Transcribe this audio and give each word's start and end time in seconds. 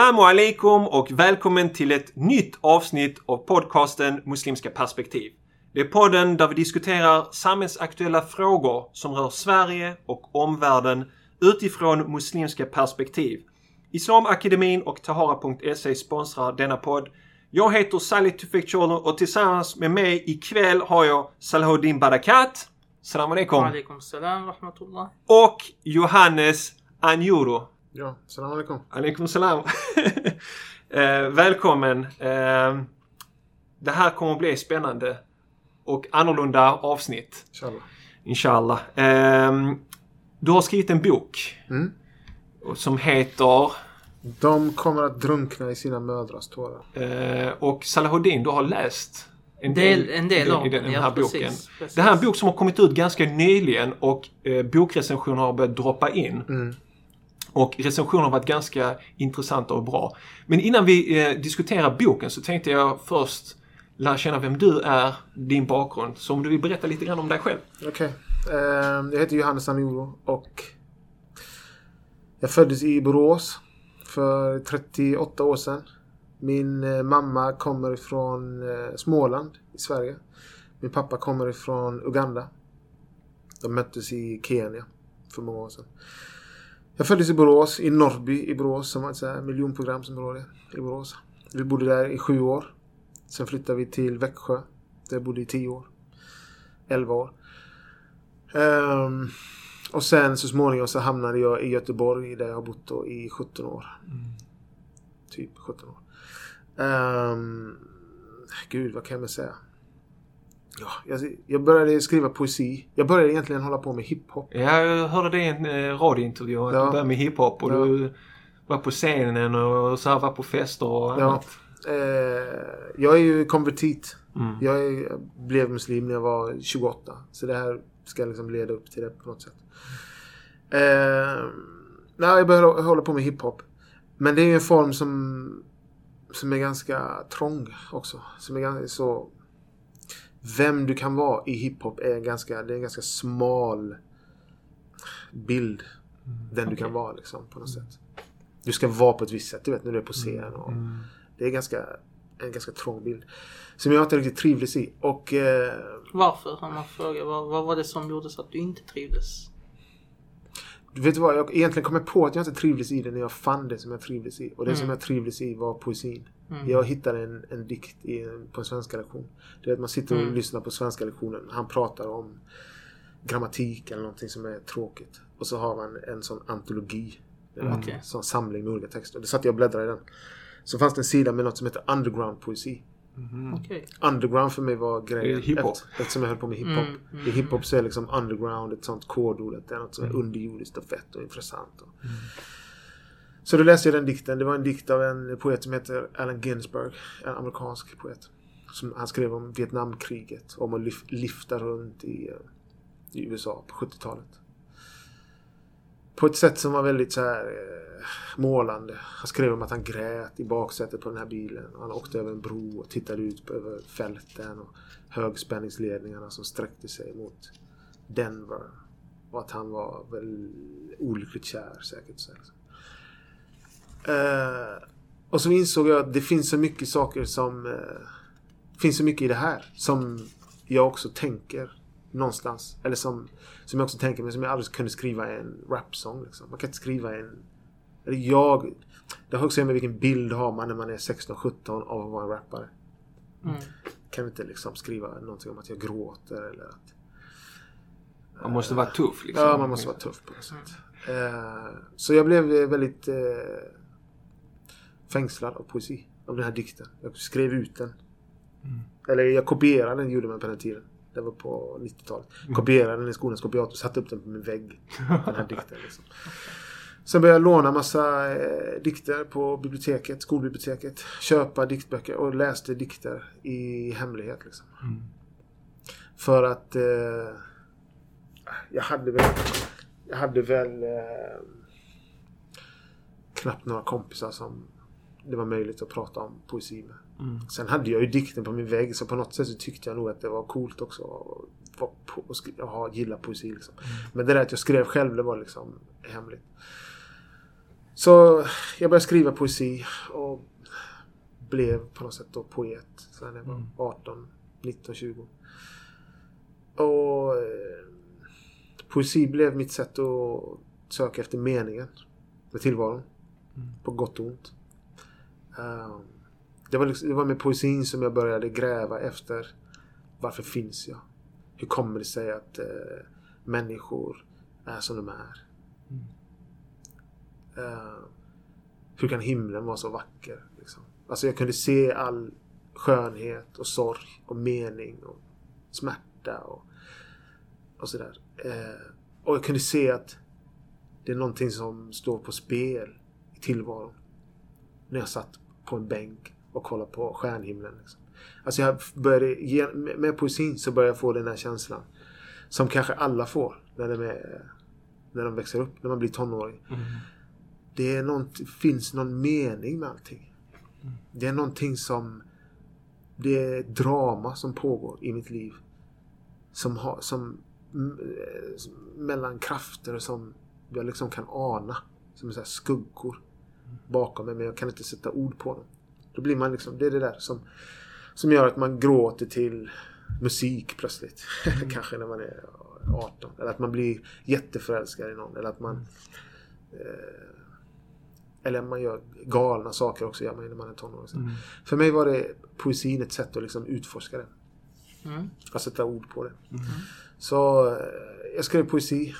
Assalamu 0.00 0.22
alaikum 0.22 0.86
och 0.86 1.10
välkommen 1.10 1.72
till 1.72 1.92
ett 1.92 2.16
nytt 2.16 2.58
avsnitt 2.60 3.18
av 3.26 3.36
podcasten 3.36 4.22
Muslimska 4.26 4.70
perspektiv. 4.70 5.32
Det 5.72 5.80
är 5.80 5.84
podden 5.84 6.36
där 6.36 6.48
vi 6.48 6.54
diskuterar 6.54 7.26
samhällsaktuella 7.32 8.22
frågor 8.22 8.88
som 8.92 9.12
rör 9.12 9.30
Sverige 9.30 9.96
och 10.06 10.34
omvärlden 10.34 11.10
utifrån 11.40 12.12
muslimska 12.12 12.66
perspektiv. 12.66 13.40
Islamakademin 13.90 14.82
och 14.82 15.02
Tahara.se 15.02 15.94
sponsrar 15.94 16.52
denna 16.52 16.76
podd. 16.76 17.08
Jag 17.50 17.72
heter 17.72 17.98
Salih 17.98 18.32
Tufek 18.32 18.74
och 18.74 19.18
tillsammans 19.18 19.76
med 19.76 19.90
mig 19.90 20.24
ikväll 20.26 20.80
har 20.80 21.04
jag 21.04 21.30
Salahuddin 21.38 21.98
Barakat. 21.98 22.68
Salam 23.02 23.32
alaikum. 23.32 23.64
alaikum 23.64 24.00
salam 24.00 24.46
rahmatullah. 24.46 25.08
Och 25.28 25.56
Johannes 25.84 26.72
Anjuro. 27.00 27.79
Ja, 27.92 28.14
salam 28.26 28.52
alaikum. 28.52 28.78
Alaikum 28.90 29.28
salam. 29.28 29.58
eh, 30.90 31.28
välkommen. 31.28 32.06
Eh, 32.18 32.80
det 33.78 33.90
här 33.90 34.10
kommer 34.10 34.32
att 34.32 34.38
bli 34.38 34.56
spännande 34.56 35.16
och 35.84 36.06
annorlunda 36.10 36.72
avsnitt. 36.72 37.44
Inshallah. 37.48 37.82
Inshallah. 38.24 38.80
Eh, 38.94 39.52
du 40.38 40.52
har 40.52 40.60
skrivit 40.60 40.90
en 40.90 41.02
bok. 41.02 41.56
Mm. 41.70 41.92
Som 42.74 42.98
heter... 42.98 43.72
De 44.22 44.72
kommer 44.72 45.02
att 45.02 45.20
drunkna 45.20 45.70
i 45.70 45.74
sina 45.74 46.00
mödrars 46.00 46.48
tårar. 46.48 46.82
Eh, 46.94 47.52
och 47.58 47.84
Salahuddin, 47.84 48.42
du 48.42 48.50
har 48.50 48.62
läst 48.62 49.28
en 49.60 49.74
del, 49.74 50.10
en 50.10 50.28
del 50.28 50.50
av 50.50 50.66
i 50.66 50.68
den, 50.68 50.82
den 50.82 50.94
här 50.94 51.02
ja, 51.02 51.10
boken. 51.10 51.40
Precis, 51.40 51.68
precis. 51.78 51.94
Det 51.94 52.02
här 52.02 52.10
är 52.10 52.14
en 52.16 52.24
bok 52.24 52.36
som 52.36 52.48
har 52.48 52.56
kommit 52.56 52.80
ut 52.80 52.90
ganska 52.90 53.24
nyligen 53.24 53.92
och 54.00 54.28
eh, 54.42 54.62
bokrecensioner 54.62 55.42
har 55.42 55.52
börjat 55.52 55.76
droppa 55.76 56.10
in. 56.10 56.42
Mm. 56.48 56.74
Och 57.52 57.74
recensionerna 57.78 58.26
har 58.26 58.32
varit 58.32 58.46
ganska 58.46 58.94
intressanta 59.16 59.74
och 59.74 59.84
bra. 59.84 60.16
Men 60.46 60.60
innan 60.60 60.84
vi 60.84 61.20
eh, 61.20 61.40
diskuterar 61.40 61.96
boken 61.98 62.30
så 62.30 62.40
tänkte 62.40 62.70
jag 62.70 62.98
först 63.04 63.56
lära 63.96 64.16
känna 64.16 64.38
vem 64.38 64.58
du 64.58 64.80
är, 64.80 65.14
din 65.34 65.66
bakgrund. 65.66 66.18
Så 66.18 66.34
om 66.34 66.42
du 66.42 66.48
vill 66.48 66.60
berätta 66.60 66.86
lite 66.86 67.04
grann 67.04 67.18
om 67.18 67.28
dig 67.28 67.38
själv. 67.38 67.58
Okej. 67.86 67.88
Okay. 67.88 68.08
Eh, 68.58 69.04
jag 69.12 69.18
heter 69.18 69.36
Johannes 69.36 69.68
Anjuro 69.68 70.18
och 70.24 70.62
jag 72.40 72.50
föddes 72.50 72.82
i 72.82 73.00
Borås 73.00 73.58
för 74.04 74.58
38 74.58 75.44
år 75.44 75.56
sedan. 75.56 75.82
Min 76.38 76.84
eh, 76.84 77.02
mamma 77.02 77.52
kommer 77.52 77.94
ifrån 77.94 78.68
eh, 78.68 78.96
Småland 78.96 79.50
i 79.72 79.78
Sverige. 79.78 80.16
Min 80.80 80.90
pappa 80.90 81.16
kommer 81.16 81.48
ifrån 81.48 82.02
Uganda. 82.02 82.48
De 83.62 83.74
möttes 83.74 84.12
i 84.12 84.40
Kenya 84.42 84.84
för 85.34 85.42
många 85.42 85.58
år 85.58 85.68
sedan. 85.68 85.84
Jag 87.00 87.06
föddes 87.06 87.30
i 87.30 87.34
Borås, 87.34 87.80
i 87.80 87.90
Norrby 87.90 88.46
i 88.46 88.54
Borås, 88.54 88.90
som 88.90 89.02
var 89.02 89.10
ett 89.10 89.16
så 89.16 89.26
här 89.26 89.42
miljonprogramsområde 89.42 90.44
i 90.74 90.80
Borås. 90.80 91.16
Vi 91.52 91.64
bodde 91.64 91.84
där 91.84 92.08
i 92.08 92.18
sju 92.18 92.40
år. 92.40 92.74
Sen 93.26 93.46
flyttade 93.46 93.78
vi 93.78 93.86
till 93.86 94.18
Växjö, 94.18 94.54
där 95.08 95.16
jag 95.16 95.22
bodde 95.22 95.40
i 95.40 95.46
tio 95.46 95.68
år. 95.68 95.86
Elva 96.88 97.14
år. 97.14 97.32
Um, 98.54 99.30
och 99.92 100.02
sen 100.02 100.36
så 100.36 100.48
småningom 100.48 100.88
så 100.88 100.98
hamnade 100.98 101.38
jag 101.38 101.62
i 101.62 101.68
Göteborg 101.68 102.36
där 102.36 102.48
jag 102.48 102.54
har 102.54 102.62
bott 102.62 102.86
då 102.86 103.06
i 103.06 103.30
17 103.30 103.66
år. 103.66 103.86
Mm. 104.06 104.24
Typ 105.30 105.58
17 105.58 105.88
år. 105.88 105.98
Um, 106.84 107.76
gud, 108.68 108.94
vad 108.94 109.04
kan 109.04 109.20
jag 109.20 109.30
säga? 109.30 109.54
Ja, 110.80 110.88
jag, 111.04 111.36
jag, 111.46 111.64
började 111.64 112.00
skriva 112.00 112.28
poesi. 112.28 112.88
Jag 112.94 113.06
började 113.06 113.32
egentligen 113.32 113.62
hålla 113.62 113.78
på 113.78 113.92
med 113.92 114.04
hiphop. 114.04 114.48
Ja, 114.50 114.80
jag 114.80 115.08
hörde 115.08 115.30
det 115.30 115.38
i 115.38 115.48
en 115.48 115.66
eh, 115.66 115.98
radiointervju. 115.98 116.54
Ja. 116.54 116.70
du 116.70 116.90
började 116.90 117.08
med 117.08 117.16
hiphop 117.16 117.62
och 117.62 117.72
ja. 117.72 117.84
du 117.84 118.12
var 118.66 118.78
på 118.78 118.90
scenen 118.90 119.54
och 119.54 119.98
så 119.98 120.08
här 120.10 120.20
var 120.20 120.32
på 120.32 120.42
fester 120.42 120.86
och 120.86 121.12
annat. 121.12 121.46
Ja. 121.86 121.92
Eh, 121.92 122.44
jag 122.96 123.14
är 123.14 123.22
ju 123.22 123.44
konvertit. 123.44 124.16
Mm. 124.36 124.56
Jag, 124.60 124.86
är, 124.86 125.02
jag 125.10 125.20
blev 125.36 125.70
muslim 125.70 126.06
när 126.06 126.14
jag 126.14 126.20
var 126.20 126.60
28. 126.60 127.12
Så 127.32 127.46
det 127.46 127.54
här 127.54 127.80
ska 128.04 128.24
liksom 128.24 128.50
leda 128.50 128.72
upp 128.72 128.90
till 128.90 129.02
det 129.02 129.10
på 129.10 129.28
något 129.28 129.42
sätt. 129.42 129.54
Eh, 130.70 131.44
nej, 132.16 132.36
jag 132.36 132.46
började 132.46 132.82
hålla 132.82 133.02
på 133.02 133.12
med 133.12 133.22
hiphop. 133.22 133.62
Men 134.16 134.34
det 134.34 134.42
är 134.42 134.54
en 134.54 134.60
form 134.60 134.92
som, 134.92 135.62
som 136.32 136.52
är 136.52 136.56
ganska 136.56 137.24
trång 137.38 137.68
också. 137.92 138.20
Som 138.38 138.56
är 138.56 138.60
ganska 138.60 138.88
så... 138.88 139.28
Vem 140.40 140.86
du 140.86 140.94
kan 140.94 141.14
vara 141.14 141.42
i 141.46 141.52
hiphop 141.52 142.00
är 142.00 142.20
ganska, 142.20 142.62
det 142.62 142.72
är 142.72 142.74
en 142.74 142.80
ganska 142.80 143.02
smal 143.02 143.94
bild. 145.32 145.82
Mm. 146.26 146.38
Den 146.52 146.70
du 146.70 146.76
kan 146.76 146.92
vara 146.92 147.12
liksom 147.12 147.46
på 147.50 147.58
något 147.58 147.70
sätt. 147.70 147.98
Du 148.62 148.72
ska 148.72 148.88
vara 148.88 149.12
på 149.12 149.24
ett 149.24 149.32
visst 149.32 149.48
sätt, 149.48 149.64
du 149.64 149.70
vet 149.70 149.84
när 149.84 149.92
du 149.92 149.98
är 149.98 150.02
på 150.02 150.12
scen. 150.12 150.54
Och 150.54 150.72
mm. 150.72 150.98
Det 151.38 151.44
är 151.46 151.50
ganska, 151.50 151.86
en 152.38 152.52
ganska 152.52 152.72
trång 152.72 153.04
bild. 153.04 153.24
Som 153.76 153.92
jag 153.92 154.02
inte 154.02 154.16
riktigt 154.18 154.36
trivdes 154.36 154.76
i. 154.76 154.92
Och... 155.00 155.32
Eh, 155.32 155.74
Varför? 156.12 156.64
Om 156.64 156.74
man 156.74 156.84
frågar. 156.84 157.24
Vad, 157.24 157.48
vad 157.48 157.64
var 157.64 157.76
det 157.76 157.84
som 157.84 158.10
gjorde 158.10 158.30
så 158.30 158.40
att 158.40 158.52
du 158.52 158.58
inte 158.58 158.82
trivdes? 158.82 159.50
Du 160.94 161.00
vet 161.00 161.16
vad? 161.16 161.36
Jag 161.36 161.54
egentligen 161.54 161.84
kom 161.84 162.04
på 162.04 162.26
att 162.26 162.34
jag 162.34 162.46
inte 162.46 162.60
trivdes 162.60 162.92
i 162.92 163.02
det 163.02 163.10
när 163.10 163.20
jag 163.20 163.32
fann 163.32 163.68
det 163.68 163.78
som 163.78 163.90
jag 163.90 164.00
trivdes 164.00 164.40
i. 164.40 164.54
Och 164.56 164.64
det 164.64 164.70
mm. 164.70 164.80
som 164.80 164.88
jag 164.88 165.00
trivdes 165.00 165.40
i 165.40 165.54
var 165.54 165.74
poesin. 165.74 166.28
Mm. 166.50 166.70
Jag 166.70 166.84
hittade 166.84 167.22
en, 167.22 167.44
en 167.50 167.66
dikt 167.66 168.04
i, 168.04 168.26
på 168.52 168.60
en 168.60 168.64
svenska 168.64 168.96
lektion. 168.96 169.28
Du 169.62 169.70
vet, 169.70 169.78
man 169.78 169.88
sitter 169.88 170.14
och 170.14 170.22
mm. 170.22 170.34
lyssnar 170.34 170.60
på 170.60 170.70
svenska 170.70 171.04
lektionen. 171.04 171.40
Han 171.50 171.68
pratar 171.68 172.08
om 172.08 172.40
grammatik 173.24 173.90
eller 173.90 174.02
någonting 174.02 174.28
som 174.28 174.46
är 174.46 174.58
tråkigt. 174.58 175.20
Och 175.38 175.46
så 175.46 175.58
har 175.58 175.76
man 175.76 175.96
en 176.08 176.22
sån 176.22 176.42
antologi. 176.46 177.20
Mm. 177.56 177.72
En 177.72 178.02
sån 178.02 178.22
samling 178.22 178.64
med 178.64 178.72
olika 178.72 178.88
texter. 178.88 179.20
Det 179.20 179.26
satt 179.26 179.44
jag 179.44 179.52
och 179.52 179.56
bläddrade 179.56 179.84
i 179.84 179.88
den. 179.88 179.98
Så 180.64 180.78
fanns 180.78 180.94
det 180.94 181.00
en 181.00 181.04
sida 181.04 181.32
med 181.32 181.44
något 181.44 181.58
som 181.58 181.66
heter 181.66 181.82
underground 181.86 182.40
poesi. 182.40 182.82
Mm. 183.16 183.54
Okay. 183.54 183.82
Underground 184.00 184.52
för 184.52 184.62
mig 184.62 184.76
var 184.76 185.00
grejen. 185.00 185.42
Hiphop. 185.42 185.78
eftersom 185.98 186.22
jag 186.22 186.28
höll 186.28 186.38
på 186.38 186.46
med 186.46 186.58
hiphop. 186.58 186.86
Mm, 186.86 187.00
mm, 187.12 187.26
I 187.26 187.30
hiphop 187.30 187.64
så 187.64 187.76
är 187.76 187.82
liksom 187.82 188.10
underground 188.12 188.72
ett 188.72 188.84
sånt 188.84 189.08
kodord. 189.08 189.62
Det 189.68 189.74
är 189.74 189.78
något 189.78 189.94
som 189.94 190.04
är 190.04 190.08
mm. 190.08 190.22
underjordiskt 190.22 190.76
och 190.76 190.84
fett 190.84 191.16
och 191.16 191.22
intressant. 191.22 191.80
Och. 191.80 192.04
Mm. 192.04 192.16
Så 193.50 193.56
då 193.56 193.62
läste 193.62 193.88
jag 193.88 193.96
den 193.96 194.06
dikten. 194.06 194.38
Det 194.38 194.44
var 194.44 194.54
en 194.54 194.62
dikt 194.62 194.90
av 194.90 195.02
en 195.02 195.36
poet 195.36 195.62
som 195.62 195.72
heter 195.72 196.08
Allen 196.14 196.40
Ginsberg. 196.40 196.92
En 197.24 197.34
amerikansk 197.34 197.98
poet. 197.98 198.30
Som 198.72 198.94
han 198.96 199.06
skrev 199.06 199.34
om 199.34 199.52
Vietnamkriget. 199.52 200.54
Om 200.58 200.74
att 200.74 201.12
lyfta 201.12 201.58
runt 201.58 202.04
i, 202.04 202.30
i 203.12 203.26
USA 203.26 203.64
på 203.66 203.86
70-talet. 203.86 204.40
På 206.16 206.26
ett 206.26 206.36
sätt 206.36 206.58
som 206.58 206.72
var 206.72 206.82
väldigt 206.82 207.12
så 207.12 207.20
här 207.20 207.44
eh, 207.44 208.40
målande. 208.40 208.94
Han 209.00 209.26
skrev 209.26 209.52
om 209.52 209.62
att 209.62 209.70
han 209.70 209.84
grät 209.84 210.40
i 210.40 210.44
baksätet 210.44 211.00
på 211.00 211.08
den 211.08 211.18
här 211.18 211.26
bilen. 211.26 211.70
Han 211.78 211.92
åkte 211.92 212.18
över 212.18 212.30
en 212.30 212.40
bro 212.40 212.78
och 212.78 212.88
tittade 212.88 213.22
ut 213.22 213.50
över 213.50 213.80
fälten 213.82 214.58
och 214.58 214.76
högspänningsledningarna 215.08 216.30
som 216.30 216.44
sträckte 216.44 216.88
sig 216.88 217.14
mot 217.14 217.50
Denver. 218.06 218.62
Och 219.30 219.40
att 219.40 219.50
han 219.50 219.70
var 219.70 220.06
väl 220.10 220.50
olyckligt 220.98 221.44
kär 221.44 221.80
säkert. 221.82 222.20
Så 222.20 222.32
liksom 222.32 222.54
eh, 224.04 224.84
och 225.30 225.40
så 225.40 225.50
insåg 225.50 225.88
jag 225.88 226.00
att 226.00 226.12
det 226.12 226.20
finns 226.20 226.50
så 226.50 226.58
mycket 226.58 226.88
saker 226.88 227.24
som... 227.24 227.66
Eh, 227.66 227.72
finns 228.80 228.96
så 228.96 229.04
mycket 229.04 229.22
i 229.22 229.28
det 229.28 229.34
här 229.34 229.72
som 229.74 230.28
jag 230.66 230.86
också 230.86 231.08
tänker 231.14 231.80
någonstans. 232.10 232.76
Eller 232.82 232.96
som, 232.96 233.28
som 233.64 233.80
jag 233.80 233.84
också 233.84 233.98
tänker 233.98 234.22
men 234.22 234.32
som 234.32 234.42
jag 234.42 234.52
aldrig 234.52 234.72
kunde 234.72 234.90
skriva 234.90 235.30
en 235.30 235.64
rapsång. 235.68 236.24
Liksom. 236.24 236.50
Man 236.50 236.58
kan 236.58 236.68
inte 236.68 236.76
skriva 236.76 237.16
en... 237.16 237.42
Eller 238.04 238.16
jag... 238.16 238.74
Det 239.30 239.36
har 239.36 239.46
också 239.46 239.64
med 239.64 239.72
vilken 239.72 239.98
bild 239.98 240.32
har 240.32 240.52
man 240.52 240.68
när 240.68 240.74
man 240.74 240.90
är 240.90 240.96
16-17 240.96 241.70
av 241.70 242.02
att 242.06 242.10
vara 242.10 242.24
en 242.24 242.30
rappare. 242.30 242.68
Mm. 243.44 243.56
Kan 244.10 244.26
inte 244.26 244.44
liksom 244.44 244.76
skriva 244.76 245.20
någonting 245.20 245.50
om 245.50 245.58
att 245.58 245.68
jag 245.68 245.80
gråter 245.80 246.42
eller 246.42 246.64
att... 246.64 246.94
Man 248.42 248.52
måste 248.52 248.74
vara 248.74 248.86
tuff 248.86 249.24
liksom. 249.24 249.46
Ja, 249.46 249.58
man 249.58 249.70
måste 249.70 249.86
vara 249.86 249.98
tuff 249.98 250.22
på 250.26 250.32
något 250.32 250.44
sätt. 250.44 250.76
Uh, 251.08 251.78
så 251.96 252.14
jag 252.14 252.26
blev 252.26 252.44
väldigt 252.44 253.08
uh, 253.08 253.14
fängslad 255.12 255.56
av 255.56 255.62
poesi. 255.62 256.06
Av 256.26 256.36
den 256.36 256.44
här 256.44 256.52
dikten. 256.52 256.86
Jag 257.00 257.16
skrev 257.16 257.52
ut 257.52 257.76
den. 257.76 257.92
Mm. 258.64 258.80
Eller 259.08 259.24
jag 259.24 259.46
kopierade 259.46 260.02
den, 260.02 260.10
gjorde 260.10 260.28
man 260.28 260.40
på 260.40 260.46
den 260.46 260.58
tiden. 260.58 260.82
Det 261.14 261.20
var 261.20 261.32
på 261.32 261.78
90-talet. 261.80 262.28
Mm. 262.42 262.54
Kopierade 262.54 263.02
den 263.02 263.10
i 263.10 263.14
skolans 263.14 263.40
kopiator 263.40 263.70
och 263.70 263.76
satte 263.76 264.00
upp 264.00 264.10
den 264.10 264.20
på 264.20 264.28
min 264.28 264.42
vägg. 264.42 264.80
Den 264.98 265.34
här 265.34 265.46
dikten 265.48 265.78
liksom. 265.82 266.04
Sen 267.04 267.20
började 267.20 267.34
jag 267.34 267.42
låna 267.42 267.72
massa 267.72 268.32
eh, 268.36 268.82
dikter 268.82 269.24
på 269.24 269.56
biblioteket, 269.56 270.22
skolbiblioteket. 270.22 271.00
Köpa 271.20 271.66
diktböcker 271.66 272.14
och 272.14 272.34
läste 272.34 272.74
dikter 272.74 273.32
i 273.42 273.90
hemlighet. 273.90 274.38
Liksom. 274.44 274.66
Mm. 274.82 275.02
För 276.16 276.42
att 276.42 276.76
eh, 276.76 276.82
jag 278.70 278.82
hade 278.82 279.10
väl, 279.10 279.24
jag 280.08 280.16
hade 280.16 280.42
väl 280.42 280.82
eh, 280.82 280.88
knappt 283.34 283.66
några 283.66 283.82
kompisar 283.82 284.30
som 284.30 284.66
det 285.24 285.36
var 285.36 285.44
möjligt 285.44 285.82
att 285.82 285.88
prata 285.88 286.20
om 286.20 286.32
poesi 286.46 286.82
med. 286.82 287.26
Mm. 287.26 287.40
Sen 287.40 287.68
hade 287.68 287.90
jag 287.90 288.00
ju 288.00 288.06
dikten 288.06 288.44
på 288.44 288.52
min 288.52 288.66
vägg 288.66 288.96
så 288.96 289.06
på 289.06 289.14
något 289.14 289.34
sätt 289.34 289.46
så 289.46 289.54
tyckte 289.54 289.90
jag 289.90 289.96
nog 289.96 290.10
att 290.10 290.20
det 290.20 290.28
var 290.28 290.42
coolt 290.42 290.80
också 290.80 291.02
att 292.58 292.68
ha, 292.68 292.92
gilla 292.92 293.16
poesi. 293.16 293.52
Liksom. 293.52 293.74
Mm. 293.74 293.86
Men 294.12 294.26
det 294.26 294.34
där 294.34 294.40
att 294.40 294.52
jag 294.52 294.58
skrev 294.58 294.84
själv 294.84 295.16
det 295.16 295.22
var 295.22 295.36
liksom 295.36 295.78
hemligt. 296.02 296.44
Så 297.94 298.44
jag 298.78 298.90
började 298.90 299.04
skriva 299.04 299.32
poesi 299.32 299.84
och 300.12 300.44
blev 301.50 301.78
på 301.78 302.04
något 302.04 302.14
sätt 302.14 302.26
då 302.32 302.42
poet. 302.42 303.08
När 303.20 303.36
jag 303.36 303.44
var 303.44 303.54
Mm. 303.54 303.66
18, 303.76 304.28
19, 304.62 304.94
20. 304.94 305.26
Och 306.76 307.36
eh, 307.36 307.84
poesi 308.88 309.26
blev 309.26 309.56
mitt 309.56 309.72
sätt 309.72 309.98
att 309.98 310.42
söka 310.88 311.20
efter 311.20 311.38
meningen 311.38 311.88
med 312.50 312.60
tillvaron. 312.60 313.02
Mm. 313.56 313.68
På 313.82 313.90
gott 313.90 314.20
och 314.20 314.26
ont. 314.26 314.52
Ehm, 315.58 316.00
det, 316.70 316.78
var 316.78 316.86
liksom, 316.86 317.08
det 317.08 317.14
var 317.14 317.24
med 317.24 317.38
poesin 317.38 317.84
som 317.84 318.02
jag 318.02 318.14
började 318.14 318.48
gräva 318.48 319.00
efter 319.00 319.46
varför 320.20 320.42
finns 320.42 320.88
jag? 320.88 320.98
Hur 321.56 321.66
kommer 321.66 321.98
det 321.98 322.04
sig 322.04 322.32
att 322.32 322.58
eh, 322.58 323.06
människor 323.44 324.24
är 324.64 324.80
som 324.80 324.96
de 324.96 325.08
är? 325.08 325.46
Mm. 325.90 326.04
Ehm, 327.56 328.04
hur 328.96 329.08
kan 329.08 329.20
himlen 329.20 329.64
vara 329.64 329.76
så 329.76 329.90
vacker? 329.90 330.44
Liksom? 330.58 330.82
Alltså 331.08 331.26
jag 331.26 331.36
kunde 331.36 331.52
se 331.52 331.92
all 331.92 332.30
skönhet 332.74 333.58
och 333.58 333.66
sorg 333.66 334.22
och 334.26 334.36
mening 334.36 335.02
och 335.04 335.20
smärta 335.70 336.38
och, 336.38 336.62
och 337.78 337.88
sådär. 337.88 338.20
Eh, 338.44 338.92
och 339.24 339.34
jag 339.34 339.44
kunde 339.44 339.60
se 339.60 339.90
att 339.90 340.16
det 341.04 341.12
är 341.12 341.16
någonting 341.16 341.50
som 341.50 341.92
står 341.92 342.18
på 342.18 342.32
spel 342.32 342.98
i 343.34 343.40
tillvaron. 343.40 343.92
När 344.90 344.98
jag 344.98 345.08
satt 345.08 345.38
på 345.64 345.76
en 345.76 345.88
bänk 345.88 346.34
och 346.52 346.62
kollade 346.62 346.90
på 346.90 347.14
stjärnhimlen. 347.14 347.72
Liksom. 347.78 348.00
Alltså 348.44 348.62
jag 348.62 348.80
började, 348.94 349.74
med 349.96 350.18
poesin 350.18 350.58
så 350.58 350.72
började 350.72 350.90
jag 350.90 350.98
få 350.98 351.12
den 351.12 351.26
här 351.26 351.36
känslan. 351.36 351.82
Som 352.48 352.68
kanske 352.68 352.92
alla 352.92 353.26
får 353.26 353.62
när 353.76 353.88
de, 353.88 354.02
är, 354.02 354.44
när 355.12 355.24
de 355.24 355.34
växer 355.34 355.60
upp, 355.60 355.82
när 355.82 355.90
man 355.90 355.98
blir 355.98 356.08
tonåring. 356.08 356.60
Mm. 356.68 356.80
Det 357.74 357.96
är 357.96 358.02
något, 358.02 358.48
finns 358.48 358.94
någon 358.94 359.20
mening 359.20 359.78
med 359.78 359.88
allting. 359.88 360.34
Det 361.12 361.26
är 361.26 361.32
någonting 361.32 361.76
som... 361.76 362.22
Det 363.16 363.38
är 363.38 363.60
ett 363.60 363.76
drama 363.76 364.34
som 364.34 364.54
pågår 364.54 364.98
i 365.04 365.12
mitt 365.12 365.30
liv. 365.30 365.52
Som 366.52 366.76
har... 366.76 367.00
Som, 367.00 367.38
eh, 367.74 368.44
mellan 368.96 369.38
krafter 369.38 369.98
som 369.98 370.34
jag 370.68 370.86
liksom 370.86 371.10
kan 371.10 371.24
ana. 371.28 371.76
Som 372.14 372.28
är 372.28 372.32
så 372.32 372.40
här 372.40 372.46
skuggor 372.46 373.20
bakom 373.88 374.26
mig 374.26 374.34
men 374.34 374.46
jag 374.46 374.56
kan 374.56 374.68
inte 374.68 374.84
sätta 374.84 375.10
ord 375.10 375.38
på 375.38 375.54
dem. 375.54 375.64
Då 376.12 376.22
blir 376.22 376.36
man 376.36 376.52
liksom... 376.52 376.78
Det 376.78 376.86
är 376.86 376.90
det 376.90 376.98
där 376.98 377.16
som, 377.18 377.40
som 378.14 378.32
gör 378.32 378.46
att 378.46 378.56
man 378.56 378.80
gråter 378.80 379.26
till 379.26 379.70
musik 380.20 380.76
plötsligt. 380.76 381.24
Kanske 381.70 381.98
när 381.98 382.06
man 382.06 382.20
är 382.20 382.44
18. 382.94 383.30
Eller 383.38 383.50
att 383.50 383.58
man 383.58 383.72
blir 383.72 384.00
jätteförälskad 384.24 385.10
i 385.10 385.14
någon. 385.14 385.36
Eller 385.36 385.48
att 385.48 385.60
man... 385.60 385.86
Eh, 386.72 387.30
eller 388.42 388.62
man 388.62 388.82
gör 388.82 389.00
galna 389.24 389.72
saker 389.72 390.04
också 390.04 390.24
gör 390.24 390.34
man 390.34 390.48
när 390.48 390.54
man 390.54 390.70
är 390.70 390.74
tonåring. 390.74 391.06
Mm. 391.14 391.30
För 391.64 391.76
mig 391.76 391.90
var 391.90 392.06
det 392.06 392.26
poesin 392.56 393.02
ett 393.02 393.12
sätt 393.12 393.36
att 393.36 393.42
liksom 393.42 393.66
utforska 393.66 394.18
det. 394.18 394.26
Mm. 395.04 395.30
Att 395.52 395.62
sätta 395.62 395.84
ord 395.84 396.08
på 396.08 396.24
det. 396.24 396.32
Mm. 396.50 396.64
Så 397.18 397.68
eh, 397.68 397.76
jag 398.36 398.44
skrev 398.44 398.66
poesi. 398.66 399.14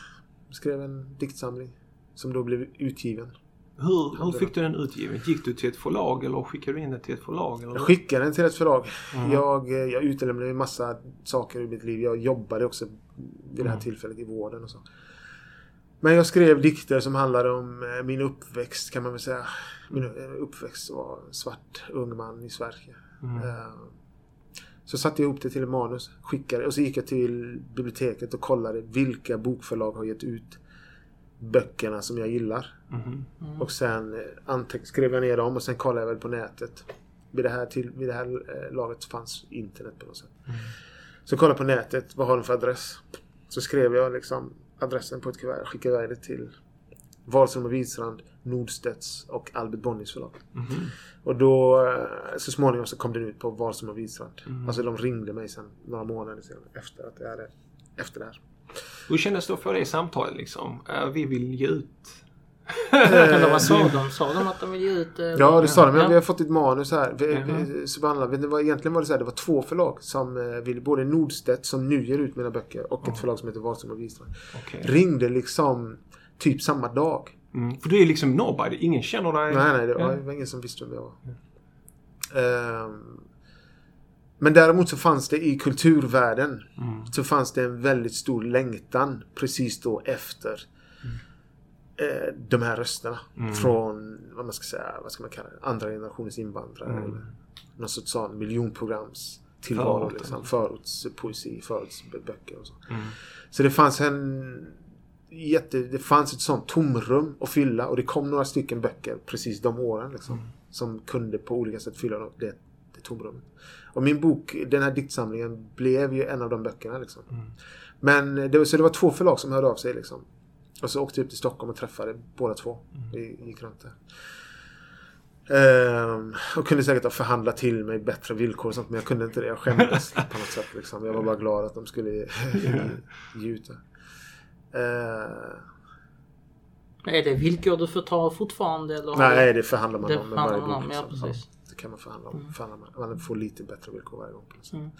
Skrev 0.50 0.82
en 0.82 1.16
diktsamling. 1.18 1.70
Som 2.14 2.32
då 2.32 2.42
blev 2.42 2.66
utgiven. 2.78 3.30
Hur, 3.80 4.24
hur 4.24 4.32
fick 4.38 4.54
du 4.54 4.60
den 4.62 4.74
utgiven? 4.74 5.20
Gick 5.26 5.44
du 5.44 5.52
till 5.52 5.68
ett 5.68 5.76
förlag 5.76 6.24
eller 6.24 6.42
skickade 6.42 6.78
du 6.78 6.84
in 6.84 6.90
den 6.90 7.00
till 7.00 7.14
ett 7.14 7.24
förlag? 7.24 7.62
Eller? 7.62 7.72
Jag 7.72 7.82
skickade 7.82 8.24
den 8.24 8.32
till 8.34 8.44
ett 8.44 8.54
förlag. 8.54 8.86
Mm. 9.14 9.32
Jag, 9.32 9.68
eh, 9.72 9.78
jag 9.78 10.02
utelämnade 10.02 10.50
en 10.50 10.56
massa 10.56 10.96
saker 11.24 11.60
i 11.60 11.66
mitt 11.66 11.84
liv. 11.84 12.00
Jag 12.00 12.16
jobbade 12.16 12.64
också 12.64 12.84
vid 12.84 13.64
det 13.64 13.68
här 13.68 13.76
Mm. 13.76 13.80
tillfället 13.80 14.18
i 14.18 14.24
vården 14.24 14.64
och 14.64 14.70
så. 14.70 14.78
Men 16.00 16.14
jag 16.14 16.26
skrev 16.26 16.60
dikter 16.62 17.00
som 17.00 17.14
handlade 17.14 17.50
om 17.50 17.82
eh, 17.82 18.04
min 18.04 18.20
uppväxt 18.20 18.90
kan 18.90 19.02
man 19.02 19.12
väl 19.12 19.20
säga. 19.20 19.44
Min 19.90 20.04
eh, 20.04 20.10
uppväxt 20.38 20.90
var 20.90 21.18
en 21.28 21.34
svart 21.34 21.82
ung 21.90 22.16
man 22.16 22.42
i 22.42 22.50
Sverige. 22.50 22.94
Mm. 23.22 23.42
Så 24.84 24.98
satte 24.98 25.22
jag 25.22 25.28
ihop 25.28 25.42
det 25.42 25.50
till 25.50 25.62
ett 25.62 25.68
manus, 25.68 26.10
skickade 26.22 26.66
och 26.66 26.74
så 26.74 26.80
gick 26.80 26.96
jag 26.96 27.06
till 27.06 27.60
biblioteket 27.74 28.34
och 28.34 28.40
kollade 28.40 28.80
vilka 28.80 29.38
bokförlag 29.38 29.92
har 29.92 30.04
gett 30.04 30.24
ut 30.24 30.58
böckerna 31.40 32.02
som 32.02 32.18
jag 32.18 32.28
gillar. 32.28 32.74
Mhm. 32.88 33.24
Mm. 33.40 33.62
Och 33.62 33.70
sen 33.70 34.14
eh, 34.46 34.64
skrev 34.82 35.14
jag 35.14 35.20
ner 35.20 35.36
dem 35.36 35.56
och 35.56 35.62
sen 35.62 35.74
kollade 35.74 36.00
jag 36.00 36.06
väl 36.06 36.16
på 36.16 36.28
nätet. 36.28 36.84
Vid 37.30 37.44
det 37.44 37.48
här, 37.48 37.66
till, 37.66 37.90
vid 37.90 38.08
det 38.08 38.14
här 38.14 38.26
eh, 38.26 38.74
laget 38.74 39.04
fanns 39.04 39.46
internet 39.50 39.94
på 39.98 40.06
något 40.06 40.16
sätt. 40.16 40.30
Mm. 40.46 40.58
Så 41.24 41.36
kollade 41.36 41.52
jag 41.52 41.58
på 41.58 41.64
nätet, 41.64 42.16
vad 42.16 42.26
har 42.26 42.36
de 42.36 42.44
för 42.44 42.54
adress? 42.54 42.98
Så 43.48 43.60
skrev 43.60 43.94
jag 43.94 44.12
liksom 44.12 44.52
adressen 44.78 45.20
på 45.20 45.28
ett 45.28 45.38
kuvert, 45.38 45.64
skickade 45.66 45.94
iväg 45.94 46.08
det 46.08 46.16
till 46.16 46.50
Wahlström 47.24 47.64
och 47.64 47.72
Widstrand, 47.72 48.22
Nordstedts 48.42 49.26
och 49.28 49.50
Albert 49.54 49.80
Bonniers 49.80 50.12
förlag. 50.12 50.36
Mhm. 50.52 50.66
Och 51.24 51.36
då 51.36 51.86
eh, 51.86 52.36
så 52.38 52.52
småningom 52.52 52.86
så 52.86 52.96
kom 52.96 53.12
den 53.12 53.24
ut 53.24 53.38
på 53.38 53.50
Wahlström 53.50 53.90
och 53.90 53.98
Widstrand. 53.98 54.42
Mm. 54.46 54.66
Alltså 54.66 54.82
de 54.82 54.96
ringde 54.96 55.32
mig 55.32 55.48
sen 55.48 55.64
några 55.86 56.04
månader 56.04 56.42
senare 56.42 56.64
efter 56.74 57.04
att 57.04 57.20
jag 57.20 57.28
hade, 57.28 57.48
efter 57.96 58.20
det 58.20 58.26
här. 58.26 58.40
Hur 59.08 59.16
kändes 59.18 59.46
det 59.46 59.52
att 59.52 59.60
få 59.60 59.72
det 59.72 59.84
samtalet 59.84 60.36
liksom? 60.36 60.80
Äh, 60.88 61.08
vi 61.10 61.24
vill 61.26 61.54
ge 61.54 61.66
ut... 61.66 61.86
Eller 62.92 63.50
vad 63.50 63.62
sa 63.62 63.88
de? 63.88 64.10
Sa 64.10 64.32
de 64.32 64.48
att 64.48 64.60
de 64.60 64.70
vill 64.72 64.80
ge 64.82 64.90
ut 64.90 65.18
eh, 65.18 65.26
Ja, 65.26 65.60
det 65.60 65.68
sa 65.68 65.86
de. 65.86 65.92
Men 65.92 66.02
Ja. 66.02 66.08
vi 66.08 66.14
har 66.14 66.20
fått 66.20 66.40
ett 66.40 66.50
manus 66.50 66.90
här. 66.92 67.14
Vi, 67.18 67.32
Jaha. 67.34 67.44
vi, 67.68 67.86
så 67.86 68.00
behandlar 68.00 68.26
vi- 68.26 68.36
det 68.36 68.46
var, 68.46 68.60
egentligen 68.60 68.92
var 68.94 69.00
det 69.00 69.06
så 69.06 69.12
här, 69.12 69.18
det 69.18 69.24
var 69.24 69.32
två 69.32 69.62
förlag 69.62 69.98
som 70.00 70.36
eh, 70.36 70.42
ville, 70.64 70.80
både 70.80 71.04
Nordstedt 71.04 71.66
som 71.66 71.88
nu 71.88 72.06
ger 72.06 72.18
ut 72.18 72.36
mina 72.36 72.50
böcker 72.50 72.92
och 72.92 73.02
Ja. 73.06 73.12
ett 73.12 73.18
förlag 73.18 73.38
som 73.38 73.48
heter 73.48 73.60
Wahlström 73.60 73.92
och 73.92 74.00
Widstrand. 74.00 74.32
Okej. 74.66 74.80
Ringde 74.84 75.28
liksom 75.28 75.96
typ 76.38 76.62
samma 76.62 76.88
dag. 76.88 77.28
Mm. 77.54 77.80
För 77.80 77.88
du 77.88 78.02
är 78.02 78.06
liksom 78.06 78.36
nobody. 78.36 78.76
Ingen 78.76 79.02
känner 79.02 79.32
dig. 79.32 79.54
Nej, 79.54 79.72
nej, 79.78 79.86
det 79.86 79.94
var, 79.94 80.16
det 80.16 80.22
var 80.22 80.32
ingen 80.32 80.46
som 80.46 80.60
visste 80.60 80.84
vem 80.84 80.94
jag 80.94 81.02
var. 81.02 81.12
Ehm, 82.34 83.19
men 84.40 84.52
däremot 84.52 84.88
så 84.88 84.96
fanns 84.96 85.28
det 85.28 85.46
i 85.46 85.58
kulturvärlden 85.58 86.62
Mm. 86.78 87.06
så 87.06 87.24
fanns 87.24 87.52
det 87.52 87.64
en 87.64 87.82
väldigt 87.82 88.14
stor 88.14 88.42
längtan 88.44 89.24
precis 89.34 89.80
då 89.80 90.02
efter 90.04 90.60
eh, 91.96 92.34
de 92.48 92.62
här 92.62 92.76
rösterna. 92.76 93.18
Mm. 93.36 93.54
Från, 93.54 94.18
vad 94.32 94.44
man 94.44 94.52
ska 94.52 94.64
säga, 94.64 94.94
vad 95.02 95.12
ska 95.12 95.22
man 95.22 95.30
kalla 95.30 95.48
det? 95.48 95.58
Andra 95.62 95.90
generationens 95.90 96.38
invandrare. 96.38 96.90
Mm. 96.92 97.04
Eller 97.04 97.26
någon 97.76 97.88
sorts 97.88 98.10
sån 98.12 98.38
miljonprograms 98.38 99.40
tillvaro. 99.60 99.98
Förort, 99.98 100.12
Liksom. 100.12 100.44
Förortspoesi, 100.44 101.60
förortsböcker 101.62 102.56
och 102.60 102.66
så. 102.66 102.74
Mm. 102.90 103.02
Så 103.50 103.62
det 103.62 103.70
fanns 103.70 104.00
en 104.00 104.66
jätte, 105.30 105.78
det 105.78 105.98
fanns 105.98 106.32
ett 106.32 106.40
sånt 106.40 106.68
tomrum 106.68 107.34
att 107.40 107.48
fylla 107.48 107.86
och 107.86 107.96
det 107.96 108.02
kom 108.02 108.30
några 108.30 108.44
stycken 108.44 108.80
böcker 108.80 109.16
precis 109.26 109.60
de 109.60 109.78
åren 109.78 110.12
liksom. 110.12 110.34
Mm. 110.38 110.48
Som 110.70 110.98
kunde 110.98 111.38
på 111.38 111.56
olika 111.56 111.80
sätt 111.80 111.96
fylla 111.96 112.18
det, 112.18 112.54
det 112.94 113.00
tomrummet. 113.02 113.42
Och 113.92 114.02
min 114.02 114.20
bok, 114.20 114.56
den 114.66 114.82
här 114.82 114.90
diktsamlingen, 114.90 115.66
blev 115.76 116.14
ju 116.14 116.24
en 116.24 116.42
av 116.42 116.50
de 116.50 116.62
böckerna 116.62 116.98
liksom. 116.98 117.22
Mm. 117.30 117.44
Men 118.00 118.34
det, 118.50 118.58
var- 118.58 118.64
så 118.64 118.76
det 118.76 118.82
var 118.82 118.90
två 118.90 119.10
förlag 119.10 119.40
som 119.40 119.52
hörde 119.52 119.66
av 119.66 119.74
sig 119.76 119.94
liksom. 119.94 120.24
Och 120.82 120.90
så 120.90 121.00
åkte 121.02 121.20
jag 121.20 121.24
upp 121.24 121.30
till 121.30 121.38
Stockholm 121.38 121.70
och 121.70 121.76
träffade 121.76 122.14
båda 122.36 122.54
två. 122.54 122.78
Mm. 122.94 123.10
Vi 123.12 123.46
gick 123.46 123.62
runt 123.62 123.80
där. 123.80 123.92
Ehm, 125.56 126.34
och 126.56 126.66
kunde 126.66 126.84
säkert 126.84 127.02
ha 127.02 127.10
förhandlat 127.10 127.56
till 127.56 127.84
mig 127.84 127.98
bättre 127.98 128.34
villkor 128.34 128.68
och 128.68 128.74
sånt 128.74 128.90
men 128.90 128.94
jag 128.98 129.04
kunde 129.04 129.24
inte 129.24 129.40
det. 129.40 129.46
Jag 129.46 129.58
skämdes 129.58 130.12
på 130.30 130.38
något 130.38 130.46
sätt 130.48 130.66
liksom. 130.74 131.06
Jag 131.06 131.12
var 131.12 131.22
bara 131.22 131.36
glad 131.36 131.64
att 131.64 131.74
de 131.74 131.86
skulle 131.86 132.10
ge 132.10 132.26
ut 133.48 133.68
det. 133.68 133.76
Ehm, 134.78 135.56
Är 137.14 137.24
det 137.24 137.34
villkor 137.34 137.76
du 137.76 137.86
får 137.86 138.02
ta 138.02 138.30
fortfarande? 138.30 138.94
Eller 138.94 139.16
nej, 139.16 139.52
det 139.52 139.62
förhandlar 139.62 140.00
man 140.00 140.10
det 140.10 140.16
om 140.18 140.28
med 140.28 140.36
förhandlar 140.36 140.58
varje 140.60 140.72
man 140.72 140.82
bok. 140.82 140.90
om, 140.90 140.96
ja, 140.96 141.06
liksom. 141.10 141.28
precis. 141.28 141.48
Kan 141.80 141.90
man 141.90 142.00
förhandla 142.00 142.30
om. 142.30 142.40
Mm. 142.40 142.52
Förhandlar 142.52 142.78
man. 142.78 143.08
man 143.08 143.18
får 143.18 143.36
lite 143.36 143.64
bättre 143.64 143.92
villkor 143.92 144.18
varje 144.18 144.32
gång. 144.32 144.46
Mm. 144.72 144.90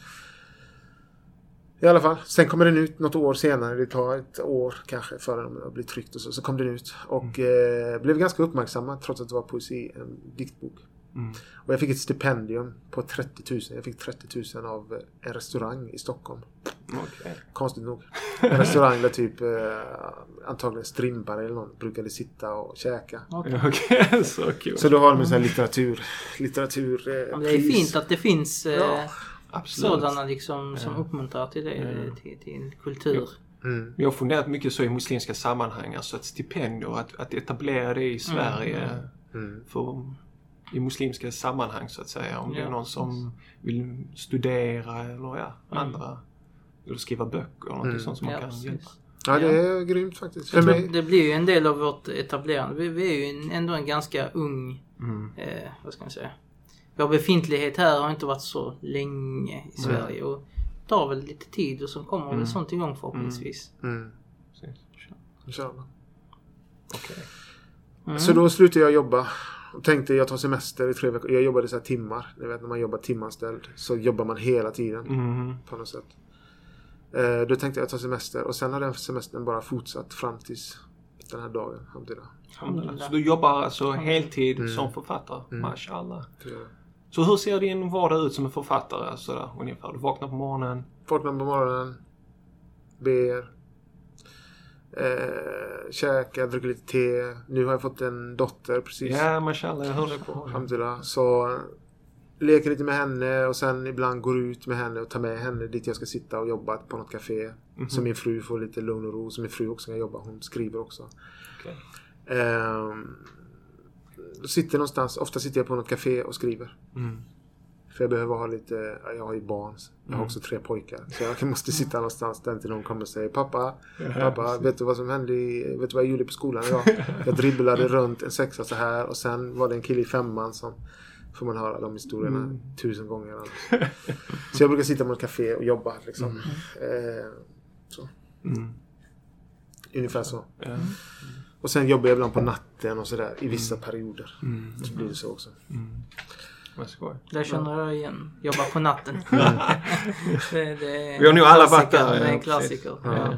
I 1.81 1.87
alla 1.87 2.01
fall. 2.01 2.17
Sen 2.27 2.49
kommer 2.49 2.65
den 2.65 2.77
ut 2.77 2.99
något 2.99 3.17
år 3.17 3.35
senare. 3.35 3.75
Det 3.75 3.87
tar 3.87 4.17
ett 4.17 4.41
år 4.41 4.75
kanske 4.87 5.19
före 5.19 5.43
den 5.43 5.73
blir 5.73 5.85
tryckt 5.85 6.15
och 6.15 6.21
så. 6.21 6.33
Så 6.33 6.43
kom 6.43 6.57
den 6.57 6.69
ut. 6.69 6.95
Och 7.07 7.39
eh, 7.39 8.03
blev 8.03 8.19
ganska 8.19 8.43
uppmärksammad 8.43 9.01
trots 9.01 9.21
att 9.21 9.29
det 9.29 9.35
var 9.35 9.43
poesi. 9.43 9.93
En 9.95 10.21
diktbok. 10.37 10.75
Mm. 11.14 11.33
Och 11.55 11.73
jag 11.73 11.81
fick 11.81 11.90
ett 11.90 11.99
stipendium 11.99 12.75
på 12.90 13.02
30 13.02 13.55
000. 13.55 13.61
Jag 13.75 13.85
fick 13.85 13.99
30 13.99 14.43
000 14.55 14.67
av 14.67 14.93
eh, 14.93 15.29
en 15.29 15.33
restaurang 15.35 15.90
i 15.90 15.99
Stockholm. 15.99 16.40
Okej. 16.93 17.35
Konstigt 17.52 17.85
nog. 17.85 18.02
En 18.43 18.59
restaurang 18.59 19.02
där 19.02 19.09
typ 19.09 19.40
eh, 19.40 19.49
antagligen 20.47 20.85
strimpare 20.85 21.45
eller 21.45 21.55
någon 21.55 21.75
brukade 21.79 22.11
sitta 22.11 22.52
och 22.55 22.76
käka. 22.76 23.21
Okej. 23.31 23.61
Okej, 23.67 24.25
så 24.25 24.52
kul. 24.52 24.79
Så 24.79 24.88
då 24.88 24.99
har 24.99 25.11
de 25.11 25.21
en 25.21 25.26
sån 25.26 25.33
här 25.37 25.43
litteratur... 25.43 26.02
litteratur 26.38 27.09
eh, 27.09 27.14
Ja, 27.14 27.37
det 27.37 27.50
är 27.55 27.59
fint 27.59 27.97
att 27.97 28.09
det 28.09 28.17
finns 28.17 28.67
eh, 28.67 28.73
Ja, 28.73 29.09
Absolut. 29.50 30.00
sådana 30.00 30.25
liksom 30.25 30.76
som 30.76 30.93
Ja. 30.93 30.99
uppmuntrar 31.00 31.47
till 31.47 31.64
det. 31.64 31.75
Ja. 31.75 32.14
Till, 32.23 32.38
till 32.38 32.73
kultur. 32.83 33.29
Mm. 33.64 33.95
Jag 33.97 34.07
har 34.07 34.12
funderat 34.12 34.47
mycket 34.49 34.73
så 34.73 34.83
i 34.83 34.88
muslimska 34.88 35.35
sammanhang. 35.35 35.95
Alltså 35.95 36.17
att 36.17 36.25
stipendier, 36.25 36.99
att, 36.99 37.17
att 37.17 37.35
etablera 37.35 37.95
det 37.95 38.12
i 38.12 38.19
Sverige. 38.19 38.88
Mm. 39.35 39.64
För, 39.69 40.07
I 40.73 40.81
muslimska 40.81 41.33
sammanhang 41.33 41.89
så 41.89 42.00
att 42.03 42.09
säga. 42.09 42.39
Om 42.41 42.53
det 42.53 42.59
Ja, 42.61 42.67
är 42.67 42.71
någon 42.71 42.87
som 42.87 43.33
vill 43.62 44.05
studera 44.15 45.03
eller 45.03 45.37
ja, 45.37 45.53
andra. 45.71 46.19
Eller 46.87 46.97
skriva 46.97 47.27
böcker 47.27 47.67
eller 47.67 47.77
något 47.77 47.87
Mm. 47.87 47.99
sånt 48.00 48.19
som 48.19 48.25
man 48.25 48.35
Ja, 48.35 48.41
kan 48.41 48.50
precis. 48.50 48.65
hjälpa. 48.65 48.91
Ja, 49.27 49.39
det 49.39 49.53
Ja. 49.53 49.79
är 49.81 49.85
grymt 49.85 50.19
faktiskt. 50.19 50.50
För 50.50 50.62
mig. 50.62 50.89
Det 50.89 51.03
blir 51.03 51.23
ju 51.23 51.33
en 51.33 51.47
del 51.47 51.67
av 51.67 51.79
vårt 51.79 52.09
etablerande. 52.09 52.75
Vi, 52.75 52.89
vi 52.89 53.12
är 53.15 53.19
ju 53.33 53.41
en- 53.43 53.50
ändå 53.50 53.75
en 53.75 53.87
ganska 53.87 54.29
ung, 54.29 54.85
Mm. 55.00 55.33
eh, 55.37 55.69
vad 55.85 55.93
ska 55.93 56.03
man 56.05 56.11
säga. 56.11 56.31
Vår 56.97 57.09
befintlighet 57.09 57.77
här 57.77 58.00
har 58.00 58.11
inte 58.11 58.27
varit 58.27 58.41
så 58.43 58.75
länge 58.81 59.65
i 59.75 59.81
Sverige 59.81 60.23
och 60.23 60.45
det 60.83 60.89
tar 60.89 61.09
väl 61.09 61.21
lite 61.21 61.47
tid 61.50 61.83
och 61.83 61.89
så 61.91 62.05
kommer 62.05 62.27
Mm. 62.27 62.39
väl 62.39 62.47
sånt 62.47 62.73
igång 62.73 62.97
förhoppningsvis. 62.97 63.71
Mm. 63.83 64.11
Precis. 64.53 64.79
Inshallah. 65.47 65.85
Okej. 66.95 67.17
Mm. 68.07 68.19
Så 68.19 68.33
då 68.33 68.50
slutade 68.50 68.81
jag 68.85 68.93
jobba. 68.93 69.27
Och 69.75 69.85
tänkte 69.85 70.15
jag 70.15 70.29
tar 70.29 70.37
semester 70.37 70.91
i 70.91 70.95
tre 70.95 71.11
veckor. 71.11 71.31
Jag 71.31 71.43
jobbade 71.43 71.69
så 71.69 71.77
här 71.77 71.83
timmar. 71.83 72.27
Ni 72.41 72.47
vet 72.47 72.61
när 72.61 72.69
man 72.69 72.81
jobbar 72.81 72.99
timanställd. 72.99 73.69
Så 73.77 73.97
jobbar 73.97 74.25
man 74.25 74.37
hela 74.37 74.71
tiden. 74.71 75.07
Mm. 75.07 75.55
På 75.69 75.77
något 75.77 75.89
sätt. 75.89 76.05
Eh, 77.12 77.41
då 77.49 77.57
tänkte 77.57 77.81
jag 77.81 77.89
ta 77.89 77.99
semester. 77.99 78.43
Och 78.43 78.57
sen 78.57 78.73
har 78.73 78.81
den 78.81 78.95
semestern 78.95 79.45
bara 79.45 79.61
fortsatt 79.61 80.15
fram 80.15 80.39
tills 80.39 80.79
den 81.31 81.41
här 81.41 81.49
dagen. 81.49 81.87
Alhamdulillah. 81.89 82.27
Alhamdulillah. 82.59 83.07
Så 83.07 83.12
du 83.12 83.25
jobbar 83.25 83.62
alltså 83.62 83.91
heltid 83.91 84.71
som 84.71 84.93
författare? 84.93 85.57
Mashallah. 85.57 86.25
Gör 86.45 86.53
jag. 86.53 86.69
Så 87.11 87.23
hur 87.23 87.37
ser 87.37 87.61
din 87.61 87.91
vardag 87.91 88.27
ut 88.27 88.33
som 88.33 88.45
en 88.45 88.50
författare? 88.50 89.09
Alltså 89.11 89.33
där, 89.33 89.50
ungefär? 89.61 89.93
Du 89.93 89.99
vaknar 89.99 90.29
på 90.29 90.35
morgonen. 90.35 90.85
Vaknar 91.09 91.31
på 91.31 91.45
morgonen. 91.45 91.95
Ber. 92.99 93.60
Eh, 94.93 95.91
käkar, 95.91 96.47
dricker 96.47 96.69
lite 96.69 96.87
te. 96.87 97.35
Nu 97.49 97.65
har 97.65 97.73
jag 97.73 97.83
fått 97.83 98.01
en 98.01 98.37
dotter 98.37 98.81
precis. 98.81 99.17
Ja, 99.17 99.41
mashallah. 99.41 99.87
Jag 99.87 99.95
hörde 99.95 100.19
på. 100.19 100.33
Alhamdulillah. 100.33 101.01
Så 101.01 101.49
eh, 101.49 101.59
leker 102.39 102.71
lite 102.71 102.85
med 102.85 102.95
henne 102.95 103.47
och 103.47 103.57
sen 103.57 103.87
ibland 103.87 104.21
går 104.21 104.39
ut 104.39 104.67
med 104.67 104.77
henne 104.77 105.01
och 105.01 105.11
tar 105.11 105.21
med 105.21 105.39
henne 105.39 105.67
dit 105.67 105.87
jag 105.87 105.97
ska 105.97 106.07
sitta 106.07 106.39
och 106.39 106.49
jobba 106.49 106.77
på 106.77 106.97
något 106.97 107.11
café. 107.11 107.51
Så 107.89 108.03
min 108.03 108.15
fru 108.15 108.41
får 108.41 108.61
lite 108.61 108.81
lugn 108.81 109.07
och 109.07 109.13
ro. 109.13 109.31
Så 109.31 109.41
min 109.41 109.51
fru 109.51 109.69
också 109.69 109.91
kan 109.91 109.99
jobba. 109.99 110.19
Hon 110.19 110.43
skriver 110.43 110.81
också. 110.81 111.09
Ehm, 112.27 113.17
då 114.43 114.49
sitter 114.49 114.79
någonstans. 114.79 115.17
Ofta 115.17 115.41
sitter 115.41 115.61
jag 115.61 115.67
på 115.67 115.75
något 115.75 115.89
café 115.89 116.23
och 116.23 116.35
skriver. 116.35 116.77
Mm. 116.97 117.23
För 118.00 118.04
jag 118.04 118.11
behöver 118.11 118.35
ha 118.35 118.47
lite, 118.47 118.99
ja, 119.04 119.12
jag 119.12 119.26
har 119.26 119.35
ju 119.35 119.40
barn. 119.40 119.75
Jag 120.07 120.16
har 120.16 120.25
också 120.25 120.40
tre 120.40 120.59
pojkar. 120.59 121.00
Så 121.09 121.25
jag 121.25 121.49
måste 121.49 121.73
sitta 121.73 121.99
någonstans 121.99 122.42
där 122.42 122.59
till 122.59 122.71
någon 122.71 122.83
kommer 122.83 123.00
och 123.00 123.09
säger 123.09 123.28
Pappa, 123.28 123.75
pappa, 124.14 124.59
vet 124.59 124.78
du 124.78 124.85
vad 124.85 124.97
som 124.97 125.11
hände 125.11 125.33
i, 125.33 125.76
vet 125.80 125.90
du 125.90 125.95
vad 125.95 126.04
jag 126.04 126.11
gjorde 126.11 126.25
på 126.25 126.33
skolan 126.33 126.64
idag? 126.64 126.83
Jag 127.26 127.37
dribblade 127.37 127.88
runt 127.88 128.23
en 128.23 128.30
sexa 128.30 128.64
så 128.64 128.75
här 128.75 129.07
och 129.07 129.16
sen 129.16 129.59
var 129.59 129.69
det 129.69 129.75
en 129.75 129.83
kille 129.83 130.00
i 130.00 130.04
femman 130.04 130.54
som 130.54 130.75
Får 131.35 131.47
man 131.47 131.57
höra 131.57 131.80
de 131.80 131.92
historierna 131.92 132.59
tusen 132.76 133.07
gånger. 133.07 133.37
Så 134.52 134.62
jag 134.62 134.71
brukar 134.71 134.85
sitta 134.85 135.04
på 135.04 135.12
ett 135.12 135.21
café 135.21 135.54
och 135.54 135.64
jobba 135.64 135.95
liksom. 136.07 136.38
Eh, 136.80 137.30
så. 137.88 138.09
Mm. 138.45 138.75
Ungefär 139.95 140.23
så. 140.23 140.45
Och 141.61 141.71
sen 141.71 141.88
jobbar 141.88 142.09
jag 142.09 142.14
ibland 142.14 142.33
på 142.33 142.40
natten 142.40 142.99
och 142.99 143.09
sådär 143.09 143.35
i 143.40 143.49
vissa 143.49 143.76
perioder. 143.76 144.38
Mm. 144.42 144.85
Så 144.85 144.95
blir 144.95 145.09
det 145.09 145.14
så 145.14 145.33
också. 145.33 145.50
Vad 146.81 146.89
skoj. 146.89 147.15
Där 147.31 147.45
känner 147.45 147.79
jag 147.79 147.95
igen. 147.95 148.33
Jobbar 148.43 148.73
på 148.73 148.81
natten. 148.81 149.17
det, 150.51 150.75
det 150.75 151.15
är 151.15 151.21
Vi 151.21 151.27
har 151.27 151.33
nog 151.33 151.45
alla 151.45 151.67
varit 151.67 151.91
där, 151.91 152.11
Det 152.11 152.17
är 152.17 152.21
ja, 152.21 152.27
en 152.27 152.41
klassiker. 152.41 152.97
Ja. 153.05 153.35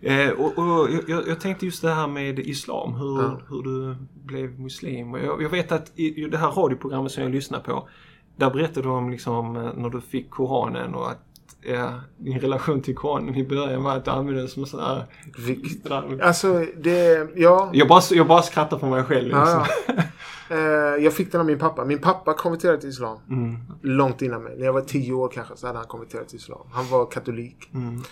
Eh, 0.00 0.30
och, 0.30 0.58
och 0.58 0.88
jag, 1.08 1.28
jag 1.28 1.40
tänkte 1.40 1.66
just 1.66 1.82
det 1.82 1.90
här 1.90 2.06
med 2.06 2.38
islam, 2.38 2.94
hur, 2.94 3.22
Ja. 3.22 3.40
hur 3.48 3.62
du 3.62 3.96
blev 4.24 4.60
muslim. 4.60 5.14
Jag, 5.14 5.42
jag 5.42 5.50
vet 5.50 5.72
att 5.72 5.92
i, 5.94 6.24
i 6.24 6.28
det 6.28 6.38
här 6.38 6.50
radioprogrammet 6.50 7.12
som 7.12 7.22
jag 7.22 7.32
lyssnar 7.32 7.60
på, 7.60 7.88
där 8.36 8.50
berättade 8.50 8.88
du 8.88 8.88
om 8.88 9.10
liksom, 9.10 9.56
eh, 9.56 9.72
när 9.74 9.90
du 9.90 10.00
fick 10.00 10.30
Koranen 10.30 10.94
och 10.94 11.10
att 11.10 11.31
ja, 11.62 12.00
din 12.16 12.40
relation 12.40 12.82
till 12.82 12.94
Koranen 12.94 13.34
i 13.34 13.44
början 13.48 13.82
var 13.82 13.96
att 13.96 14.04
du 14.04 14.10
använde 14.10 14.40
den 14.40 14.48
som 14.48 14.66
sån 14.66 14.80
här... 14.80 15.04
Alltså, 16.22 16.66
det... 16.76 17.28
Ja. 17.34 17.70
Jag 17.72 17.88
bara, 17.88 18.02
jag 18.10 18.26
bara 18.26 18.42
skrattar 18.42 18.78
för 18.78 18.86
mig 18.86 19.04
själv. 19.04 19.26
Liksom. 19.26 19.42
ja, 19.46 19.66
ja. 19.86 20.02
Eh, 20.50 21.04
jag 21.04 21.12
fick 21.12 21.32
den 21.32 21.40
av 21.40 21.46
min 21.46 21.58
pappa. 21.58 21.84
Min 21.84 21.98
pappa 21.98 22.34
konverterade 22.34 22.78
till 22.80 22.88
islam. 22.88 23.18
Mm, 23.30 23.56
Långt 23.82 24.22
innan 24.22 24.42
mig. 24.42 24.56
När 24.58 24.64
jag 24.66 24.72
var 24.72 24.80
tio 24.80 25.12
år 25.12 25.28
kanske 25.28 25.56
så 25.56 25.66
hade 25.66 25.78
han 25.78 25.86
konverterat 25.88 26.28
till 26.28 26.36
islam. 26.36 26.66
Han 26.72 26.88
var 26.88 27.06
katolik. 27.06 27.70
mm, 27.74 28.02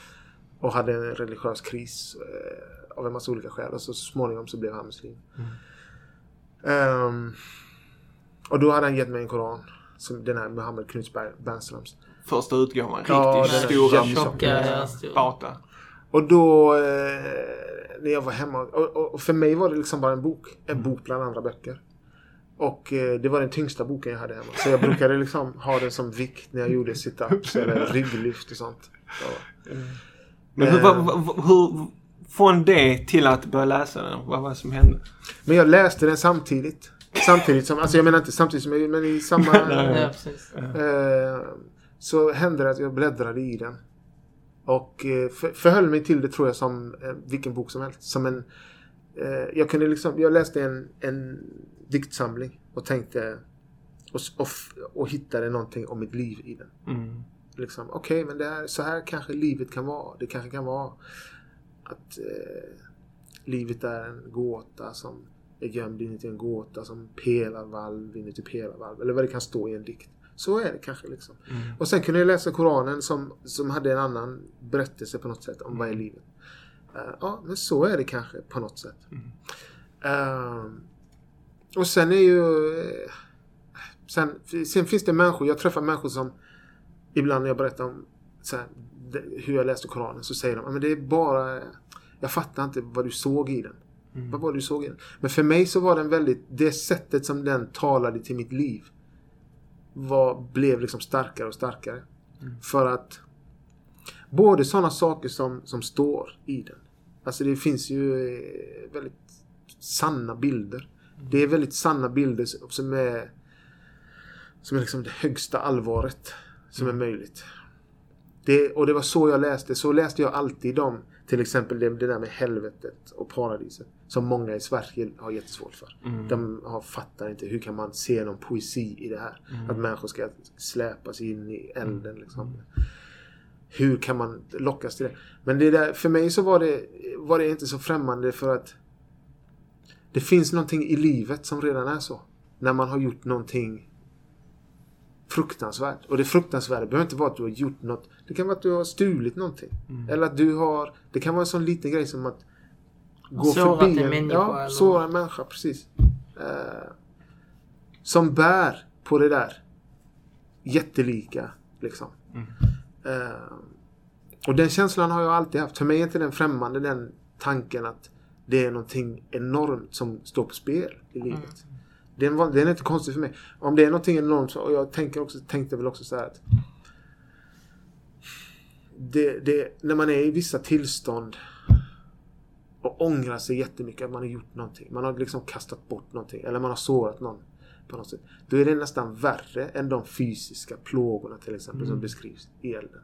Och 0.60 0.72
hade 0.72 0.92
en 0.94 1.14
religiös 1.14 1.60
kris. 1.60 2.16
Eh, 2.20 2.98
av 2.98 3.06
en 3.06 3.12
massa 3.12 3.32
olika 3.32 3.48
skäl. 3.50 3.72
Och 3.72 3.80
så 3.80 3.92
småningom 3.94 4.46
så 4.48 4.56
blev 4.58 4.72
han 4.72 4.86
muslim. 4.86 5.16
Ehm, 6.66 7.32
och 8.50 8.60
då 8.60 8.70
hade 8.70 8.86
han 8.86 8.96
gett 8.96 9.08
mig 9.08 9.22
en 9.22 9.28
koran. 9.28 9.58
Som 9.98 10.24
den 10.24 10.36
här 10.36 10.48
Muhammed 10.48 10.88
Knutsberg 10.90 11.30
Bernströms. 11.38 11.96
Första 12.30 12.56
utgåvan. 12.56 12.96
Riktigt 12.98 13.08
Ja, 13.16 13.44
stora. 13.48 14.04
Tjocka, 14.04 14.66
ja. 14.66 14.86
Bata. 15.14 15.56
Och 16.10 16.28
då 16.28 16.74
eh, 16.74 16.80
när 18.02 18.10
jag 18.10 18.22
var 18.22 18.32
hemma. 18.32 18.58
Och, 18.60 19.14
och, 19.14 19.20
för 19.20 19.32
mig 19.32 19.54
var 19.54 19.68
det 19.70 19.76
liksom 19.76 20.00
bara 20.00 20.12
en 20.12 20.22
bok. 20.22 20.46
En 20.66 20.82
bok 20.82 21.04
bland 21.04 21.22
andra 21.22 21.40
böcker. 21.42 21.80
Och 22.58 22.92
eh, 22.92 23.20
det 23.20 23.28
var 23.28 23.40
den 23.40 23.50
tyngsta 23.50 23.84
boken 23.84 24.12
jag 24.12 24.18
hade 24.18 24.34
hemma. 24.34 24.46
Så 24.56 24.68
jag 24.70 24.80
brukade 24.80 25.18
liksom 25.18 25.52
ha 25.52 25.78
den 25.78 25.90
som 25.90 26.10
vikt 26.10 26.48
när 26.52 26.60
jag 26.60 26.70
gjorde 26.70 26.92
sit-ups 26.92 27.56
eller 27.58 27.86
rygglyft 27.92 28.50
och 28.50 28.56
sånt. 28.56 28.90
Så. 29.20 29.70
Men 30.54 30.68
hur, 30.68 30.78
Eh. 30.78 30.82
vad- 30.84 30.96
vad- 31.26 31.44
hur, 31.46 31.86
från 32.28 32.64
det 32.64 33.06
till 33.08 33.26
att 33.26 33.44
börja 33.44 33.64
läsa 33.64 34.02
den, 34.02 34.26
vad 34.26 34.42
var 34.42 34.48
det 34.50 34.56
som 34.56 34.72
hände? 34.72 34.98
Men 35.44 35.56
jag 35.56 35.68
läste 35.68 36.06
den 36.06 36.16
samtidigt. 36.16 36.90
Samtidigt 37.26 37.66
som, 37.66 37.78
alltså 37.78 37.96
jag 37.96 38.04
menar 38.04 38.18
inte 38.18 38.32
samtidigt 38.32 38.62
som, 38.62 38.90
men 38.90 39.04
i 39.04 39.20
samma... 39.20 39.44
Ja, 40.00 40.08
precis. 40.12 40.52
eh, 40.54 41.38
så 42.00 42.32
hände 42.32 42.64
det 42.64 42.70
att 42.70 42.78
jag 42.78 42.94
bläddrade 42.94 43.40
i 43.40 43.56
den. 43.56 43.74
Och 44.64 45.06
eh, 45.06 45.28
för, 45.28 45.52
förhöll 45.52 45.90
mig 45.90 46.04
till 46.04 46.20
det 46.20 46.28
tror 46.28 46.48
jag 46.48 46.56
som 46.56 46.94
eh, 46.94 47.12
vilken 47.26 47.54
bok 47.54 47.70
som 47.70 47.82
helst. 47.82 48.02
Som 48.02 48.26
en... 48.26 48.44
Eh, 49.14 49.58
jag 49.58 49.70
kunde 49.70 49.88
liksom, 49.88 50.20
jag 50.20 50.32
läste 50.32 50.62
en, 50.62 50.88
en 51.00 51.40
diktsamling 51.88 52.60
och 52.74 52.84
tänkte 52.84 53.38
och, 54.12 54.20
och, 54.36 54.48
och 54.94 55.08
hittade 55.08 55.50
någonting 55.50 55.86
om 55.86 56.00
mitt 56.00 56.14
liv 56.14 56.38
i 56.44 56.54
den. 56.54 56.96
Mm. 56.96 57.22
Liksom, 57.56 57.90
Okej, 57.90 58.24
men 58.24 58.38
det 58.38 58.44
här, 58.44 58.66
så 58.66 58.82
här 58.82 59.06
kanske 59.06 59.32
livet 59.32 59.70
kan 59.70 59.86
vara. 59.86 60.16
Det 60.18 60.26
kanske 60.26 60.50
kan 60.50 60.64
vara 60.64 60.92
att 61.84 62.18
eh, 62.18 62.70
livet 63.44 63.84
är 63.84 64.04
en 64.04 64.32
gåta 64.32 64.94
som 64.94 65.26
är 65.60 65.68
gömd 65.68 66.02
inuti 66.02 66.28
en 66.28 66.38
gåta 66.38 66.84
som 66.84 67.08
pelarvalv 67.24 68.16
inuti 68.16 68.42
pelarvalv. 68.42 69.00
Eller 69.00 69.12
vad 69.12 69.24
det 69.24 69.28
kan 69.28 69.40
stå 69.40 69.68
i 69.68 69.74
en 69.74 69.84
dikt. 69.84 70.10
Så 70.40 70.58
är 70.58 70.72
det 70.72 70.78
kanske 70.78 71.08
liksom. 71.08 71.36
Mm. 71.50 71.62
Och 71.78 71.88
sen 71.88 72.02
kunde 72.02 72.18
jag 72.20 72.26
läsa 72.26 72.50
Koranen 72.50 73.02
som, 73.02 73.32
som 73.44 73.70
hade 73.70 73.92
en 73.92 73.98
annan 73.98 74.42
berättelse 74.60 75.18
på 75.18 75.28
något 75.28 75.44
sätt 75.44 75.62
om 75.62 75.78
vad 75.78 75.88
är 75.88 75.94
livet. 75.94 76.22
Eh, 76.94 77.14
ja, 77.20 77.42
men 77.46 77.56
så 77.56 77.84
är 77.84 77.96
det 77.96 78.04
kanske 78.04 78.38
på 78.40 78.60
något 78.60 78.78
sätt. 78.78 78.96
Ehm, 80.04 80.80
och 81.76 81.86
sen 81.86 82.12
är 82.12 82.16
ju... 82.16 82.42
sen, 84.10 84.40
sen 84.66 84.86
finns 84.86 85.04
det 85.04 85.12
människor, 85.12 85.48
jag 85.48 85.58
träffar 85.58 85.82
människor 85.82 86.08
som 86.08 86.32
ibland 87.14 87.42
när 87.42 87.48
jag 87.48 87.56
berättar 87.56 87.84
om 87.84 88.06
här, 88.52 88.66
hur 89.44 89.54
jag 89.54 89.66
läste 89.66 89.88
Koranen 89.88 90.24
så 90.24 90.34
säger 90.34 90.56
de 90.56 90.64
"Ja, 90.64 90.70
men 90.70 90.80
det 90.80 90.92
är 90.92 90.96
bara... 90.96 91.60
Jag 92.20 92.30
fattar 92.30 92.64
inte 92.64 92.80
vad 92.80 93.04
du 93.04 93.10
såg 93.10 93.50
i 93.50 93.62
den. 93.62 93.76
Vad 94.30 94.40
var 94.40 94.52
det 94.52 94.58
du 94.58 94.62
såg 94.62 94.84
i 94.84 94.88
den? 94.88 94.98
Men 95.20 95.30
för 95.30 95.42
mig 95.42 95.66
så 95.66 95.80
var 95.80 95.96
den 95.96 96.08
väldigt... 96.08 96.44
Det 96.50 96.72
sättet 96.72 97.26
som 97.26 97.44
den 97.44 97.66
talade 97.72 98.20
till 98.20 98.36
mitt 98.36 98.52
liv 98.52 98.84
var, 99.92 100.46
blev 100.52 100.80
liksom 100.80 101.00
starkare 101.00 101.48
och 101.48 101.54
starkare. 101.54 102.02
För 102.62 102.86
att 102.86 103.20
både 104.30 104.64
sådana 104.64 104.90
saker 104.90 105.28
som, 105.28 105.60
som 105.64 105.82
står 105.82 106.38
i 106.46 106.62
den. 106.62 106.78
Alltså 107.24 107.44
det 107.44 107.56
finns 107.56 107.90
ju 107.90 108.28
eh, 108.36 108.92
väldigt 108.92 109.12
sanna 109.80 110.34
bilder. 110.34 110.88
Det 111.30 111.42
är 111.42 111.46
väldigt 111.46 111.74
sanna 111.74 112.08
bilder 112.08 112.44
som 112.68 112.92
är 112.92 113.32
som 114.62 114.76
är 114.76 114.80
liksom 114.80 115.02
det 115.02 115.10
högsta 115.10 115.58
allvaret 115.58 116.34
som 116.70 116.88
är 116.88 116.92
möjligt. 116.92 117.44
Det, 118.44 118.70
och 118.70 118.86
det 118.86 118.92
var 118.92 119.02
så 119.02 119.28
jag 119.28 119.40
läste. 119.40 119.74
Så 119.74 119.92
läste 119.92 120.22
jag 120.22 120.34
alltid 120.34 120.78
om 120.78 120.98
till 121.30 121.40
exempel 121.40 121.78
det, 121.78 121.90
det 121.90 122.06
där 122.06 122.18
med 122.18 122.28
helvetet 122.28 123.10
och 123.10 123.28
paradiset. 123.28 123.86
Som 124.08 124.24
många 124.26 124.54
i 124.54 124.60
Sverige 124.60 125.10
har 125.16 125.30
jättesvårt 125.30 125.74
för. 125.74 125.96
De 126.28 126.62
har, 126.64 126.80
fattar 126.80 127.30
inte 127.30 127.46
hur 127.46 127.58
kan 127.58 127.74
man 127.74 127.92
se 127.92 128.24
någon 128.24 128.38
poesi 128.38 128.96
i 128.98 129.08
det 129.08 129.18
här. 129.18 129.40
Att 129.68 129.78
människor 129.78 130.08
ska 130.08 130.28
släpas 130.56 131.20
in 131.20 131.50
i 131.50 131.72
elden 131.74 132.16
liksom. 132.16 132.62
Hur 133.68 133.96
kan 133.96 134.16
man 134.16 134.42
lockas 134.50 134.96
till 134.96 135.06
det? 135.06 135.16
Men 135.44 135.58
det 135.58 135.70
där, 135.70 135.92
för 135.92 136.08
mig 136.08 136.30
så 136.30 136.42
var 136.42 136.58
det, 136.58 136.86
var 137.18 137.38
det 137.38 137.48
inte 137.48 137.66
så 137.66 137.78
främmande 137.78 138.32
för 138.32 138.56
att 138.56 138.74
det 140.12 140.20
finns 140.20 140.52
någonting 140.52 140.82
i 140.82 140.96
livet 140.96 141.46
som 141.46 141.62
redan 141.62 141.88
är 141.88 142.00
så. 142.00 142.20
När 142.58 142.72
man 142.72 142.88
har 142.88 142.98
gjort 142.98 143.24
någonting 143.24 143.89
fruktansvärt. 145.30 146.06
Och 146.08 146.16
det 146.16 146.24
fruktansvärda 146.24 146.86
behöver 146.86 147.02
inte 147.04 147.16
vara 147.16 147.30
att 147.30 147.36
du 147.36 147.42
har 147.42 147.50
gjort 147.50 147.82
något. 147.82 148.08
Det 148.28 148.34
kan 148.34 148.46
vara 148.46 148.56
att 148.56 148.62
du 148.62 148.70
har 148.72 148.84
stulit 148.84 149.36
någonting. 149.36 149.70
Eller 150.10 150.26
att 150.26 150.36
du 150.36 150.54
har... 150.54 150.94
Det 151.12 151.20
kan 151.20 151.34
vara 151.34 151.42
en 151.42 151.46
sån 151.46 151.64
liten 151.64 151.90
grej 151.90 152.06
som 152.06 152.26
att 152.26 152.44
gå 153.30 153.44
Sårat 153.44 153.78
förbi 153.80 154.02
en 154.02 154.10
människa 154.10 154.34
Ja, 154.34 154.58
eller- 154.60 154.68
såra 154.68 155.04
en 155.04 155.12
människa. 155.12 155.44
Precis. 155.44 155.86
Eh, 156.40 156.90
som 158.02 158.34
bär 158.34 158.84
på 159.04 159.18
det 159.18 159.28
där 159.28 159.62
jättelika. 160.62 161.50
Liksom. 161.80 162.06
Eh, 163.04 163.30
Och 164.46 164.54
den 164.54 164.68
känslan 164.68 165.10
har 165.10 165.22
jag 165.22 165.32
alltid 165.32 165.60
haft. 165.60 165.78
För 165.78 165.84
mig 165.84 165.98
är 166.00 166.02
inte 166.04 166.18
den 166.18 166.32
främmande 166.32 166.80
den 166.80 167.12
tanken 167.38 167.86
att 167.86 168.10
det 168.46 168.64
är 168.66 168.70
någonting 168.70 169.24
enormt 169.30 169.94
som 169.94 170.20
står 170.24 170.44
på 170.44 170.54
spel 170.54 170.92
i 171.12 171.20
livet. 171.20 171.64
Den, 172.20 172.36
var, 172.36 172.50
den 172.50 172.66
är 172.66 172.70
inte 172.70 172.82
konstig 172.82 173.14
för 173.14 173.20
mig. 173.20 173.32
Om 173.58 173.76
det 173.76 173.84
är 173.84 173.86
någonting 173.86 174.18
enormt 174.18 174.56
och 174.56 174.72
jag 174.72 174.92
tänker 174.92 175.20
också, 175.20 175.38
tänkte 175.46 175.76
väl 175.76 175.86
också 175.86 176.04
så 176.04 176.16
här 176.16 176.26
att 176.26 176.40
det, 178.98 179.38
det, 179.38 179.82
när 179.82 179.94
man 179.94 180.10
är 180.10 180.18
i 180.18 180.30
vissa 180.30 180.58
tillstånd 180.58 181.36
och 182.82 183.00
ångrar 183.00 183.38
sig 183.38 183.58
jättemycket 183.58 184.04
att 184.04 184.10
man 184.10 184.22
har 184.22 184.28
gjort 184.28 184.54
någonting. 184.54 184.88
Man 184.90 185.04
har 185.04 185.18
liksom 185.18 185.40
kastat 185.40 185.88
bort 185.88 186.12
någonting 186.12 186.40
eller 186.40 186.60
man 186.60 186.70
har 186.70 186.76
sårat 186.76 187.20
någon 187.20 187.38
på 187.88 187.96
något 187.96 188.10
sätt. 188.10 188.20
Då 188.48 188.56
är 188.56 188.64
det 188.64 188.74
nästan 188.74 189.14
värre 189.14 189.64
än 189.64 189.88
de 189.88 190.04
fysiska 190.04 190.76
plågorna 190.84 191.36
till 191.38 191.54
exempel 191.54 191.86
som 191.86 192.00
beskrivs 192.00 192.48
i 192.60 192.72
elden. 192.72 193.00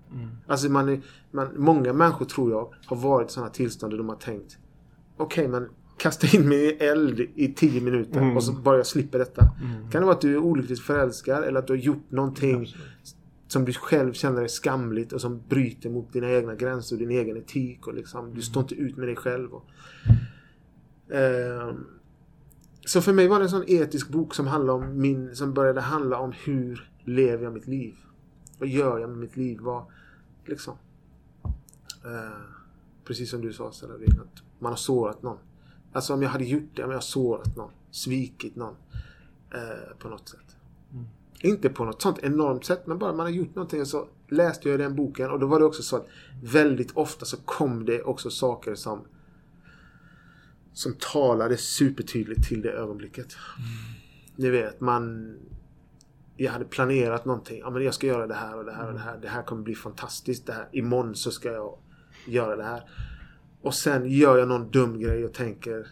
Alltså 0.46 0.68
man 0.68 0.88
är, 0.88 1.02
man, 1.30 1.48
många 1.56 1.92
människor 1.92 2.24
tror 2.24 2.50
jag 2.50 2.74
har 2.86 2.96
varit 2.96 3.30
i 3.30 3.32
sådana 3.32 3.50
tillstånd 3.50 3.92
där 3.92 3.98
de 3.98 4.08
har 4.08 4.16
tänkt 4.16 4.58
Okej 5.16 5.48
men 5.48 5.68
kasta 5.96 6.36
in 6.36 6.48
mig 6.48 6.58
i 6.58 6.70
eld 6.72 7.20
i 7.20 7.54
10 7.56 7.80
minuter 7.80 8.36
och 8.36 8.44
så 8.44 8.52
bara 8.52 8.76
jag 8.76 8.86
slipper 8.86 9.18
detta. 9.18 9.50
Kan 9.90 10.00
det 10.00 10.06
vara 10.06 10.14
att 10.14 10.20
du 10.20 10.32
är 10.32 10.38
olyckligt 10.38 10.80
förälskad 10.80 11.44
eller 11.44 11.58
att 11.58 11.66
du 11.66 11.72
har 11.72 11.78
gjort 11.78 12.10
någonting 12.10 12.74
som 13.48 13.64
du 13.64 13.72
själv 13.72 14.12
känner 14.12 14.42
är 14.42 14.48
skamligt 14.48 15.12
och 15.12 15.20
som 15.20 15.42
bryter 15.48 15.90
mot 15.90 16.12
dina 16.12 16.30
egna 16.30 16.54
gränser 16.54 16.96
och 16.96 17.00
din 17.00 17.10
egen 17.10 17.36
etik. 17.36 17.86
Och 17.86 17.94
liksom, 17.94 18.34
Du 18.34 18.42
står 18.42 18.62
inte 18.62 18.74
ut 18.74 18.96
med 18.96 19.08
dig 19.08 19.16
själv. 19.16 19.52
Och, 19.54 19.64
Ehm, 21.10 21.86
så 22.86 23.02
för 23.02 23.12
mig 23.12 23.28
var 23.28 23.38
det 23.38 23.44
en 23.44 23.50
sån 23.50 23.64
etisk 23.66 24.08
bok 24.08 24.34
som 24.34 24.46
handlade 24.46 24.84
om 24.84 25.00
min, 25.00 25.36
som 25.36 25.54
började 25.54 25.80
handla 25.80 26.18
om 26.18 26.32
hur 26.44 26.90
lever 27.04 27.44
jag 27.44 27.52
mitt 27.52 27.66
liv? 27.66 27.94
Vad 28.58 28.68
gör 28.68 28.98
jag 28.98 29.10
med 29.10 29.18
mitt 29.18 29.36
liv? 29.36 29.58
Vad, 29.60 29.84
liksom. 30.44 30.74
Eh, 32.04 32.40
precis 33.04 33.30
som 33.30 33.40
du 33.40 33.52
sa 33.52 33.72
Saladin, 33.72 34.20
att 34.20 34.42
man 34.58 34.72
har 34.72 34.76
sårat 34.76 35.22
någon. 35.22 35.38
Alltså 35.96 36.14
om 36.14 36.22
jag 36.22 36.30
hade 36.30 36.44
gjort 36.44 36.70
det, 36.74 36.84
om 36.84 36.90
jag 36.90 37.02
sårat 37.02 37.56
någon, 37.56 37.70
svikit 37.90 38.56
någon 38.56 38.74
eh, 39.54 39.96
på 39.98 40.08
något 40.08 40.28
sätt. 40.28 40.56
Inte 41.40 41.68
på 41.68 41.84
något 41.84 42.02
sånt 42.02 42.18
enormt 42.22 42.64
sätt, 42.64 42.86
men 42.86 42.98
bara 42.98 43.12
man 43.12 43.26
har 43.26 43.32
gjort 43.32 43.54
någonting 43.54 43.86
så 43.86 44.08
läste 44.28 44.68
jag 44.68 44.78
den 44.78 44.96
boken 44.96 45.30
och 45.30 45.40
då 45.40 45.46
var 45.46 45.58
det 45.58 45.64
också 45.64 45.82
så 45.82 45.96
att 45.96 46.06
väldigt 46.42 46.96
ofta 46.96 47.24
så 47.24 47.36
kom 47.36 47.84
det 47.84 48.02
också 48.02 48.30
saker 48.30 48.74
som 48.74 49.04
som 50.72 50.94
talade 50.94 51.56
supertydligt 51.56 52.48
till 52.48 52.62
det 52.62 52.70
ögonblicket. 52.70 53.36
Ni 54.36 54.50
vet, 54.50 54.80
man... 54.80 55.34
Jag 56.36 56.52
hade 56.52 56.64
planerat 56.64 57.24
någonting. 57.24 57.58
Ja, 57.58 57.70
men 57.70 57.84
jag 57.84 57.94
ska 57.94 58.06
göra 58.06 58.26
det 58.26 58.34
här 58.34 58.56
och 58.56 58.64
det 58.64 58.72
här 58.72 58.86
och 58.86 58.92
det 58.92 59.00
här. 59.00 59.18
Det 59.22 59.28
här 59.28 59.42
kommer 59.42 59.62
bli 59.62 59.74
fantastiskt. 59.74 60.46
Det 60.46 60.52
här. 60.52 60.68
Imorgon 60.72 61.14
så 61.14 61.30
ska 61.30 61.52
jag 61.52 61.78
göra 62.26 62.56
det 62.56 62.64
här. 62.64 62.82
Och 63.62 63.74
sen 63.74 64.10
gör 64.10 64.38
jag 64.38 64.48
någon 64.48 64.70
dum 64.70 65.00
grej 65.00 65.24
och 65.24 65.32
tänker... 65.32 65.86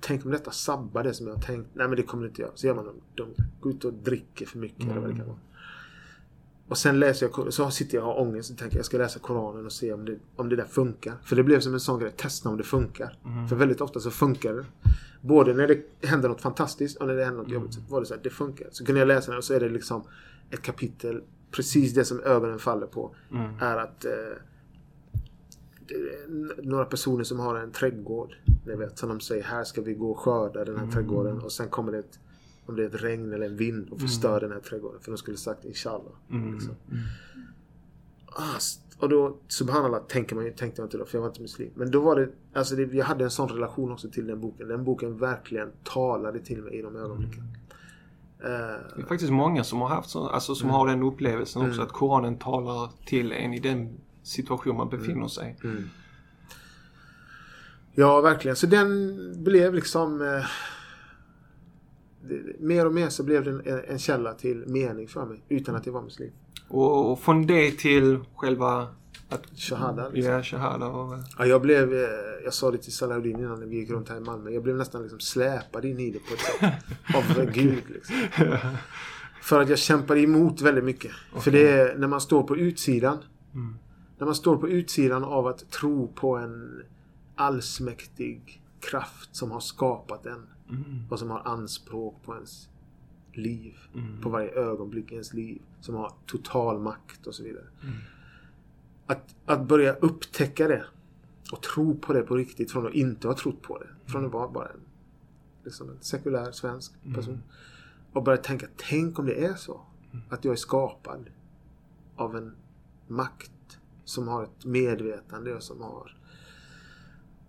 Tänk 0.00 0.24
om 0.24 0.30
detta 0.30 0.50
sabbar 0.50 1.02
det 1.02 1.14
som 1.14 1.26
jag 1.26 1.34
har 1.34 1.42
tänkt. 1.42 1.70
Nej 1.74 1.88
men 1.88 1.96
det 1.96 2.02
kommer 2.02 2.22
det 2.22 2.28
inte 2.28 2.42
göra. 2.42 2.52
Så 2.54 2.66
gör 2.66 2.74
man 2.74 2.84
någon 2.84 3.00
dum 3.14 3.28
grej. 3.36 3.46
Gå 3.60 3.70
ut 3.70 3.84
och 3.84 3.92
dricker 3.92 4.46
för 4.46 4.58
mycket 4.58 4.84
eller 4.84 5.00
vad 5.00 5.10
det 5.10 5.16
kan 5.16 5.26
vara. 5.26 5.38
Och 6.68 6.78
sen 6.78 7.00
läser 7.00 7.30
jag, 7.36 7.52
så 7.52 7.70
sitter 7.70 7.98
jag 7.98 8.08
och 8.08 8.14
har 8.14 8.20
ångest 8.20 8.50
och 8.50 8.58
tänker 8.58 8.76
jag 8.76 8.86
ska 8.86 8.98
läsa 8.98 9.18
Koranen 9.18 9.66
och 9.66 9.72
se 9.72 9.92
om 9.92 10.04
det, 10.04 10.18
om 10.36 10.48
det 10.48 10.56
där 10.56 10.64
funkar. 10.64 11.14
För 11.24 11.36
det 11.36 11.42
blev 11.42 11.60
som 11.60 11.74
en 11.74 11.80
sån 11.80 12.00
grej, 12.00 12.12
testa 12.16 12.48
om 12.48 12.56
det 12.56 12.62
funkar. 12.62 13.18
För 13.48 13.56
väldigt 13.56 13.80
ofta 13.80 14.00
så 14.00 14.10
funkar 14.10 14.54
det. 14.54 14.64
Både 15.20 15.54
när 15.54 15.68
det 15.68 16.08
händer 16.08 16.28
något 16.28 16.40
fantastiskt 16.40 16.96
och 16.96 17.06
när 17.06 17.14
det 17.14 17.24
händer 17.24 17.42
något 17.42 17.52
jobbigt. 17.52 17.74
Så 17.74 17.80
var 17.88 18.00
det 18.00 18.06
så 18.06 18.14
här, 18.14 18.20
det 18.22 18.30
funkar. 18.30 18.68
Så 18.70 18.84
kunde 18.84 18.98
jag 18.98 19.08
läsa 19.08 19.30
den 19.30 19.38
och 19.38 19.44
så 19.44 19.54
är 19.54 19.60
det 19.60 19.68
liksom 19.68 20.02
ett 20.50 20.62
kapitel, 20.62 21.22
precis 21.50 21.94
det 21.94 22.04
som 22.04 22.20
ögonen 22.20 22.58
faller 22.58 22.86
på. 22.86 23.14
Är 23.60 23.76
att 23.76 24.04
eh, 24.04 24.10
några 26.62 26.84
personer 26.84 27.24
som 27.24 27.38
har 27.40 27.54
en 27.56 27.70
trädgård. 27.72 28.34
Ni 28.66 28.74
vet, 28.76 28.98
som 28.98 29.08
de 29.08 29.20
säger, 29.20 29.42
här 29.42 29.64
ska 29.64 29.82
vi 29.82 29.94
gå 29.94 30.10
och 30.10 30.18
skörda 30.18 30.64
den 30.64 30.76
här 30.78 30.86
trädgården. 30.90 31.40
Och 31.40 31.52
sen 31.52 31.68
kommer 31.68 31.92
det 31.92 31.98
ett, 31.98 32.18
om 32.66 32.76
det 32.76 32.82
är 32.82 32.86
ett 32.86 33.02
regn 33.02 33.32
eller 33.32 33.46
en 33.46 33.56
vind 33.56 33.88
och 33.90 34.00
förstör 34.00 34.40
den 34.40 34.52
här 34.52 34.60
trädgården. 34.60 35.00
För 35.00 35.10
de 35.10 35.18
skulle 35.18 35.36
sagt 35.36 35.64
inshallah. 35.64 36.12
Liksom. 36.52 36.74
Ah, 38.26 38.56
st- 38.56 38.84
och 38.98 39.08
då, 39.08 39.36
subhanallah, 39.48 40.02
tänker 40.08 40.36
man, 40.36 40.44
tänkte 40.44 40.80
jag 40.82 40.86
inte 40.86 40.98
då, 40.98 41.04
för 41.04 41.18
jag 41.18 41.20
var 41.22 41.28
inte 41.28 41.42
muslim. 41.42 41.70
Men 41.74 41.90
då 41.90 42.00
var 42.00 42.16
det, 42.16 42.28
alltså 42.52 42.76
det, 42.76 42.82
jag 42.94 43.04
hade 43.04 43.24
en 43.24 43.30
sån 43.30 43.48
relation 43.48 43.92
också 43.92 44.08
till 44.10 44.26
den 44.26 44.40
boken. 44.40 44.68
Den 44.68 44.84
boken 44.84 45.18
verkligen 45.18 45.70
talade 45.84 46.38
till 46.40 46.62
mig 46.62 46.74
i 46.74 46.82
de 46.82 46.96
ögonblicken. 46.96 47.42
Eh, 48.40 48.48
Det 48.96 49.02
är 49.02 49.06
faktiskt 49.08 49.32
många 49.32 49.64
som 49.64 49.80
har 49.80 49.88
haft 49.88 50.10
så, 50.10 50.28
alltså 50.28 50.54
som 50.54 50.70
har 50.70 50.86
den 50.86 51.02
upplevelsen 51.02 51.68
också 51.68 51.82
att 51.82 51.92
Koranen 51.92 52.38
talar 52.38 52.90
till 53.06 53.32
en 53.32 53.54
i 53.54 53.58
den 53.60 53.88
situation 54.28 54.76
man 54.76 54.88
befinner 54.88 55.28
sig. 55.28 55.56
Ja, 57.98 58.20
verkligen. 58.20 58.56
Så 58.56 58.66
den 58.66 59.16
blev 59.44 59.74
liksom... 59.74 60.22
Eh, 60.22 60.44
det, 62.28 62.60
mer 62.60 62.86
och 62.86 62.94
mer 62.94 63.08
så 63.08 63.22
blev 63.22 63.44
den 63.44 63.62
en, 63.64 63.80
en 63.88 63.98
källa 63.98 64.34
till 64.34 64.64
mening 64.66 65.08
för 65.08 65.26
mig. 65.26 65.42
Utan 65.48 65.76
att 65.76 65.86
jag 65.86 65.92
var 65.92 66.02
muslim. 66.02 66.30
Och, 66.68 67.12
och 67.12 67.20
från 67.20 67.46
det 67.46 67.70
till 67.70 68.18
själva 68.36 68.88
att 69.28 69.46
Shahada. 69.56 70.08
Liksom. 70.08 70.32
ja, 70.32 70.42
shahada 70.42 70.86
och... 70.86 71.18
Ja, 71.38 71.46
jag 71.46 71.62
blev... 71.62 71.92
Eh, 71.92 72.08
jag 72.44 72.54
sa 72.54 72.70
det 72.70 72.78
till 72.78 72.92
Salahuddin 72.92 73.38
innan 73.38 73.60
när 73.60 73.66
vi 73.66 73.76
gick 73.76 73.90
runt 73.90 74.08
här 74.08 74.16
i 74.16 74.20
Malmö. 74.20 74.50
Jag 74.50 74.62
blev 74.62 74.76
nästan 74.76 75.02
liksom 75.02 75.20
släpad 75.20 75.84
in 75.84 76.00
i 76.00 76.10
det 76.10 76.18
på 76.18 76.34
ett 76.34 76.40
sätt. 76.40 76.74
Av 77.38 77.50
Gud 77.52 77.82
liksom. 77.88 78.16
För 79.42 79.60
att 79.60 79.68
jag 79.68 79.78
kämpade 79.78 80.20
emot 80.20 80.60
väldigt 80.60 80.84
mycket. 80.84 81.12
För 81.40 81.50
det 81.50 81.68
är 81.68 81.98
när 81.98 82.08
man 82.08 82.20
står 82.20 82.42
på 82.42 82.56
utsidan. 82.56 83.18
När 84.18 84.26
man 84.26 84.34
står 84.34 84.56
på 84.56 84.68
utsidan 84.68 85.24
av 85.24 85.46
att 85.46 85.70
tro 85.70 86.08
på 86.08 86.36
en 86.36 86.82
allsmäktig 87.34 88.62
kraft 88.80 89.36
som 89.36 89.50
har 89.50 89.60
skapat 89.60 90.26
en. 90.26 90.46
Och 91.10 91.18
som 91.18 91.30
har 91.30 91.42
anspråk 91.44 92.22
på 92.24 92.34
ens 92.34 92.68
liv. 93.32 93.76
På 94.22 94.28
varje 94.28 94.50
ögonblick 94.50 95.10
i 95.10 95.14
ens 95.14 95.34
liv. 95.34 95.62
Som 95.80 95.94
har 95.94 96.12
total 96.26 96.78
makt 96.78 97.26
och 97.26 97.34
så 97.34 97.42
vidare. 97.42 97.64
Att, 99.06 99.34
att 99.46 99.68
börja 99.68 99.94
upptäcka 99.94 100.68
det. 100.68 100.84
Och 101.52 101.62
tro 101.62 101.98
på 101.98 102.12
det 102.12 102.22
på 102.22 102.36
riktigt 102.36 102.72
från 102.72 102.86
att 102.86 102.94
inte 102.94 103.28
ha 103.28 103.34
trott 103.34 103.62
på 103.62 103.78
det. 103.78 104.10
Från 104.12 104.26
att 104.26 104.32
vara 104.32 104.48
bara 104.48 104.68
en, 104.68 104.80
liksom 105.64 105.90
en 105.90 105.98
sekulär 106.00 106.52
svensk 106.52 106.92
person. 107.14 107.42
Och 108.12 108.22
börja 108.22 108.38
tänka, 108.38 108.66
tänk 108.76 109.18
om 109.18 109.26
det 109.26 109.44
är 109.44 109.54
så. 109.54 109.80
Att 110.28 110.44
jag 110.44 110.52
är 110.52 110.56
skapad 110.56 111.30
av 112.16 112.36
en 112.36 112.54
makt 113.06 113.50
som 114.08 114.28
har 114.28 114.42
ett 114.44 114.64
medvetande 114.64 115.54
och 115.54 115.62
som 115.62 115.80
har 115.82 116.16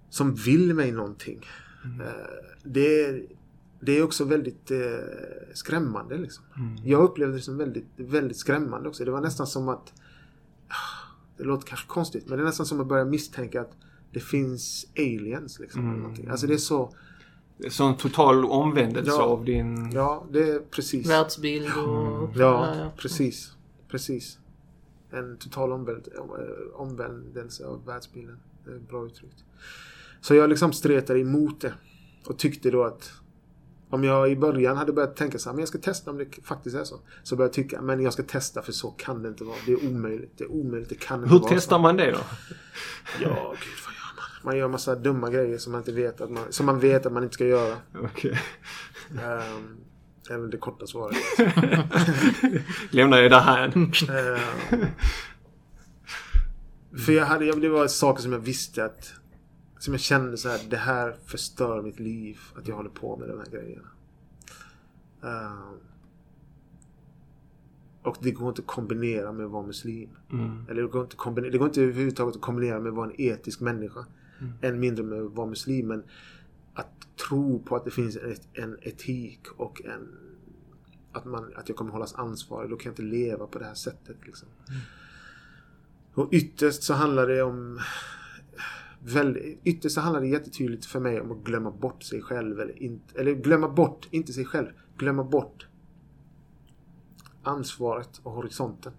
som 0.09 0.35
vill 0.35 0.73
mig 0.73 0.91
någonting. 0.91 1.45
Eh, 2.01 2.07
Det, 2.63 3.03
är, 3.05 3.23
det 3.79 3.97
är 3.97 4.03
också 4.03 4.23
väldigt 4.25 4.71
eh, 4.71 4.77
skrämmande. 5.53 6.17
Liksom. 6.17 6.43
Jag 6.83 7.03
upplevde 7.03 7.35
det 7.35 7.41
som 7.41 7.57
väldigt, 7.57 7.87
väldigt 7.95 8.37
skrämmande 8.37 8.89
också. 8.89 9.05
Det 9.05 9.11
var 9.11 9.21
nästan 9.21 9.47
som 9.47 9.69
att 9.69 9.93
ah, 10.67 11.15
det 11.37 11.43
låter 11.43 11.67
kanske 11.67 11.87
konstigt, 11.87 12.23
men 12.27 12.37
det 12.37 12.43
är 12.43 12.45
nästan 12.45 12.65
som 12.65 12.79
att 12.81 12.87
börja 12.87 13.05
misstänka 13.05 13.61
att 13.61 13.71
det 14.13 14.19
finns 14.19 14.85
aliens. 14.97 15.59
Liksom, 15.59 15.89
eller 15.89 15.99
någonting. 15.99 16.27
Alltså 16.27 16.47
det 16.47 16.53
är 16.53 16.57
så... 16.57 16.93
Sån 17.69 17.97
total 17.97 18.45
omvändelse 18.45 19.11
Ja. 19.11 19.23
av 19.23 19.45
din... 19.45 19.91
Ja, 19.91 20.25
det 20.31 20.49
är 20.49 20.59
precis. 20.59 21.09
Världsbild 21.09 21.67
och... 21.77 22.29
Ja, 22.35 22.91
precis. 22.97 23.53
Precis. 23.87 24.38
En 25.11 25.37
total 25.37 25.71
omvänd, 25.71 26.07
eh, 26.15 26.21
omvändelse 26.73 27.65
av 27.65 27.85
världsbilden. 27.85 28.39
Bra 28.89 29.05
uttryckt. 29.05 29.43
Så 30.21 30.35
jag 30.35 30.49
liksom 30.49 30.73
stretade 30.73 31.19
emot 31.19 31.61
det. 31.61 31.73
Och 32.25 32.39
tyckte 32.39 32.71
då 32.71 32.83
att 32.83 33.11
om 33.89 34.03
jag 34.03 34.31
i 34.31 34.35
början 34.35 34.77
hade 34.77 34.93
börjat 34.93 35.15
tänka 35.15 35.39
så 35.39 35.49
här, 35.49 35.53
men 35.53 35.59
jag 35.59 35.69
ska 35.69 35.77
testa 35.77 36.11
om 36.11 36.17
det 36.17 36.25
faktiskt 36.43 36.75
är 36.75 36.83
så. 36.83 36.99
Så 37.23 37.35
började 37.35 37.49
jag 37.49 37.53
tycka, 37.53 37.81
men 37.81 38.01
jag 38.01 38.13
ska 38.13 38.23
testa 38.23 38.61
för 38.61 38.71
så 38.71 38.91
kan 38.91 39.23
det 39.23 39.29
inte 39.29 39.43
vara. 39.43 39.55
Det 39.65 39.71
är 39.71 39.85
omöjligt. 39.85 40.31
Det 40.37 40.43
är 40.43 40.51
omöjligt. 40.51 40.89
Det 40.89 40.95
kan 40.95 41.19
inte 41.23 41.33
Hur 41.33 41.39
vara 41.39 41.49
testar 41.53 41.75
så. 41.75 41.81
man 41.81 41.97
det 41.97 42.11
då? 42.11 42.19
Ja, 43.21 43.55
gud 43.59 43.77
vad 43.85 43.93
gör 43.93 44.15
man? 44.15 44.43
Man 44.43 44.57
gör 44.57 44.67
massa 44.67 44.95
dumma 44.95 45.29
grejer 45.29 45.57
som 45.57 45.71
man 45.71 45.81
inte 45.81 45.91
vet 45.91 46.21
att 46.21 46.31
man, 46.31 46.43
som 46.49 46.65
man 46.65 46.79
vet 46.79 47.05
att 47.05 47.13
man 47.13 47.23
inte 47.23 47.33
ska 47.33 47.45
göra. 47.45 47.77
Okej. 48.03 48.39
Um, 49.11 49.77
det 50.29 50.35
är 50.35 50.37
väl 50.37 50.49
det 50.49 50.57
korta 50.57 50.87
svaret. 50.87 51.17
Lämnar 52.91 53.17
jag 53.17 53.31
det 53.31 53.39
här. 53.39 53.67
Eh, 53.67 54.41
För 57.05 57.11
jag 57.11 57.25
hade, 57.25 57.59
det 57.59 57.69
var 57.69 57.87
saker 57.87 58.21
som 58.21 58.31
jag 58.31 58.39
visste 58.39 58.85
att 58.85 59.13
som 59.79 59.93
jag 59.93 60.01
kände 60.01 60.37
så 60.37 60.49
här, 60.49 60.59
det 60.69 60.77
här 60.77 61.15
förstör 61.25 61.81
mitt 61.81 61.99
liv. 61.99 62.39
Att 62.55 62.67
jag 62.67 62.75
håller 62.75 62.89
på 62.89 63.17
med 63.17 63.29
de 63.29 63.37
här 63.39 63.45
grejerna. 63.51 63.87
Eh, 65.23 65.71
och 68.03 68.17
det 68.19 68.31
går 68.31 68.49
inte 68.49 68.61
att 68.61 68.67
kombinera 68.67 69.31
med 69.31 69.45
att 69.45 69.51
vara 69.51 69.65
muslim. 69.65 70.09
Mm. 70.31 70.65
Eller 70.69 70.81
det 70.81 70.87
går 70.87 71.01
inte, 71.01 71.15
kombinera, 71.15 71.51
det 71.51 71.57
går 71.57 71.67
inte 71.67 71.81
överhuvudtaget 71.81 72.35
att 72.35 72.41
kombinera 72.41 72.79
med 72.79 72.89
att 72.89 72.95
vara 72.95 73.09
en 73.09 73.21
etisk 73.21 73.59
människa. 73.59 74.05
Mm. 74.39 74.53
Än 74.61 74.79
mindre 74.79 75.03
med 75.03 75.21
att 75.21 75.31
vara 75.31 75.47
muslim. 75.47 75.87
Men 75.87 76.03
att 76.79 77.17
tro 77.27 77.59
på 77.59 77.75
att 77.75 77.85
det 77.85 77.91
finns 77.91 78.17
en, 78.17 78.35
en 78.53 78.77
etik 78.81 79.47
och 79.57 79.85
en... 79.85 80.07
Att, 81.11 81.25
man, 81.25 81.53
att 81.55 81.69
jag 81.69 81.77
kommer 81.77 81.91
hållas 81.91 82.15
ansvarig. 82.15 82.69
Då 82.69 82.75
kan 82.75 82.89
jag 82.89 82.91
inte 82.91 83.17
leva 83.17 83.47
på 83.47 83.59
det 83.59 83.65
här 83.65 83.73
sättet. 83.73 84.17
Liksom. 84.25 84.47
Och 86.13 86.29
ytterst 86.31 86.83
så 86.83 86.93
handlar 86.93 87.27
det 87.27 87.41
om... 87.43 87.79
Väldigt, 89.03 89.59
ytterst 89.63 89.95
så 89.95 90.01
handlar 90.01 90.21
det 90.21 90.27
jättetydligt 90.27 90.85
för 90.85 90.99
mig 90.99 91.21
om 91.21 91.31
att 91.31 91.43
glömma 91.43 91.71
bort 91.71 92.03
sig 92.03 92.21
själv. 92.21 92.59
Eller, 92.59 92.83
inte, 92.83 93.19
eller 93.19 93.33
glömma 93.33 93.69
bort, 93.69 94.07
inte 94.11 94.33
sig 94.33 94.45
själv. 94.45 94.67
Glömma 94.97 95.23
bort 95.23 95.67
ansvaret 97.43 98.21
och 98.23 98.31
horisonten. 98.31 98.93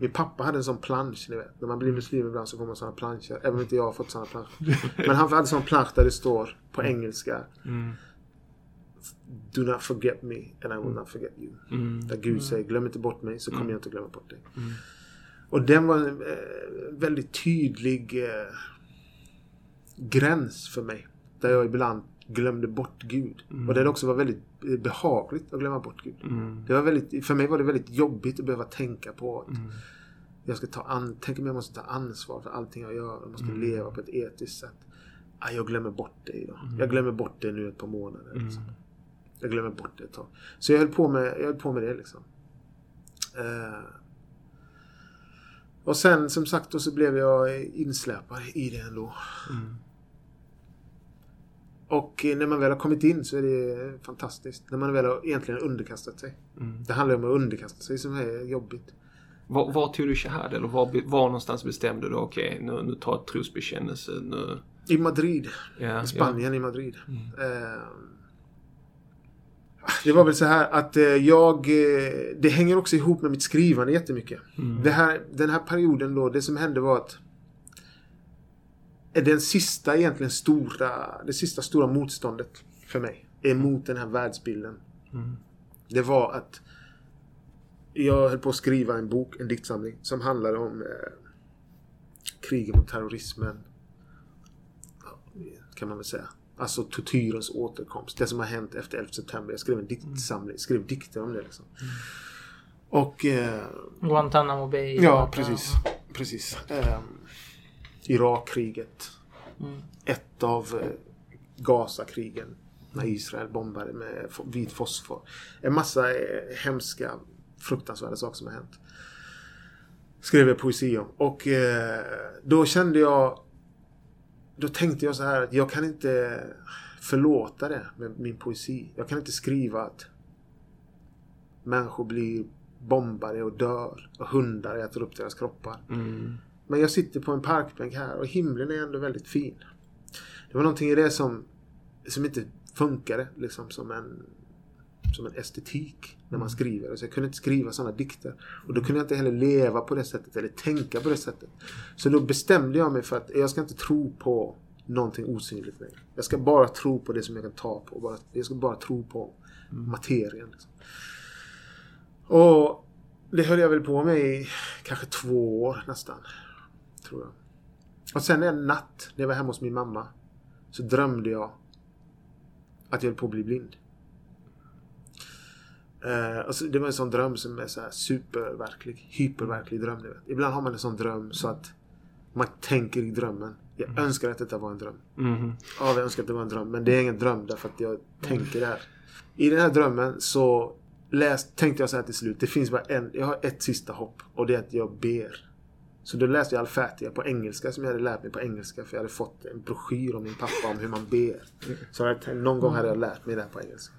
Min 0.00 0.10
pappa 0.10 0.44
hade 0.44 0.58
en 0.58 0.64
sån 0.64 0.78
plansch, 0.78 1.26
ni 1.30 1.36
vet. 1.36 1.60
När 1.60 1.68
man 1.68 1.78
blir 1.78 1.92
muslim 1.92 2.26
ibland 2.26 2.48
så 2.48 2.58
får 2.58 2.66
man 2.66 2.76
såna 2.76 2.92
planscher. 2.92 3.38
Även 3.42 3.54
om 3.54 3.60
inte 3.60 3.76
jag 3.76 3.82
har 3.82 3.92
fått 3.92 4.10
såna 4.10 4.26
planscher. 4.26 4.92
Men 5.06 5.16
han 5.16 5.28
hade 5.28 5.36
en 5.36 5.46
sån 5.46 5.62
plansch 5.62 5.88
där 5.94 6.04
det 6.04 6.10
står 6.10 6.58
på 6.72 6.82
engelska. 6.82 7.44
Mm. 7.64 7.92
Do 9.52 9.62
not 9.62 9.82
forget 9.82 10.22
me 10.22 10.36
and 10.36 10.72
I 10.72 10.86
will 10.86 10.94
not 10.94 11.08
forget 11.08 11.32
you. 11.38 11.52
Mm. 11.70 12.08
Där 12.08 12.16
Gud 12.16 12.42
säger 12.42 12.64
glöm 12.64 12.86
inte 12.86 12.98
bort 12.98 13.22
mig 13.22 13.38
så 13.38 13.50
kommer 13.50 13.70
jag 13.70 13.78
inte 13.78 13.88
glömma 13.90 14.08
bort 14.08 14.30
dig. 14.30 14.38
Mm. 14.56 14.70
Och 15.50 15.62
den 15.62 15.86
var 15.86 15.96
en 15.96 16.22
eh, 16.22 16.36
väldigt 16.92 17.44
tydlig 17.44 18.24
eh, 18.24 18.54
gräns 19.96 20.68
för 20.68 20.82
mig. 20.82 21.06
Där 21.40 21.50
jag 21.50 21.64
ibland 21.64 22.02
glömde 22.32 22.68
bort 22.68 23.02
Gud. 23.02 23.42
Och 23.68 23.74
där 23.74 23.84
det 23.84 23.90
också 23.90 24.06
var 24.06 24.14
väldigt 24.14 24.42
eh, 24.64 24.76
behagligt 24.80 25.52
att 25.54 25.60
glömma 25.60 25.78
bort 25.80 26.02
Gud. 26.04 26.14
Mm. 26.22 26.64
Det 26.66 26.72
var 26.74 26.82
väldigt, 26.82 27.26
för 27.26 27.34
mig 27.34 27.46
var 27.46 27.58
det 27.58 27.64
väldigt 27.64 27.90
jobbigt 27.90 28.40
att 28.40 28.46
behöva 28.46 28.64
tänka 28.64 29.12
på 29.12 29.40
att 29.42 29.48
Mm. 29.56 29.70
jag 30.44 30.56
ska 30.56 30.66
ta 30.66 30.82
an, 30.82 31.16
tänk 31.20 31.38
om 31.38 31.46
jag 31.46 31.54
måste 31.54 31.74
ta 31.74 31.80
ansvar 31.80 32.40
för 32.40 32.50
allting 32.50 32.82
jag 32.82 32.94
gör. 32.94 33.18
Jag 33.22 33.30
måste 33.30 33.46
Mm. 33.46 33.60
leva 33.60 33.90
på 33.90 34.00
ett 34.00 34.08
etiskt 34.08 34.58
sätt. 34.58 34.74
Ah, 35.38 35.50
jag 35.50 35.66
glömmer 35.66 35.90
bort 35.90 36.14
det 36.24 36.32
idag. 36.32 36.58
Jag 36.78 36.90
glömmer 36.90 37.12
bort 37.12 37.34
det 37.38 37.52
nu 37.52 37.68
ett 37.68 37.78
par 37.78 37.86
månader. 37.86 38.32
Liksom. 38.34 38.62
Mm. 38.62 38.74
Jag 39.40 39.50
glömmer 39.50 39.70
bort 39.70 39.90
det 39.98 40.04
ett 40.04 40.12
tag. 40.12 40.26
Så 40.58 40.72
jag 40.72 40.78
höll 40.78 40.88
på 40.88 41.08
med, 41.08 41.34
jag 41.38 41.44
höll 41.44 41.54
på 41.54 41.72
med 41.72 41.82
det 41.82 41.94
liksom. 41.94 42.20
Eh, 43.38 43.78
och 45.84 45.96
sen 45.96 46.30
som 46.30 46.46
sagt 46.46 46.70
då 46.70 46.78
så 46.78 46.94
blev 46.94 47.16
jag 47.16 47.64
insläpad 47.64 48.38
i 48.54 48.70
det 48.70 48.78
ändå. 48.78 49.12
Mm. 49.50 49.74
Och 51.90 52.26
när 52.36 52.46
man 52.46 52.60
väl 52.60 52.70
har 52.70 52.78
kommit 52.78 53.04
in 53.04 53.24
så 53.24 53.36
är 53.36 53.42
det 53.42 53.92
fantastiskt. 54.02 54.70
När 54.70 54.78
man 54.78 54.92
väl 54.92 55.04
har 55.04 55.26
egentligen 55.26 55.60
underkastat 55.60 56.20
sig. 56.20 56.34
Mm. 56.60 56.84
Det 56.86 56.92
handlar 56.92 57.16
om 57.16 57.24
att 57.24 57.30
underkasta 57.30 57.80
sig 57.80 57.98
som 57.98 58.16
är 58.16 58.44
jobbigt. 58.44 58.94
Var, 59.46 59.72
var 59.72 59.92
tog 59.92 60.08
du 60.08 60.14
shahad? 60.14 60.54
Eller 60.54 60.68
var, 60.68 61.02
var 61.04 61.26
någonstans 61.26 61.64
bestämde 61.64 62.08
du 62.08 62.14
okej, 62.14 62.58
nu, 62.62 62.82
nu 62.82 62.94
tar 62.94 63.12
jag 63.12 63.26
trosbekännelse. 63.26 64.12
Nu, 64.22 64.58
I 64.88 64.98
Madrid. 64.98 65.48
I 66.04 66.06
Spanien 66.06 66.54
i 66.54 66.58
Madrid. 66.58 66.96
Mm. 67.08 67.18
Eh, 67.18 67.78
det 70.04 70.12
var 70.12 70.24
väl 70.24 70.34
så 70.34 70.44
här 70.44 70.70
att 70.70 70.96
eh, 70.96 71.02
jag... 71.02 71.56
Eh, 71.56 72.12
det 72.38 72.48
hänger 72.48 72.76
också 72.76 72.96
ihop 72.96 73.22
med 73.22 73.30
mitt 73.30 73.42
skrivande 73.42 73.92
jättemycket. 73.92 74.40
Mm. 74.58 74.82
Det 74.82 74.90
här, 74.90 75.20
den 75.32 75.50
här 75.50 75.58
perioden 75.58 76.14
då, 76.14 76.28
det 76.28 76.42
som 76.42 76.56
hände 76.56 76.80
var 76.80 76.96
att 76.96 77.18
eh, 79.12 79.24
den 79.24 79.40
sista 79.40 79.96
egentligen 79.96 80.30
stora, 80.30 81.22
det 81.26 81.32
sista 81.32 81.62
stora 81.62 81.86
motståndet 81.86 82.64
för 82.86 83.00
mig 83.00 83.26
emot 83.42 83.86
den 83.86 83.96
här 83.96 84.06
världsbilden. 84.06 84.74
Mm. 85.12 85.36
Det 85.88 86.02
var 86.02 86.32
att 86.32 86.60
jag 87.92 88.28
höll 88.28 88.38
på 88.38 88.48
att 88.48 88.56
skriva 88.56 88.98
en 88.98 89.08
bok, 89.08 89.40
en 89.40 89.48
diktsamling, 89.48 89.96
som 90.02 90.20
handlade 90.20 90.58
om 90.58 90.82
eh, 90.82 90.88
kriget 92.40 92.76
mot 92.76 92.88
terrorismen. 92.88 93.58
Kan 95.74 95.88
man 95.88 95.98
väl 95.98 96.04
säga. 96.04 96.28
Alltså 96.56 96.82
tortyrens 96.82 97.50
återkomst. 97.50 98.18
Det 98.18 98.26
som 98.26 98.38
har 98.38 98.46
hänt 98.46 98.74
efter 98.74 98.98
11 98.98 99.12
september. 99.12 99.52
Jag 99.52 99.60
skrev 99.60 99.78
en 99.78 99.86
diktsamling, 99.86 100.58
skrev 100.58 100.86
dikter 100.86 101.22
om 101.22 101.32
det 101.32 101.42
liksom. 101.42 101.64
Och... 102.88 103.24
Eh, 103.24 103.62
Guantanamo 104.00 104.68
Bay. 104.68 104.96
ja, 104.96 105.30
precis. 105.32 105.72
Precis. 106.12 106.58
Eh, 106.68 106.98
Irakkriget. 108.02 109.10
Mm. 109.60 109.82
Ett 110.04 110.42
av 110.42 110.80
eh, 110.82 110.90
Gazakrigen. 111.56 112.56
När 112.92 113.04
Israel 113.04 113.48
bombade 113.48 113.92
med 113.92 114.30
vit 114.46 114.72
fosfor. 114.72 115.28
En 115.60 115.72
massa 115.72 116.10
eh, 116.10 116.56
hemska, 116.64 117.10
fruktansvärda 117.58 118.16
saker 118.16 118.36
som 118.36 118.46
har 118.46 118.54
hänt. 118.54 118.78
Skrev 120.20 120.48
jag 120.48 120.58
poesi 120.58 120.98
om. 120.98 121.06
Och 121.16 121.46
eh, 121.46 122.04
då 122.44 122.64
kände 122.64 122.98
jag... 122.98 123.38
Då 124.56 124.68
tänkte 124.68 125.06
jag 125.06 125.16
så 125.16 125.22
här 125.22 125.42
att 125.42 125.52
jag 125.52 125.70
kan 125.70 125.84
inte 125.84 126.42
förlåta 127.00 127.68
det 127.68 127.86
med 127.96 128.20
min 128.20 128.36
poesi. 128.36 128.92
Jag 128.96 129.08
kan 129.08 129.18
inte 129.18 129.32
skriva 129.32 129.82
att 129.82 130.06
människor 131.62 132.04
blir 132.04 132.44
bombade 132.78 133.42
och 133.42 133.58
dör. 133.58 134.10
Och 134.18 134.26
hundar 134.26 134.76
äter 134.76 135.02
upp 135.02 135.16
deras 135.16 135.34
kroppar. 135.34 135.80
Mm. 135.88 136.36
Men 136.70 136.80
jag 136.80 136.90
sitter 136.90 137.20
på 137.20 137.32
en 137.32 137.42
parkbänk 137.42 137.94
här 137.94 138.16
och 138.16 138.26
himlen 138.26 138.70
är 138.70 138.82
ändå 138.82 138.98
väldigt 138.98 139.28
fin. 139.28 139.54
Det 140.48 140.54
var 140.54 140.62
någonting 140.62 140.90
i 140.90 140.94
det 140.94 141.10
som, 141.10 141.44
som 142.08 142.24
inte 142.24 142.44
funkade 142.74 143.28
liksom 143.36 143.70
som 143.70 143.90
en, 143.90 144.26
som 145.16 145.26
en 145.26 145.34
estetik 145.34 146.18
när 146.28 146.38
man 146.38 146.50
skriver. 146.50 146.96
Så 146.96 147.04
jag 147.04 147.12
kunde 147.12 147.26
inte 147.26 147.36
skriva 147.36 147.72
sådana 147.72 147.96
dikter. 147.96 148.34
Och 148.66 148.74
då 148.74 148.80
kunde 148.80 148.98
jag 148.98 149.04
inte 149.04 149.14
heller 149.14 149.32
leva 149.32 149.80
på 149.80 149.94
det 149.94 150.04
sättet 150.04 150.36
eller 150.36 150.48
tänka 150.48 151.00
på 151.00 151.08
det 151.08 151.16
sättet. 151.16 151.48
Så 151.96 152.08
då 152.08 152.20
bestämde 152.20 152.78
jag 152.78 152.92
mig 152.92 153.02
för 153.02 153.16
att 153.16 153.30
jag 153.34 153.50
ska 153.50 153.60
inte 153.60 153.74
tro 153.74 154.12
på 154.18 154.56
någonting 154.86 155.24
osynligt 155.24 155.80
längre. 155.80 155.98
Jag 156.14 156.24
ska 156.24 156.38
bara 156.38 156.68
tro 156.68 157.00
på 157.00 157.12
det 157.12 157.22
som 157.22 157.34
jag 157.34 157.44
kan 157.44 157.52
ta 157.52 157.80
på. 157.80 158.00
Bara, 158.00 158.16
jag 158.32 158.44
ska 158.44 158.54
bara 158.54 158.76
tro 158.76 159.02
på 159.02 159.32
materien. 159.70 160.48
Liksom. 160.52 160.70
Och 162.26 162.86
det 163.30 163.42
höll 163.42 163.58
jag 163.58 163.68
väl 163.68 163.80
på 163.80 164.04
med 164.04 164.18
i 164.18 164.46
kanske 164.82 165.06
två 165.06 165.62
år 165.62 165.84
nästan. 165.86 166.16
Tror 167.10 167.22
jag. 167.22 167.30
Och 168.14 168.22
sen 168.22 168.42
en 168.42 168.66
natt 168.66 169.12
när 169.16 169.22
jag 169.22 169.28
var 169.28 169.34
hemma 169.34 169.46
hos 169.46 169.60
min 169.60 169.74
mamma. 169.74 170.06
Så 170.70 170.82
drömde 170.82 171.30
jag 171.30 171.50
att 172.90 173.02
jag 173.02 173.10
höll 173.10 173.18
på 173.18 173.26
att 173.26 173.30
bli 173.30 173.44
blind. 173.44 173.76
Eh, 176.04 176.38
alltså 176.38 176.64
det 176.64 176.78
var 176.78 176.86
en 176.86 176.92
sån 176.92 177.10
dröm 177.10 177.36
som 177.36 177.58
är 177.58 177.66
så 177.66 177.80
här 177.80 177.90
superverklig. 177.90 179.06
Hyperverklig 179.10 179.80
dröm. 179.80 180.02
Vet. 180.02 180.12
Ibland 180.26 180.54
har 180.54 180.62
man 180.62 180.72
en 180.72 180.78
sån 180.78 180.96
dröm 180.96 181.32
så 181.32 181.48
att 181.48 181.72
man 182.32 182.46
tänker 182.60 183.02
i 183.02 183.10
drömmen. 183.10 183.54
Jag 183.76 183.98
önskar 183.98 184.30
att 184.30 184.38
detta 184.38 184.58
var 184.58 184.70
en 184.70 184.78
dröm. 184.78 184.94
Mhm. 185.14 185.52
Ja, 185.80 185.88
jag 185.88 185.98
önskar 185.98 186.22
att 186.22 186.26
det 186.26 186.32
var 186.32 186.42
en 186.42 186.48
dröm. 186.48 186.70
Men 186.70 186.84
det 186.84 186.92
är 186.92 187.02
ingen 187.02 187.18
dröm 187.18 187.46
därför 187.46 187.68
att 187.68 187.80
jag 187.80 187.98
tänker 188.20 188.60
där. 188.60 188.82
I 189.36 189.50
den 189.50 189.60
här 189.60 189.70
drömmen 189.70 190.20
så 190.20 190.76
läst, 191.10 191.56
tänkte 191.56 191.82
jag 191.82 191.90
så 191.90 191.96
här 191.96 192.02
till 192.02 192.14
slut. 192.14 192.40
Det 192.40 192.46
finns 192.46 192.70
bara 192.70 192.82
en, 192.82 193.10
jag 193.14 193.26
har 193.26 193.38
ett 193.42 193.62
sista 193.62 193.92
hopp. 193.92 194.22
Och 194.34 194.46
det 194.46 194.54
är 194.54 194.58
att 194.58 194.72
jag 194.72 194.92
ber. 194.92 195.49
Så 196.02 196.16
då 196.16 196.26
läste 196.26 196.54
jag 196.54 196.60
Al-Fatiha 196.60 197.10
på 197.10 197.26
engelska 197.26 197.72
som 197.72 197.84
jag 197.84 197.90
hade 197.90 198.02
lärt 198.02 198.22
mig 198.22 198.32
på 198.32 198.40
engelska. 198.40 198.84
För 198.84 198.96
jag 198.96 199.02
hade 199.02 199.14
fått 199.14 199.44
en 199.44 199.60
broschyr 199.60 200.14
av 200.14 200.22
min 200.22 200.34
pappa 200.34 200.68
om 200.70 200.78
hur 200.78 200.88
man 200.88 201.06
ber. 201.10 201.42
Så 201.92 202.04
jag 202.04 202.36
någon 202.36 202.60
gång 202.60 202.74
hade 202.74 202.88
jag 202.88 202.98
lärt 202.98 203.26
mig 203.26 203.36
det 203.36 203.42
här 203.42 203.48
på 203.48 203.60
engelska. 203.60 203.94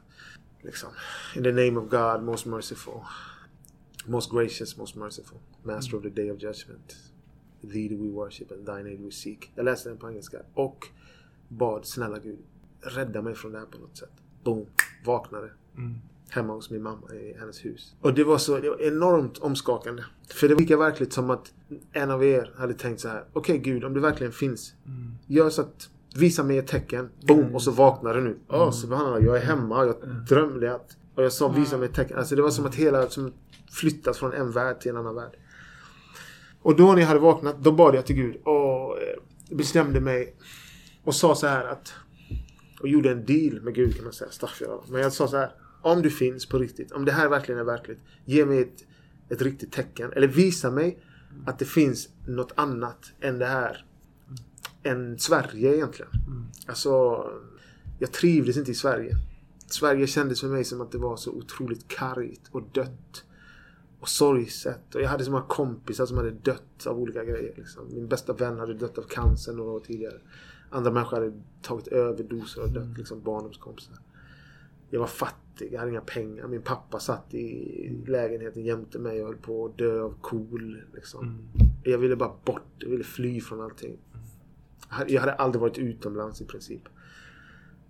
Liksom. 0.62 0.90
In 1.36 1.44
the 1.44 1.52
name 1.52 1.80
of 1.80 1.90
God, 1.90 2.24
most 2.24 2.46
merciful. 2.46 3.02
Most 4.06 4.32
gracious, 4.32 4.78
most 4.78 4.96
merciful. 4.96 5.38
Master 5.64 5.98
of 5.98 6.04
the 6.04 6.10
day 6.10 6.32
of 6.32 6.44
judgment. 6.44 6.96
Thee 7.62 7.90
do 7.90 8.04
we 8.04 8.10
worship 8.10 8.52
and 8.52 8.66
thine 8.66 8.90
aid 8.90 9.02
we 9.02 9.12
seek. 9.12 9.52
Jag 9.56 9.66
läste 9.66 9.90
den 9.90 9.98
på 9.98 10.10
engelska. 10.10 10.38
Och 10.54 10.88
bad 11.48 11.86
snälla 11.86 12.20
Gud, 12.20 12.40
rädda 12.82 13.22
mig 13.22 13.36
från 13.36 13.52
det 13.52 13.60
här 13.60 13.66
på 13.66 13.78
något 13.78 13.98
sätt. 13.98 14.12
Boom. 14.44 14.66
Vaknade. 15.06 15.52
Mm. 15.78 15.96
Hemma 16.34 16.54
hos 16.54 16.70
min 16.70 16.84
mamma 16.84 17.14
i 17.14 17.36
hennes 17.40 17.66
hus. 17.66 17.96
Och 18.02 18.14
det 18.14 18.24
var 18.24 18.38
så 18.38 18.60
det 18.60 18.70
var 18.70 18.82
enormt 18.82 19.38
omskakande. 19.38 20.04
För 20.34 20.48
det 20.48 20.54
var 20.54 20.62
lika 20.62 20.78
verkligt 20.78 21.14
som 21.14 21.30
att 21.30 21.54
en 21.92 22.12
av 22.12 22.24
er 22.24 22.54
hade 22.58 22.74
tänkt 22.74 23.02
så 23.02 23.08
här. 23.08 23.26
Okej 23.34 23.58
Gud, 23.58 23.84
om 23.84 23.94
det 23.94 24.00
verkligen 24.00 24.34
finns. 24.34 24.74
Mm. 24.86 25.12
Gör 25.28 25.50
så 25.50 25.62
att 25.62 25.90
Visa 26.16 26.44
mig 26.44 26.58
ett 26.58 26.68
tecken. 26.68 27.10
Boom! 27.28 27.56
Och 27.56 27.62
så 27.62 27.72
vaknar 27.72 28.14
du 28.14 28.22
nu. 28.22 28.38
Ja, 28.48 28.66
oh, 28.66 28.72
subhanallah. 28.72 29.26
Jag 29.26 29.38
är 29.38 29.42
hemma. 29.42 29.86
Jag 29.86 29.96
drömde 30.30 30.76
att... 30.76 30.98
Och 31.16 31.24
jag 31.24 31.34
sa 31.34 31.48
visa 31.48 31.78
mig 31.78 31.90
ett 31.90 31.96
tecken. 31.96 32.18
Alltså 32.18 32.36
det 32.36 32.42
var 32.42 32.50
som 32.50 32.66
att 32.66 32.76
hela... 32.76 33.10
Som 33.10 33.34
flyttas 33.72 34.18
från 34.18 34.34
en 34.34 34.52
värld 34.52 34.80
till 34.80 34.92
en 34.92 34.98
annan 34.98 35.16
värld. 35.16 35.32
Och 36.62 36.76
då 36.76 36.94
när 36.94 37.00
jag 37.00 37.08
hade 37.08 37.20
vaknat, 37.20 37.64
då 37.64 37.72
bad 37.72 37.96
jag 37.96 38.06
till 38.06 38.16
Gud 38.16 38.36
och 38.44 39.02
eh, 39.02 39.56
bestämde 39.56 40.02
mig 40.02 40.36
och 41.04 41.16
sa 41.16 41.36
så 41.36 41.48
här 41.48 41.66
att 41.66 41.94
och 42.82 42.88
gjorde 42.88 43.12
en 43.12 43.26
deal 43.26 43.62
med 43.62 43.76
Gud 43.76 43.96
kan 43.96 44.04
man 44.04 44.14
säga. 44.14 44.30
Men 44.90 45.02
jag 45.02 45.14
sa 45.14 45.28
så 45.28 45.38
här. 45.38 45.52
Om 45.82 46.02
du 46.02 46.10
finns 46.10 46.46
på 46.46 46.58
riktigt, 46.58 46.92
om 46.92 47.06
det 47.06 47.12
här 47.12 47.30
verkligen 47.30 47.60
är 47.60 47.66
verkligt. 47.66 48.00
Ge 48.26 48.46
mig 48.46 48.62
ett, 48.62 48.86
ett 49.30 49.42
riktigt 49.42 49.72
tecken. 49.72 50.14
Eller 50.14 50.28
visa 50.28 50.72
mig 50.72 51.00
att 51.46 51.60
det 51.60 51.66
finns 51.66 52.10
något 52.28 52.52
annat 52.56 53.12
än 53.22 53.40
det 53.40 53.46
här. 53.46 53.86
Än 54.84 55.20
Sverige 55.20 55.76
egentligen. 55.76 56.12
Alltså, 56.68 57.24
jag 58.00 58.12
trivdes 58.12 58.58
inte 58.58 58.72
i 58.72 58.76
Sverige. 58.76 59.16
Sverige 59.68 60.08
kändes 60.08 60.42
för 60.42 60.48
mig 60.48 60.64
som 60.64 60.82
att 60.82 60.92
det 60.92 60.98
var 60.98 61.18
så 61.18 61.32
otroligt 61.32 61.88
kargt 61.88 62.42
och 62.52 62.64
dött. 62.72 63.24
Och 64.00 64.10
sorgset. 64.10 64.96
Och 64.96 65.02
jag 65.02 65.10
hade 65.10 65.26
så 65.26 65.32
många 65.32 65.44
kompisar 65.44 66.06
som 66.06 66.18
hade 66.18 66.32
dött 66.32 66.88
av 66.88 67.00
olika 67.00 67.24
grejer. 67.24 67.54
Liksom. 67.58 67.88
Min 67.94 68.08
bästa 68.08 68.34
vän 68.34 68.60
hade 68.60 68.74
dött 68.74 68.98
av 68.98 69.04
cancer 69.04 69.54
några 69.54 69.72
år 69.72 69.80
tidigare. 69.80 70.18
Andra 70.70 70.92
människor 70.92 71.18
hade 71.18 71.34
tagit 71.62 71.88
överdoser 71.88 72.62
och 72.62 72.70
dött. 72.70 72.98
Liksom 72.98 73.22
barndomskompisar. 73.22 73.98
Jag 74.94 75.00
var 75.00 75.08
fattig, 75.08 75.74
jag 75.74 75.80
hade 75.80 75.92
inga 75.92 76.02
pengar. 76.02 76.48
Min 76.48 76.62
pappa 76.62 77.00
satt 77.00 77.34
i 77.34 78.04
lägenheten 78.08 78.64
jämte 78.64 79.00
mig 79.00 79.22
och 79.22 79.28
höll 79.28 79.38
på 79.38 79.66
att 79.66 79.78
dö 79.78 80.02
av 80.02 80.16
KOL. 80.22 80.82
Liksom. 80.94 81.38
Jag 81.84 81.98
ville 81.98 82.16
bara 82.16 82.34
bort. 82.46 82.62
Jag 82.78 82.90
ville 82.90 83.04
fly 83.04 83.42
från 83.42 83.62
allting. 83.62 83.98
Jag 85.08 85.22
hade- 85.22 85.34
aldrig 85.34 85.62
varit 85.62 85.78
utomlands 85.78 86.42
i 86.42 86.46
princip. 86.46 86.82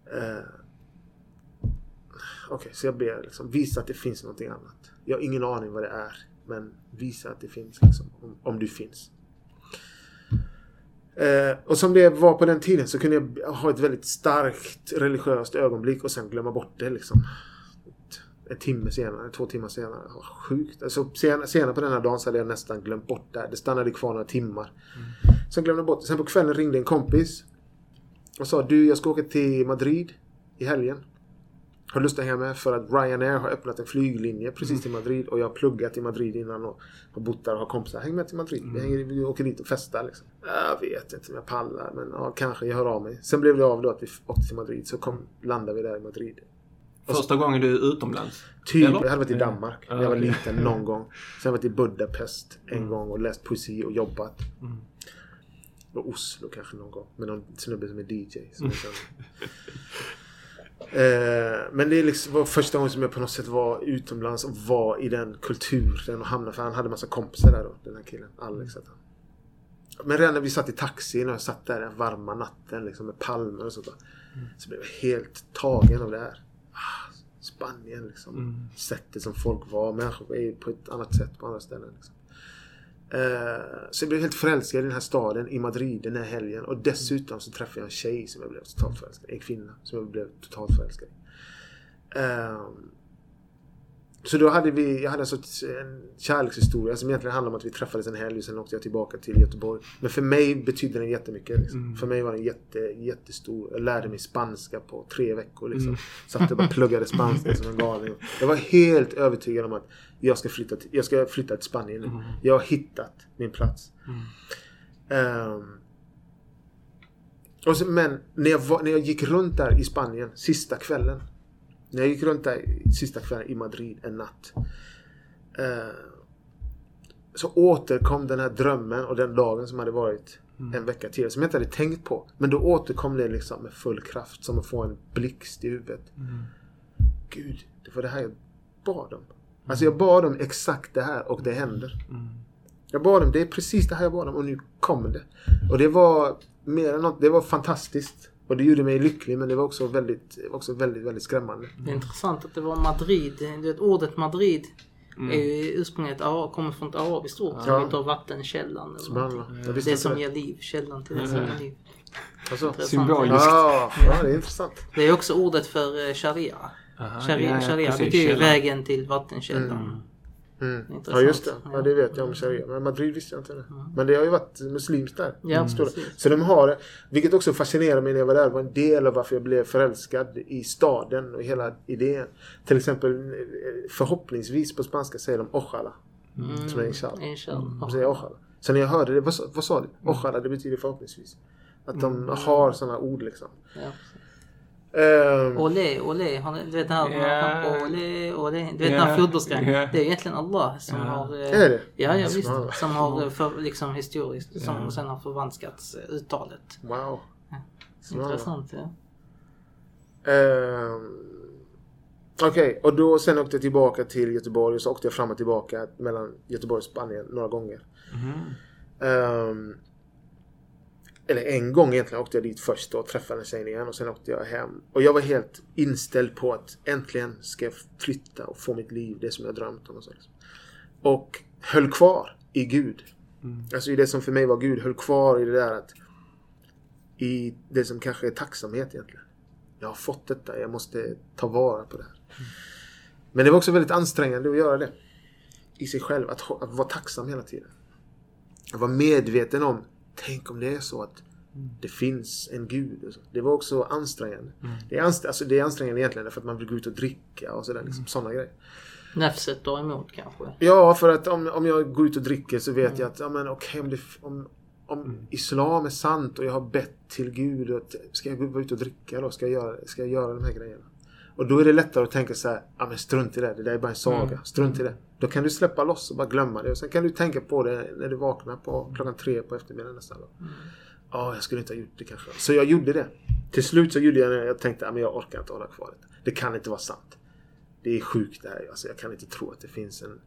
Eh, 0.06 0.44
Okej, 2.50 2.72
så 2.74 2.88
jag 2.88 2.98
ber 2.98 3.22
liksom, 3.24 3.50
visa 3.52 3.82
att 3.82 3.88
det 3.88 3.94
finns 3.94 4.24
någonting 4.24 4.48
annat. 4.48 4.92
Jag 5.06 5.18
har 5.18 5.22
ingen 5.22 5.44
aning 5.44 5.72
vad 5.72 5.84
det 5.84 5.90
är. 5.90 6.14
Men 6.46 6.74
visa 6.92 7.30
att 7.30 7.40
det 7.42 7.48
finns 7.48 7.82
liksom, 7.82 8.06
om, 8.22 8.36
om 8.44 8.60
du 8.60 8.68
finns. 8.68 9.12
Eh, 11.22 11.58
och 11.66 11.78
som 11.78 11.94
det 11.94 12.10
var 12.10 12.34
på 12.34 12.46
den 12.46 12.60
tiden 12.60 12.88
så 12.88 13.00
kunde 13.00 13.16
jag 13.16 13.52
ha 13.52 13.70
ett 13.70 13.80
väldigt 13.80 14.06
starkt 14.06 14.94
religiöst 14.98 15.56
ögonblick 15.56 16.04
och 16.04 16.12
sen 16.12 16.30
glömma 16.30 16.52
bort 16.52 16.74
det 16.80 16.90
liksom. 16.90 17.24
En 18.50 18.58
timme 18.58 18.92
senare, 18.92 19.30
två 19.30 19.46
timmar 19.46 19.68
senare. 19.68 20.02
Vad 20.16 20.24
Sjukt. 20.24 20.84
Alltså, 20.84 21.10
senare, 21.14 21.48
senare 21.48 21.74
på 21.74 21.82
den 21.82 21.92
här 21.92 22.00
dagen 22.00 22.20
så 22.20 22.30
hade 22.30 22.38
jag 22.38 22.48
nästan 22.48 22.82
glömt 22.82 23.08
bort 23.08 23.28
det. 23.32 23.40
här. 23.40 23.48
Det 23.52 23.58
stannade 23.58 23.92
kvar 23.92 24.12
några 24.14 24.26
timmar. 24.26 24.72
Sen 25.54 25.64
glömde 25.64 25.80
jag 25.80 25.86
bort 25.86 26.02
det. 26.02 26.08
Sen 26.08 26.18
på 26.18 26.24
kvällen 26.24 26.54
ringde 26.54 26.78
en 26.78 26.84
kompis. 26.84 27.44
Och 28.40 28.48
sa 28.48 28.62
du 28.62 28.88
jag 28.88 28.98
ska 28.98 29.10
åka 29.10 29.24
till 29.24 29.68
Madrid 29.68 30.14
i 30.58 30.66
helgen. 30.66 30.98
Har 31.92 32.02
lust 32.02 32.20
att 32.20 32.26
hänga 32.26 32.38
med 32.38 32.58
för 32.58 32.74
att 32.74 32.92
Ryanair 32.92 33.38
har 33.38 33.50
öppnat 33.50 33.80
en 33.80 33.86
flyglinje 33.86 34.52
precis 34.52 34.82
till 34.82 34.92
Madrid 34.92 35.28
och 35.28 35.40
jag 35.40 35.46
har 35.46 35.54
pluggat 35.54 35.98
i 35.98 36.02
Madrid 36.02 36.36
innan 36.36 36.66
och 36.66 36.82
har 37.14 37.22
bott 37.22 37.46
där 37.46 37.54
och 37.54 37.60
har 37.60 37.66
kompisar. 37.66 38.00
Häng 38.00 38.16
med 38.16 38.28
till 38.28 38.38
Madrid. 38.38 38.64
Vi, 38.74 38.80
hänger, 38.80 38.98
vi 38.98 39.24
åker 39.24 39.44
dit 39.44 39.60
och 39.60 39.68
festar 39.68 40.04
liksom. 40.04 40.28
Jag 40.42 40.82
vet 40.90 41.14
inte 41.14 41.32
om 41.32 41.36
jag 41.36 41.46
pallar 41.46 41.92
men 41.96 42.10
ja, 42.14 42.32
kanske 42.32 42.66
jag 42.66 42.76
hör 42.76 42.86
av 42.86 43.04
mig. 43.04 43.20
Sen 43.24 43.42
blev 43.42 43.58
det 43.58 43.66
av 43.66 43.82
då 43.82 43.90
att 43.90 44.04
vi 44.04 44.08
åkte 44.26 44.48
till 44.48 44.56
Madrid 44.56 44.88
så 44.88 44.98
kom, 44.98 45.18
landade 45.42 45.78
vi 45.78 45.82
där 45.88 45.98
i 45.98 46.00
Madrid. 46.00 46.40
Första 47.06 47.36
gången 47.36 47.62
du 47.62 47.76
är 47.76 47.94
utomlands? 47.94 48.44
Typ, 48.66 48.88
Eller? 48.88 49.04
jag 49.04 49.10
hade 49.10 49.18
varit 49.18 49.32
i. 49.32 49.34
Danmark 49.34 49.90
när 49.90 49.96
Ja, 49.96 50.02
jag 50.02 50.10
var 50.10 50.18
liten 50.18 50.56
någon 50.56 50.86
gång. 50.86 51.02
Sen 51.02 51.12
har 51.14 51.48
jag 51.48 51.52
varit 51.52 51.66
i 51.66 51.70
Budapest 51.70 52.60
en 52.66 52.88
gång 52.90 53.10
och 53.10 53.20
läst 53.20 53.44
poesi 53.44 53.84
och 53.84 53.92
jobbat. 53.92 54.40
Mm. 54.62 54.78
Och 55.94 56.10
Oslo 56.10 56.50
kanske 56.50 56.78
någon 56.78 56.92
gång. 56.92 57.08
Med 57.16 57.28
någon 57.28 57.44
snubbe 57.58 57.88
som 57.88 58.00
är 58.00 58.14
DJ. 58.14 58.40
Som. 58.54 58.68
Eh, 58.68 58.74
men 61.72 61.90
det 61.90 62.00
är 62.00 62.04
liksom 62.04 62.34
var 62.34 62.46
första 62.46 62.78
gången 62.78 62.92
som 62.92 63.02
jag 63.02 63.12
på 63.12 63.20
något 63.20 63.32
sätt 63.32 63.48
var 63.48 63.84
utomlands 63.84 64.44
och 64.44 64.58
var 64.58 65.02
i 65.02 65.10
den 65.10 65.38
kulturen 65.42 66.22
och 66.22 66.28
hamnade. 66.28 66.56
För 66.56 66.64
han 66.64 66.74
hade 66.74 66.90
massa 66.90 67.08
kompisar 67.08 67.52
där 67.52 67.64
då, 67.64 67.76
den 67.84 67.96
här 67.96 68.04
killen. 68.04 68.30
Alex 68.38 68.76
hette 68.76 68.88
han. 68.90 68.98
Men 70.08 70.18
redan 70.18 70.34
när 70.34 70.42
vi 70.42 70.50
satt 70.50 70.70
i 70.70 70.72
taxin 70.72 71.28
och 71.28 71.34
jag 71.34 71.42
satt 71.42 71.66
där 71.66 71.82
den 71.82 71.98
varma 71.98 72.36
natten 72.36 72.86
liksom 72.86 73.06
med 73.06 73.20
palmer 73.20 73.66
och 73.66 73.74
sånt 73.74 73.86
där. 73.86 73.96
Så 74.58 74.70
blev 74.70 74.82
jag 74.82 75.10
helt 75.10 75.46
tagen 75.54 76.02
av 76.02 76.12
det 76.12 76.20
här. 76.20 76.44
Ah, 76.72 77.14
Spanien 77.40 78.08
liksom. 78.08 78.36
Mm. 78.36 78.56
Sättet 78.76 79.22
som 79.22 79.34
folk 79.34 79.72
var. 79.72 79.94
Människor 79.94 80.36
är 80.38 80.52
på 80.52 80.70
ett 80.70 80.90
annat 80.90 81.16
sätt 81.16 81.38
på 81.38 81.48
andra 81.48 81.60
ställen. 81.60 81.90
Liksom. 81.96 82.16
Eh, 83.13 83.62
så 83.91 84.04
jag 84.04 84.10
blev 84.10 84.21
helt 84.21 84.34
förälskad 84.34 84.80
i 84.80 84.84
den 84.84 84.91
här 84.91 85.00
staden, 85.00 85.47
i 85.47 85.60
Madrid, 85.60 86.02
den 86.04 86.15
här 86.15 86.24
helgen. 86.24 86.65
Och 86.65 86.78
dessutom 86.78 87.39
så 87.39 87.52
träffade 87.52 87.80
jag 87.80 87.86
en 87.86 87.89
tjej 87.91 88.28
som 88.28 88.41
jag 88.41 88.52
blev 88.52 88.63
totalt 88.63 89.00
förälskad 89.00 89.30
i. 89.30 89.34
En 89.34 89.39
kvinna 89.39 89.71
som 89.84 90.00
jag 90.00 90.08
blev 90.12 90.28
totalt 90.41 90.76
förälskad 90.76 91.08
i. 91.08 91.12
Ehm, 92.19 92.89
så 94.24 94.38
då 94.38 94.50
hade 94.50 94.71
vi, 94.71 95.04
jag 95.04 95.12
hade 95.12 95.21
alltså 95.21 95.36
ett- 95.36 95.63
en 95.82 96.02
kärlekshistoria 96.17 96.95
som 96.95 97.10
egentligen 97.10 97.34
handlade 97.34 97.56
om 97.56 97.60
att 97.60 97.65
vi 97.65 97.69
träffades 97.69 98.08
en 98.08 98.15
helg 98.15 98.38
och 98.38 98.43
sen 98.43 98.58
åkte 98.60 98.76
jag 98.76 98.82
tillbaka 98.82 99.17
till 99.17 99.41
Göteborg. 99.41 99.82
Men 100.00 100.10
för 100.10 100.21
mig 100.21 100.56
betydde 100.56 101.00
den 101.00 101.10
jättemycket. 101.10 101.60
Liksom. 101.60 101.80
Mm. 101.84 101.95
För 101.95 102.08
mig 102.08 102.21
var 102.21 102.32
den 102.32 102.43
jätte, 102.43 102.80
jättestor. 102.80 103.69
Jag 103.71 103.82
lärde 103.82 104.10
mig 104.10 104.19
spanska 104.19 104.80
på 104.80 105.06
tre 105.15 105.34
veckor. 105.34 105.69
Liksom. 105.69 105.88
Mm. 105.88 106.00
Satt 106.28 106.52
och 106.52 106.58
bara 106.58 106.67
pluggade 106.67 107.06
spanska 107.06 107.56
som 107.56 107.71
en 107.71 107.78
galning. 107.78 108.13
Jag 108.39 108.47
var 108.47 108.56
helt 108.56 109.13
övertygad 109.13 109.65
om 109.65 109.74
att 109.74 109.88
jag 110.22 110.38
ska 110.38 110.50
flytta 110.50 110.76
till, 110.76 110.90
jag 110.92 111.06
ska 111.06 111.26
flytta 111.26 111.56
till 111.56 111.66
Spanien 111.66 112.02
nu. 112.02 112.08
Mm. 112.08 112.24
Jag 112.42 112.54
har 112.54 112.66
hittat 112.66 113.14
min 113.38 113.52
plats. 113.52 113.92
Mm. 114.08 114.20
Ehm, 115.10 115.78
och 117.66 117.78
så, 117.78 117.86
men 117.86 118.20
när 118.36 118.50
jag, 118.50 118.60
var, 118.60 118.84
när 118.84 118.92
jag 118.92 119.00
gick 119.00 119.24
runt 119.24 119.58
där 119.58 119.80
i 119.80 119.84
Spanien 119.84 120.30
sista 120.36 120.76
kvällen. 120.76 121.22
När 121.90 122.02
jag 122.02 122.10
gick 122.10 122.24
runt 122.24 122.44
där 122.44 122.66
sista 123.00 123.20
kvällen 123.20 123.48
i 123.48 123.56
Madrid 123.56 124.00
en 124.04 124.18
natt. 124.18 124.54
eh, 125.58 125.96
så 127.36 127.52
återkom 127.56 128.28
den 128.28 128.40
här 128.40 128.50
drömmen 128.50 129.06
och 129.06 129.16
den 129.16 129.36
dagen 129.36 129.68
som 129.68 129.80
hade 129.80 129.92
varit 129.92 130.40
en 130.74 130.86
vecka 130.86 131.10
tidigare. 131.10 131.30
Som 131.32 131.42
jag 131.42 131.48
inte 131.48 131.58
hade 131.58 131.70
tänkt 131.70 132.04
på. 132.04 132.28
Men 132.38 132.50
då 132.50 132.60
återkom 132.60 133.18
det 133.18 133.28
liksom 133.28 133.64
med 133.64 133.74
full 133.74 134.02
kraft. 134.02 134.44
Som 134.44 134.60
att 134.60 134.66
få 134.66 134.84
en 134.84 134.98
blixt 135.14 135.64
i 135.64 135.70
huvudet. 135.70 136.12
Mm. 136.18 136.44
Gud, 137.30 137.60
det 137.84 137.96
var 137.96 138.02
det 138.02 138.08
här 138.08 138.22
jag 138.22 138.32
bad 138.86 139.14
om. 139.14 139.24
Alltså 139.67 139.86
jag 139.86 139.97
bad 139.97 140.26
om 140.26 140.38
exakt 140.39 140.93
det 140.93 141.02
här 141.02 141.32
och 141.32 141.43
det 141.43 141.52
händer. 141.52 141.93
Mm. 142.10 142.28
Jag 142.91 143.04
bad 143.04 143.24
om, 143.24 143.32
det 143.32 143.41
är 143.41 143.45
precis 143.45 143.88
det 143.88 143.95
här 143.95 144.04
jag 144.04 144.12
bad 144.12 144.28
om 144.28 144.36
och 144.36 144.45
nu 144.45 144.58
kommer 144.80 145.10
det. 145.10 145.21
Och 145.71 145.78
det 145.78 145.88
var 145.88 146.38
mer 146.63 146.93
än 146.93 147.02
något, 147.02 147.21
det 147.21 147.30
var 147.30 147.41
fantastiskt. 147.41 148.28
Och 148.47 148.58
det 148.58 148.63
gjorde 148.63 148.84
mig 148.84 149.00
lycklig 149.00 149.38
men 149.38 149.50
det 149.50 149.56
var 149.56 149.63
också 149.63 149.88
väldigt, 149.88 150.38
också 150.52 150.74
väldigt, 150.74 151.04
väldigt 151.04 151.24
skrämmande. 151.24 151.67
Det 151.80 151.91
är 151.91 151.95
intressant 151.95 152.45
att 152.45 152.56
det 152.56 152.62
var 152.62 152.76
Madrid. 152.76 153.34
Du 153.39 153.62
vet, 153.62 153.80
ordet 153.80 154.17
Madrid 154.17 154.65
Mm. 155.17 155.32
är 155.32 155.43
ju 155.43 155.71
ursprungligen 155.71 156.15
ett 156.21 156.24
kommer 156.54 156.71
från 156.71 156.89
ett 156.89 156.95
arabiskt 156.95 157.41
ord 157.41 157.62
som 157.62 157.74
Ja. 157.74 157.80
betyder 157.80 158.04
vattenkällan. 158.04 158.95
Eller 158.95 159.19
någonting. 159.19 159.74
Det 159.86 159.97
som 159.97 160.13
det. 160.15 160.19
ger 160.21 160.32
liv. 160.32 160.58
Källan 160.60 161.04
till 161.04 161.17
det 161.17 161.28
som 161.28 161.38
Mm. 161.38 161.50
ger 161.52 161.60
liv. 161.60 161.76
Alltså. 162.52 162.74
Symboliskt. 162.80 163.45
ja, 163.45 163.91
ja, 164.06 164.24
det 164.24 164.30
är 164.30 164.36
intressant. 164.36 164.74
Det 164.95 165.08
är 165.08 165.13
också 165.13 165.34
ordet 165.34 165.67
för 165.67 166.08
eh, 166.10 166.13
sharia. 166.13 166.58
Aha, 167.02 167.22
Sharia, 167.22 167.50
ja, 167.50 167.56
ja, 167.56 167.62
sharia 167.62 167.92
precis, 167.92 168.06
betyder 168.06 168.28
källan. 168.34 168.40
vägen 168.40 168.84
till 168.84 169.08
vattenkällan. 169.08 169.64
Mm. 169.72 170.02
Mm. 170.76 171.02
Ja 171.08 171.22
just 171.22 171.46
det. 171.46 171.52
Ja 171.74 171.82
det 171.82 171.94
vet 171.94 172.18
jag 172.18 172.28
om 172.28 172.34
sharia. 172.34 172.68
Men 172.68 172.84
Madrid 172.84 173.14
visste 173.14 173.36
jag 173.36 173.40
inte 173.42 173.54
det. 173.54 173.64
Men 173.96 174.08
det 174.08 174.16
har 174.16 174.24
ju 174.24 174.30
varit 174.30 174.60
muslimskt 174.62 175.18
där. 175.18 175.34
Ja, 175.42 175.68
precis. 175.78 176.04
Så 176.18 176.30
de 176.30 176.42
har 176.42 176.68
det. 176.68 176.78
Vilket 177.10 177.34
också 177.34 177.54
fascinerar 177.54 178.02
mig 178.02 178.14
när 178.14 178.20
jag 178.20 178.26
var 178.26 178.34
där. 178.36 178.50
var 178.50 178.60
en 178.60 178.74
del 178.74 179.08
av 179.08 179.14
varför 179.14 179.36
jag 179.36 179.44
blev 179.44 179.64
förälskad 179.64 180.38
i 180.38 180.64
staden 180.64 181.36
och 181.36 181.44
hela 181.44 181.74
idén. 181.88 182.28
Till 182.66 182.78
exempel 182.78 183.34
förhoppningsvis 183.90 184.76
på 184.76 184.84
spanska 184.84 185.18
säger 185.20 185.38
de 185.38 185.48
ojalá. 185.52 185.94
Mm. 186.38 186.70
Som 186.70 186.80
är 186.80 186.86
inshallah. 186.88 187.28
Inshallah. 187.30 187.80
De 187.80 187.92
säger 187.92 188.06
ojalá. 188.06 188.36
Så 188.60 188.74
när 188.74 188.80
jag 188.80 188.88
hörde 188.88 189.14
det, 189.14 189.22
vad, 189.22 189.34
sa- 189.34 189.50
vad 189.54 189.64
sa 189.64 189.82
du? 189.82 189.88
Ojalá 190.10 190.40
det 190.40 190.50
betyder 190.50 190.78
förhoppningsvis. 190.78 191.38
Att 191.86 192.02
de 192.02 192.30
har 192.30 192.72
sådana 192.72 192.98
ord 192.98 193.22
liksom. 193.24 193.48
Ja, 193.76 193.82
Ehm, 194.94 195.58
Olé, 195.58 196.00
olé. 196.02 196.42
Du 196.66 196.72
vet 196.72 196.88
det 196.88 196.94
här 196.94 197.84
olé, 197.86 198.34
olé. 198.34 198.70
Du 198.72 198.78
vet 198.78 198.92
den 198.92 199.00
här 199.02 199.72
ja. 199.72 199.90
Det 199.92 200.00
är 200.00 200.04
egentligen 200.06 200.38
Allah 200.38 200.78
som 200.78 201.00
har... 201.00 201.34
eh, 201.42 201.62
Är 201.62 201.70
det? 201.70 201.82
Ja, 201.96 202.18
ja 202.18 202.28
visst. 202.36 202.50
Som 202.80 202.92
har 202.92 203.24
eh, 203.24 203.30
för, 203.30 203.62
liksom 203.62 203.96
historiskt, 203.96 204.62
som 204.62 204.76
Ja. 204.84 204.92
sen 204.92 205.08
har 205.08 205.20
förvanskats 205.20 205.96
eh, 205.96 206.16
uttalet. 206.16 206.80
wow. 206.82 207.20
Intressant 208.14 208.74
ja. 208.74 208.90
Ehm, 210.32 211.18
Okej, 212.44 212.80
och 212.84 212.96
då 212.96 213.20
sen 213.20 213.38
åkte 213.40 213.56
jag 213.56 213.62
tillbaka 213.62 214.04
till 214.04 214.32
Göteborg 214.32 214.76
och 214.76 214.82
så 214.82 214.92
åkte 214.92 215.08
jag 215.08 215.14
fram 215.14 215.32
och 215.32 215.38
tillbaka 215.38 215.88
mellan 215.98 216.34
Göteborg 216.48 216.78
och 216.78 216.84
Spanien 216.84 217.26
några 217.30 217.48
gånger. 217.48 217.86
Ehm, 219.02 219.76
eller 221.32 221.46
en 221.46 221.74
gång 221.74 221.94
egentligen 221.94 222.22
åkte 222.22 222.38
jag 222.38 222.44
dit 222.44 222.60
först 222.60 222.94
och 222.94 223.08
träffade 223.08 223.46
tjejen 223.46 223.67
igen 223.67 223.88
och 223.88 223.96
sen 223.96 224.10
åkte 224.10 224.32
jag 224.32 224.44
hem. 224.44 224.82
Och 224.94 225.02
jag 225.02 225.13
var 225.13 225.22
helt 225.22 225.62
inställd 225.76 226.36
på 226.36 226.54
att 226.54 226.78
äntligen 226.86 227.38
ska 227.41 227.65
jag 227.65 227.74
flytta 227.98 228.46
och 228.46 228.58
få 228.58 228.74
mitt 228.74 228.91
liv, 228.91 229.17
det 229.22 229.32
som 229.32 229.46
jag 229.46 229.56
drömt 229.56 229.89
om. 229.89 229.98
Och, 229.98 230.04
så 230.04 230.12
och 231.02 231.44
höll 231.62 231.91
kvar 231.91 232.38
i 232.54 232.65
Gud. 232.65 233.04
Mm. 233.44 233.63
Alltså 233.74 233.91
i 233.91 233.96
det 233.96 234.08
som 234.08 234.22
för 234.22 234.32
mig 234.32 234.46
var 234.46 234.58
Gud, 234.58 234.80
höll 234.80 234.94
kvar 234.94 235.39
i 235.39 235.46
det 235.46 235.52
där 235.52 235.72
att 235.72 235.91
i 237.17 237.54
det 237.70 237.86
som 237.86 238.00
kanske 238.00 238.28
är 238.28 238.32
tacksamhet 238.32 238.94
egentligen. 238.94 239.26
Jag 239.80 239.88
har 239.88 239.96
fått 239.96 240.28
detta, 240.28 240.60
jag 240.60 240.70
måste 240.70 241.15
ta 241.36 241.48
vara 241.48 241.84
på 241.84 241.98
det 241.98 242.04
här. 242.04 242.46
Men 243.32 243.46
det 243.46 243.52
var 243.52 243.58
också 243.58 243.72
väldigt 243.72 243.91
ansträngande 243.91 244.50
att 244.50 244.58
göra 244.58 244.78
det. 244.78 244.91
I 245.78 245.88
sig 245.88 246.00
själv, 246.00 246.30
att, 246.30 246.52
att 246.62 246.74
vara 246.74 246.88
tacksam 246.88 247.30
hela 247.30 247.41
tiden. 247.41 247.70
Att 248.74 248.80
vara 248.80 248.91
medveten 248.91 249.63
om, 249.63 249.82
tänk 250.15 250.52
om 250.52 250.60
det 250.60 250.76
är 250.76 250.80
så 250.80 251.04
att 251.04 251.24
det 251.82 251.88
finns 251.88 252.50
en 252.52 252.67
gud. 252.67 253.17
Det 253.32 253.41
var 253.41 253.52
också 253.52 253.84
ansträngande. 253.84 254.52
Det, 254.89 254.97
är 254.97 255.02
anst- 255.04 255.26
alltså 255.26 255.45
det 255.45 255.60
är 255.60 255.63
ansträngande 255.63 256.02
egentligen 256.02 256.32
för 256.32 256.41
att 256.41 256.45
man 256.45 256.58
vill 256.58 256.67
gå 256.67 256.76
ut 256.76 256.88
och 256.88 256.93
dricka 256.93 257.54
och 257.54 257.65
sådär. 257.65 257.84
Liksom, 257.86 258.06
sådana 258.06 258.34
grejer. 258.34 258.52
Nafset 259.15 259.63
tar 259.63 259.80
emot 259.80 260.12
kanske. 260.12 260.43
Ja, 260.60 260.93
för 260.95 261.10
att 261.10 261.28
om, 261.28 261.47
om 261.47 261.65
jag 261.65 261.93
går 261.93 262.06
ut 262.08 262.17
och 262.17 262.24
dricker 262.24 262.60
så 262.60 262.71
vet 262.71 263.00
jag 263.00 263.08
att 263.12 263.19
ja, 263.19 263.30
men, 263.30 263.47
okej, 263.47 263.82
om, 263.82 263.89
det, 263.89 264.00
om, 264.21 264.47
om 264.86 265.17
Islam 265.30 265.86
är 265.86 265.89
sant 265.89 266.39
och 266.39 266.45
jag 266.45 266.52
har 266.52 266.62
bett 266.62 266.95
till 267.08 267.32
Gud. 267.32 267.69
Och, 267.71 267.95
ska 268.12 268.30
jag 268.30 268.54
gå 268.54 268.62
ute 268.62 268.74
och 268.74 268.80
dricka 268.80 269.21
då? 269.21 269.32
Ska 269.32 269.45
jag, 269.47 269.54
göra, 269.63 269.78
ska 269.86 270.02
jag 270.02 270.12
göra 270.12 270.34
de 270.34 270.43
här 270.43 270.54
grejerna? 270.54 270.84
Och 271.36 271.47
då 271.47 271.60
är 271.60 271.65
det 271.65 271.74
lättare 271.74 272.04
att 272.04 272.12
tänka 272.12 272.34
så 272.34 272.50
här, 272.50 272.62
ja 272.78 272.88
men 272.88 272.97
strunt 272.97 273.38
i 273.38 273.41
det. 273.41 273.54
Det 273.58 273.63
där 273.63 273.71
är 273.74 273.78
bara 273.78 273.89
en 273.89 273.95
saga. 273.95 274.41
Strunt 274.43 274.80
i 274.80 274.84
det. 274.84 274.93
Då 275.22 275.28
kan 275.28 275.44
du 275.44 275.50
släppa 275.50 275.84
loss 275.84 276.12
och 276.12 276.18
bara 276.18 276.28
glömma 276.28 276.62
det. 276.64 276.72
Och 276.72 276.78
sen 276.78 276.90
kan 276.90 277.04
du 277.04 277.10
tänka 277.10 277.42
på 277.42 277.64
det 277.64 277.90
när 277.98 278.10
du 278.10 278.16
vaknar 278.16 278.56
på 278.56 278.94
klockan 278.96 279.16
tre 279.18 279.42
på 279.42 279.56
eftermiddagen 279.56 279.96
nästan. 279.96 280.18
Då. 280.22 280.28
Ja, 281.12 281.34
jag 281.34 281.44
skulle 281.44 281.62
inte 281.62 281.74
ha 281.74 281.80
gjort 281.80 281.98
det 281.98 282.04
kanske. 282.04 282.32
Så 282.38 282.54
jag 282.54 282.66
gjorde 282.66 282.94
det. 282.94 283.08
Till 283.52 283.64
slut 283.64 283.94
så 283.94 284.00
gjorde 284.00 284.20
jag 284.20 284.32
det. 284.32 284.46
Jag 284.46 284.60
tänkte, 284.60 284.92
men 284.92 285.02
jag 285.02 285.16
orkar 285.16 285.40
inte 285.40 285.54
hålla 285.54 285.68
kvar 285.68 285.94
det. 286.02 286.08
Det 286.24 286.32
kan 286.32 286.56
inte 286.56 286.70
vara 286.70 286.80
sant. 286.80 287.18
Det 287.84 287.98
är 287.98 288.02
sjukt 288.02 288.44
det 288.44 288.50
här. 288.50 288.68
Alltså, 288.70 288.88
jag 288.88 288.98
kan 288.98 289.12
inte 289.12 289.26
tro 289.26 289.52
att 289.52 289.60
det 289.60 289.68
finns 289.68 290.02
en 290.02 290.20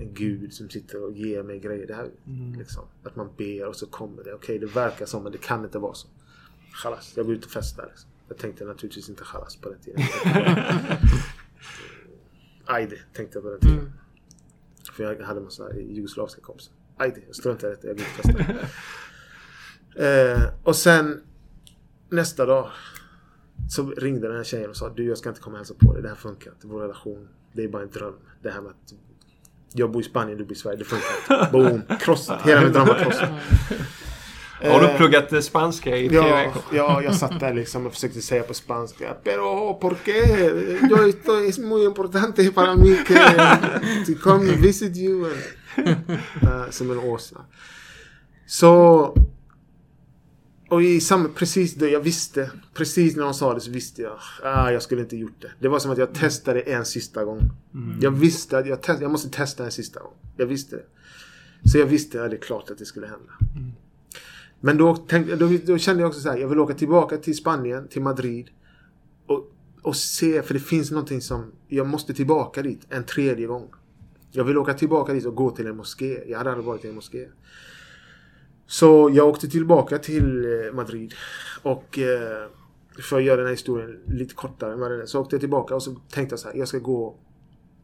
en 0.00 0.14
gud 0.14 0.52
som 0.54 0.70
sitter 0.70 1.02
och 1.04 1.12
ger 1.12 1.42
mig 1.42 1.58
grejer. 1.60 1.86
Det 1.86 1.94
här, 1.94 2.10
Mm. 2.26 2.58
liksom, 2.58 2.84
att 3.04 3.16
man 3.16 3.28
ber 3.36 3.66
och 3.66 3.76
så 3.76 3.86
kommer 3.86 4.24
det. 4.24 4.34
Okej, 4.34 4.58
det 4.58 4.66
verkar 4.66 5.06
som 5.06 5.22
men 5.22 5.32
det 5.32 5.38
kan 5.38 5.64
inte 5.64 5.78
vara 5.78 5.94
så. 5.94 6.08
Chalas, 6.82 7.12
jag 7.16 7.26
går 7.26 7.34
ut 7.34 7.44
och 7.44 7.50
festar. 7.50 7.86
Liksom. 7.90 8.10
Jag 8.28 8.38
tänkte 8.38 8.64
naturligtvis 8.64 9.08
inte 9.08 9.24
chalas 9.24 9.56
på 9.56 9.68
den 9.70 9.78
tiden. 9.80 10.00
Ajde 12.64 12.96
tänkte 13.12 13.36
jag 13.38 13.44
på 13.44 13.50
den 13.50 13.60
tiden. 13.60 13.78
Mm. 13.78 13.92
För 14.92 15.04
jag 15.04 15.26
hade 15.26 15.40
massa 15.40 15.74
jugoslaviska 15.76 16.40
kompisar. 16.40 16.74
Ajde, 16.96 17.20
jag 17.26 17.36
struntar 17.36 17.68
i 17.68 17.70
detta. 17.70 17.86
Jag 17.86 18.00
ut 18.00 18.06
och 18.18 18.24
festar. 18.24 18.56
eh, 20.06 20.42
och 20.64 20.76
sen 20.76 21.22
nästa 22.08 22.46
dag 22.46 22.70
så 23.70 23.90
ringde 23.90 24.28
den 24.28 24.36
här 24.36 24.44
tjejen 24.44 24.70
och 24.70 24.76
sa 24.76 24.88
du 24.88 25.04
jag 25.08 25.18
ska 25.18 25.28
inte 25.28 25.40
komma 25.40 25.52
och 25.52 25.58
hälsa 25.58 25.74
på 25.78 25.92
dig. 25.92 26.02
Det 26.02 26.08
här 26.08 26.16
funkar 26.16 26.50
inte. 26.50 26.66
Vår 26.66 26.80
relation, 26.80 27.28
det 27.52 27.64
är 27.64 27.68
bara 27.68 27.82
en 27.82 27.90
dröm. 27.90 28.14
Det 28.42 28.50
här 28.50 28.60
med 28.60 28.70
att 28.70 28.94
jag 29.72 29.90
bor 29.90 30.02
i 30.02 30.04
Spanien, 30.04 30.38
du 30.38 30.44
bor 30.44 30.52
i 30.52 30.56
Sverige. 30.56 30.76
Det 30.78 30.84
funkar 30.84 31.08
inte. 31.20 31.48
Boom! 31.52 31.98
Krossat. 32.00 32.42
Hela 32.46 32.60
min 32.60 32.72
dröm 32.72 32.86
var 32.86 32.94
krossad. 32.98 33.28
Har 34.62 34.80
du 34.80 34.86
Eh, 34.86 34.96
pluggat 34.96 35.32
eh, 35.32 35.40
spanska 35.40 35.96
i 35.96 36.08
tre 36.08 36.16
Ja, 36.16 36.36
veckor? 36.36 36.62
ja, 36.72 37.02
jag 37.02 37.14
satt 37.14 37.40
där 37.40 37.54
liksom 37.54 37.86
och 37.86 37.92
försökte 37.94 38.22
säga 38.22 38.42
på 38.42 38.54
spanska. 38.54 39.16
Pero, 39.24 39.74
¿por 39.80 39.96
qué? 40.04 40.12
Yo 40.90 41.08
estoy, 41.08 41.48
es 41.48 41.58
muy 41.58 41.84
importante 41.84 42.50
para 42.52 42.76
mí 42.76 42.96
que 43.06 43.14
to 44.06 44.20
come 44.22 44.52
visit 44.56 44.96
you. 44.96 45.26
Uh, 46.42 46.70
som 46.70 46.90
en 46.90 46.98
åsna. 46.98 47.40
Så... 48.46 49.14
Och 50.68 50.82
i 50.82 51.00
samma, 51.00 51.28
precis 51.28 51.74
då 51.74 51.86
jag 51.88 52.00
visste, 52.00 52.50
precis 52.74 53.16
när 53.16 53.22
de 53.24 53.34
sa 53.34 53.54
det 53.54 53.60
så 53.60 53.70
visste 53.70 54.02
jag. 54.02 54.18
Ah, 54.44 54.70
jag 54.70 54.82
skulle 54.82 55.00
inte 55.02 55.16
gjort 55.16 55.40
det. 55.40 55.50
Det 55.60 55.68
var 55.68 55.78
som 55.78 55.90
att 55.90 55.98
jag 55.98 56.14
testade 56.14 56.60
en 56.60 56.84
sista 56.84 57.24
gång. 57.24 57.50
Jag 58.00 58.10
visste 58.10 58.58
att 58.58 58.66
jag, 58.66 58.82
test, 58.82 59.00
jag 59.00 59.10
måste 59.10 59.30
testa 59.30 59.64
en 59.64 59.70
sista 59.70 60.00
gång. 60.00 60.12
Jag 60.36 60.46
visste 60.46 60.76
det. 60.76 60.84
Så 61.70 61.78
jag 61.78 61.86
visste 61.86 62.24
att 62.24 62.30
det 62.30 62.36
är 62.36 62.40
klart 62.40 62.70
att 62.70 62.78
det 62.78 62.84
skulle 62.84 63.06
hända. 63.06 63.32
Men 64.60 64.78
då, 64.78 64.96
tänkte, 64.96 65.36
då, 65.36 65.48
då 65.66 65.78
kände 65.78 66.02
jag 66.02 66.08
också 66.08 66.20
så 66.20 66.28
här, 66.28 66.38
jag 66.38 66.48
vill 66.48 66.58
åka 66.58 66.74
tillbaka 66.74 67.16
till 67.16 67.36
Spanien, 67.36 67.88
till 67.88 68.02
Madrid. 68.02 68.50
Och, 69.26 69.52
och 69.82 69.96
se, 69.96 70.42
för 70.42 70.54
det 70.54 70.60
finns 70.60 70.90
någonting 70.90 71.20
som, 71.20 71.52
jag 71.68 71.86
måste 71.86 72.14
tillbaka 72.14 72.62
dit 72.62 72.86
en 72.88 73.04
tredje 73.04 73.46
gång. 73.46 73.68
Jag 74.30 74.44
vill 74.44 74.58
åka 74.58 74.74
tillbaka 74.74 75.12
dit 75.12 75.26
och 75.26 75.34
gå 75.34 75.50
till 75.50 75.66
en 75.66 75.76
moské. 75.76 76.22
Jag 76.26 76.38
hade 76.38 76.50
aldrig 76.50 76.66
varit 76.66 76.84
i 76.84 76.88
en 76.88 76.94
moské. 76.94 77.28
Så 78.66 79.10
jag 79.14 79.28
åkte 79.28 79.48
tillbaka 79.48 79.98
till 79.98 80.44
eh, 80.44 80.72
Madrid. 80.72 81.14
Och 81.62 81.98
eh, 81.98 82.48
för 83.02 83.16
att 83.16 83.24
göra 83.24 83.36
den 83.36 83.46
här 83.46 83.52
historien 83.52 83.98
lite 84.06 84.34
kortare 84.34 84.72
än 84.72 84.80
vad 84.80 84.90
den 84.90 85.00
är. 85.00 85.06
Så 85.06 85.20
åkte 85.20 85.36
jag 85.36 85.40
tillbaka 85.40 85.74
och 85.74 85.82
så 85.82 85.94
tänkte 86.10 86.32
jag 86.32 86.40
så 86.40 86.48
här, 86.48 86.56
jag 86.56 86.68
ska 86.68 86.78
gå 86.78 87.16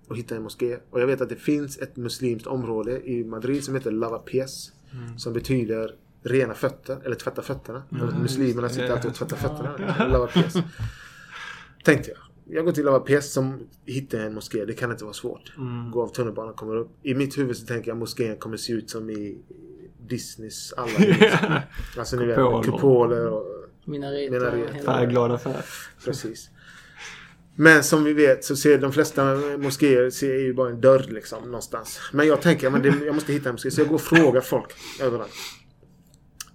och 0.08 0.16
hitta 0.16 0.36
en 0.36 0.42
moské. 0.42 0.78
Och 0.90 1.00
jag 1.00 1.06
vet 1.06 1.20
att 1.20 1.28
det 1.28 1.36
finns 1.36 1.78
ett 1.78 1.96
muslimskt 1.96 2.46
område 2.46 3.10
i 3.10 3.24
Madrid 3.24 3.64
som 3.64 3.74
heter 3.74 3.90
Lavapiés. 3.90 4.72
Som 5.16 5.32
betyder 5.32 5.94
rena 6.26 6.54
fötter, 6.54 6.98
eller 7.04 7.14
tvätta 7.16 7.42
fötterna. 7.42 7.82
Eller 7.90 8.18
Muslimerna 8.22 8.68
sitter 8.68 8.90
alltid 8.90 9.10
och 9.10 9.16
tvättar 9.16 9.36
fötterna. 9.36 10.06
Lavapiés. 10.08 10.54
Tänkte 11.84 12.10
jag. 12.10 12.18
Jag 12.56 12.64
går 12.64 12.72
till 12.72 12.84
Lavapiés 12.84 13.32
som 13.32 13.68
hittar 13.86 14.18
en 14.18 14.34
moské. 14.34 14.64
Det 14.64 14.72
kan 14.74 14.90
inte 14.90 15.04
vara 15.04 15.14
svårt. 15.14 15.52
Går 15.92 16.02
av 16.02 16.08
tunnelbanan, 16.08 16.54
kommer 16.54 16.76
upp. 16.76 16.90
I 17.02 17.14
mitt 17.14 17.38
huvud 17.38 17.56
så 17.56 17.66
tänker 17.66 17.90
jag 17.90 17.96
moskén 17.98 18.36
kommer 18.36 18.56
se 18.56 18.72
ut 18.72 18.90
som 18.90 19.10
i 19.10 19.38
Disneys 20.08 20.72
alla 20.76 20.88
hus. 20.98 21.32
Alltså 21.98 22.16
ni 22.16 22.26
vet, 22.26 22.36
Kupoler. 22.64 23.26
och 23.26 23.46
Minareter. 23.84 24.82
Färgglada 24.84 25.38
färg. 25.38 25.62
Precis. 26.04 26.50
Men 27.58 27.84
som 27.84 28.04
vi 28.04 28.12
vet 28.12 28.44
så 28.44 28.56
ser 28.56 28.78
de 28.78 28.92
flesta 28.92 29.34
moskéer 29.58 30.10
ser 30.10 30.34
ju 30.34 30.54
bara 30.54 30.70
en 30.70 30.80
dörr 30.80 31.06
liksom 31.08 31.44
någonstans. 31.44 32.00
Men 32.12 32.26
jag 32.26 32.42
tänker 32.42 32.70
men 32.70 32.82
det, 32.82 32.88
jag 33.06 33.14
måste 33.14 33.32
hitta 33.32 33.48
en 33.48 33.54
moské. 33.54 33.70
Så 33.70 33.80
jag 33.80 33.88
går 33.88 33.94
och 33.94 34.00
frågar 34.00 34.40
folk 34.40 34.66
överallt. 35.00 35.32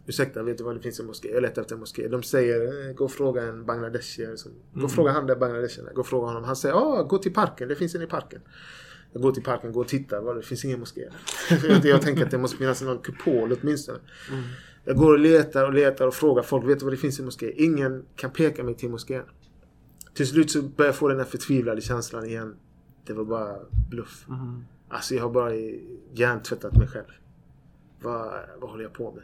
Ursäkta, 0.07 0.43
vet 0.43 0.57
du 0.57 0.63
var 0.63 0.73
det 0.73 0.79
finns 0.79 0.99
en 0.99 1.05
moské? 1.05 1.29
Jag 1.33 1.41
letar 1.41 1.61
efter 1.61 1.75
en 1.75 1.79
moské. 1.79 2.07
De 2.07 2.23
säger, 2.23 2.87
eh, 2.89 2.93
gå 2.93 3.03
och 3.05 3.11
fråga 3.11 3.43
en 3.43 3.65
bangladeshier. 3.65 4.35
som- 4.35 4.51
Gå 4.73 4.83
och 4.85 4.91
fråga 4.91 5.11
han 5.11 5.27
där 5.27 5.35
bangladeshien. 5.35 5.87
Gå 5.93 6.01
och 6.01 6.07
fråga 6.07 6.27
honom. 6.27 6.43
Han 6.43 6.55
säger, 6.55 6.75
ah, 6.75 7.03
gå 7.03 7.17
till 7.17 7.33
parken. 7.33 7.67
Det 7.67 7.75
finns 7.75 7.95
en 7.95 8.01
i 8.01 8.07
parken. 8.07 8.41
Jag 9.13 9.21
går 9.21 9.31
till 9.31 9.43
parken, 9.43 9.71
går 9.71 9.81
och 9.81 9.87
tittar. 9.87 10.21
Var 10.21 10.35
det 10.35 10.41
finns 10.41 10.65
ingen 10.65 10.79
moské. 10.79 11.01
jag, 11.83 12.01
tänker 12.01 12.25
att 12.25 12.31
det 12.31 12.37
måste 12.37 12.57
finnas 12.57 12.81
någon 12.81 12.97
kupol 12.97 13.57
åtminstone. 13.61 13.99
Jag 14.85 14.95
går 14.97 15.13
och 15.13 15.19
letar 15.19 15.65
och 15.65 15.73
letar 15.73 16.07
och 16.07 16.13
frågar 16.13 16.43
folk. 16.43 16.65
Vet 16.69 16.79
du 16.79 16.85
vad 16.85 16.93
det 16.93 16.97
finns 16.97 17.19
i 17.19 17.23
moské? 17.23 17.51
Ingen 17.63 18.05
kan 18.15 18.31
peka 18.31 18.63
mig 18.63 18.75
till 18.75 18.89
moskén. 18.89 19.23
Till 20.13 20.27
slut 20.27 20.51
så 20.51 20.61
börjar 20.61 20.87
jag 20.89 20.95
få 20.95 21.07
den 21.07 21.17
här 21.17 21.25
förtvivlade 21.25 21.81
känslan 21.81 22.25
igen. 22.25 22.55
Det 23.05 23.13
var 23.13 23.25
bara 23.25 23.55
bluff. 23.89 24.25
Alltså 24.89 25.15
jag 25.15 25.23
har 25.23 25.29
bara 25.29 25.51
hjärntvättat 26.13 26.77
mig 26.77 26.87
själv. 26.87 27.05
Vad, 28.01 28.33
vad 28.59 28.69
håller 28.69 28.83
jag 28.83 28.93
på 28.93 29.11
med? 29.11 29.23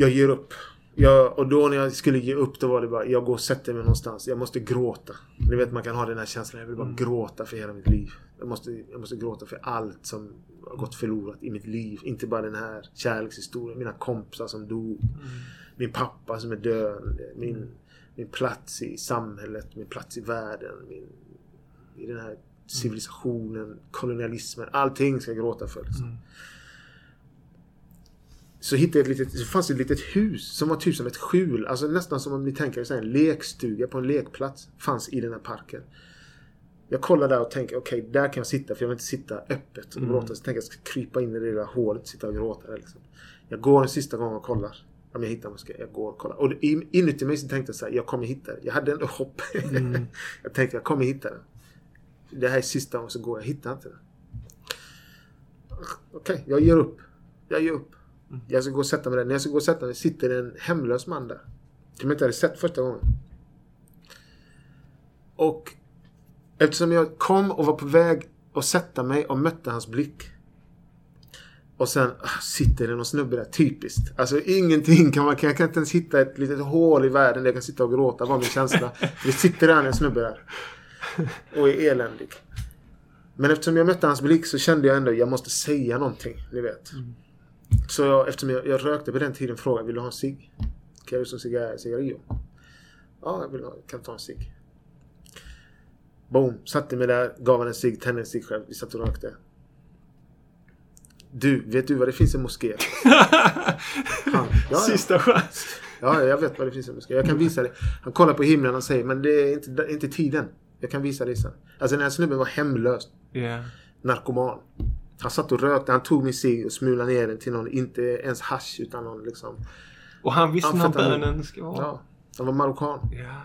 Jag 0.00 0.10
ger 0.10 0.28
upp. 0.28 0.52
Jag, 0.94 1.38
och 1.38 1.48
då 1.48 1.68
när 1.68 1.76
jag 1.76 1.92
skulle 1.92 2.18
ge 2.18 2.34
upp 2.34 2.60
då 2.60 2.68
var 2.68 2.80
det 2.80 2.88
bara, 2.88 3.06
jag 3.06 3.24
går 3.24 3.32
och 3.32 3.40
sätter 3.40 3.72
mig 3.72 3.82
någonstans. 3.82 4.28
Jag 4.28 4.38
måste 4.38 4.60
gråta. 4.60 5.12
Ni 5.50 5.56
vet 5.56 5.72
man 5.72 5.82
kan 5.82 5.96
ha 5.96 6.06
den 6.06 6.18
här 6.18 6.26
känslan, 6.26 6.60
jag 6.60 6.66
vill 6.66 6.76
bara 6.76 6.92
gråta 6.92 7.44
för 7.44 7.56
hela 7.56 7.72
mitt 7.72 7.86
liv. 7.86 8.10
Jag 8.38 8.48
måste, 8.48 8.82
jag 8.90 9.00
måste 9.00 9.16
gråta 9.16 9.46
för 9.46 9.58
allt 9.62 10.06
som 10.06 10.32
har 10.66 10.76
gått 10.76 10.94
förlorat 10.94 11.36
i 11.40 11.50
mitt 11.50 11.66
liv. 11.66 12.00
Inte 12.02 12.26
bara 12.26 12.42
den 12.42 12.54
här 12.54 12.86
kärlekshistorien, 12.94 13.78
mina 13.78 13.92
kompisar 13.92 14.46
som 14.46 14.68
dog. 14.68 15.00
Min 15.76 15.92
pappa 15.92 16.38
som 16.38 16.52
är 16.52 16.56
död. 16.56 17.20
Min, 17.36 17.68
min 18.14 18.28
plats 18.28 18.82
i 18.82 18.96
samhället, 18.96 19.76
min 19.76 19.86
plats 19.86 20.18
i 20.18 20.20
världen. 20.20 20.74
Min, 20.88 21.06
I 21.96 22.06
den 22.06 22.20
här 22.20 22.36
civilisationen, 22.66 23.78
kolonialismen. 23.90 24.68
Allting 24.72 25.20
ska 25.20 25.30
jag 25.30 25.38
gråta 25.38 25.66
för. 25.66 25.84
Liksom. 25.84 26.16
Så 28.60 28.76
hittade 28.76 28.98
jag 28.98 29.10
ett 29.10 29.18
litet, 29.18 29.38
så 29.38 29.44
fanns 29.44 29.66
det 29.66 29.72
ett 29.72 29.78
litet 29.78 30.00
hus 30.00 30.52
som 30.56 30.68
var 30.68 30.76
typ 30.76 30.94
som 30.96 31.06
ett 31.06 31.16
skjul. 31.16 31.66
Alltså 31.66 31.86
nästan 31.86 32.20
som 32.20 32.32
om 32.32 32.44
ni 32.44 32.52
tänker 32.52 32.92
er 32.92 32.98
en 32.98 33.12
lekstuga 33.12 33.86
på 33.86 33.98
en 33.98 34.06
lekplats. 34.06 34.68
Fanns 34.78 35.08
i 35.08 35.20
den 35.20 35.32
här 35.32 35.38
parken. 35.38 35.82
Jag 36.88 37.00
kollar 37.00 37.28
där 37.28 37.40
och 37.40 37.50
tänker 37.50 37.76
okej, 37.76 38.08
där 38.12 38.26
kan 38.32 38.40
jag 38.40 38.46
sitta 38.46 38.74
för 38.74 38.82
jag 38.82 38.88
vill 38.88 38.94
inte 38.94 39.04
sitta 39.04 39.34
öppet 39.38 39.94
och 39.94 40.02
gråta. 40.08 40.34
Så 40.34 40.44
tänker 40.44 40.56
jag 40.56 40.64
ska 40.64 40.76
krypa 40.82 41.22
in 41.22 41.30
i 41.30 41.38
det 41.38 41.46
lilla 41.46 41.64
hålet 41.64 42.02
och 42.02 42.08
sitta 42.08 42.26
och 42.28 42.34
gråta 42.34 42.70
där 42.70 42.76
liksom. 42.76 43.00
Jag 43.48 43.60
går 43.60 43.82
en 43.82 43.88
sista 43.88 44.16
gång 44.16 44.34
och 44.34 44.42
kollar. 44.42 44.86
Om 45.12 45.22
jag 45.22 45.30
hittar 45.30 45.50
moské. 45.50 45.74
Jag 45.78 45.92
går 45.92 46.08
och 46.10 46.18
kollar. 46.18 46.36
Och 46.36 46.52
in- 46.60 46.88
inuti 46.90 47.24
mig 47.24 47.36
så 47.36 47.48
tänkte 47.48 47.70
jag 47.70 47.76
så 47.76 47.84
här, 47.86 47.92
jag 47.92 48.06
kommer 48.06 48.26
hitta 48.26 48.52
det. 48.52 48.58
Jag 48.62 48.72
hade 48.72 48.92
ändå 48.92 49.06
hopp. 49.06 49.42
jag 50.42 50.54
tänkte 50.54 50.76
jag 50.76 50.84
kommer 50.84 51.04
hitta 51.04 51.30
det. 51.30 51.40
Det 52.30 52.48
här 52.48 52.58
är 52.58 52.62
sista 52.62 52.98
gången 52.98 53.10
så 53.10 53.18
går 53.18 53.38
jag. 53.38 53.46
Hittar 53.46 53.72
inte 53.72 53.88
det. 53.88 53.96
Okej, 56.12 56.44
jag 56.46 56.60
ger 56.60 56.76
upp. 56.76 56.98
Jag 57.48 57.62
ger 57.62 57.72
upp. 57.72 57.90
Jag 58.48 58.64
ska 58.64 58.72
gå 58.72 58.78
och 58.78 58.86
sätta 58.86 59.10
mig 59.10 59.16
där. 59.16 59.24
När 59.24 59.34
jag 59.34 59.40
ska 59.40 59.50
gå 59.50 59.56
och 59.56 59.62
sätta 59.62 59.86
mig 59.86 59.94
sitter 59.94 60.30
en 60.30 60.54
hemlös 60.58 61.06
man 61.06 61.28
där. 61.28 61.40
Som 61.94 62.08
jag 62.08 62.14
inte 62.14 62.24
hade 62.24 62.32
sett 62.32 62.58
första 62.58 62.82
gången. 62.82 63.00
Och 65.36 65.72
eftersom 66.58 66.92
jag 66.92 67.18
kom 67.18 67.50
och 67.50 67.66
var 67.66 67.72
på 67.72 67.86
väg 67.86 68.28
att 68.54 68.64
sätta 68.64 69.02
mig 69.02 69.26
och 69.26 69.38
mötte 69.38 69.70
hans 69.70 69.86
blick. 69.88 70.30
Och 71.76 71.88
sen 71.88 72.10
ah, 72.20 72.40
sitter 72.42 72.88
det 72.88 72.94
någon 72.94 73.04
snubbe 73.04 73.36
där. 73.36 73.44
Typiskt. 73.44 74.18
Alltså 74.18 74.40
ingenting 74.40 75.12
kan 75.12 75.24
man... 75.24 75.36
Jag 75.40 75.56
kan 75.56 75.66
inte 75.66 75.78
ens 75.78 75.92
hitta 75.92 76.20
ett 76.20 76.38
litet 76.38 76.60
hål 76.60 77.04
i 77.04 77.08
världen 77.08 77.42
där 77.42 77.48
jag 77.48 77.54
kan 77.54 77.62
sitta 77.62 77.84
och 77.84 77.90
gråta. 77.90 78.24
Vad 78.24 78.40
min 78.40 78.48
känsla. 78.48 78.92
Det 79.24 79.32
sitter 79.32 79.66
där 79.66 79.84
en 79.84 79.94
snubbe 79.94 80.20
där. 80.20 80.42
Och 81.56 81.68
är 81.68 81.90
eländig. 81.90 82.28
Men 83.36 83.50
eftersom 83.50 83.76
jag 83.76 83.86
mötte 83.86 84.06
hans 84.06 84.22
blick 84.22 84.46
så 84.46 84.58
kände 84.58 84.88
jag 84.88 84.96
ändå 84.96 85.10
att 85.10 85.16
jag 85.16 85.28
måste 85.28 85.50
säga 85.50 85.98
någonting. 85.98 86.36
Ni 86.52 86.60
vet. 86.60 86.90
Så 87.88 88.02
jag, 88.02 88.28
eftersom 88.28 88.50
jag, 88.50 88.66
jag 88.66 88.84
rökte 88.86 89.12
på 89.12 89.18
den 89.18 89.32
tiden 89.32 89.56
frågade 89.56 89.86
vill 89.86 89.94
du 89.94 90.00
ha 90.00 90.06
en 90.06 90.12
cigg? 90.12 90.52
Quieres 91.04 91.32
un 91.32 91.38
cigar- 91.38 91.76
cigarrillo? 91.76 92.20
Ja, 93.22 93.42
jag 93.42 93.48
vill 93.48 93.64
ha, 93.64 93.74
kan 93.86 94.00
ta 94.02 94.12
en 94.12 94.18
cigg. 94.18 94.54
Boom, 96.28 96.54
satte 96.64 96.96
mig 96.96 97.06
där, 97.06 97.32
gav 97.38 97.58
han 97.58 97.68
en 97.68 97.74
cigg, 97.74 98.00
tände 98.00 98.20
en 98.20 98.26
cigg 98.26 98.44
själv. 98.44 98.62
Vi 98.68 98.74
satt 98.74 98.94
och 98.94 99.06
rökte. 99.06 99.34
Du, 101.32 101.60
vet 101.70 101.86
du 101.88 101.94
vad 101.94 102.08
det 102.08 102.12
finns 102.12 102.34
en 102.34 102.42
moské? 102.42 102.76
Han, 104.32 104.46
ja. 104.70 104.76
Sista 104.78 105.18
chans. 105.18 105.66
Ja, 106.00 106.22
jag 106.22 106.38
vet 106.40 106.58
vad 106.58 106.66
det 106.68 106.72
finns 106.72 106.88
en 106.88 106.94
moské. 106.94 107.14
Jag 107.14 107.26
kan 107.26 107.38
visa 107.38 107.62
dig. 107.62 107.72
Han 108.02 108.12
kollar 108.12 108.34
på 108.34 108.42
himlen 108.42 108.74
och 108.74 108.84
säger, 108.84 109.04
men 109.04 109.22
det 109.22 109.30
är 109.30 109.52
inte, 109.52 109.86
inte 109.90 110.08
tiden. 110.08 110.48
Jag 110.80 110.90
kan 110.90 111.02
visa 111.02 111.24
dig 111.24 111.36
sen. 111.36 111.52
Alltså 111.78 111.96
den 111.96 112.02
här 112.02 112.10
snubben 112.10 112.38
var 112.38 112.44
hemlös. 112.46 113.08
Ja. 113.32 113.64
Narkoman. 114.02 114.58
Han 115.20 115.30
satt 115.30 115.52
och 115.52 115.60
rökte, 115.60 115.92
han 115.92 116.02
tog 116.02 116.24
min 116.24 116.34
cigg 116.34 116.66
och 116.66 116.72
smulade 116.72 117.12
ner 117.12 117.28
den 117.28 117.38
till 117.38 117.52
någon, 117.52 117.68
inte 117.68 118.02
ens 118.02 118.40
hasch 118.40 118.76
utan 118.80 119.04
någon 119.04 119.24
liksom. 119.24 119.56
Och 120.22 120.32
han 120.32 120.52
visste 120.52 120.76
när 120.76 120.88
bönen 120.88 121.44
ska 121.44 121.64
vara. 121.64 121.76
Ja. 121.76 122.02
Han 122.38 122.46
var 122.46 122.52
marockan. 122.54 122.98
Ja. 123.12 123.42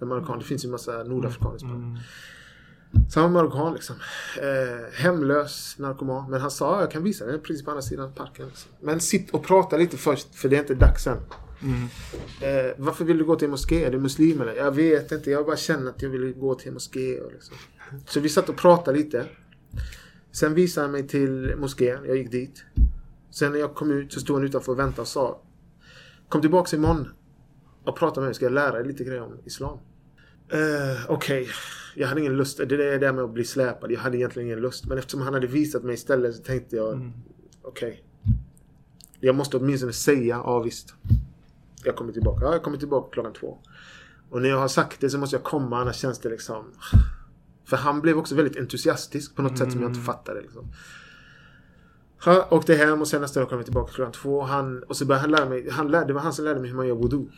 En 0.00 0.08
marockan. 0.08 0.38
Det 0.38 0.44
finns 0.44 0.64
ju 0.64 0.66
en 0.66 0.70
massa 0.70 1.02
nordafrikaner 1.02 1.56
i 1.56 1.58
Spanien. 1.58 1.82
Mm. 1.82 1.98
Så 3.10 3.20
han 3.20 3.32
var 3.32 3.42
marockan 3.42 3.74
liksom. 3.74 3.96
Eh, 4.36 5.02
hemlös 5.02 5.78
narkoman. 5.78 6.30
Men 6.30 6.40
han 6.40 6.50
sa, 6.50 6.74
"Ja, 6.74 6.80
jag 6.80 6.90
kan 6.90 7.02
visa 7.02 7.26
dig 7.26 7.38
precis 7.38 7.64
på 7.64 7.70
andra 7.70 7.82
sidan 7.82 8.12
parken. 8.12 8.46
Liksom. 8.46 8.70
Men 8.80 9.00
sitt 9.00 9.30
och 9.30 9.44
prata 9.44 9.76
lite 9.76 9.96
först, 9.96 10.34
för 10.34 10.48
det 10.48 10.56
är 10.56 10.60
inte 10.60 10.74
dags 10.74 11.06
än. 11.06 11.18
Mm. 11.62 11.82
Eh, 12.40 12.72
varför 12.76 13.04
vill 13.04 13.18
du 13.18 13.24
gå 13.24 13.36
till 13.36 13.44
en 13.44 13.50
moské? 13.50 13.84
Är 13.84 13.90
du 13.90 13.98
muslim 13.98 14.40
eller? 14.40 14.54
Jag 14.54 14.72
vet 14.72 15.12
inte. 15.12 15.30
Jag 15.30 15.46
bara 15.46 15.56
känner 15.56 15.90
att 15.90 16.02
jag 16.02 16.10
vill 16.10 16.32
gå 16.32 16.54
till 16.54 16.68
en 16.68 16.74
moské. 16.74 17.20
Och 17.20 17.32
liksom. 17.32 17.56
Så 18.06 18.20
vi 18.20 18.28
satt 18.28 18.48
och 18.48 18.56
pratade 18.56 18.98
lite. 18.98 19.26
Sen 20.32 20.54
visade 20.54 20.84
han 20.84 20.92
mig 20.92 21.08
till 21.08 21.54
moskén. 21.56 21.98
Jag 22.06 22.16
gick 22.16 22.30
dit. 22.30 22.64
Sen 23.30 23.52
när 23.52 23.58
jag 23.58 23.74
kom 23.74 23.90
ut 23.90 24.12
så 24.12 24.20
stod 24.20 24.36
han 24.36 24.44
utanför 24.44 24.72
och 24.72 24.78
väntade 24.78 25.00
och 25.00 25.08
sa 25.08 25.42
Kom 26.28 26.40
tillbaks 26.40 26.74
imorgon 26.74 27.08
och 27.84 27.96
prata 27.96 28.20
med 28.20 28.26
mig. 28.26 28.34
Ska 28.34 28.44
jag 28.44 28.52
lära 28.52 28.72
dig 28.72 28.86
lite 28.86 29.04
grejer 29.04 29.22
om 29.22 29.36
Islam? 29.44 29.78
Uh, 30.54 31.10
Okej, 31.10 31.48
jag 31.94 32.08
hade 32.08 32.20
ingen 32.20 32.36
lust. 32.36 32.58
Det 32.58 32.64
är 32.64 32.78
det 32.78 32.98
där 32.98 33.12
med 33.12 33.24
att 33.24 33.32
bli 33.32 33.44
släpad. 33.44 33.92
Jag 33.92 34.00
hade 34.00 34.16
egentligen 34.16 34.48
ingen 34.48 34.60
lust. 34.60 34.86
Men 34.86 34.98
eftersom 34.98 35.20
han 35.20 35.34
hade 35.34 35.46
visat 35.46 35.82
mig 35.82 35.94
istället 35.94 36.34
så 36.36 36.42
tänkte 36.42 36.76
jag 36.76 36.92
Mm. 36.92 37.12
okej. 37.62 38.04
Jag 39.20 39.34
måste 39.34 39.56
åtminstone 39.56 39.92
säga 39.92 40.40
ja 40.44 40.60
visst. 40.60 40.94
Jag 41.84 41.96
kommer 41.96 42.12
tillbaka. 42.12 42.44
Ja, 42.44 42.52
jag 42.52 42.62
kommer 42.62 42.78
tillbaka 42.78 43.10
klockan 43.12 43.32
två. 43.32 43.58
Och 44.30 44.42
när 44.42 44.48
jag 44.48 44.58
har 44.58 44.68
sagt 44.68 45.00
det 45.00 45.10
så 45.10 45.18
måste 45.18 45.36
jag 45.36 45.44
komma 45.44 45.80
annars 45.80 45.96
känns 45.96 46.18
det 46.18 46.28
liksom... 46.28 46.64
För 47.68 47.76
han 47.76 48.00
blev 48.00 48.18
också 48.18 48.34
väldigt 48.34 48.56
entusiastisk 48.56 49.36
på 49.36 49.42
något 49.42 49.58
sätt 49.58 49.72
som 49.72 49.82
jag 49.82 49.90
inte 49.90 50.00
fattade. 50.00 50.40
Liksom. 50.40 50.72
Jag 52.24 52.52
åkte 52.52 52.74
hem 52.74 53.00
och 53.00 53.08
sen 53.08 53.20
nästa 53.20 53.40
dag 53.40 53.48
kom 53.48 53.58
jag 53.58 53.66
tillbaka 53.66 53.92
klockan 53.92 54.12
två. 54.12 54.42
Han, 54.42 54.82
och 54.82 54.96
så 54.96 55.04
började 55.04 55.20
han 55.20 55.30
lära 55.30 55.48
mig. 55.48 55.70
Han 55.70 55.90
lärde, 55.90 56.06
det 56.06 56.12
var 56.12 56.20
han 56.20 56.32
som 56.32 56.44
lärde 56.44 56.60
mig 56.60 56.70
hur 56.70 56.76
man 56.76 56.88
gör 56.88 56.94
voodoo. 56.94 57.28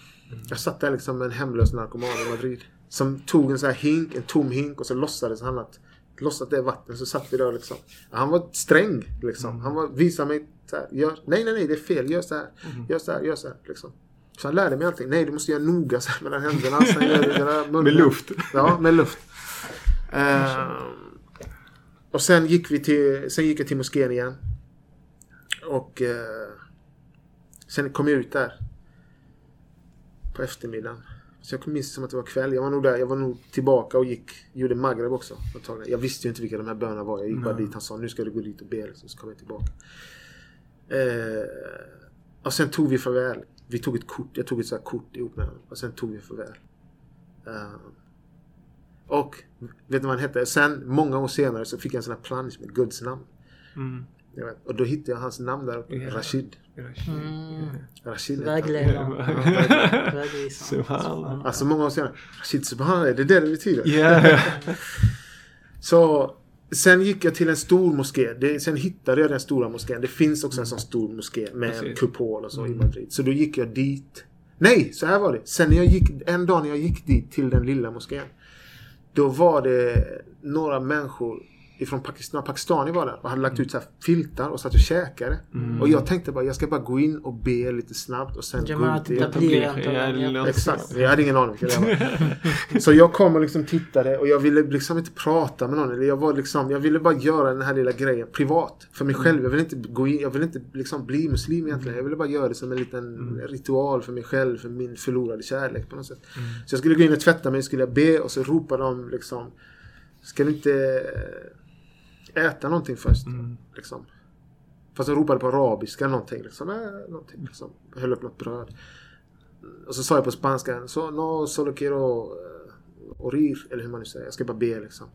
Jag 0.48 0.58
satt 0.58 0.80
där 0.80 0.90
liksom 0.90 1.18
med 1.18 1.24
en 1.24 1.32
hemlös 1.32 1.72
narkoman 1.72 2.08
i 2.26 2.30
Madrid. 2.30 2.60
Som 2.88 3.20
tog 3.20 3.50
en 3.50 3.58
sån 3.58 3.66
här 3.66 3.76
hink, 3.76 4.14
en 4.14 4.22
tom 4.22 4.50
hink 4.50 4.80
och 4.80 4.86
så 4.86 4.94
låtsades 4.94 5.42
han 5.42 5.58
att 5.58 5.78
låtsat 6.18 6.50
det 6.50 6.56
är 6.56 6.62
vatten. 6.62 6.96
Så 6.96 7.06
satt 7.06 7.32
vi 7.32 7.36
där 7.36 7.52
liksom. 7.52 7.76
Han 8.10 8.28
var 8.28 8.48
sträng 8.52 9.04
liksom. 9.22 9.60
Han 9.60 9.74
var, 9.74 9.88
visade 9.88 10.28
mig 10.28 10.48
så 10.66 10.76
här, 10.76 10.88
gör, 10.90 11.18
nej 11.26 11.44
nej 11.44 11.54
nej 11.54 11.66
det 11.66 11.74
är 11.74 11.78
fel, 11.78 12.10
gör 12.10 12.22
så 12.22 12.34
här. 12.34 12.46
Gör 12.88 12.98
så 12.98 13.12
här, 13.12 13.20
gör 13.20 13.34
så 13.34 13.48
här 13.48 13.56
liksom. 13.68 13.92
Så 14.38 14.48
han 14.48 14.54
lärde 14.54 14.76
mig 14.76 14.86
allting. 14.86 15.08
Nej 15.08 15.24
du 15.24 15.32
måste 15.32 15.52
göra 15.52 15.62
noga 15.62 16.00
så 16.00 16.10
här 16.10 16.22
mellan 16.22 16.42
händerna. 16.42 16.80
Sen 16.80 17.02
gör 17.02 17.66
du. 17.72 17.82
Med 17.82 17.94
luft. 17.94 18.30
Ja, 18.54 18.78
med 18.80 18.94
luft. 18.94 19.18
Ehm, 20.12 21.18
och 22.10 22.22
sen 22.22 22.46
gick 22.46 22.70
vi 22.70 22.80
till, 22.80 23.30
sen 23.30 23.44
gick 23.46 23.60
jag 23.60 23.66
till 23.66 23.76
moskén 23.76 24.10
igen. 24.12 24.34
Och 25.66 26.02
eh, 26.02 26.48
sen 27.68 27.92
kom 27.92 28.08
jag 28.08 28.18
ut 28.18 28.32
där. 28.32 28.52
På 30.34 30.42
eftermiddagen. 30.42 31.02
Så 31.42 31.54
jag 31.54 31.68
minns 31.68 31.92
som 31.94 32.04
att 32.04 32.10
det 32.10 32.16
var 32.16 32.22
kväll. 32.22 32.52
Jag 32.52 32.62
var 32.62 32.70
nog 32.70 32.82
där. 32.82 32.96
Jag 32.96 33.06
var 33.06 33.16
nog 33.16 33.38
tillbaka 33.50 33.98
och 33.98 34.04
gick, 34.04 34.30
gjorde 34.52 34.74
Maghreb 34.74 35.12
också. 35.12 35.36
Jag 35.86 35.98
visste 35.98 36.26
ju 36.26 36.28
inte 36.28 36.42
vilka 36.42 36.58
de 36.58 36.66
här 36.66 36.74
bönerna 36.74 37.04
var. 37.04 37.18
Jag 37.18 37.28
gick 37.28 37.44
bara 37.44 37.54
dit. 37.54 37.72
Han 37.72 37.80
sa 37.80 37.96
nu 37.96 38.08
ska 38.08 38.24
du 38.24 38.30
gå 38.30 38.40
dit 38.40 38.60
och 38.60 38.66
be. 38.66 38.86
liksom, 38.86 39.08
Så 39.08 39.18
kom 39.18 39.28
jag 39.28 39.38
tillbaka. 39.38 39.66
Eh, 40.88 41.44
och 42.42 42.52
sen 42.52 42.70
tog 42.70 42.88
vi 42.88 42.98
farväl. 42.98 43.44
Vi 43.66 43.78
tog 43.78 43.96
ett 43.96 44.06
kort. 44.06 44.28
Jag 44.32 44.46
tog 44.46 44.60
ett 44.60 44.66
sånt 44.66 44.80
här 44.80 44.86
kort 44.86 45.16
ihop 45.16 45.36
med 45.36 45.46
honom. 45.46 45.62
Och 45.68 45.78
sen 45.78 45.92
tog 45.92 46.10
vi 46.10 46.18
farväl. 46.18 46.54
Eh, 47.46 47.74
och 49.10 49.36
vet 49.86 50.02
du 50.02 50.08
vad 50.08 50.10
han 50.10 50.18
hette? 50.18 50.46
Sen 50.46 50.82
många 50.86 51.18
år 51.18 51.28
senare 51.28 51.64
så 51.64 51.78
fick 51.78 51.94
jag 51.94 51.98
en 51.98 52.02
sån 52.02 52.14
här 52.14 52.20
plansch 52.20 52.60
med 52.60 52.74
Guds 52.74 53.02
namn. 53.02 53.22
Mm. 53.76 54.04
Vet. 54.36 54.66
Och 54.66 54.74
då 54.74 54.84
hittade 54.84 55.12
jag 55.12 55.18
hans 55.18 55.40
namn 55.40 55.66
där 55.66 55.78
uppe. 55.78 55.94
Ja. 55.96 56.16
Rashid. 56.16 56.56
Mm. 56.76 57.66
Rashid 58.04 58.38
hette 58.38 58.50
han. 58.50 58.60
Vägledare. 58.62 60.14
Vägvisare. 60.14 60.68
Subhanallah. 60.84 61.46
Alltså 61.46 61.64
många 61.64 61.84
år 61.84 61.90
senare. 61.90 62.12
Rashid 62.40 62.66
Subhanallah, 62.66 63.14
det 63.16 63.22
är 63.22 63.26
det 63.26 63.40
det 63.40 63.50
betyder. 63.50 63.82
Ja. 63.98 64.38
Så 65.80 66.34
sen 66.70 67.02
gick 67.02 67.24
jag 67.24 67.34
till 67.34 67.48
en 67.48 67.56
stor 67.56 67.92
moské. 67.92 68.32
Det, 68.40 68.60
sen 68.60 68.76
hittade 68.76 69.20
jag 69.20 69.30
den 69.30 69.40
stora 69.40 69.68
moskén. 69.68 70.00
Det 70.00 70.08
finns 70.08 70.44
också 70.44 70.60
en 70.60 70.66
sån 70.66 70.80
stor 70.80 71.08
moské 71.16 71.48
med 71.54 71.74
en 71.84 71.94
kupol 71.96 72.44
och 72.44 72.52
så 72.52 72.60
Mm. 72.60 72.72
i 72.72 72.76
Madrid. 72.84 73.12
Så 73.12 73.22
då 73.22 73.32
gick 73.32 73.58
jag 73.58 73.68
dit. 73.68 74.24
Nej, 74.58 74.92
så 74.92 75.06
här 75.06 75.18
var 75.18 75.32
det. 75.32 75.40
Sen 75.44 75.70
när 75.70 75.76
jag 75.76 75.86
gick, 75.86 76.10
en 76.26 76.46
dag 76.46 76.62
när 76.62 76.68
jag 76.68 76.78
gick 76.78 77.06
dit 77.06 77.32
till 77.32 77.50
den 77.50 77.66
lilla 77.66 77.90
moskén. 77.90 78.24
Då 79.12 79.28
var 79.28 79.62
det 79.62 80.04
några 80.42 80.80
människor 80.80 81.42
ifrån 81.80 82.02
Pakistan, 82.02 82.44
pakistanier 82.44 82.94
var 82.94 83.06
där 83.06 83.18
och 83.22 83.30
hade 83.30 83.42
lagt 83.42 83.60
ut 83.60 83.70
så 83.70 83.78
här 83.78 83.86
filtar 84.04 84.48
och 84.48 84.60
satt 84.60 84.74
och 84.74 84.80
käkade. 84.80 85.40
Mm. 85.54 85.80
Och 85.82 85.88
jag 85.88 86.06
tänkte 86.06 86.32
bara, 86.32 86.44
jag 86.44 86.56
ska 86.56 86.66
bara 86.66 86.80
gå 86.80 87.00
in 87.00 87.18
och 87.18 87.34
be 87.34 87.72
lite 87.72 87.94
snabbt 87.94 88.36
och 88.36 88.44
sen 88.44 88.60
gå 88.60 88.96
ut 88.96 89.10
igen. 89.10 90.46
Exakt, 90.46 90.96
jag 90.96 91.08
hade 91.08 91.22
ingen 91.22 91.36
aning 91.36 91.56
vilka 91.60 91.80
det 91.80 91.86
var. 91.86 92.80
Så 92.80 92.92
jag 92.92 93.12
kom 93.12 93.34
och 93.34 93.40
liksom 93.40 93.64
tittade 93.64 94.18
och 94.18 94.28
jag 94.28 94.38
ville 94.38 94.62
liksom 94.62 94.98
inte 94.98 95.10
prata 95.10 95.68
med 95.68 95.78
någon. 95.78 95.92
Eller 95.92 96.06
jag, 96.06 96.16
var 96.16 96.34
liksom, 96.34 96.70
jag 96.70 96.80
ville 96.80 96.98
bara 96.98 97.14
göra 97.14 97.52
den 97.52 97.62
här 97.62 97.74
lilla 97.74 97.92
grejen 97.92 98.28
privat. 98.32 98.86
För 98.92 99.04
mig 99.04 99.14
själv. 99.14 99.42
Jag 99.42 99.50
ville 99.50 99.62
inte 99.62 99.76
gå 99.76 100.08
in, 100.08 100.20
jag 100.20 100.30
ville 100.30 100.44
inte 100.44 100.60
liksom 100.72 101.06
bli 101.06 101.28
muslim 101.28 101.66
egentligen. 101.66 101.96
Jag 101.96 102.04
ville 102.04 102.16
bara 102.16 102.28
göra 102.28 102.48
det 102.48 102.54
som 102.54 102.72
en 102.72 102.78
liten 102.78 103.40
ritual 103.48 104.02
för 104.02 104.12
mig 104.12 104.22
själv. 104.22 104.58
För 104.58 104.68
min 104.68 104.96
förlorade 104.96 105.42
kärlek 105.42 105.88
på 105.90 105.96
något 105.96 106.06
sätt. 106.06 106.20
Så 106.66 106.74
jag 106.74 106.78
skulle 106.78 106.94
gå 106.94 107.02
in 107.02 107.12
och 107.12 107.20
tvätta 107.20 107.50
mig, 107.50 107.62
skulle 107.62 107.82
jag 107.82 107.92
be 107.92 108.18
och 108.18 108.30
så 108.30 108.42
ropade 108.42 108.82
de 108.82 109.10
liksom 109.10 109.50
Ska 110.22 110.44
du 110.44 110.50
inte 110.50 111.02
äta 112.34 112.68
någonting 112.68 112.96
först? 112.96 113.26
Mm. 113.26 113.56
Liksom. 113.76 114.06
Fast 114.94 115.08
de 115.08 115.16
ropade 115.16 115.40
på 115.40 115.48
arabiska 115.48 116.08
någonting. 116.08 116.42
Liksom. 116.42 116.70
Äh, 116.70 117.10
någonting 117.10 117.44
liksom. 117.44 117.70
Höll 117.96 118.12
upp 118.12 118.22
något 118.22 118.38
bröd. 118.38 118.74
Och 119.86 119.94
så 119.94 120.02
sa 120.02 120.14
jag 120.14 120.24
på 120.24 120.30
spanska. 120.30 120.88
Så, 120.88 121.10
no 121.10 121.46
solo 121.46 121.72
quiero 121.72 122.24
uh, 122.24 123.26
orir. 123.26 123.66
Eller 123.70 123.82
hur 123.82 123.90
man 123.90 124.00
nu 124.00 124.06
säger. 124.06 124.24
Jag 124.24 124.34
ska 124.34 124.44
bara 124.44 124.56
be 124.56 124.80
liksom. 124.80 125.06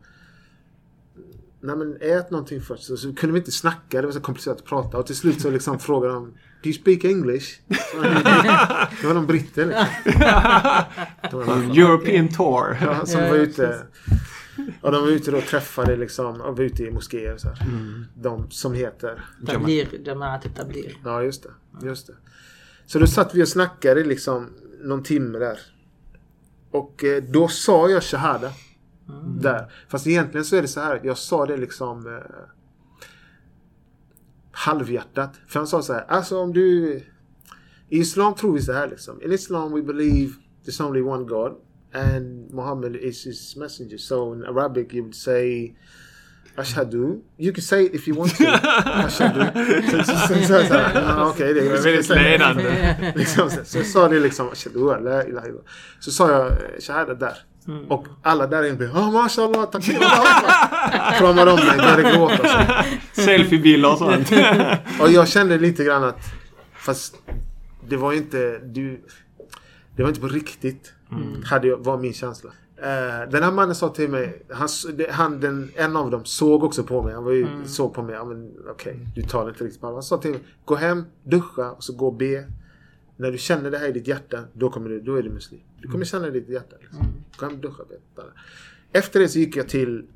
Nej 1.60 1.76
men 1.76 1.96
ät 2.00 2.30
någonting 2.30 2.60
först. 2.60 2.82
Så, 2.82 2.96
så 2.96 3.14
kunde 3.14 3.32
vi 3.32 3.38
inte 3.38 3.52
snacka. 3.52 4.00
Det 4.00 4.06
var 4.06 4.12
så 4.12 4.20
komplicerat 4.20 4.58
att 4.58 4.64
prata. 4.64 4.98
Och 4.98 5.06
till 5.06 5.16
slut 5.16 5.40
så 5.40 5.50
liksom 5.50 5.78
frågade 5.78 6.14
de. 6.14 6.24
Do 6.62 6.68
you 6.68 6.72
speak 6.72 7.04
English? 7.04 7.60
Så, 7.92 8.02
det 9.00 9.06
var 9.06 9.14
någon 9.14 9.26
britter 9.26 9.66
liksom. 9.66 9.86
European 11.82 12.28
tour. 12.28 12.78
Ja, 12.82 13.06
som 13.06 13.20
var 13.20 13.36
ute. 13.36 13.86
Och 14.80 14.92
de 14.92 15.02
var 15.02 15.10
ute 15.10 15.30
då 15.30 15.36
och 15.36 15.44
träffade 15.44 15.96
liksom. 15.96 16.40
Och 16.40 16.56
var 16.56 16.64
ute 16.64 16.82
i 16.82 16.90
moskéer 16.90 17.34
och 17.34 17.40
så 17.40 17.48
här. 17.48 17.66
Mm. 17.66 18.04
De 18.14 18.50
som 18.50 18.74
heter. 18.74 19.24
Tablir, 19.46 20.08
Jamaat 20.08 20.54
Tablir. 20.56 20.96
Ja, 21.04 21.22
just 21.22 21.42
det. 21.42 21.86
Just 21.86 22.06
det. 22.06 22.14
Så 22.86 22.98
då 22.98 23.06
satt 23.06 23.34
vi 23.34 23.42
och 23.42 23.48
snackade 23.48 24.04
liksom 24.04 24.50
någon 24.82 25.02
timme 25.02 25.38
där. 25.38 25.58
Och 26.70 27.04
eh, 27.04 27.22
då 27.22 27.48
sa 27.48 27.88
jag 27.88 28.02
shahada. 28.02 28.52
Där. 29.40 29.72
Fast 29.88 30.06
egentligen 30.06 30.44
så 30.44 30.56
är 30.56 30.62
det 30.62 30.68
så 30.68 30.80
här. 30.80 31.00
Jag 31.04 31.18
sa 31.18 31.46
det 31.46 31.56
liksom 31.56 32.06
eh, 32.06 32.22
halvhjärtat. 34.52 35.40
För 35.48 35.60
han 35.60 35.66
sa 35.66 35.82
så 35.82 35.92
här. 35.92 36.04
Alltså 36.08 36.38
om 36.38 36.52
du... 36.52 36.88
I 37.88 37.98
Islam 37.98 38.34
tror 38.34 38.52
vi 38.52 38.62
så 38.62 38.72
här 38.72 38.88
liksom. 38.88 39.22
In 39.22 39.32
Islam 39.32 39.72
we 39.72 39.82
believe 39.82 40.32
there's 40.64 40.86
only 40.86 41.00
one 41.00 41.24
God. 41.24 41.52
And 41.96 42.50
Muhammad 42.52 42.96
is 42.96 43.24
his 43.24 43.56
messenger. 43.56 43.98
So 43.98 44.32
in 44.34 44.44
Arabic 44.44 44.92
you 44.92 45.02
would 45.02 45.14
say 45.14 45.74
Ashhadu. 46.56 47.20
You 47.38 47.52
can 47.52 47.62
say 47.62 47.84
it 47.84 47.94
if 47.94 48.08
you 48.08 48.14
want 48.14 48.36
to. 48.36 48.44
Ashhadu. 49.06 49.40
Så, 49.90 50.04
så, 50.04 50.16
så, 50.46 50.66
så, 50.66 50.74
Okej, 51.30 51.54
det 51.54 51.60
är 51.60 51.82
väldigt 51.82 52.08
ledande. 52.08 53.12
liksom, 53.16 53.50
så, 53.64 53.84
sa 53.84 54.08
det 54.08 54.20
liksom, 54.20 54.48
Ashhadu 54.48 54.90
an 54.90 55.04
la 55.04 55.24
ilaha 55.24 55.46
illallah. 55.46 55.64
Så 56.00 56.10
sa 56.10 56.30
jag 56.30 56.52
shahada 56.82 57.14
där. 57.14 57.36
Mm. 57.68 57.90
Och 57.90 58.06
alla 58.22 58.46
där 58.46 58.64
inne 58.64 58.76
blev 58.76 58.90
oh, 58.90 59.12
mashallah, 59.12 59.70
tack 59.70 59.84
så 59.84 59.92
mycket." 59.92 60.08
Kramade 61.18 61.50
om 61.50 61.56
mig, 61.56 61.76
började 61.76 62.02
gråta. 62.02 62.84
Selfiebilder 63.12 63.92
och 63.92 63.98
sånt. 63.98 64.30
Och 65.00 65.10
jag 65.10 65.28
kände 65.28 65.58
lite 65.58 65.84
grann 65.84 66.04
att, 66.04 66.18
fast 66.74 67.14
det 67.88 67.96
var 67.96 68.12
inte, 68.12 68.58
du, 68.58 69.00
det 69.96 70.02
var 70.02 70.08
inte 70.08 70.20
på 70.20 70.28
riktigt. 70.28 70.92
Hade 71.44 71.68
jag, 71.68 71.78
var 71.78 71.98
min 71.98 72.12
känsla. 72.12 72.50
Eh, 72.76 73.30
den 73.30 73.42
här 73.42 73.52
mannen 73.52 73.74
sa 73.74 73.88
till 73.88 74.10
mig, 74.10 74.42
han, 74.50 74.68
han, 75.10 75.40
den, 75.40 75.70
en 75.74 75.96
av 75.96 76.10
dem 76.10 76.24
såg 76.24 76.64
också 76.64 76.84
på 76.84 77.02
mig. 77.02 77.14
Han 77.14 77.24
var 77.24 77.32
ju, 77.32 77.46
såg 77.64 77.94
på 77.94 78.02
mig, 78.02 78.16
okej, 78.70 79.08
du 79.14 79.22
tar 79.22 79.44
det 79.44 79.50
inte 79.50 79.64
riktigt 79.64 79.80
på. 79.80 79.86
Han 79.86 80.02
sa 80.02 80.18
till 80.18 80.30
mig, 80.30 80.40
gå 80.64 80.74
hem, 80.74 81.04
duscha 81.24 81.70
och 81.70 81.84
så 81.84 81.92
gå 81.92 82.06
och 82.06 82.14
be. 82.14 82.44
När 83.16 83.32
du 83.32 83.38
känner 83.38 83.70
det 83.70 83.78
här 83.78 83.88
i 83.88 83.92
ditt 83.92 84.06
hjärta, 84.06 84.44
då, 84.52 84.70
kommer 84.70 84.88
du, 84.88 85.00
då 85.00 85.14
är 85.14 85.22
du 85.22 85.30
muslim. 85.30 85.60
Du 85.80 85.88
kommer 85.88 86.04
känna 86.04 86.30
det 86.30 86.38
i 86.38 86.40
ditt 86.40 86.48
hjärta. 86.48 86.76
Liksom. 86.80 87.06
Gå 87.36 87.46
hem, 87.46 87.60
duscha, 87.60 87.82
be. 87.88 88.22
Efter 88.98 89.20
det 89.20 89.28
så 89.28 89.38
gick 89.38 89.56
jag 89.56 89.68
till 89.68 90.06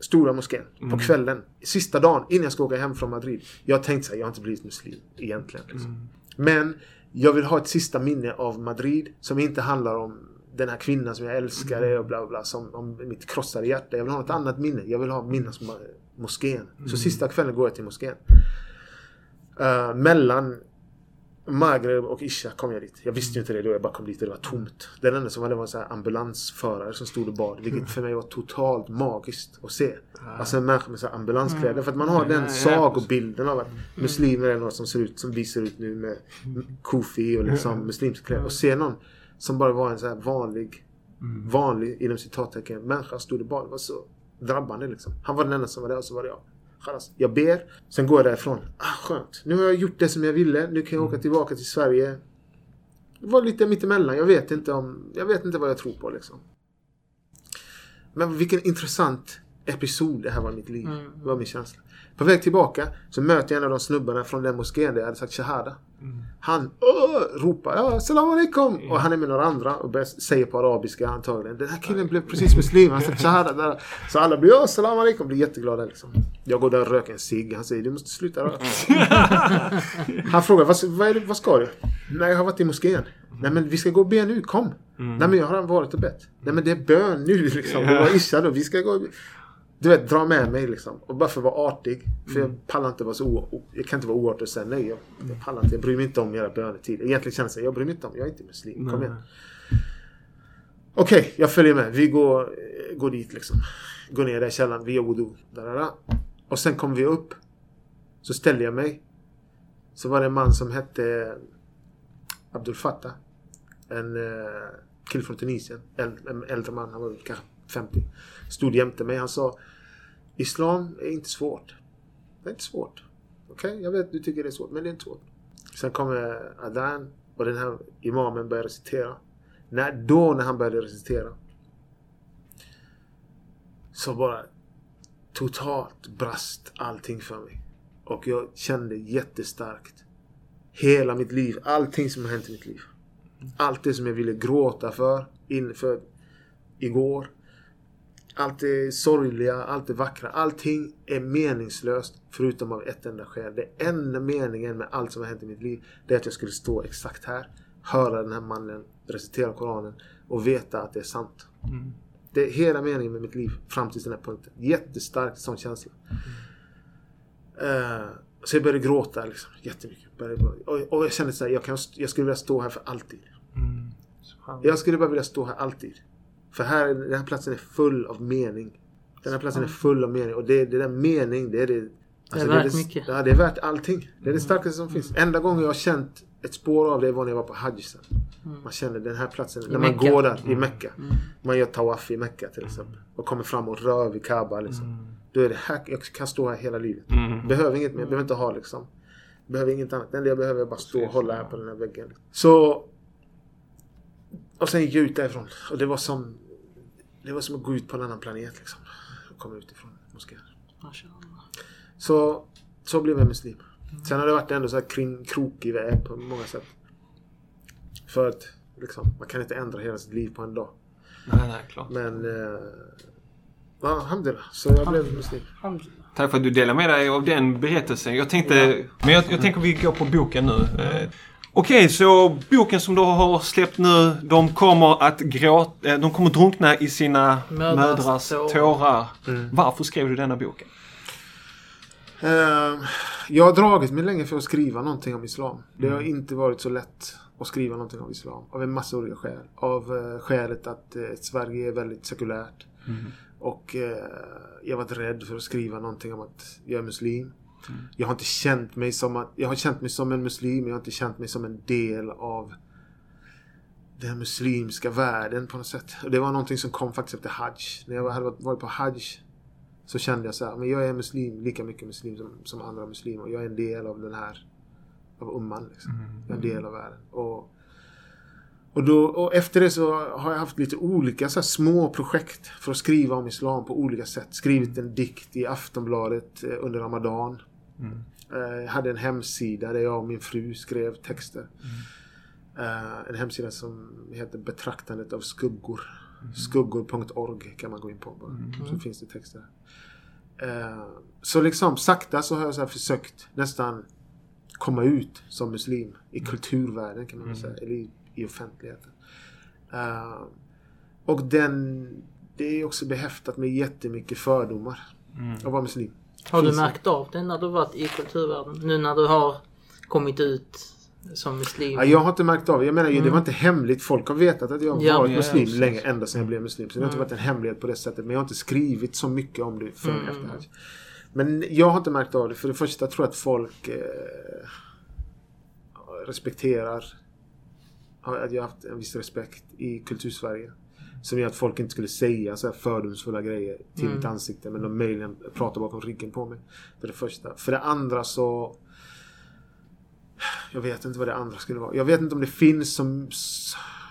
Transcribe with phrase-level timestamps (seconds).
[0.00, 1.42] Stora moskén på kvällen.
[1.62, 3.44] Sista dagen innan jag ska åka hem från Madrid.
[3.64, 5.66] Jag tänkte så här, jag har inte blivit muslim egentligen.
[5.68, 6.08] Liksom.
[6.36, 6.74] Men
[7.12, 10.18] jag vill ha ett sista minne av Madrid som inte handlar om
[10.56, 12.44] den här kvinnan som jag älskade och bla bla.
[12.44, 13.96] Som om mitt krossade hjärta.
[13.96, 14.82] Jag vill ha ett annat minne.
[14.86, 15.78] Jag vill ha minnas ma-
[16.16, 16.66] moskén.
[16.86, 18.14] Så sista kvällen går jag till moskén.
[19.60, 20.56] Eh, mellan
[21.48, 23.00] Maghreb och Isha kom jag dit.
[23.02, 23.70] Jag visste ju inte det då.
[23.70, 24.88] Jag bara kom dit och det var tomt.
[25.00, 27.60] Den enda som var det var en sån ambulansförare som stod och bad.
[27.60, 29.94] Vilket för mig var totalt magiskt att se.
[30.38, 31.82] Alltså en människa med så ambulanskläder.
[31.82, 35.30] För att man har den sagobilden av att muslimer är några som ser ut som
[35.30, 36.16] vi ser ut nu med
[36.82, 38.44] kofi och liksom muslimska kläder.
[38.44, 38.94] Och se någon
[39.38, 40.84] som bara var en så här vanlig,
[41.50, 43.66] vanlig inom citattecken människa stod och bad.
[43.66, 44.04] Det var så
[44.40, 45.12] drabbande liksom.
[45.24, 46.40] Han var den enda som var där och så var det jag.
[47.16, 48.58] Jag ber, sen går jag därifrån.
[48.78, 49.42] Ah, skönt.
[49.44, 50.70] Nu har jag gjort det som jag ville.
[50.70, 52.18] Nu kan jag åka tillbaka till Sverige.
[53.20, 54.16] Det var lite mittemellan.
[54.16, 55.12] Jag vet inte om...
[55.14, 56.36] Jag vet inte vad jag tror på liksom.
[58.14, 60.86] Men vilken intressant episod det här var i mitt liv.
[60.86, 61.12] Mm.
[61.18, 61.82] Det var min känsla.
[62.16, 65.06] På väg tillbaka så möter jag en av de snubbarna från den moskén där jag
[65.06, 65.76] hade sagt shahada.
[66.40, 67.42] Han Åh!
[67.42, 71.08] ropar ja, salam alaikum och han är med några andra och börjar säga på arabiska
[71.08, 71.58] antagligen.
[71.58, 72.90] Den här killen blev precis muslim.
[72.90, 73.82] Han sa shahada där.
[74.10, 76.10] Så alla blir ja, salam alaikum blir jätteglada liksom.
[76.44, 77.54] Jag går där och röker en cigg.
[77.54, 78.64] Han säger du måste sluta röka.
[80.32, 81.68] han frågar vad, vad, det, vad ska du?
[82.10, 83.02] Nej, jag har varit i moskén.
[83.40, 84.74] Nej men vi ska gå och be nu, kom.
[84.96, 86.20] Nej men jag har varit och bett.
[86.40, 87.86] Nej men det är bön nu liksom.
[87.86, 88.50] Det var isha då.
[88.50, 89.00] Vi ska gå
[89.78, 90.96] du vet, dra med mig liksom.
[91.06, 92.02] Och bara för att vara artig.
[92.32, 94.86] För jag pallar inte vara så o- Jag kan inte vara oartig och säga nej.
[94.88, 94.98] Jag,
[95.28, 95.74] jag pallar inte.
[95.74, 97.04] Jag bryr mig inte om era bönetider.
[97.04, 98.12] Egentligen känner jag jag bryr mig inte om.
[98.16, 98.90] Jag är inte muslim.
[98.90, 99.16] Kom igen.
[100.94, 101.92] Okej, jag följer med.
[101.92, 103.56] Vi går, eh, går dit liksom.
[104.10, 104.84] Går ner där i källaren.
[104.84, 105.26] Vi gör wudu.
[106.48, 107.34] Och sen kommer vi upp.
[108.22, 109.02] Så ställer jag mig.
[109.94, 111.34] Så var det en man som hette
[112.52, 113.12] Abdul Fattah.
[113.88, 114.46] En uh,
[115.10, 115.80] kille från Tunisien.
[115.96, 116.92] En, en äldre man.
[116.92, 118.02] Han var kanske 50.
[118.48, 119.16] Stod jämte mig.
[119.16, 119.58] Han sa
[120.36, 121.74] Islam är inte svårt.
[122.42, 123.04] Det är inte svårt.
[123.48, 124.70] Okej, jag vet du tycker det är svårt.
[124.70, 125.22] Men det är inte svårt.
[125.80, 129.16] Sen kommer Adan och den här imamen börjar recitera.
[129.68, 131.28] När, då när han började recitera.
[133.92, 134.42] Så bara
[135.32, 137.60] totalt brast allting för mig.
[138.04, 140.04] Och jag kände jättestarkt.
[140.72, 141.58] Hela mitt liv.
[141.62, 142.80] Allting som har hänt i mitt liv.
[143.56, 146.00] Allt det som jag ville gråta för inför
[146.78, 147.30] igår.
[148.38, 150.28] Allt det sorgliga, allt det vackra.
[150.28, 153.54] Allting är meningslöst förutom av ett enda skäl.
[153.54, 156.34] Det enda meningen med allt som har hänt i mitt liv det är att jag
[156.34, 157.50] skulle stå exakt här.
[157.82, 159.94] Höra den här mannen recitera Koranen
[160.28, 161.46] och veta att det är sant.
[162.32, 164.52] Det är hela meningen med mitt liv fram till den här punkten.
[164.58, 165.92] Jättestark sån känsla.
[167.60, 168.08] Eh,
[168.44, 170.08] så jag började gråta liksom, jättemycket.
[170.66, 173.20] Och, och jag kände så här, jag, kan, jag skulle vilja stå här för alltid.
[174.62, 175.94] Jag skulle bara vilja stå här alltid.
[176.52, 178.80] För här, den här platsen är full av mening.
[179.22, 180.34] Den här platsen är full av mening.
[180.34, 181.88] Och det, det där mening, det är det...
[182.30, 183.08] alltså, värt det, mycket.
[183.08, 184.10] Ja, det är värt allting.
[184.22, 185.12] Det är det starkaste som finns.
[185.16, 187.82] Enda gången jag har känt ett spår av det var när jag var på Hajj
[187.82, 188.00] sen.
[188.62, 190.92] Man känner den här platsen, när man går där i Mecka.
[191.42, 192.96] Man gör tawaf i Mecka till exempel.
[193.16, 195.06] Och kommer fram och rör vid Kaaba liksom.
[195.32, 197.04] Då är det här, jag kan stå här hela livet.
[197.48, 198.86] Behöver inget mer, behöver inte ha liksom.
[199.46, 200.12] Behöver inget annat.
[200.12, 202.12] Det enda jag behöver är bara stå och hålla här på den här väggen.
[202.32, 202.84] Så...
[204.58, 205.48] Och sen gick jag ut därifrån.
[205.70, 206.34] Och det var som...
[207.22, 208.80] Det var som att gå ut på en annan planet liksom.
[209.30, 210.38] Och komma ut ifrån moskén.
[211.98, 212.44] Så,
[212.84, 213.56] så blev jag muslim.
[214.08, 216.64] Sen har det varit ändå så här kring, krokig väg på många sätt.
[218.06, 218.48] För att
[218.80, 220.68] liksom, man kan inte ändra hela sitt liv på en dag.
[221.32, 221.90] Nej, nej, klart.
[221.90, 222.24] Men...
[222.24, 222.60] Eh,
[223.80, 224.44] ja, alhamdulillah.
[224.52, 225.42] Så jag blev muslim.
[226.14, 228.16] Tack för att du delar med dig av den berättelsen.
[228.16, 228.86] Jag tänkte...
[229.00, 230.82] Men jag, jag tänker vi går på boken nu.
[230.82, 231.08] Eh,
[231.58, 236.30] Okej, så boken som du har släppt nu, de kommer att gråta, eh, de kommer
[236.30, 238.48] drunkna i sina Mödrars mödrars tårar.
[238.48, 239.06] tårar.
[239.52, 240.68] Varför skrev du denna boken?
[242.20, 242.30] Eh,
[243.28, 245.62] jag har dragit mig länge för att skriva någonting om Islam.
[245.76, 248.44] Det har inte varit så lätt att skriva någonting om Islam.
[248.50, 249.48] Av en massa olika skäl.
[249.54, 252.66] Av eh, skälet att eh, Sverige är väldigt sekulärt.
[253.38, 253.96] Och eh,
[254.62, 257.32] jag har varit rädd för att skriva någonting om att jag är muslim.
[257.96, 260.66] Jag har inte känt mig som att, jag har känt mig som en muslim.
[260.66, 262.54] Jag har inte känt mig som en del av
[264.00, 265.92] den muslimska världen på något sätt.
[266.04, 267.54] Och det var någonting som kom faktiskt efter Hajj.
[267.86, 269.02] När jag hade varit- varit på Hajj
[269.86, 272.86] så kände jag så här, men jag är muslim, lika mycket muslim som, som andra
[272.86, 273.26] muslimer.
[273.28, 274.46] Jag är en del av den här,
[275.18, 275.92] av umman liksom.
[276.28, 276.98] Jag är en del av världen.
[277.10, 277.50] Och,
[278.78, 282.46] och, då, och efter det så har jag haft lite olika så här, små projekt
[282.46, 284.26] för att skriva om islam på olika sätt.
[284.30, 287.42] Skrivit en dikt i Aftonbladet eh, under Ramadan.
[288.32, 291.48] Eh, Jag hade en hemsida där jag och min fru skrev texter.
[292.58, 295.80] Eh, en hemsida som heter Betraktandet av skuggor.
[296.36, 298.66] Skuggor.org kan man gå in på bara.
[298.68, 299.42] Så finns det texter.
[301.22, 303.84] Så liksom sakta så har jag så här försökt nästan
[304.52, 307.54] komma ut som muslim i kulturvärlden kan man väl säga.
[307.56, 307.90] Eller i,
[308.20, 308.90] i offentligheten.
[309.72, 310.12] Eh,
[311.04, 311.88] och den,
[312.36, 314.80] det är också behäftat med jättemycket fördomar.
[315.36, 315.90] Att vara muslim.
[316.30, 318.68] Har du märkt av det när du varit i kulturvärlden?
[318.68, 319.36] Nu när du har
[319.88, 320.58] kommit ut
[321.14, 321.72] som muslim?
[321.72, 322.66] Ja, jag har inte märkt av det.
[322.66, 323.82] Jag menar, det var inte hemligt.
[323.82, 325.58] Folk har vetat att jag har Ja, varit ja, muslim precis.
[325.60, 326.70] länge, ända sedan jag blev muslim.
[326.70, 328.04] Så det har inte varit en hemlighet på det sättet.
[328.04, 330.08] Men jag har inte skrivit så mycket om det förrän Mm.
[330.08, 330.48] efter Hajj.
[331.12, 332.34] Men jag har inte märkt av det.
[332.34, 333.74] För det första tror jag att folk eh,
[336.06, 336.84] respekterar
[338.16, 340.52] att jag haft en viss respekt i kultursverige.
[341.02, 343.96] Som gör att folk inte skulle säga så här fördomsfulla grejer till Mm.
[343.96, 344.50] mitt ansikte.
[344.50, 346.38] Men de möjligen pratar bakom ryggen på mig.
[346.80, 347.36] För det första.
[347.36, 348.56] För det andra så...
[350.52, 351.74] Jag vet inte vad det andra skulle vara.
[351.74, 353.08] Jag vet inte om det finns som...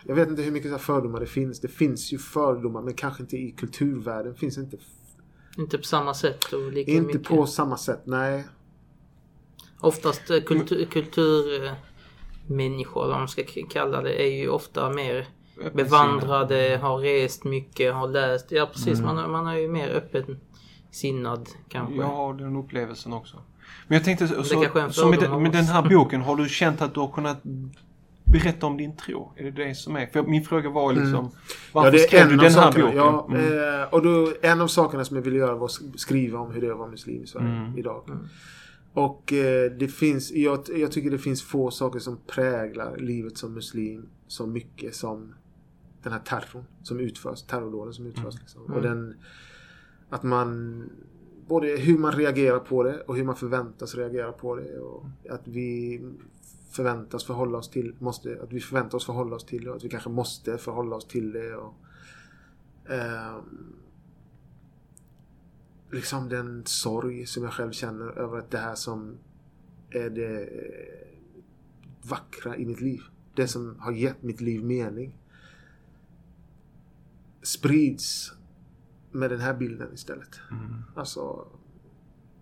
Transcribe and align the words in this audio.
Jag 0.06 0.16
vet 0.16 0.30
inte 0.30 0.42
hur 0.42 0.52
mycket 0.52 0.72
så 0.72 0.78
fördomar 0.78 1.20
det 1.20 1.26
finns. 1.26 1.60
Det 1.60 1.68
finns 1.68 2.12
ju 2.14 2.18
fördomar 2.18 2.82
men 2.82 2.94
kanske 2.94 3.24
inte 3.24 3.38
i 3.38 3.52
kulturvärlden. 3.52 4.36
Finns 4.36 4.58
inte, 4.58 4.78
Inte 5.58 5.78
på 5.78 5.84
samma 5.84 6.14
sätt 6.14 6.54
och 6.54 6.72
lika 6.72 6.92
inte 6.92 7.08
mycket. 7.08 7.24
på 7.28 7.46
samma 7.46 7.78
sätt. 7.78 8.02
Nej. 8.06 8.48
Oftast 9.80 10.30
eh, 10.30 10.42
kultur, 10.90 11.76
kulturmänniskor, 12.48 13.02
eller 13.04 13.12
vad 13.14 13.20
man 13.22 13.28
ska 13.28 13.44
kalla 13.70 14.02
det, 14.02 14.22
är 14.24 14.32
ju 14.42 14.50
ofta 14.50 14.90
mer 14.90 15.26
bevandrade, 15.74 16.80
har 16.82 16.98
rest 16.98 17.44
mycket, 17.44 17.94
har 17.94 18.08
läst. 18.08 18.52
Ja 18.52 18.66
precis, 18.74 19.00
Mm. 19.00 19.16
man, 19.16 19.32
man 19.32 19.48
är 19.48 19.56
ju 19.58 19.68
mer 19.68 19.90
öppen 19.90 20.40
sinnad 20.92 21.50
kanske. 21.70 21.96
Jag 21.96 22.04
har 22.08 22.34
den 22.34 22.56
upplevelsen 22.56 23.14
också. 23.14 23.38
Men 23.88 23.96
jag 23.98 24.06
tänkte, 24.06 24.28
så, 24.28 24.44
så 24.44 25.08
med, 25.10 25.20
den, 25.20 25.42
med 25.44 25.52
den 25.52 25.66
här 25.66 25.90
boken, 25.90 26.22
har 26.22 26.36
du 26.36 26.50
känt 26.50 26.82
att 26.82 26.94
du 26.94 27.00
har 27.00 27.08
kunnat 27.08 27.38
berätta 28.24 28.66
om 28.66 28.78
din 28.78 28.96
tro? 28.98 29.32
Är 29.36 29.44
det 29.44 29.52
det 29.52 29.76
som 29.76 29.96
är? 29.96 30.06
För 30.06 30.24
min 30.24 30.44
fråga 30.44 30.70
var 30.70 30.94
liksom, 30.94 31.32
varför 31.72 31.90
Mm. 31.90 31.92
Ja, 31.92 31.92
det 31.92 31.98
är 32.04 32.08
skrev 32.08 32.30
du 32.30 32.36
den 32.36 32.46
här 32.46 32.50
sakerna. 32.52 32.86
boken? 32.86 32.98
Ja, 32.98 33.28
Mm. 33.30 33.82
eh, 33.82 33.88
och 33.94 34.02
då, 34.04 34.34
en 34.42 34.62
av 34.62 34.68
sakerna 34.68 35.06
som 35.06 35.16
jag 35.16 35.24
ville 35.24 35.38
göra 35.38 35.56
var 35.56 35.66
att 35.66 36.00
skriva 36.00 36.40
om 36.40 36.52
hur 36.52 36.62
det 36.62 36.74
vara 36.74 36.88
muslim 36.90 37.24
i 37.24 37.28
Sverige 37.28 37.48
Mm. 37.48 37.78
idag. 37.78 38.04
Mm. 38.08 38.28
Och 38.98 39.34
eh, 39.34 39.72
det 39.72 39.88
finns, 39.88 40.32
jag, 40.32 40.60
jag 40.76 40.92
tycker 40.92 41.12
det 41.12 41.18
finns 41.18 41.44
få 41.44 41.72
saker 41.72 42.00
som 42.00 42.18
präglar 42.28 42.98
livet 42.98 43.38
som 43.38 43.54
muslim 43.54 44.10
så 44.28 44.48
mycket 44.48 44.96
som 44.96 45.34
den 46.04 46.14
här 46.14 46.20
terrorn 46.20 46.66
som 46.84 47.00
utförs, 47.00 47.44
terrordåden 47.44 47.94
som 47.94 48.06
utförs. 48.06 48.40
Liksom. 48.40 48.62
Och 48.62 48.70
Mm. 48.70 48.84
den, 48.84 49.16
att 50.10 50.24
man, 50.24 50.84
både 51.48 51.68
hur 51.68 51.98
man 51.98 52.12
reagerar 52.12 52.60
på 52.60 52.84
det 52.84 53.02
och 53.02 53.16
hur 53.16 53.24
man 53.24 53.36
förväntas 53.36 53.96
reagera 53.96 54.32
på 54.32 54.56
det. 54.56 54.80
Och 54.80 55.06
att 55.30 55.48
vi 55.48 56.02
förväntas 56.72 57.24
förhålla 57.26 57.58
oss 57.58 57.70
till, 57.70 57.96
måste, 58.00 58.40
att 58.44 58.54
vi 58.54 58.60
förväntar 58.60 58.96
oss 58.96 59.06
förhålla 59.06 59.36
oss 59.36 59.46
till 59.46 59.64
det 59.64 59.70
och 59.70 59.76
att 59.76 59.84
vi 59.84 59.90
kanske 59.90 60.10
måste 60.10 60.58
förhålla 60.58 60.96
oss 60.96 61.08
till 61.08 61.32
det. 61.32 61.56
Och, 61.56 61.74
ehm, 62.90 63.76
liksom 65.92 66.30
den 66.30 66.66
sorg 66.66 67.26
som 67.26 67.44
jag 67.44 67.54
själv 67.54 67.72
känner 67.72 68.06
över 68.06 68.38
att 68.38 68.52
det 68.52 68.58
här 68.58 68.76
som 68.76 69.18
är 69.90 70.10
det 70.10 70.44
eh, 70.44 71.08
vackra 72.10 72.58
i 72.58 72.66
mitt 72.66 72.82
liv. 72.82 73.02
Det 73.36 73.48
som 73.48 73.80
har 73.80 73.92
gett 73.92 74.24
mitt 74.24 74.42
liv 74.42 74.64
mening. 74.64 75.18
Sprids 77.42 78.34
med 79.12 79.30
den 79.30 79.40
här 79.40 79.54
bilden 79.54 79.94
istället. 79.94 80.40
Mm. 80.52 80.84
Alltså 80.96 81.48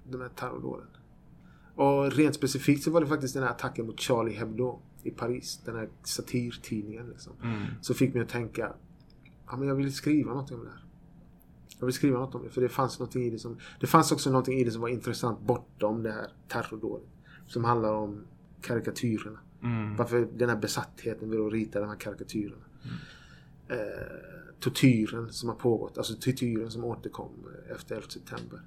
de 0.09 0.21
här 0.21 0.29
terrordåden. 0.29 0.87
Och 1.75 2.11
rent 2.11 2.35
specifikt 2.35 2.83
så 2.83 2.91
var 2.91 3.01
det 3.01 3.07
faktiskt 3.07 3.33
den 3.33 3.43
här 3.43 3.49
attacken 3.49 3.85
mot 3.85 3.99
Charlie 3.99 4.33
Hebdo 4.33 4.79
i 5.03 5.11
Paris. 5.11 5.61
Den 5.65 5.75
här 5.75 5.89
satirtidningen 6.03 7.09
liksom. 7.09 7.33
Mm. 7.43 7.65
Så 7.81 7.93
fick 7.93 8.13
mig 8.13 8.23
att 8.23 8.29
tänka 8.29 8.73
ja, 9.47 9.57
men 9.57 9.67
jag 9.67 9.75
vill 9.75 9.93
skriva 9.93 10.33
något 10.33 10.51
om 10.51 10.63
det 10.63 10.69
här. 10.69 10.84
Jag 11.79 11.85
vill 11.85 11.95
skriva 11.95 12.19
något 12.19 12.35
om 12.35 12.43
det. 12.43 12.49
För 12.49 12.61
det 12.61 12.69
fanns 12.69 12.99
någonting 12.99 13.23
i 13.23 13.29
det 13.29 13.39
som... 13.39 13.57
Det 13.79 13.87
fanns 13.87 14.11
också 14.11 14.29
någonting 14.29 14.59
i 14.59 14.63
det 14.63 14.71
som 14.71 14.81
var 14.81 14.89
intressant 14.89 15.39
bortom 15.39 16.03
det 16.03 16.11
här 16.11 16.27
terrordådet. 16.47 17.07
Som 17.47 17.63
handlar 17.63 17.93
om 17.93 18.21
karikatyrerna. 18.61 19.39
Mm. 19.63 19.95
Varför 19.95 20.27
den 20.33 20.49
här 20.49 20.57
besattheten 20.57 21.29
vid 21.29 21.39
att 21.39 21.53
rita 21.53 21.79
de 21.79 21.89
här 21.89 21.95
karikatyrerna. 21.95 22.65
Eh, 23.67 23.77
tortyren 24.59 25.33
som 25.33 25.49
har 25.49 25.55
pågått. 25.55 25.97
Alltså 25.97 26.13
tortyren 26.13 26.71
som 26.71 26.83
återkom 26.83 27.31
efter 27.75 27.95
11 27.95 28.07
september. 28.09 28.61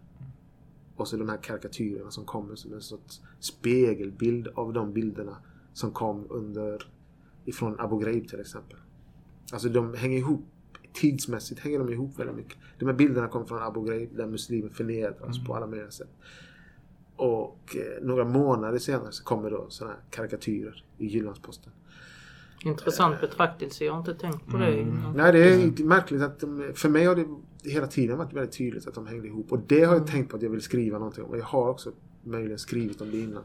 Och 0.97 1.09
så 1.09 1.17
de 1.17 1.29
här 1.29 1.37
karikatyrerna 1.37 2.11
som 2.11 2.25
kommer 2.25 2.55
som 2.55 2.73
en 2.73 2.81
sorts 2.81 3.21
spegelbild 3.41 4.49
av 4.49 4.73
de 4.73 4.93
bilderna 4.93 5.37
som 5.73 5.93
kom 5.93 6.27
under 6.31 6.91
ifrån 7.45 7.81
Abu 7.81 7.99
Ghraib 7.99 8.29
till 8.29 8.41
exempel. 8.41 8.79
Alltså 9.53 9.69
de 9.69 9.95
hänger 9.95 10.19
ihop 10.19 10.45
tidsmässigt 10.93 11.61
hänger 11.61 11.79
de 11.79 11.93
ihop 11.93 12.19
väldigt 12.19 12.37
mycket. 12.37 12.59
De 12.79 12.87
här 12.87 12.93
bilderna 12.93 13.29
kom 13.29 13.47
från 13.47 13.63
Abu 13.63 13.85
Ghraib 13.85 14.17
där 14.17 14.27
muslimer 14.27 14.69
förnedras 14.69 15.45
på 15.47 15.55
alla 15.55 15.67
möjliga 15.67 15.91
sätt. 15.91 16.11
Och 17.17 17.77
eh, 17.77 18.05
några 18.07 18.25
månader 18.25 18.79
senare 18.79 19.13
så 19.13 19.25
kommer 19.25 19.51
då 19.51 19.67
sådana 19.69 19.95
här 19.95 20.03
karikatyrer 20.11 20.85
i 20.99 21.07
Jyllandsposten. 21.07 21.73
Intressant 22.65 23.21
betraktelse, 23.21 23.85
jag 23.85 23.93
har 23.93 23.99
inte 23.99 24.15
tänkt 24.15 24.47
på 24.47 24.57
det 24.57 24.67
Mm. 24.67 24.89
innan. 24.89 25.17
Nej, 25.17 25.33
det 25.33 25.39
är 25.55 25.85
märkligt 25.85 26.23
att 26.23 26.41
de, 26.41 26.73
för 26.75 26.89
mig 26.89 27.05
har 27.05 27.17
det 27.17 27.27
hela 27.71 27.87
tiden 27.87 28.19
varit 28.19 28.33
väldigt 28.33 28.59
tydligt 28.59 28.87
att 28.87 28.95
de 28.95 29.07
hängde 29.07 29.27
ihop. 29.29 29.53
Och 29.53 29.59
det 29.67 29.85
har 29.85 29.95
jag 29.95 30.07
tänkt 30.07 30.31
på 30.31 30.37
att 30.37 30.43
jag 30.43 30.51
vill 30.51 30.61
skriva 30.61 30.99
någonting 30.99 31.25
om. 31.25 31.31
Och 31.31 31.39
jag 31.39 31.45
har 31.45 31.69
också 31.69 31.93
möjligen 32.25 32.59
skrivit 32.59 33.01
om 33.01 33.11
det 33.11 33.19
innan. 33.19 33.43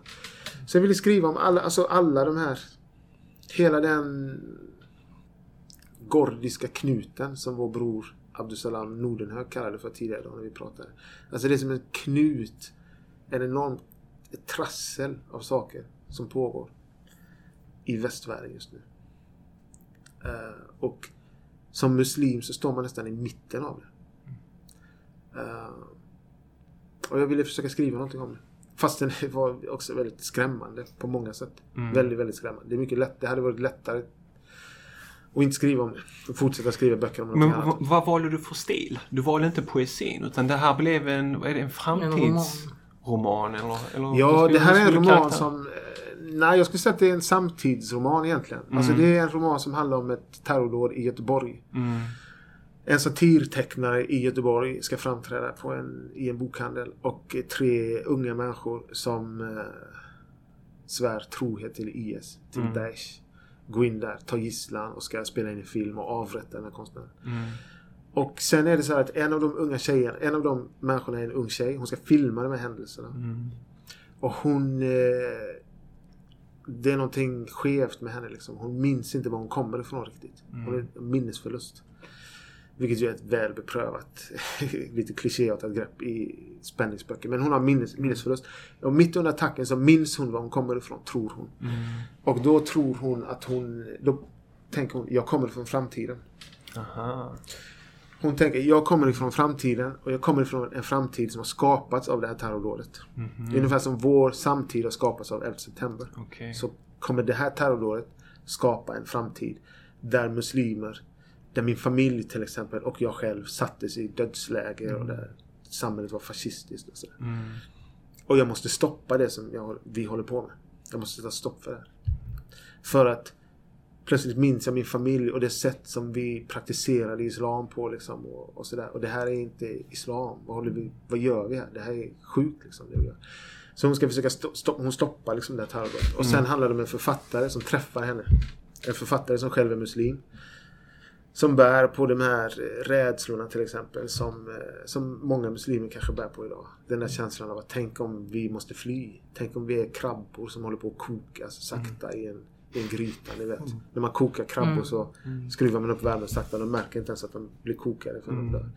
Så 0.68 0.78
jag 0.78 0.82
ville 0.82 0.94
skriva 0.94 1.30
om 1.30 1.38
alla, 1.38 1.62
alltså 1.62 1.84
alla 1.84 2.26
de 2.26 2.38
här, 2.38 2.60
hela 3.54 3.80
den 3.80 4.40
gordiska 6.08 6.68
knuten 6.68 7.38
som 7.38 7.56
vår 7.56 7.70
bror 7.70 8.16
Abdusalam 8.32 9.02
Nordenhög 9.02 9.50
kallade 9.50 9.80
för 9.80 9.90
tidigare 9.90 10.30
när 10.36 10.42
vi 10.42 10.50
pratade. 10.50 10.90
Alltså 11.32 11.48
det 11.48 11.54
är 11.54 11.58
som 11.58 11.72
en 11.72 11.82
knut, 11.92 12.74
en 13.30 13.42
enorm 13.42 13.78
ett 14.32 14.46
trassel 14.46 15.20
av 15.32 15.40
saker 15.40 15.86
som 16.10 16.30
pågår 16.30 16.70
i 17.86 17.98
västvärlden 17.98 18.52
just 18.52 18.72
nu. 18.72 18.82
Eh, 20.26 20.56
och 20.80 21.10
som 21.72 21.96
muslim 21.96 22.42
så 22.42 22.54
står 22.54 22.74
man 22.74 22.84
nästan 22.84 23.08
i 23.08 23.12
mitten 23.12 23.64
av 23.64 23.80
det. 23.80 23.90
Eh, 25.40 25.74
och 27.10 27.20
jag 27.20 27.28
ville 27.28 27.44
försöka 27.44 27.70
skriva 27.70 27.98
någonting 27.98 28.22
om 28.22 28.30
det. 28.30 28.40
Fastän 28.76 29.12
det 29.22 29.28
var 29.34 29.70
också 29.70 29.96
väldigt 29.96 30.22
skrämmande 30.22 30.86
på 30.98 31.08
många 31.08 31.34
sätt. 31.34 31.64
Mm. 31.76 31.94
Väldigt, 31.94 32.20
väldigt 32.20 32.36
skrämmande. 32.36 32.70
Det 32.70 32.76
är 32.76 32.80
mycket 32.80 32.98
lätt. 32.98 33.20
Det 33.20 33.28
hade 33.28 33.42
varit 33.42 33.60
lättare 33.60 34.04
att 35.36 35.44
inte 35.44 35.56
skriva 35.56 35.84
om 35.84 35.92
det. 35.94 36.00
Och 36.32 36.38
fortsätta 36.38 36.72
skriva 36.72 36.98
böcker 36.98 37.22
om 37.24 37.28
Men 37.30 37.40
någonting 37.40 37.62
v- 37.62 37.76
annat. 37.78 37.90
vad 37.90 38.06
valde 38.06 38.30
du 38.30 38.38
för 38.38 38.56
stil? 38.56 39.00
Du 39.10 39.22
valde 39.22 39.48
inte 39.48 39.62
poesin 39.62 40.24
utan 40.24 40.48
det 40.48 40.56
här 40.56 40.76
blev 40.78 41.08
en, 41.08 41.40
vad 41.40 41.50
är 41.50 41.54
det, 41.54 41.60
en 41.60 41.70
framtidsroman 41.70 43.56
eller? 43.56 43.78
eller 43.96 44.20
Ja, 44.20 44.48
det 44.48 44.60
här 44.60 44.76
är 44.76 44.86
en 44.88 44.92
roman 44.94 45.06
karaktär- 45.10 45.30
som... 45.38 45.56
eh, 45.68 45.74
Nej, 46.36 46.58
jag 46.58 46.66
skulle 46.66 46.80
säga 46.80 46.94
att 46.94 47.00
det 47.00 47.10
är 47.10 47.14
en 47.14 47.22
samtidsroman 47.22 48.26
egentligen. 48.26 48.64
Alltså 48.72 48.92
Mm. 48.92 49.04
det 49.06 49.18
är 49.18 49.22
en 49.22 49.30
roman 49.30 49.60
som 49.60 49.74
handlar 49.74 49.98
om 49.98 50.12
ett 50.12 50.44
terrordåd 50.44 50.94
i 50.94 51.02
Göteborg. 51.04 51.64
Mm. 51.76 52.00
En 52.86 53.00
satirtecknare 53.00 54.06
i 54.06 54.22
Göteborg 54.24 54.82
ska 54.82 54.98
framträda 54.98 55.52
på 55.52 55.74
en, 55.74 56.12
i 56.16 56.30
en 56.30 56.38
bokhandel. 56.38 56.92
Och 57.02 57.36
tre 57.58 57.98
unga 58.00 58.34
människor 58.36 58.84
som 58.92 59.42
eh, 59.42 59.64
svär 60.86 61.20
trohet 61.20 61.74
till 61.76 61.90
IS, 61.90 62.38
till 62.52 62.62
Mm. 62.62 62.74
Daesh. 62.74 63.20
Går 63.68 63.86
in 63.86 64.00
där, 64.00 64.18
tar 64.26 64.38
gisslan 64.38 64.92
och 64.92 65.04
ska 65.04 65.26
spela 65.26 65.52
in 65.52 65.58
en 65.58 65.64
film 65.64 65.98
och 65.98 66.10
avrätta 66.10 66.58
den 66.58 66.64
här 66.64 66.72
konstnären. 66.72 67.10
Mm. 67.26 67.50
Och 68.14 68.42
sen 68.42 68.68
är 68.68 68.78
det 68.78 68.84
så 68.84 68.94
här 68.94 69.02
att 69.02 69.10
en 69.10 69.34
av 69.34 69.40
de 69.40 69.58
unga 69.58 69.78
tjejerna, 69.78 70.18
en 70.18 70.36
av 70.36 70.44
de 70.44 70.70
människorna 70.80 71.20
är 71.20 71.24
en 71.24 71.32
ung 71.32 71.50
tjej. 71.50 71.76
Hon 71.76 71.88
ska 71.88 71.98
filma 71.98 72.44
de 72.44 72.52
här 72.52 72.60
händelserna. 72.60 73.08
Mm. 73.08 73.52
Och 74.20 74.32
hon... 74.32 74.82
Eh, 74.82 74.88
det 76.66 76.92
är 76.92 76.98
någonting 76.98 77.46
skevt 77.48 78.02
med 78.02 78.14
henne 78.14 78.30
liksom. 78.30 78.58
Hon 78.58 78.82
minns 78.82 79.16
inte 79.16 79.30
var 79.30 79.40
hon 79.40 79.48
kommer 79.48 79.80
ifrån 79.80 80.06
riktigt. 80.06 80.44
Hon 80.52 80.62
har 80.62 80.74
en 80.74 81.10
minnesförlust. 81.10 81.84
Vilket 82.78 83.02
ju 83.02 83.08
är 83.08 83.14
ett 83.14 83.24
väl 83.24 83.54
beprövat, 83.54 84.32
lite 84.94 85.14
klichéartat 85.14 85.76
grepp 85.76 86.02
i 86.02 86.40
spänningsböcker. 86.62 87.30
Men 87.30 87.42
hon 87.42 87.52
har 87.52 87.60
minnes, 87.60 87.98
minnesförlust. 87.98 88.46
Och 88.82 88.94
mitt 88.94 89.16
under 89.16 89.32
attacken 89.32 89.66
så 89.66 89.76
minns 89.76 90.18
hon 90.18 90.32
var 90.32 90.40
hon 90.40 90.50
kommer 90.50 90.78
ifrån, 90.78 91.00
tror 91.06 91.34
hon. 91.36 91.50
Mm. 91.62 91.76
Och 92.24 92.42
då 92.42 92.60
tror 92.60 92.96
hon 92.96 93.24
att 93.24 93.44
hon... 93.44 93.86
Då 94.02 94.20
tänker 94.72 95.00
hon, 95.00 95.08
jag 95.10 95.26
kommer 95.26 95.48
från 95.48 95.66
framtiden. 95.66 96.18
Aha. 96.78 97.36
Hon 98.22 98.36
tänker, 98.36 98.60
jag 98.60 98.86
kommer 98.86 99.10
ifrån 99.10 99.32
framtiden 99.32 99.92
och 100.04 100.12
jag 100.12 100.22
kommer 100.22 100.42
ifrån 100.42 100.74
en 100.74 100.84
framtid 100.84 101.32
som 101.32 101.40
har 101.40 101.46
skapats 101.46 102.08
av 102.08 102.22
det 102.22 102.28
här 102.28 102.36
terrordådet. 102.36 103.00
Det 103.16 103.56
är 103.56 103.58
ungefär 103.58 103.80
som 103.80 103.98
vår 103.98 104.32
samtid 104.32 104.84
har 104.84 104.92
skapats 104.92 105.32
av 105.32 105.44
11 105.44 105.58
september. 105.58 106.08
Okej. 106.18 106.54
Så 106.54 106.72
kommer 107.00 107.24
det 107.24 107.34
här 107.34 107.50
terrordådet 107.50 108.08
skapa 108.46 108.96
en 108.96 109.06
framtid 109.06 109.58
där 110.02 110.30
muslimer, 110.30 111.02
där 111.54 111.62
min 111.62 111.78
familj 111.78 112.24
till 112.24 112.44
exempel 112.44 112.84
och 112.84 113.02
jag 113.02 113.14
själv 113.14 113.46
sattes 113.46 113.98
i 113.98 114.08
dödsläger 114.08 114.96
och 114.96 115.06
där 115.06 115.32
samhället 115.70 116.12
var 116.12 116.20
fascistiskt. 116.20 116.90
Och. 116.90 117.22
Mm. 117.22 117.44
och 118.26 118.38
jag 118.38 118.48
måste 118.48 118.70
stoppa 118.70 119.18
det 119.18 119.30
som 119.30 119.54
jag, 119.54 119.80
vi 119.84 120.04
håller 120.04 120.24
på 120.24 120.42
med. 120.42 120.52
Jag 120.92 121.00
måste 121.00 121.22
sätta 121.22 121.32
stopp 121.32 121.64
för 121.64 121.72
det. 121.72 121.84
För 122.84 123.06
att 123.06 123.34
plötsligt 124.06 124.38
minns 124.38 124.66
jag 124.66 124.76
min 124.76 124.86
familj 124.86 125.32
och 125.32 125.40
det 125.40 125.50
sätt 125.50 125.80
som 125.84 126.14
vi 126.14 126.46
praktiserade 126.48 127.24
islam 127.24 127.68
på 127.68 127.90
liksom 127.90 128.26
och, 128.26 128.58
och 128.58 128.66
sådär. 128.66 128.90
Och 128.94 129.02
det 129.02 129.08
här 129.08 129.28
är 129.28 129.32
inte 129.32 129.66
islam. 129.90 130.40
Vad, 130.46 130.56
håller 130.56 130.72
vi, 130.72 130.92
vad 131.08 131.20
gör 131.20 131.48
vi 131.48 131.56
här? 131.56 131.70
Det 131.74 131.80
här 131.80 131.94
är 131.94 132.10
sjukt 132.22 132.64
liksom 132.64 132.86
det 132.90 132.98
vi 132.98 133.06
gör. 133.06 133.18
Så 133.76 133.88
hon 133.88 133.96
ska 133.96 134.08
försöka 134.08 134.30
stoppa, 134.30 134.56
stopp, 134.56 134.78
hon 134.78 134.92
stoppar 134.92 135.36
liksom 135.36 135.56
det 135.56 135.62
här 135.62 135.70
terrordådet. 135.70 136.16
Och 136.18 136.26
sen 136.26 136.46
handlar 136.46 136.70
det 136.70 136.74
om 136.74 136.80
en 136.80 136.88
författare 136.88 137.50
som 137.50 137.62
träffar 137.62 138.02
henne. 138.02 138.24
En 138.88 138.94
författare 138.94 139.38
som 139.38 139.50
själv 139.50 139.72
är 139.72 139.76
muslim. 139.76 140.22
Som 141.34 141.56
bär 141.56 141.88
på 141.88 142.06
de 142.06 142.22
här 142.22 142.50
rädslorna 142.86 143.48
till 143.48 143.62
exempel 143.62 144.10
som, 144.10 144.48
eh, 144.48 144.56
som 144.86 145.20
många 145.28 145.50
muslimer 145.50 145.90
kanske 145.90 146.14
bär 146.14 146.28
på 146.28 146.46
idag. 146.46 146.66
Den 146.88 147.00
där 147.00 147.08
känslan 147.08 147.52
av 147.52 147.58
att 147.58 147.70
tänk 147.70 148.00
om 148.00 148.28
vi 148.28 148.50
måste 148.50 148.74
fly. 148.74 149.14
Tänk 149.34 149.56
om 149.56 149.66
vi 149.66 149.82
är 149.82 149.90
krabbor 149.94 150.48
som 150.48 150.64
håller 150.64 150.78
på 150.78 150.88
att 150.88 150.98
koka 150.98 151.50
sakta 151.50 152.14
i, 152.14 152.28
en, 152.28 152.42
i 152.74 152.82
en 152.82 152.88
gryta. 152.88 153.32
Ni 153.40 153.46
vet. 153.46 153.60
När 153.94 154.02
man 154.02 154.12
kokar 154.12 154.44
krabbor 154.44 154.72
Mm. 154.72 154.86
så 154.86 155.08
skruvar 155.52 155.80
man 155.80 155.90
upp 155.90 156.04
värmen 156.04 156.28
sakta. 156.28 156.58
De 156.58 156.72
märker 156.72 157.00
inte 157.00 157.12
ens 157.12 157.24
att 157.24 157.34
de 157.34 157.50
blir 157.64 157.76
kokade 157.76 158.22
förrän 158.22 158.38
de 158.38 158.52
dör. 158.52 158.70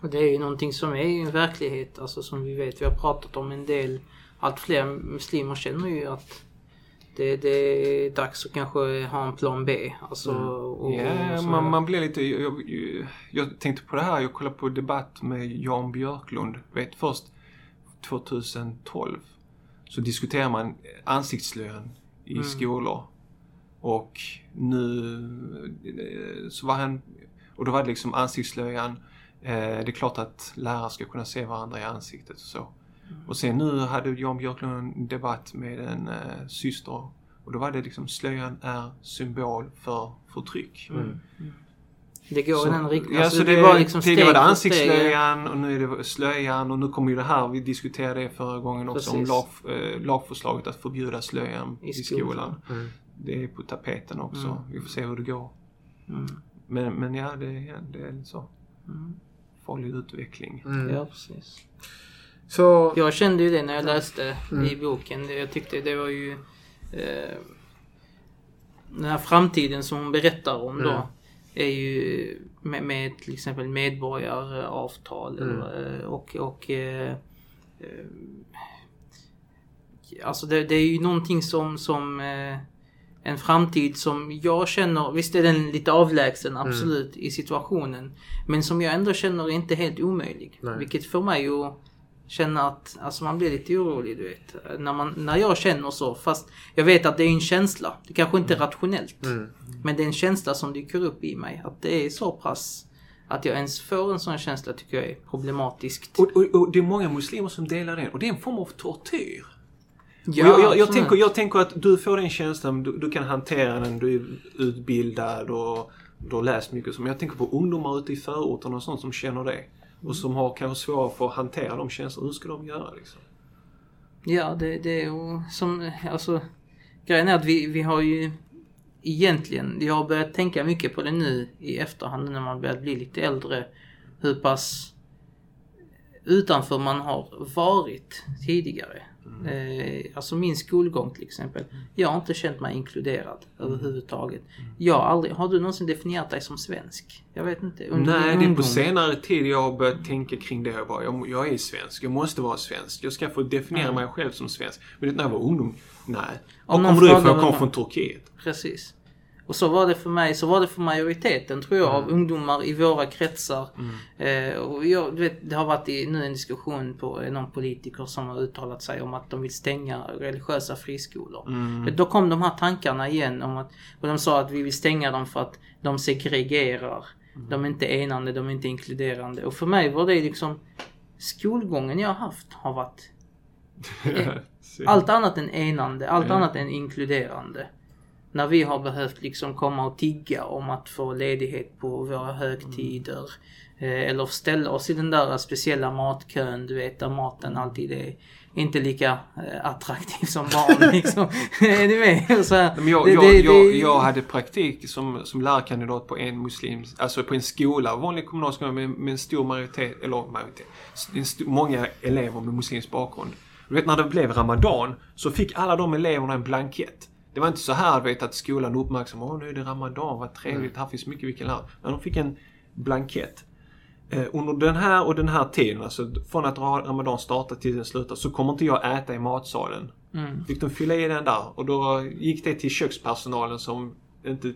Och 0.00 0.10
det 0.10 0.18
är 0.18 0.32
ju 0.32 0.38
någonting 0.38 0.72
som 0.72 0.92
är 0.92 0.96
en 0.96 1.30
verklighet, 1.30 1.98
alltså 1.98 2.22
som 2.22 2.42
vi 2.42 2.54
vet. 2.54 2.80
Vi 2.80 2.84
har 2.84 2.94
pratat 2.94 3.36
om 3.36 3.52
en 3.52 3.66
del. 3.66 4.00
Allt 4.38 4.60
fler 4.60 4.84
muslimer 4.86 5.54
känner 5.54 5.88
ju 5.88 6.06
att 6.06 6.42
det, 7.16 7.36
det 7.36 7.48
är 8.06 8.10
dags 8.10 8.46
att 8.46 8.52
kanske 8.52 9.04
ha 9.06 9.26
en 9.26 9.36
plan 9.36 9.64
B. 9.64 9.92
Alltså, 10.10 10.30
Ja, 10.32 11.34
och 11.34 11.40
så- 11.40 11.46
man, 11.46 11.70
man 11.70 11.84
blir 11.84 12.00
lite... 12.00 12.22
Jag, 12.22 12.62
jag, 13.30 13.58
tänkte 13.58 13.82
på 13.86 13.96
det 13.96 14.02
här, 14.02 14.20
jag 14.20 14.32
kollade 14.32 14.56
på 14.56 14.68
debatt 14.68 15.22
med 15.22 15.52
Jan 15.56 15.92
Björklund. 15.92 16.56
Vet 16.72 16.94
först 16.94 17.24
2012 18.08 19.18
så 19.88 20.00
diskuterar 20.00 20.48
man 20.50 20.74
ansiktsslöjan 21.04 21.90
i 22.24 22.32
Mm. 22.32 22.44
skolor. 22.44 23.02
Och 23.80 24.20
nu 24.52 26.48
så 26.50 26.66
var 26.66 26.74
han... 26.74 27.02
Och 27.56 27.64
då 27.64 27.72
var 27.72 27.82
det 27.82 27.88
liksom 27.88 28.14
ansiktslöjan. 28.14 28.90
Eh, 29.42 29.52
det 29.56 29.88
är 29.88 29.92
klart 29.92 30.18
att 30.18 30.52
lärare 30.54 30.90
ska 30.90 31.04
kunna 31.04 31.24
se 31.24 31.44
varandra 31.44 31.80
i 31.80 31.84
ansiktet 31.84 32.36
och 32.36 32.40
så. 32.42 32.68
Och 33.26 33.36
sen 33.36 33.58
nu 33.58 33.78
hade 33.78 34.10
Jan 34.10 34.36
Björklund 34.38 34.72
en 34.96 35.06
debatt 35.06 35.54
med 35.54 35.80
en 35.80 36.08
eh, 36.08 36.46
syster. 36.48 37.08
Och 37.44 37.52
då 37.52 37.58
var 37.58 37.70
det 37.70 37.82
liksom 37.82 38.08
slöjan 38.08 38.56
är 38.62 38.90
symbol 39.02 39.70
för 39.74 40.12
förtryck. 40.34 40.90
Mm. 40.90 41.18
Det 42.28 42.42
går 42.42 42.56
Så- 42.56 42.68
i 42.68 42.70
den 42.70 42.88
riktningen. 42.88 43.18
Ja, 43.18 43.24
Alltså, 43.24 43.38
så 43.38 43.44
det, 43.44 43.58
är 43.58 43.62
var, 43.62 43.78
liksom 43.78 44.00
tidigare 44.00 44.32
var 44.32 44.48
det 44.50 44.56
steg. 44.56 44.72
ansiktsslöjan 44.72 45.46
och 45.48 45.56
nu 45.58 45.84
är 45.84 45.96
det 45.96 46.04
slöjan 46.04 46.70
och 46.70 46.78
nu 46.78 46.88
kommer 46.88 47.10
ju 47.10 47.16
det 47.16 47.22
här, 47.22 47.48
vi 47.48 47.60
diskuterade 47.60 48.20
det 48.20 48.30
förra 48.30 48.58
gången 48.60 48.88
också, 48.88 49.10
om 49.10 49.16
Precis. 49.16 49.28
lag, 49.64 49.74
eh, 49.76 50.00
lagförslaget 50.00 50.66
att 50.66 50.76
förbjuda 50.82 51.22
slöjan 51.22 51.78
i, 51.82 51.88
I 51.88 51.92
skolan. 51.92 52.26
skolan. 52.28 52.54
Mm. 52.70 52.88
Det 53.24 53.44
är 53.44 53.48
på 53.48 53.62
tapeten 53.62 54.20
också. 54.20 54.46
Mm. 54.46 54.58
Vi 54.72 54.80
får 54.80 54.88
se 54.88 55.06
hur 55.06 55.16
det 55.16 55.22
går. 55.22 55.50
Mm. 56.08 56.26
Men, 56.66 56.94
men 56.94 57.14
ja, 57.14 57.36
det, 57.36 57.52
ja, 57.52 57.74
det 57.92 57.98
är 57.98 58.22
så. 58.24 58.44
Mm. 58.88 59.14
Farlig 59.66 59.88
utveckling. 59.94 60.62
Mm. 60.66 60.94
Ja, 60.94 61.04
precis. 61.06 61.58
Så, 62.48 62.92
Jag 62.96 63.14
kände 63.14 63.42
ju 63.42 63.50
det 63.50 63.62
när 63.62 63.74
jag 63.74 63.84
läste 63.84 64.36
Mm. 64.52 64.64
i 64.64 64.76
boken. 64.76 65.36
Jag 65.38 65.50
tyckte 65.52 65.80
det 65.80 65.96
var 65.96 66.08
ju... 66.08 66.32
Eh, 66.92 67.36
den 68.90 69.04
här 69.04 69.18
framtiden 69.18 69.82
som 69.82 69.98
hon 69.98 70.12
berättar 70.12 70.54
om 70.62 70.82
då. 70.82 70.90
Mm. 70.90 71.02
Är 71.54 71.66
ju 71.66 72.38
med, 72.62 72.82
med 72.82 73.18
till 73.18 73.32
exempel 73.34 73.68
medborgaravtal 73.68 75.38
Mm. 75.38 75.60
eh, 75.60 76.04
och... 76.06 76.36
och 76.36 76.70
eh, 76.70 77.10
eh, 77.80 78.06
alltså 80.24 80.46
det, 80.46 80.64
det 80.64 80.74
är 80.74 80.86
ju 80.86 81.00
någonting 81.00 81.42
som... 81.42 81.78
som 81.78 82.20
eh, 82.20 82.56
en 83.22 83.38
framtid 83.38 83.96
som 83.96 84.32
jag 84.42 84.68
känner, 84.68 85.12
visst 85.12 85.34
är 85.34 85.42
den 85.42 85.70
lite 85.70 85.92
avlägsen 85.92 86.56
Mm. 86.56 86.68
absolut 86.68 87.16
i 87.16 87.30
situationen. 87.30 88.12
Men 88.46 88.62
som 88.62 88.82
jag 88.82 88.94
ändå 88.94 89.12
känner 89.12 89.44
är 89.44 89.48
inte 89.50 89.74
helt 89.74 90.00
omöjlig. 90.00 90.58
Nej. 90.60 90.78
Vilket 90.78 91.06
får 91.06 91.22
mig 91.22 91.48
att 91.48 91.78
känna 92.28 92.62
att 92.62 92.96
alltså 93.00 93.24
man 93.24 93.38
blir 93.38 93.50
lite 93.50 93.76
orolig 93.76 94.16
du 94.16 94.28
vet. 94.28 94.78
När, 94.80 94.92
man, 94.92 95.14
när 95.16 95.36
jag 95.36 95.56
känner 95.56 95.90
så. 95.90 96.14
Fast 96.14 96.48
jag 96.74 96.84
vet 96.84 97.06
att 97.06 97.16
det 97.16 97.24
är 97.24 97.28
en 97.28 97.40
känsla. 97.40 97.96
Det 98.08 98.14
kanske 98.14 98.38
inte 98.38 98.54
är 98.54 98.58
rationellt. 98.58 99.24
mm. 99.24 99.48
Men 99.84 99.96
det 99.96 100.02
är 100.02 100.06
en 100.06 100.12
känsla 100.12 100.54
som 100.54 100.72
dyker 100.72 101.04
upp 101.04 101.24
i 101.24 101.36
mig. 101.36 101.62
Att 101.64 101.82
det 101.82 102.06
är 102.06 102.10
så 102.10 102.32
pass 102.32 102.86
att 103.28 103.44
jag 103.44 103.54
ens 103.54 103.80
får 103.80 104.12
en 104.12 104.20
sån 104.20 104.38
känsla 104.38 104.72
tycker 104.72 104.96
jag 104.96 105.10
är 105.10 105.14
problematiskt. 105.30 106.18
Och, 106.18 106.36
och, 106.36 106.54
och 106.54 106.72
det 106.72 106.78
är 106.78 106.82
många 106.82 107.08
muslimer 107.08 107.48
som 107.48 107.68
delar 107.68 107.96
den 107.96 108.08
och 108.08 108.18
det 108.18 108.26
är 108.26 108.32
en 108.32 108.40
form 108.40 108.58
av 108.58 108.66
tortyr. 108.76 109.46
Ja, 110.24 110.46
jag, 110.46 110.60
jag, 110.60 110.76
jag, 110.76 110.92
tänker, 110.92 111.16
jag 111.16 111.34
tänker 111.34 111.58
att 111.58 111.82
du 111.82 111.96
får 111.96 112.16
den 112.16 112.30
känslan, 112.30 112.82
du, 112.82 112.98
du 112.98 113.10
kan 113.10 113.24
hantera 113.24 113.80
den, 113.80 113.98
du 113.98 114.14
är 114.14 114.22
utbildad 114.58 115.50
och 115.50 115.90
du 116.18 116.36
har 116.36 116.42
läst 116.42 116.72
mycket. 116.72 116.98
Men 116.98 117.08
jag 117.08 117.18
tänker 117.18 117.36
på 117.36 117.48
ungdomar 117.52 117.98
ute 117.98 118.12
i 118.12 118.16
förorten 118.16 118.74
och 118.74 118.82
sånt 118.82 119.00
som 119.00 119.12
känner 119.12 119.44
det. 119.44 119.64
Och 120.02 120.16
som 120.16 120.34
har 120.34 120.56
kanske 120.56 120.84
svårare 120.84 121.10
för 121.10 121.26
att 121.28 121.34
hantera 121.34 121.76
de 121.76 121.90
känslorna. 121.90 122.26
Hur 122.26 122.32
ska 122.32 122.48
de 122.48 122.66
göra 122.66 122.90
liksom? 122.94 123.20
Ja, 124.24 124.54
det, 124.54 124.78
det 124.78 125.02
är 125.02 125.04
ju 125.04 125.42
som, 125.50 125.90
alltså 126.10 126.40
grejen 127.06 127.28
är 127.28 127.34
att 127.34 127.44
vi, 127.44 127.66
vi 127.66 127.82
har 127.82 128.00
ju 128.00 128.30
egentligen, 129.02 129.78
jag 129.80 129.94
har 129.94 130.08
börjat 130.08 130.34
tänka 130.34 130.64
mycket 130.64 130.94
på 130.94 131.02
det 131.02 131.12
nu 131.12 131.48
i 131.58 131.78
efterhand 131.78 132.30
när 132.30 132.40
man 132.40 132.60
börjat 132.60 132.82
bli 132.82 132.96
lite 132.96 133.20
äldre. 133.20 133.66
Hur 134.20 134.34
pass 134.34 134.94
utanför 136.24 136.78
man 136.78 137.00
har 137.00 137.46
varit 137.54 138.24
tidigare. 138.46 139.02
Eh, 139.46 140.06
alltså 140.14 140.36
min 140.36 140.56
skolgång 140.56 141.14
till 141.14 141.24
exempel. 141.24 141.64
Jag 141.94 142.08
har 142.08 142.16
inte 142.16 142.34
känt 142.34 142.60
mig 142.60 142.76
inkluderad 142.76 143.38
överhuvudtaget. 143.58 144.42
Jag 144.78 144.94
har 144.94 145.02
aldrig, 145.02 145.34
har 145.34 145.48
du 145.48 145.60
någonsin 145.60 145.86
definierat 145.86 146.30
dig 146.30 146.40
som 146.40 146.58
svensk? 146.58 147.24
Jag 147.34 147.44
vet 147.44 147.62
inte. 147.62 147.86
Under 147.86 148.20
Nej, 148.20 148.36
det 148.36 148.44
är 148.44 148.54
på 148.54 148.62
senare 148.62 149.16
tid 149.16 149.46
jag 149.46 149.62
har 149.62 149.78
börjat 149.78 150.04
tänka 150.04 150.36
kring 150.36 150.62
det. 150.62 150.70
Jag, 150.70 150.88
bara, 150.88 151.04
jag, 151.04 151.28
jag 151.28 151.48
är 151.48 151.58
svensk, 151.58 152.04
jag 152.04 152.12
måste 152.12 152.40
vara 152.40 152.56
svensk. 152.56 153.04
Jag 153.04 153.12
ska 153.12 153.30
få 153.30 153.42
definiera 153.42 153.92
mig 153.92 154.06
själv 154.06 154.30
som 154.30 154.48
svensk. 154.48 154.80
Men 154.98 155.14
när 155.14 155.24
jag 155.24 155.30
var 155.30 155.42
ungdom, 155.42 155.74
nej. 156.06 156.20
Om 156.66 156.84
kommer 156.84 157.00
du 157.00 157.06
ifrån? 157.06 157.24
Jag 157.24 157.40
kom 157.40 157.52
från 157.52 157.70
Turkiet. 157.70 158.32
Precis. 158.44 158.94
Och 159.46 159.56
så 159.56 159.68
var 159.68 159.86
det 159.86 159.94
för 159.94 160.10
mig, 160.10 160.34
så 160.34 160.46
var 160.46 160.60
det 160.60 160.66
för 160.66 160.80
majoriteten 160.80 161.62
tror 161.62 161.80
jag 161.80 161.88
av 161.88 162.08
ungdomar 162.08 162.64
i 162.64 162.72
våra 162.74 163.06
kretsar. 163.06 163.68
Eh, 164.18 164.56
och 164.56 164.86
jag, 164.86 165.18
vet, 165.18 165.50
det 165.50 165.56
har 165.56 165.64
varit 165.64 165.88
i, 165.88 166.06
nu 166.06 166.24
en 166.24 166.32
diskussion 166.32 166.94
på 166.94 167.22
eh, 167.22 167.32
någon 167.32 167.50
politiker 167.50 168.06
som 168.06 168.26
har 168.28 168.40
uttalat 168.40 168.82
sig 168.82 169.00
om 169.02 169.14
att 169.14 169.30
de 169.30 169.40
vill 169.40 169.54
stänga 169.54 169.98
religiösa 169.98 170.76
friskolor. 170.76 171.44
Men 171.84 171.96
Då 171.96 172.06
kom 172.06 172.28
de 172.28 172.42
här 172.42 172.50
tankarna 172.50 173.08
igen 173.08 173.42
om 173.42 173.56
att, 173.56 173.70
och 174.00 174.08
de 174.08 174.18
sa 174.18 174.40
att 174.40 174.50
vi 174.50 174.62
vill 174.62 174.72
stänga 174.76 175.10
dem 175.10 175.26
för 175.26 175.40
att 175.40 175.58
de 175.80 175.98
segregerar. 175.98 177.04
De 177.48 177.64
är 177.64 177.68
inte 177.68 177.86
enande, 177.86 178.32
de 178.32 178.46
är 178.46 178.50
inte 178.50 178.68
inkluderande. 178.68 179.44
Och 179.44 179.54
för 179.54 179.66
mig 179.66 179.88
var 179.88 180.06
det 180.06 180.14
liksom 180.14 180.60
skolgången 181.18 181.98
jag 181.98 182.08
har 182.08 182.14
haft 182.14 182.52
har 182.52 182.72
varit 182.72 183.10
allt 184.86 185.08
annat 185.08 185.38
än 185.38 185.50
enande, 185.50 186.10
allt 186.10 186.30
annat 186.30 186.56
än 186.56 186.68
inkluderande. 186.68 187.66
När 188.36 188.46
vi 188.46 188.62
har 188.62 188.78
behövt 188.78 189.22
liksom 189.22 189.54
komma 189.54 189.86
och 189.86 189.98
tigga 189.98 190.44
om 190.44 190.70
att 190.70 190.88
få 190.88 191.14
ledighet 191.14 191.78
på 191.80 191.88
våra 192.04 192.32
högtider. 192.32 193.30
Eh, 193.78 193.88
eller 194.10 194.26
ställa 194.26 194.70
oss 194.70 194.90
i 194.90 194.94
den 194.94 195.10
där 195.10 195.36
speciella 195.38 195.90
matkön, 195.90 196.66
du 196.66 196.74
vet, 196.74 196.98
där 196.98 197.08
maten 197.08 197.56
alltid 197.56 197.92
är 197.92 198.14
inte 198.54 198.80
lika 198.80 199.10
eh, 199.36 199.66
attraktiv 199.66 200.26
som 200.26 200.44
barn 200.52 200.90
liksom. 200.92 201.22
är 201.60 201.88
ni 201.88 201.96
med? 202.28 202.46
Så 202.46 202.54
här, 202.54 202.72
Men 202.76 202.88
jag, 202.88 203.04
det- 203.06 203.12
jag, 203.12 203.22
det- 203.22 203.40
jag, 203.40 203.54
det- 203.66 203.78
jag 203.78 203.98
hade 203.98 204.22
praktik 204.22 204.88
som, 204.88 205.20
som 205.24 205.42
lärarkandidat 205.42 206.06
på 206.06 206.18
en 206.18 206.42
muslim, 206.42 206.84
alltså 206.98 207.22
på 207.24 207.34
en 207.34 207.42
skola, 207.42 207.96
vanlig 207.96 208.26
kommunal 208.26 208.52
skola 208.52 208.72
med, 208.72 208.90
med 208.90 209.12
en 209.12 209.18
stor 209.18 209.44
majoritet, 209.44 210.02
eller 210.02 210.32
majoritet, 210.32 210.66
st- 210.94 211.44
många 211.46 211.86
elever 212.02 212.40
med 212.40 212.54
muslimsk 212.54 212.90
bakgrund. 212.90 213.30
Du 213.68 213.74
vet 213.74 213.86
när 213.86 213.96
det 213.96 214.04
blev 214.04 214.32
Ramadan 214.32 214.94
så 215.14 215.30
fick 215.30 215.52
alla 215.58 215.76
de 215.76 215.94
eleverna 215.94 216.34
en 216.34 216.42
blankett. 216.42 217.08
Det 217.36 217.40
var 217.40 217.48
inte 217.48 217.60
så 217.60 217.72
här 217.72 218.00
du 218.00 218.04
vet 218.04 218.22
att 218.22 218.34
skolan 218.34 218.76
uppmärksammade, 218.76 219.32
åh 219.32 219.38
nu 219.38 219.48
är 219.48 219.52
det 219.52 219.62
Ramadan, 219.64 220.18
vad 220.18 220.34
trevligt, 220.34 220.76
här 220.76 220.86
finns 220.86 221.06
mycket 221.06 221.28
vi 221.28 221.32
kan 221.32 221.46
lära. 221.46 221.60
Men 221.82 221.92
de 221.92 222.00
fick 222.00 222.16
en 222.16 222.36
blankett. 222.74 223.44
Eh, 224.10 224.24
under 224.32 224.66
den 224.66 224.76
här 224.76 225.06
och 225.06 225.14
den 225.14 225.28
här 225.28 225.44
tiden, 225.44 225.82
alltså 225.82 226.10
från 226.30 226.44
att 226.44 226.58
Ra- 226.58 226.86
Ramadan 226.86 227.18
startade 227.18 227.60
till 227.60 227.76
den 227.76 227.84
slutade, 227.84 228.16
så 228.20 228.30
kommer 228.30 228.52
inte 228.52 228.64
jag 228.64 228.98
äta 228.98 229.14
i 229.14 229.18
matsalen. 229.18 229.92
Mm. 230.14 230.44
Fick 230.44 230.60
de 230.60 230.70
fylla 230.70 230.94
i 230.94 231.08
den 231.08 231.24
där 231.24 231.42
och 231.58 231.66
då 231.66 232.06
gick 232.18 232.44
det 232.44 232.54
till 232.54 232.70
kökspersonalen 232.70 233.58
som 233.58 233.94
inte 234.26 234.52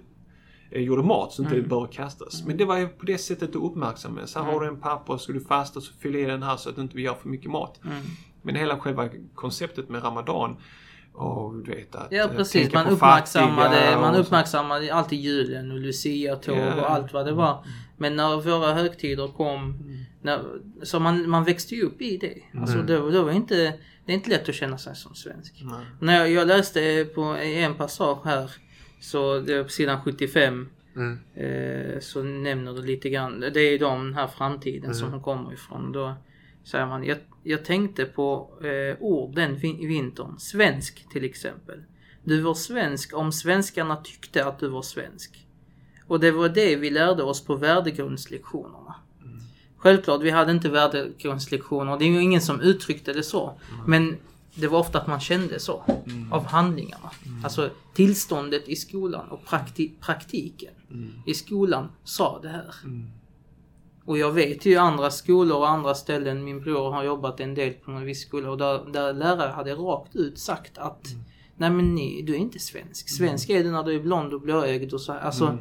eh, 0.71 0.83
gjorde 0.83 1.03
mat 1.03 1.33
så 1.33 1.43
inte 1.43 1.55
Mm. 1.55 1.63
det 1.63 1.69
bör 1.69 1.87
kastas. 1.87 2.45
Men 2.47 2.57
det 2.57 2.65
var 2.65 2.77
ju 2.79 2.89
på 2.89 3.07
det 3.07 3.19
sättet 3.19 3.49
att 3.49 3.63
uppmärksamma. 3.63 4.27
Så 4.27 4.43
här 4.43 4.53
har 4.53 4.61
du 4.61 4.67
en 4.67 4.81
papper, 4.81 5.17
ska 5.17 5.33
du 5.33 5.41
fasta 5.41 5.81
så 5.81 5.93
fyll 5.93 6.17
i 6.17 6.25
den 6.25 6.43
här 6.43 6.57
så 6.57 6.71
att 6.71 6.79
inte 6.79 6.97
vi 6.97 7.03
gör 7.03 7.15
för 7.15 7.29
mycket 7.29 7.51
mat. 7.51 7.81
Mm. 7.85 8.03
Men 8.43 8.55
hela 8.55 8.79
själva 8.79 9.09
konceptet 9.35 9.89
med 9.89 10.05
Ramadan 10.05 10.57
och 11.13 11.55
du 11.55 11.71
vet 11.71 11.95
att 11.95 12.07
Ja 12.13 12.25
eh, 12.25 12.37
precis, 12.37 12.73
man 12.73 12.87
uppmärksammade, 12.87 13.97
man 14.01 14.15
uppmärksammade 14.15 14.95
alltid 14.95 15.19
julen 15.21 15.71
och 15.73 15.79
Lucia-tåg 15.81 16.57
Ja. 16.59 16.75
och 16.75 16.91
allt 16.91 17.13
vad 17.13 17.27
det 17.27 17.33
var. 17.33 17.65
Men 17.97 18.17
när 18.17 18.41
våra 18.41 18.75
högtider 18.75 19.29
kom, 19.29 19.79
när, 20.23 20.41
så 20.83 21.01
man, 21.01 21.29
man 21.31 21.45
växte 21.45 21.75
ju 21.75 21.83
upp 21.83 22.03
i 22.03 22.17
det. 22.17 22.61
Alltså 22.61 22.79
då, 22.83 23.11
då 23.11 23.23
var 23.23 23.33
inte, 23.33 23.55
det 24.05 24.13
är 24.13 24.15
inte 24.15 24.31
lätt 24.31 24.49
att 24.49 24.55
känna 24.55 24.79
sig 24.79 24.97
som 24.97 25.15
svensk. 25.15 25.61
Nej. 25.63 25.87
När 26.01 26.19
jag, 26.19 26.31
jag 26.31 26.49
läste 26.49 27.07
på 27.15 27.23
en 27.23 27.75
passage 27.75 28.21
här, 28.25 28.51
så 29.01 29.39
det 29.39 29.55
är 29.55 29.63
på 29.63 29.69
sidan 29.69 30.01
75, 30.05 30.69
Mm. 30.97 31.19
eh, 31.35 32.01
så 32.01 32.23
nämner 32.23 32.73
det 32.73 32.83
lite 32.83 33.11
grann, 33.11 33.41
det 33.41 33.61
är 33.61 33.79
de 33.79 34.05
den 34.05 34.15
här 34.15 34.27
framtiden 34.27 34.95
som 34.95 35.11
hon 35.13 35.23
kommer 35.23 35.53
ifrån. 35.53 35.93
Då 35.93 36.15
säger 36.65 36.87
man, 36.87 37.05
jag, 37.05 37.19
jag 37.43 37.65
tänkte 37.65 38.05
på 38.05 38.51
eh, 38.65 38.97
ord 39.03 39.35
den 39.35 39.57
vin- 39.57 39.89
vintern, 39.89 40.39
svensk 40.39 41.07
till 41.13 41.25
exempel. 41.25 41.83
Du 42.25 42.41
var 42.41 42.55
svensk 42.55 43.17
om 43.17 43.33
svenskarna 43.33 43.97
tyckte 43.97 44.45
att 44.45 44.59
du 44.59 44.69
var 44.69 44.83
svensk. 44.83 45.47
Och 46.07 46.21
det 46.21 46.31
var 46.31 46.49
det 46.49 46.77
vi 46.77 46.91
lärde 46.91 47.23
oss 47.23 47.45
på 47.45 47.57
värdegrundslektionerna. 47.57 48.95
Självklart, 49.77 50.23
vi 50.23 50.31
hade 50.31 50.53
inte 50.53 50.69
värdegrundslektioner. 50.69 51.99
Det 51.99 52.05
är 52.05 52.09
ju 52.09 52.23
ingen 52.23 52.41
som 52.41 52.61
uttryckte 52.61 53.13
det 53.13 53.23
så. 53.23 53.61
Men 53.87 54.17
det 54.55 54.69
var 54.69 54.79
ofta 54.79 55.01
att 55.01 55.07
man 55.07 55.21
kände 55.21 55.61
så. 55.61 55.85
Av 56.31 56.45
handlingarna. 56.47 57.11
Alltså 57.45 57.71
tillståndet 57.95 58.69
i 58.69 58.77
skolan 58.77 59.29
och 59.31 59.45
prakti 59.47 59.93
praktiken 60.01 60.75
i 61.27 61.35
skolan 61.35 61.89
sa 62.05 62.39
det 62.43 62.49
här. 62.49 62.75
Och 64.11 64.19
jag 64.19 64.33
vet 64.33 64.67
ju 64.67 64.77
andra 64.77 65.11
skolor 65.11 65.59
och 65.59 65.69
andra 65.69 65.95
ställen. 65.95 66.45
Min 66.45 66.61
bror 66.61 66.91
har 66.91 67.05
jobbat 67.05 67.41
en 67.41 67.55
del 67.55 67.73
på 67.73 67.91
en 67.91 68.05
viss 68.05 68.21
skola 68.21 68.51
och 68.51 68.59
där, 68.59 68.93
där 68.93 69.13
lärare 69.13 69.51
hade 69.51 69.75
rakt 69.75 70.17
ut 70.17 70.39
sagt 70.39 70.79
att 70.79 71.07
Nej 71.57 71.71
men 71.71 71.95
ni, 71.95 72.23
du 72.23 72.35
är 72.35 72.39
inte 72.39 72.59
svensk. 72.59 73.09
Svensk 73.09 73.51
är 73.51 73.65
du 73.65 73.71
när 73.71 73.83
du 73.83 73.95
är 73.95 74.01
blond 74.01 74.35
och 74.35 74.41
blåögd 74.41 74.93
och 74.93 75.01
så 75.01 75.13
här. 75.13 75.21
Alltså, 75.21 75.59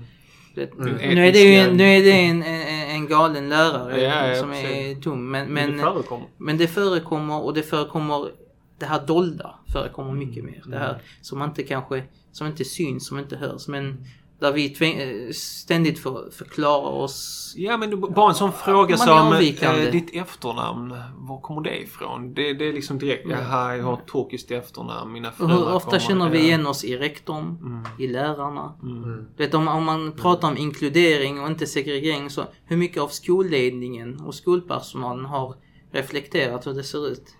det, 0.55 0.77
Nu 0.77 1.27
är 1.27 1.31
det 1.31 1.39
ju 1.39 1.55
en, 1.55 1.77
nu 1.77 1.83
är 1.83 2.03
det 2.03 2.11
en, 2.11 2.43
en, 2.43 2.89
en 2.89 3.07
galen 3.07 3.49
lärare 3.49 4.01
Ja, 4.01 4.27
ja, 4.27 4.35
som 4.35 4.51
är 4.53 5.01
tom. 5.01 5.31
Men, 5.31 5.47
Men 5.47 5.53
men, 5.53 5.77
det 5.77 5.83
förekommer. 5.83 6.27
men 6.37 6.57
det 6.57 6.67
förekommer 6.67 7.43
och 7.43 7.53
det 7.53 7.63
förekommer 7.63 8.31
det 8.79 8.85
här 8.85 9.07
dolda 9.07 9.55
förekommer 9.73 10.13
mycket 10.13 10.43
mer. 10.43 10.63
Det 10.67 10.77
här 10.77 11.01
som 11.21 11.41
inte 11.41 11.63
kanske, 11.63 12.03
som 12.31 12.47
inte 12.47 12.65
syns, 12.65 13.07
som 13.07 13.19
inte 13.19 13.35
hörs. 13.35 13.67
Men 13.67 14.05
där 14.39 14.51
vi 14.51 14.65
eh, 14.65 15.31
ständigt 15.33 15.99
får 15.99 16.31
förklara 16.31 16.87
oss. 16.87 17.53
Ja 17.57 17.77
men 17.77 17.99
bara 17.99 18.29
en 18.29 18.35
sån 18.35 18.51
fråga 18.51 18.93
är 18.93 18.97
som 18.97 19.33
eh, 19.33 19.91
ditt 19.91 20.15
efternamn, 20.15 20.95
var 21.17 21.41
kommer 21.41 21.61
det 21.61 21.81
ifrån? 21.81 22.33
Det, 22.33 22.53
det 22.53 22.67
är 22.67 22.73
liksom 22.73 22.99
direkt, 22.99 23.27
jaha 23.29 23.75
jag 23.75 23.83
har 23.83 23.93
ett 23.93 24.07
turkiskt 24.07 24.51
efternamn, 24.51 25.11
mina 25.11 25.29
Och 25.29 25.35
föräldrar 25.35 25.57
hur 25.57 25.73
ofta 25.73 25.99
känner 25.99 26.29
vi 26.29 26.39
igen 26.39 26.67
oss 26.67 26.83
i 26.83 26.97
rektorn, 26.97 27.85
i 27.99 28.07
lärarna. 28.07 28.73
Mm. 28.81 29.25
Du 29.37 29.43
vet, 29.43 29.53
om, 29.53 29.67
om 29.67 29.83
man 29.83 30.11
pratar 30.11 30.47
om 30.47 30.57
inkludering 30.57 31.41
och 31.41 31.47
inte 31.47 31.65
segregering 31.65 32.29
så 32.29 32.43
hur 32.65 32.77
mycket 32.77 33.01
av 33.03 33.07
skolledningen 33.07 34.21
och 34.21 34.35
skolpersonalen 34.35 35.25
har 35.25 35.55
reflekterat 35.91 36.67
hur 36.67 36.73
det 36.73 36.83
ser 36.83 37.07
ut 37.07 37.35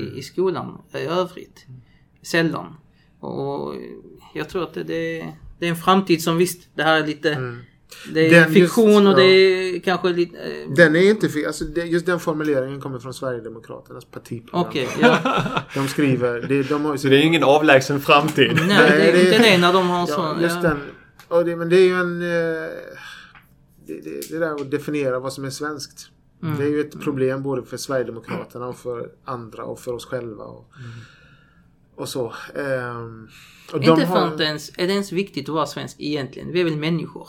i, 0.00 0.18
i 0.18 0.22
skolan 0.22 0.82
i 0.94 0.98
övrigt. 0.98 1.66
Sällan. 2.22 2.76
Och 3.20 3.74
jag 4.34 4.48
tror 4.48 4.62
att 4.62 4.74
det, 4.74 4.84
det, 4.84 5.32
det 5.58 5.66
är 5.66 5.70
en 5.70 5.76
framtid 5.76 6.22
som 6.22 6.36
visst, 6.36 6.68
det 6.74 6.82
här 6.82 7.02
är 7.02 7.06
lite 7.06 7.28
Det 8.14 8.26
är 8.26 8.30
Den 8.30 8.42
just- 8.42 8.54
fiktion 8.54 9.06
och 9.06 9.12
ja. 9.12 9.16
det 9.16 9.24
är 9.24 9.80
kanske 9.80 10.08
lite... 10.08 10.36
eh, 10.38 10.70
Den 10.76 10.96
är 10.96 11.10
inte 11.10 11.28
alltså 11.46 11.64
Just 11.64 12.06
den 12.06 12.20
formuleringen 12.20 12.80
kommer 12.80 12.98
från 12.98 13.14
Sverigedemokraternas 13.14 14.04
partiprogram. 14.04 14.66
Okej, 14.68 14.88
ja. 15.00 15.18
De 15.74 15.88
skriver... 15.88 16.40
Det, 16.48 16.62
de 16.62 16.84
har 16.84 16.92
ju 16.92 16.98
Så 16.98 17.08
det 17.08 17.16
är 17.16 17.22
ingen 17.22 17.44
avlägsen 17.44 18.00
framtid. 18.00 18.52
Nej, 18.56 18.66
Nej, 18.68 18.88
det 18.90 19.08
är 19.08 19.12
det- 19.12 19.24
inte 19.34 19.38
det 19.50 19.58
när 19.58 19.72
de 19.72 19.88
har 19.88 20.00
Ja, 20.00 20.06
så... 20.36 20.42
just 20.42 20.56
ja. 20.56 20.62
den. 20.62 20.78
Och 21.28 21.44
det, 21.44 21.56
men 21.56 21.68
det 21.68 21.76
är 21.76 21.86
ju 21.86 21.94
en... 21.94 22.22
eh, 22.22 22.68
Det, 23.86 24.00
det, 24.04 24.30
det 24.30 24.38
där 24.38 24.54
att 24.54 24.70
definiera 24.70 25.18
vad 25.20 25.32
som 25.32 25.44
är 25.44 25.50
svenskt. 25.50 26.08
Mm. 26.42 26.58
Det 26.58 26.64
är 26.64 26.68
ju 26.68 26.80
ett 26.80 27.00
problem 27.00 27.42
både 27.42 27.62
för 27.62 27.76
Sverigedemokraterna 27.76 28.66
och 28.66 28.76
för 28.78 29.08
andra 29.24 29.64
och 29.64 29.80
för 29.80 29.92
oss 29.92 30.04
själva. 30.06 30.44
Och, 30.44 30.70
och 31.96 32.08
så. 32.08 32.32
Ehm, 32.54 33.28
och 33.72 33.80
de 33.80 33.86
Inte 33.90 34.06
för 34.06 34.14
har- 34.14 34.26
att 34.34 34.40
ens, 34.40 34.70
är 34.78 34.86
det 34.86 34.92
ens 34.92 35.12
viktigt 35.12 35.48
att 35.48 35.54
vara 35.54 35.66
svensk 35.66 35.96
egentligen? 35.98 36.52
Vi 36.52 36.60
är 36.60 36.64
väl 36.64 36.76
människor? 36.76 37.28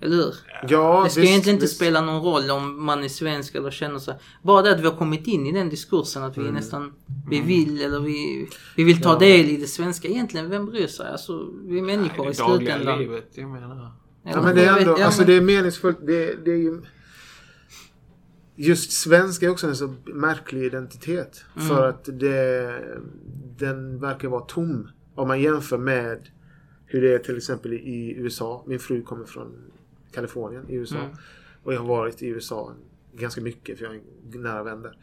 Eller 0.00 0.16
hur? 0.16 0.34
Ja, 0.68 1.02
Det 1.04 1.10
ska 1.10 1.20
visst, 1.20 1.30
egentligen 1.30 1.56
inte 1.56 1.64
visst. 1.64 1.76
spela 1.76 2.00
någon 2.00 2.22
roll 2.22 2.50
om 2.50 2.84
man 2.84 3.04
är 3.04 3.08
svensk 3.08 3.54
eller 3.54 3.70
känner 3.70 3.98
sig. 3.98 4.14
Bara 4.42 4.62
det 4.62 4.70
att 4.72 4.80
vi 4.80 4.84
har 4.86 4.96
kommit 4.96 5.26
in 5.26 5.46
i 5.46 5.52
den 5.52 5.68
diskursen 5.68 6.22
att 6.22 6.36
vi 6.36 6.40
Mm. 6.40 6.54
nästan, 6.54 6.92
vi 7.30 7.40
vill 7.40 7.82
eller 7.82 8.00
vi, 8.00 8.48
vi 8.76 8.84
vill 8.84 9.02
ta 9.02 9.18
del 9.18 9.46
i 9.46 9.56
det 9.56 9.66
svenska. 9.66 10.08
Egentligen, 10.08 10.50
vem 10.50 10.66
bryr 10.66 10.86
sig? 10.86 11.06
Alltså, 11.12 11.48
vi 11.64 11.78
är 11.78 11.82
människor 11.82 12.24
det 12.24 12.30
i 12.30 12.34
dagliga 12.34 12.58
slutändan. 12.74 12.98
livet, 12.98 13.30
jag 13.34 13.48
menar. 13.48 13.92
Ja, 14.22 14.42
men 14.42 14.56
det 14.56 14.64
är 14.64 14.78
ändå, 14.78 14.96
ja, 14.98 15.04
alltså 15.04 15.24
det 15.24 15.34
är 15.34 15.40
meningsfullt. 15.40 15.98
Det, 16.06 16.44
det 16.44 16.50
är 16.50 16.56
ju... 16.56 16.82
Just 18.56 18.92
svenska 18.92 19.46
är 19.46 19.50
också 19.50 19.66
en 19.66 19.76
så 19.76 19.94
märklig 20.04 20.64
identitet. 20.64 21.44
Mm. 21.56 21.68
För 21.68 21.88
att 21.88 22.04
det, 22.04 22.74
den 23.58 24.00
verkar 24.00 24.28
vara 24.28 24.40
tom. 24.40 24.88
Om 25.14 25.28
man 25.28 25.40
jämför 25.40 25.78
med 25.78 26.28
hur 26.86 27.02
det 27.02 27.14
är 27.14 27.18
till 27.18 27.36
exempel 27.36 27.72
i 27.72 28.14
USA. 28.16 28.64
Min 28.66 28.78
fru 28.78 29.02
kommer 29.02 29.24
från 29.24 29.52
Kalifornien 30.12 30.70
i 30.70 30.74
USA. 30.74 30.98
Mm. 30.98 31.16
Och 31.62 31.74
jag 31.74 31.80
har 31.80 31.86
varit 31.86 32.22
i 32.22 32.26
USA 32.26 32.72
ganska 33.14 33.40
mycket 33.40 33.78
för 33.78 33.84
jag 33.84 33.92
har 33.92 34.38
nära 34.38 34.62
vän 34.62 34.82
där. 34.82 34.98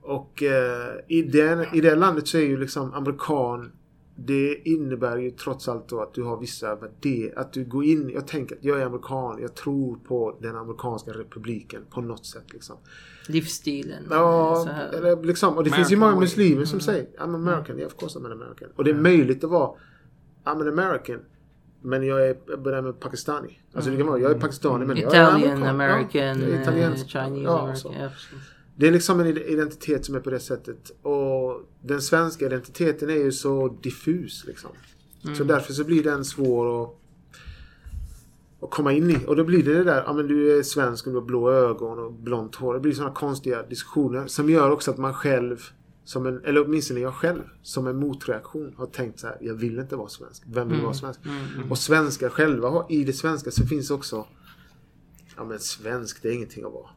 Och 0.00 0.42
eh, 0.42 0.94
i, 1.08 1.22
den, 1.22 1.74
i 1.74 1.80
det 1.80 1.94
landet 1.94 2.28
så 2.28 2.38
är 2.38 2.42
ju 2.42 2.56
liksom 2.56 2.94
amerikan 2.94 3.72
det 4.20 4.54
innebär 4.54 5.16
ju 5.16 5.30
trots 5.30 5.68
allt 5.68 5.88
då 5.88 6.00
att 6.00 6.14
du 6.14 6.22
har 6.22 6.40
vissa 6.40 6.74
värderingar. 6.74 7.38
Att 7.38 7.52
du 7.52 7.64
går 7.64 7.84
in. 7.84 8.10
Jag 8.14 8.26
tänker 8.26 8.56
att 8.56 8.64
jag 8.64 8.80
är 8.80 8.86
amerikan. 8.86 9.38
Jag 9.40 9.54
tror 9.54 9.96
på 9.96 10.38
den 10.40 10.56
amerikanska 10.56 11.10
republiken 11.10 11.82
på 11.90 12.00
något 12.00 12.26
sätt. 12.26 12.52
Liksom. 12.52 12.76
Livsstilen. 13.28 14.04
Ja, 14.10 14.62
så 14.66 14.72
här. 14.72 14.92
eller 14.92 15.22
liksom. 15.22 15.56
Och 15.56 15.64
det 15.64 15.70
finns 15.70 15.92
ju 15.92 15.96
American 15.96 16.00
många 16.10 16.12
way. 16.12 16.20
muslimer 16.20 16.64
som 16.64 16.80
säger 16.80 17.06
I'm 17.18 17.34
American. 17.34 17.78
Yeah, 17.78 17.86
of 17.86 17.96
course 17.96 18.18
I'm 18.18 18.26
an 18.26 18.32
American. 18.32 18.68
Och 18.76 18.84
det 18.84 18.90
är 18.90 18.94
möjligt 18.94 19.44
att 19.44 19.50
vara 19.50 19.70
I'm 20.44 20.60
an 20.60 20.68
American. 20.68 21.20
Men 21.82 22.06
jag 22.06 22.28
är 22.28 22.88
a 22.90 22.92
Pakistani. 23.00 23.60
Alltså 23.72 23.90
det 23.90 23.96
kan 23.96 24.06
vara, 24.06 24.18
jag 24.18 24.30
är 24.30 24.40
pakistani 24.40 24.86
men 24.86 24.96
jag 24.96 25.14
är 25.14 25.28
Italian, 25.28 25.62
amerikan. 25.62 25.68
American, 25.68 26.40
ja, 26.50 26.56
är 26.56 26.62
italiensk. 26.62 27.14
eh, 27.14 27.24
Chinese, 27.24 27.42
Ja, 27.44 27.58
American. 27.60 28.10
Det 28.78 28.86
är 28.86 28.90
liksom 28.90 29.20
en 29.20 29.26
identitet 29.26 30.04
som 30.04 30.14
är 30.14 30.20
på 30.20 30.30
det 30.30 30.40
sättet. 30.40 30.90
Och 31.02 31.62
den 31.82 32.02
svenska 32.02 32.46
identiteten 32.46 33.10
är 33.10 33.14
ju 33.14 33.32
så 33.32 33.78
diffus 33.82 34.44
liksom. 34.46 34.70
Så 35.36 35.44
därför 35.44 35.72
så 35.72 35.84
blir 35.84 36.02
den 36.02 36.24
svår 36.24 36.82
att, 36.82 36.94
att 38.60 38.70
komma 38.70 38.92
in 38.92 39.10
i. 39.10 39.18
Och 39.26 39.36
då 39.36 39.44
blir 39.44 39.62
det 39.62 39.74
det 39.74 39.84
där, 39.84 40.02
ja 40.06 40.12
men 40.12 40.26
du 40.26 40.58
är 40.58 40.62
svensk 40.62 41.06
och 41.06 41.12
du 41.12 41.18
har 41.18 41.26
blå 41.26 41.50
ögon 41.50 41.98
och 41.98 42.12
blont 42.12 42.54
hår. 42.54 42.74
Det 42.74 42.80
blir 42.80 42.92
sådana 42.92 43.14
konstiga 43.14 43.62
diskussioner 43.62 44.26
som 44.26 44.50
gör 44.50 44.70
också 44.70 44.90
att 44.90 44.98
man 44.98 45.14
själv, 45.14 45.62
som 46.04 46.26
en, 46.26 46.44
eller 46.44 46.66
åtminstone 46.66 47.00
jag 47.00 47.14
själv, 47.14 47.42
som 47.62 47.86
en 47.86 47.96
motreaktion 47.96 48.74
har 48.76 48.86
tänkt 48.86 49.20
så 49.20 49.26
här, 49.26 49.38
jag 49.40 49.54
vill 49.54 49.78
inte 49.78 49.96
vara 49.96 50.08
svensk. 50.08 50.42
Vem 50.46 50.68
vill 50.68 50.82
vara 50.82 50.94
svensk? 50.94 51.20
Och 51.70 51.78
svenskar 51.78 52.28
själva 52.28 52.68
har, 52.68 52.86
i 52.88 53.04
det 53.04 53.12
svenska 53.12 53.50
så 53.50 53.66
finns 53.66 53.90
också, 53.90 54.26
ja 55.36 55.44
men 55.44 55.58
svensk 55.58 56.22
det 56.22 56.28
är 56.28 56.32
ingenting 56.32 56.64
att 56.64 56.72
vara. 56.72 56.88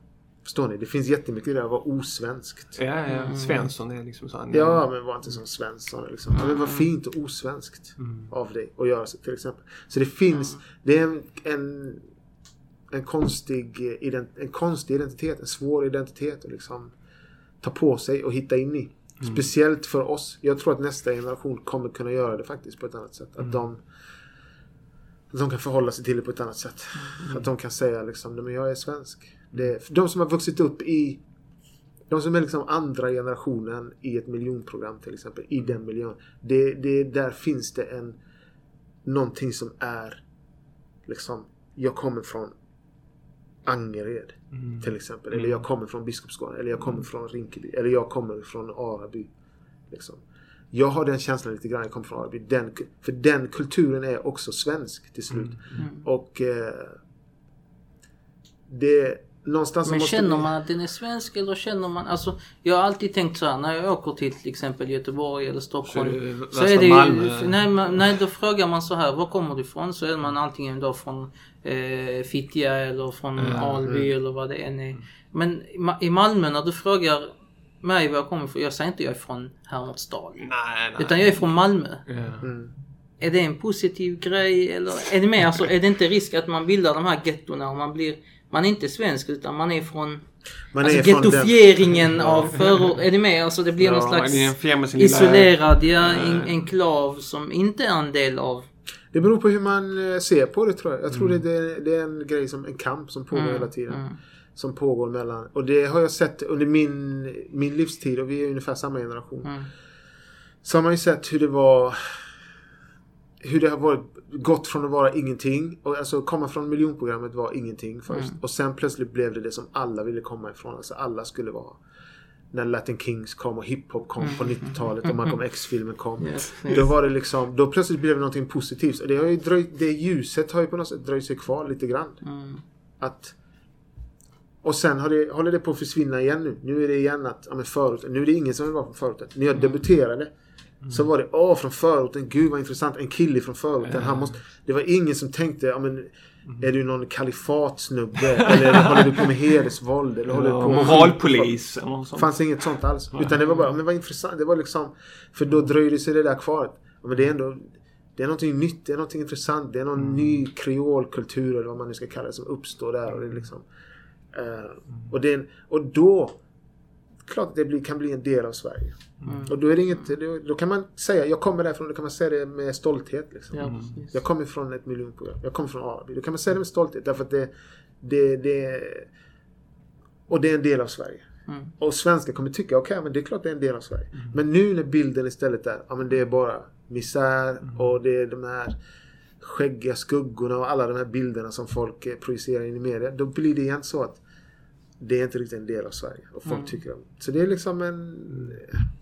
Förstår 0.51 0.67
ni? 0.67 0.77
Det 0.77 0.85
finns 0.85 1.07
jättemycket 1.07 1.55
där 1.55 1.61
att 1.63 1.69
vara 1.71 1.81
osvenskt. 1.81 2.77
Ja, 2.79 3.07
ja. 3.07 3.35
Svensson 3.37 3.91
är 3.91 4.03
liksom 4.03 4.29
så. 4.29 4.49
Ja, 4.53 4.89
men 4.91 5.05
var 5.05 5.15
inte 5.15 5.31
som 5.31 5.45
Svensson. 5.47 6.07
Liksom. 6.11 6.35
Men 6.47 6.59
vad 6.59 6.69
fint 6.69 7.07
och 7.07 7.17
osvenskt 7.17 7.93
Mm. 7.97 8.27
av 8.31 8.53
dig 8.53 8.73
att 8.77 8.87
göra 8.87 9.05
så 9.05 9.17
till 9.17 9.33
exempel. 9.33 9.63
Så 9.87 9.99
det 9.99 10.05
finns, 10.05 10.57
det 10.83 10.97
är 10.97 11.03
en, 11.03 11.23
en, 11.43 11.99
en, 12.91 13.03
konstig, 13.03 13.79
ident, 14.01 14.29
en 14.35 14.47
konstig 14.47 14.95
identitet, 14.95 15.39
en 15.39 15.47
svår 15.47 15.85
identitet 15.85 16.45
att 16.45 16.51
liksom 16.51 16.91
ta 17.61 17.71
på 17.71 17.97
sig 17.97 18.23
och 18.23 18.33
hitta 18.33 18.57
in 18.57 18.75
i. 18.75 18.89
Mm. 19.21 19.33
Speciellt 19.33 19.85
för 19.85 20.01
oss. 20.01 20.37
Jag 20.41 20.59
tror 20.59 20.73
att 20.73 20.79
nästa 20.79 21.11
generation 21.11 21.57
kommer 21.57 21.89
kunna 21.89 22.11
göra 22.11 22.37
det 22.37 22.43
faktiskt 22.43 22.79
på 22.79 22.85
ett 22.85 22.95
annat 22.95 23.15
sätt. 23.15 23.35
Mm. 23.35 23.47
Att 23.47 23.53
de 23.53 23.77
att 25.33 25.39
de 25.39 25.49
kan 25.49 25.59
förhålla 25.59 25.91
sig 25.91 26.05
till 26.05 26.15
det 26.15 26.21
på 26.21 26.31
ett 26.31 26.39
annat 26.39 26.57
sätt. 26.57 26.81
Mm. 27.25 27.37
Att 27.37 27.43
de 27.43 27.57
kan 27.57 27.71
säga 27.71 28.03
liksom, 28.03 28.35
"Nej, 28.35 28.43
men 28.43 28.53
jag 28.53 28.71
är 28.71 28.75
svensk. 28.75 29.37
Det, 29.51 29.89
de 29.89 30.09
som 30.09 30.21
har 30.21 30.29
vuxit 30.29 30.59
upp 30.59 30.81
i 30.81 31.19
de 32.09 32.21
som 32.21 32.35
är 32.35 32.41
liksom 32.41 32.67
andra 32.67 33.09
generationen 33.09 33.93
i 34.01 34.17
ett 34.17 34.27
miljonprogram 34.27 34.99
till 34.99 35.13
exempel. 35.13 35.45
I 35.49 35.59
den 35.59 35.85
miljön. 35.85 36.15
Det, 36.41 36.73
det, 36.73 37.03
där 37.03 37.31
finns 37.31 37.73
det 37.73 37.83
en 37.83 38.13
någonting 39.03 39.53
som 39.53 39.71
är 39.79 40.23
liksom 41.05 41.45
jag 41.75 41.95
kommer 41.95 42.21
från 42.21 42.49
Angered 43.63 44.33
Mm. 44.51 44.81
till 44.81 44.95
exempel. 44.95 45.33
Eller 45.33 45.49
jag 45.49 45.63
kommer 45.63 45.87
från 45.87 46.05
Biskopsgården. 46.05 46.59
Eller 46.59 46.69
jag 46.69 46.79
kommer 46.79 47.03
från 47.03 47.27
Rinkeby. 47.27 47.69
Eller 47.69 47.89
jag 47.89 48.09
kommer 48.09 48.41
från 48.41 48.69
Araby. 48.69 49.27
Liksom. 49.91 50.15
Jag 50.69 50.87
har 50.87 51.05
den 51.05 51.19
känslan 51.19 51.53
lite 51.53 51.67
grann. 51.67 51.81
Jag 51.81 51.91
kommer 51.91 52.07
från 52.07 52.19
Araby. 52.19 52.39
Den, 52.39 52.73
för 53.01 53.11
den 53.11 53.47
kulturen 53.47 54.03
är 54.03 54.27
också 54.27 54.51
svensk 54.51 55.13
till 55.13 55.23
slut. 55.23 55.49
Mm. 55.79 56.05
Och 56.05 56.41
eh, 56.41 56.73
det 58.69 59.17
någonstans 59.43 59.89
Men 59.89 59.99
måste 59.99 60.15
känner 60.15 60.37
man 60.37 60.53
att 60.53 60.67
den 60.67 60.79
är 60.79 60.87
svensk 60.87 61.37
eller 61.37 61.55
känner 61.55 61.87
man... 61.87 62.07
Alltså, 62.07 62.39
jag 62.63 62.75
har 62.75 62.83
alltid 62.83 63.13
tänkt 63.13 63.37
så 63.37 63.45
här 63.45 63.57
när 63.57 63.73
jag 63.75 63.91
åker 63.91 64.11
till 64.11 64.33
till 64.33 64.49
exempel 64.49 64.89
Göteborg 64.89 65.47
eller 65.47 65.59
Stockholm. 65.59 66.09
Så 66.09 66.15
är 66.15 66.21
det 66.21 66.53
Så 66.53 66.59
värsta 66.61 66.73
är 66.73 66.77
det 66.77 66.85
ju, 67.43 67.47
nej, 67.47 67.67
man, 67.67 67.97
nej, 67.97 68.15
då 68.19 68.27
frågar 68.27 68.67
man 68.67 68.81
så 68.81 68.95
här, 68.95 69.11
var 69.15 69.25
kommer 69.25 69.55
du 69.55 69.61
ifrån? 69.61 69.93
Så 69.93 70.05
är 70.05 70.17
man 70.17 70.37
antingen 70.37 70.79
då 70.79 70.93
från 70.93 71.31
eh, 71.63 72.23
Fittja 72.23 72.73
eller 72.73 73.11
från 73.11 73.39
Alby 73.39 74.11
eller 74.11 74.31
vad 74.31 74.49
det 74.49 74.55
än 74.55 74.79
är. 74.79 74.97
Men 75.31 75.61
i 75.61 75.77
Ma- 75.77 75.97
i 76.01 76.09
Malmö 76.09 76.49
när 76.49 76.61
du 76.61 76.71
frågar 76.71 77.21
mig 77.79 78.07
var 78.07 78.15
jag 78.15 78.29
kommer 78.29 78.45
ifrån, 78.45 78.61
jag 78.61 78.73
säger 78.73 78.91
inte 78.91 79.03
jag 79.03 79.15
är 79.15 79.19
från 79.19 79.49
Hermodsdal. 79.65 80.33
Nej, 80.35 80.47
nej. 80.75 80.91
Utan 80.99 81.19
jag 81.19 81.27
är 81.27 81.31
från 81.31 81.53
Malmö. 81.53 81.95
Mm. 82.07 82.71
Är 83.19 83.31
det 83.31 83.39
en 83.39 83.57
positiv 83.57 84.19
grej 84.19 84.71
eller 84.71 84.91
är 85.11 85.21
det 85.21 85.27
mer, 85.27 85.45
alltså, 85.47 85.65
är 85.65 85.79
det 85.79 85.87
inte 85.87 86.07
risk 86.07 86.33
att 86.33 86.47
man 86.47 86.65
bildar 86.65 86.93
de 86.93 87.05
här 87.05 87.19
gettorna 87.23 87.69
och 87.69 87.77
man 87.77 87.93
blir, 87.93 88.15
man 88.51 88.65
är 88.65 88.69
inte 88.69 88.89
svensk 88.89 89.29
utan 89.29 89.55
man 89.55 89.71
är 89.71 89.81
från 89.81 90.19
Man 90.73 90.85
alltså 90.85 90.99
är 90.99 91.03
från 91.03 91.21
den- 91.21 91.31
gettofieringen 91.31 92.21
av 92.21 92.47
förort, 92.47 92.99
är 93.01 93.11
det 93.11 93.19
med? 93.19 93.43
Alltså 93.45 93.63
det 93.63 93.71
blir 93.71 93.85
Ja, 93.85 93.91
någon 93.91 94.01
slags 94.09 94.33
är 94.33 94.97
isolerad, 95.01 95.83
ja, 95.83 96.13
en 96.13 96.41
enklav 96.41 97.15
som 97.19 97.51
inte 97.51 97.83
är 97.83 97.99
en 97.99 98.11
del 98.11 98.39
av 98.39 98.63
Det 99.11 99.21
beror 99.21 99.37
på 99.37 99.49
hur 99.49 99.59
man 99.59 100.13
eh, 100.13 100.19
ser 100.19 100.45
på 100.45 100.65
det 100.65 100.73
tror 100.73 100.93
jag. 100.93 101.03
Jag 101.03 101.13
tror 101.13 101.29
Mm. 101.29 101.41
det, 101.41 101.59
det, 101.75 101.79
det 101.79 101.95
är 101.95 102.03
en 102.03 102.27
grej 102.27 102.47
som 102.47 102.65
en 102.65 102.77
kamp 102.77 103.11
som 103.11 103.25
pågår 103.25 103.41
Mm, 103.41 103.53
hela 103.53 103.67
tiden. 103.67 103.93
mm. 103.93 104.13
Som 104.55 104.75
pågår 104.75 105.09
mellan. 105.09 105.47
Och 105.53 105.65
det 105.65 105.85
har 105.85 105.99
jag 106.01 106.11
sett 106.11 106.41
under 106.41 106.65
min, 106.65 107.21
min 107.51 107.77
livstid 107.77 108.19
och 108.19 108.29
vi 108.31 108.43
är 108.43 108.47
ungefär 108.47 108.75
samma 108.75 108.99
generation. 108.99 109.45
Mm. 109.45 109.63
Så 110.63 110.77
har 110.77 110.83
man 110.83 110.91
ju 110.93 110.97
sett 110.97 111.33
hur 111.33 111.39
det 111.39 111.47
var 111.47 111.95
hur 113.43 113.59
det 113.59 113.69
har 113.69 113.77
varit, 113.77 114.01
gått 114.31 114.67
från 114.67 114.85
att 114.85 114.91
vara 114.91 115.13
ingenting 115.13 115.79
och 115.83 115.97
alltså 115.97 116.21
komma 116.21 116.47
från 116.47 116.69
miljonprogrammet 116.69 117.33
var 117.33 117.53
ingenting 117.53 118.01
först. 118.01 118.29
Mm. 118.29 118.41
Och 118.41 118.49
sen 118.49 118.75
plötsligt 118.75 119.11
blev 119.11 119.33
det 119.33 119.41
det 119.41 119.51
som 119.51 119.63
alla 119.71 120.03
ville 120.03 120.21
komma 120.21 120.51
ifrån. 120.51 120.75
Alltså 120.75 120.93
alla 120.93 121.25
skulle 121.25 121.51
vara 121.51 121.73
när 122.51 122.65
Latin 122.65 122.97
Kings 122.97 123.33
kom 123.33 123.57
och 123.57 123.65
hiphop 123.65 124.07
kom 124.07 124.27
på 124.37 124.43
90-talet 124.43 125.09
och 125.09 125.15
Malcolm 125.15 125.41
X-filmen 125.45 125.95
kom. 125.95 126.27
Yes, 126.27 126.53
Då 126.63 126.69
yes. 126.69 126.89
var 126.89 127.03
det 127.03 127.09
liksom, 127.09 127.55
då 127.55 127.67
plötsligt 127.67 127.99
blev 127.99 128.15
det 128.15 128.19
någonting 128.19 128.45
positivt. 128.45 128.99
Och 128.99 129.07
det 129.07 129.17
har 129.17 129.25
ju 129.25 129.37
dröjt, 129.37 129.79
det 129.79 129.91
ljuset 129.91 130.51
har 130.51 130.61
ju 130.61 130.67
på 130.67 130.77
något 130.77 130.87
sätt 130.87 131.05
dröjt 131.05 131.25
sig 131.25 131.35
kvar 131.35 131.69
lite 131.69 131.87
grann. 131.87 132.09
Mm. 132.21 132.55
Att 132.99 133.35
och 134.61 134.75
sen 134.75 134.99
har 134.99 135.09
det, 135.09 135.31
håller 135.31 135.51
det 135.51 135.59
på 135.59 135.71
att 135.71 135.79
försvinna 135.79 136.21
igen 136.21 136.43
nu. 136.43 136.57
Nu 136.63 136.83
är 136.83 136.87
det 136.87 136.95
igen 136.95 137.25
att, 137.25 137.47
ja 137.49 137.55
men 137.55 137.65
förorten. 137.65 138.13
Nu 138.13 138.21
är 138.21 138.25
det 138.25 138.31
ingen 138.31 138.53
som 138.53 138.65
vill 138.65 138.73
vara 138.73 138.85
från 138.85 138.93
förorten. 138.93 139.27
När 139.35 139.45
jag 139.45 139.61
debuterade 139.61 140.27
så 140.89 141.03
var 141.03 141.17
det, 141.17 141.27
åh 141.31 141.55
från 141.55 141.71
förorten, 141.71 142.29
gud 142.29 142.51
vad 142.51 142.59
intressant. 142.59 142.97
En 142.97 143.07
kille 143.07 143.41
från 143.41 143.55
förorten. 143.55 144.03
Han 144.03 144.19
måste, 144.19 144.37
det 144.65 144.73
var 144.73 144.95
ingen 144.95 145.15
som 145.15 145.31
tänkte, 145.31 145.65
ja 145.65 145.79
men 145.79 146.05
är 146.61 146.71
du 146.71 146.83
någon 146.83 147.05
kalifatsnubbe? 147.05 148.27
Eller 148.27 148.83
håller 148.83 149.03
du 149.03 149.11
på 149.15 149.27
med 149.27 149.35
hedersvåld? 149.35 150.17
Eller 150.17 150.33
håller 150.33 150.49
du 150.49 150.55
Ja, 150.55 150.61
på 150.63 150.69
med 150.69 150.85
moralpolis 150.85 151.77
Det 152.11 152.19
fanns 152.19 152.41
inget 152.41 152.63
sånt 152.63 152.83
alls. 152.83 153.11
Utan 153.21 153.39
det 153.39 153.45
var 153.45 153.55
bara, 153.55 153.73
men 153.73 153.85
vad 153.85 153.95
intressant. 153.95 154.37
Det 154.37 154.45
var 154.45 154.55
liksom, 154.55 154.95
för 155.33 155.45
då 155.45 155.61
dröjde 155.61 155.99
sig 155.99 156.13
det 156.13 156.23
där 156.23 156.35
kvar. 156.35 156.71
Men 157.03 157.17
det 157.17 157.25
är 157.25 157.31
ändå, 157.31 157.55
det 158.15 158.23
är 158.23 158.27
någonting 158.27 158.59
nytt, 158.59 158.85
det 158.85 158.93
är 158.93 158.97
någonting 158.97 159.21
intressant. 159.21 159.73
Det 159.73 159.79
är 159.79 159.85
någon 159.85 160.15
ny 160.15 160.45
kreolkultur 160.45 161.55
eller 161.55 161.67
vad 161.67 161.77
man 161.77 161.87
nu 161.87 161.93
ska 161.93 162.07
kalla 162.07 162.27
det 162.27 162.33
som 162.33 162.47
uppstår 162.47 162.93
där. 162.93 163.13
Och, 163.13 163.21
det 163.21 163.27
är 163.27 163.33
liksom, 163.33 163.57
eh, 164.37 165.11
och, 165.11 165.21
det, 165.21 165.45
och 165.69 165.85
då, 165.85 166.31
klart 167.25 167.55
det 167.55 167.65
blir, 167.65 167.83
kan 167.83 167.97
bli 167.97 168.11
en 168.11 168.23
del 168.23 168.45
av 168.45 168.51
Sverige. 168.51 168.93
Och 169.49 169.59
då 169.59 169.67
är 169.67 169.75
det 169.75 169.81
inget, 169.81 170.45
då, 170.47 170.55
kan 170.55 170.69
man 170.69 170.83
säga, 170.95 171.25
jag 171.25 171.39
kommer 171.39 171.63
därifrån, 171.63 171.87
då 171.87 171.93
kan 171.93 172.03
man 172.03 172.11
säga 172.11 172.29
det 172.29 172.45
med 172.45 172.75
stolthet. 172.75 173.27
Liksom. 173.33 173.57
Ja, 173.57 173.79
precis. 173.79 174.13
Jag 174.13 174.23
kommer 174.23 174.45
från 174.45 174.73
ett 174.73 174.85
miljonprogram. 174.85 175.39
Jag 175.43 175.53
kommer 175.53 175.69
från 175.69 175.83
Araby. 175.83 176.13
Då 176.13 176.21
kan 176.21 176.33
man 176.33 176.39
säga 176.39 176.53
det 176.53 176.59
med 176.59 176.67
stolthet 176.67 177.05
därför 177.05 177.23
att 177.23 177.29
det, 177.29 177.49
det, 177.99 178.37
det 178.37 178.81
och 180.27 180.41
det 180.41 180.51
är 180.51 180.55
en 180.55 180.63
del 180.63 180.81
av 180.81 180.87
Sverige. 180.87 181.21
Mm. 181.47 181.63
Och 181.79 181.93
svenskar 181.93 182.33
kommer 182.33 182.49
tycka, 182.49 182.77
okej 182.77 183.01
men 183.03 183.13
det 183.13 183.19
är 183.19 183.23
klart 183.23 183.43
det 183.43 183.49
är 183.49 183.53
en 183.53 183.59
del 183.59 183.75
av 183.75 183.81
Sverige. 183.81 184.07
Men 184.35 184.51
nu 184.51 184.73
när 184.73 184.83
bilden 184.83 185.27
istället 185.27 185.67
är, 185.67 185.83
ja 185.89 185.95
men 185.95 186.09
det 186.09 186.19
är 186.19 186.25
bara 186.25 186.61
misär 186.87 187.57
och 187.77 188.01
det 188.01 188.21
är 188.21 188.27
de 188.27 188.43
här 188.43 188.75
skäggiga 189.39 189.95
skuggorna 189.95 190.57
och 190.57 190.71
alla 190.71 190.87
de 190.87 190.97
här 190.97 191.05
bilderna 191.05 191.51
som 191.51 191.67
folk 191.67 192.05
eh, 192.05 192.15
projicerar 192.15 192.63
in 192.63 192.75
i 192.75 192.79
media. 192.79 193.11
Då 193.11 193.25
blir 193.25 193.55
det 193.55 193.61
igen 193.61 193.83
så 193.83 194.03
att 194.03 194.20
det 195.03 195.19
är 195.19 195.23
inte 195.23 195.37
riktigt 195.37 195.59
en 195.59 195.65
del 195.65 195.85
av 195.85 195.91
Sverige. 195.91 196.23
Och 196.33 196.43
folk 196.43 196.65
tycker 196.65 196.93
om 196.93 196.99
Så 197.19 197.31
det 197.31 197.41
är 197.41 197.47
liksom 197.47 197.81
en... 197.81 198.53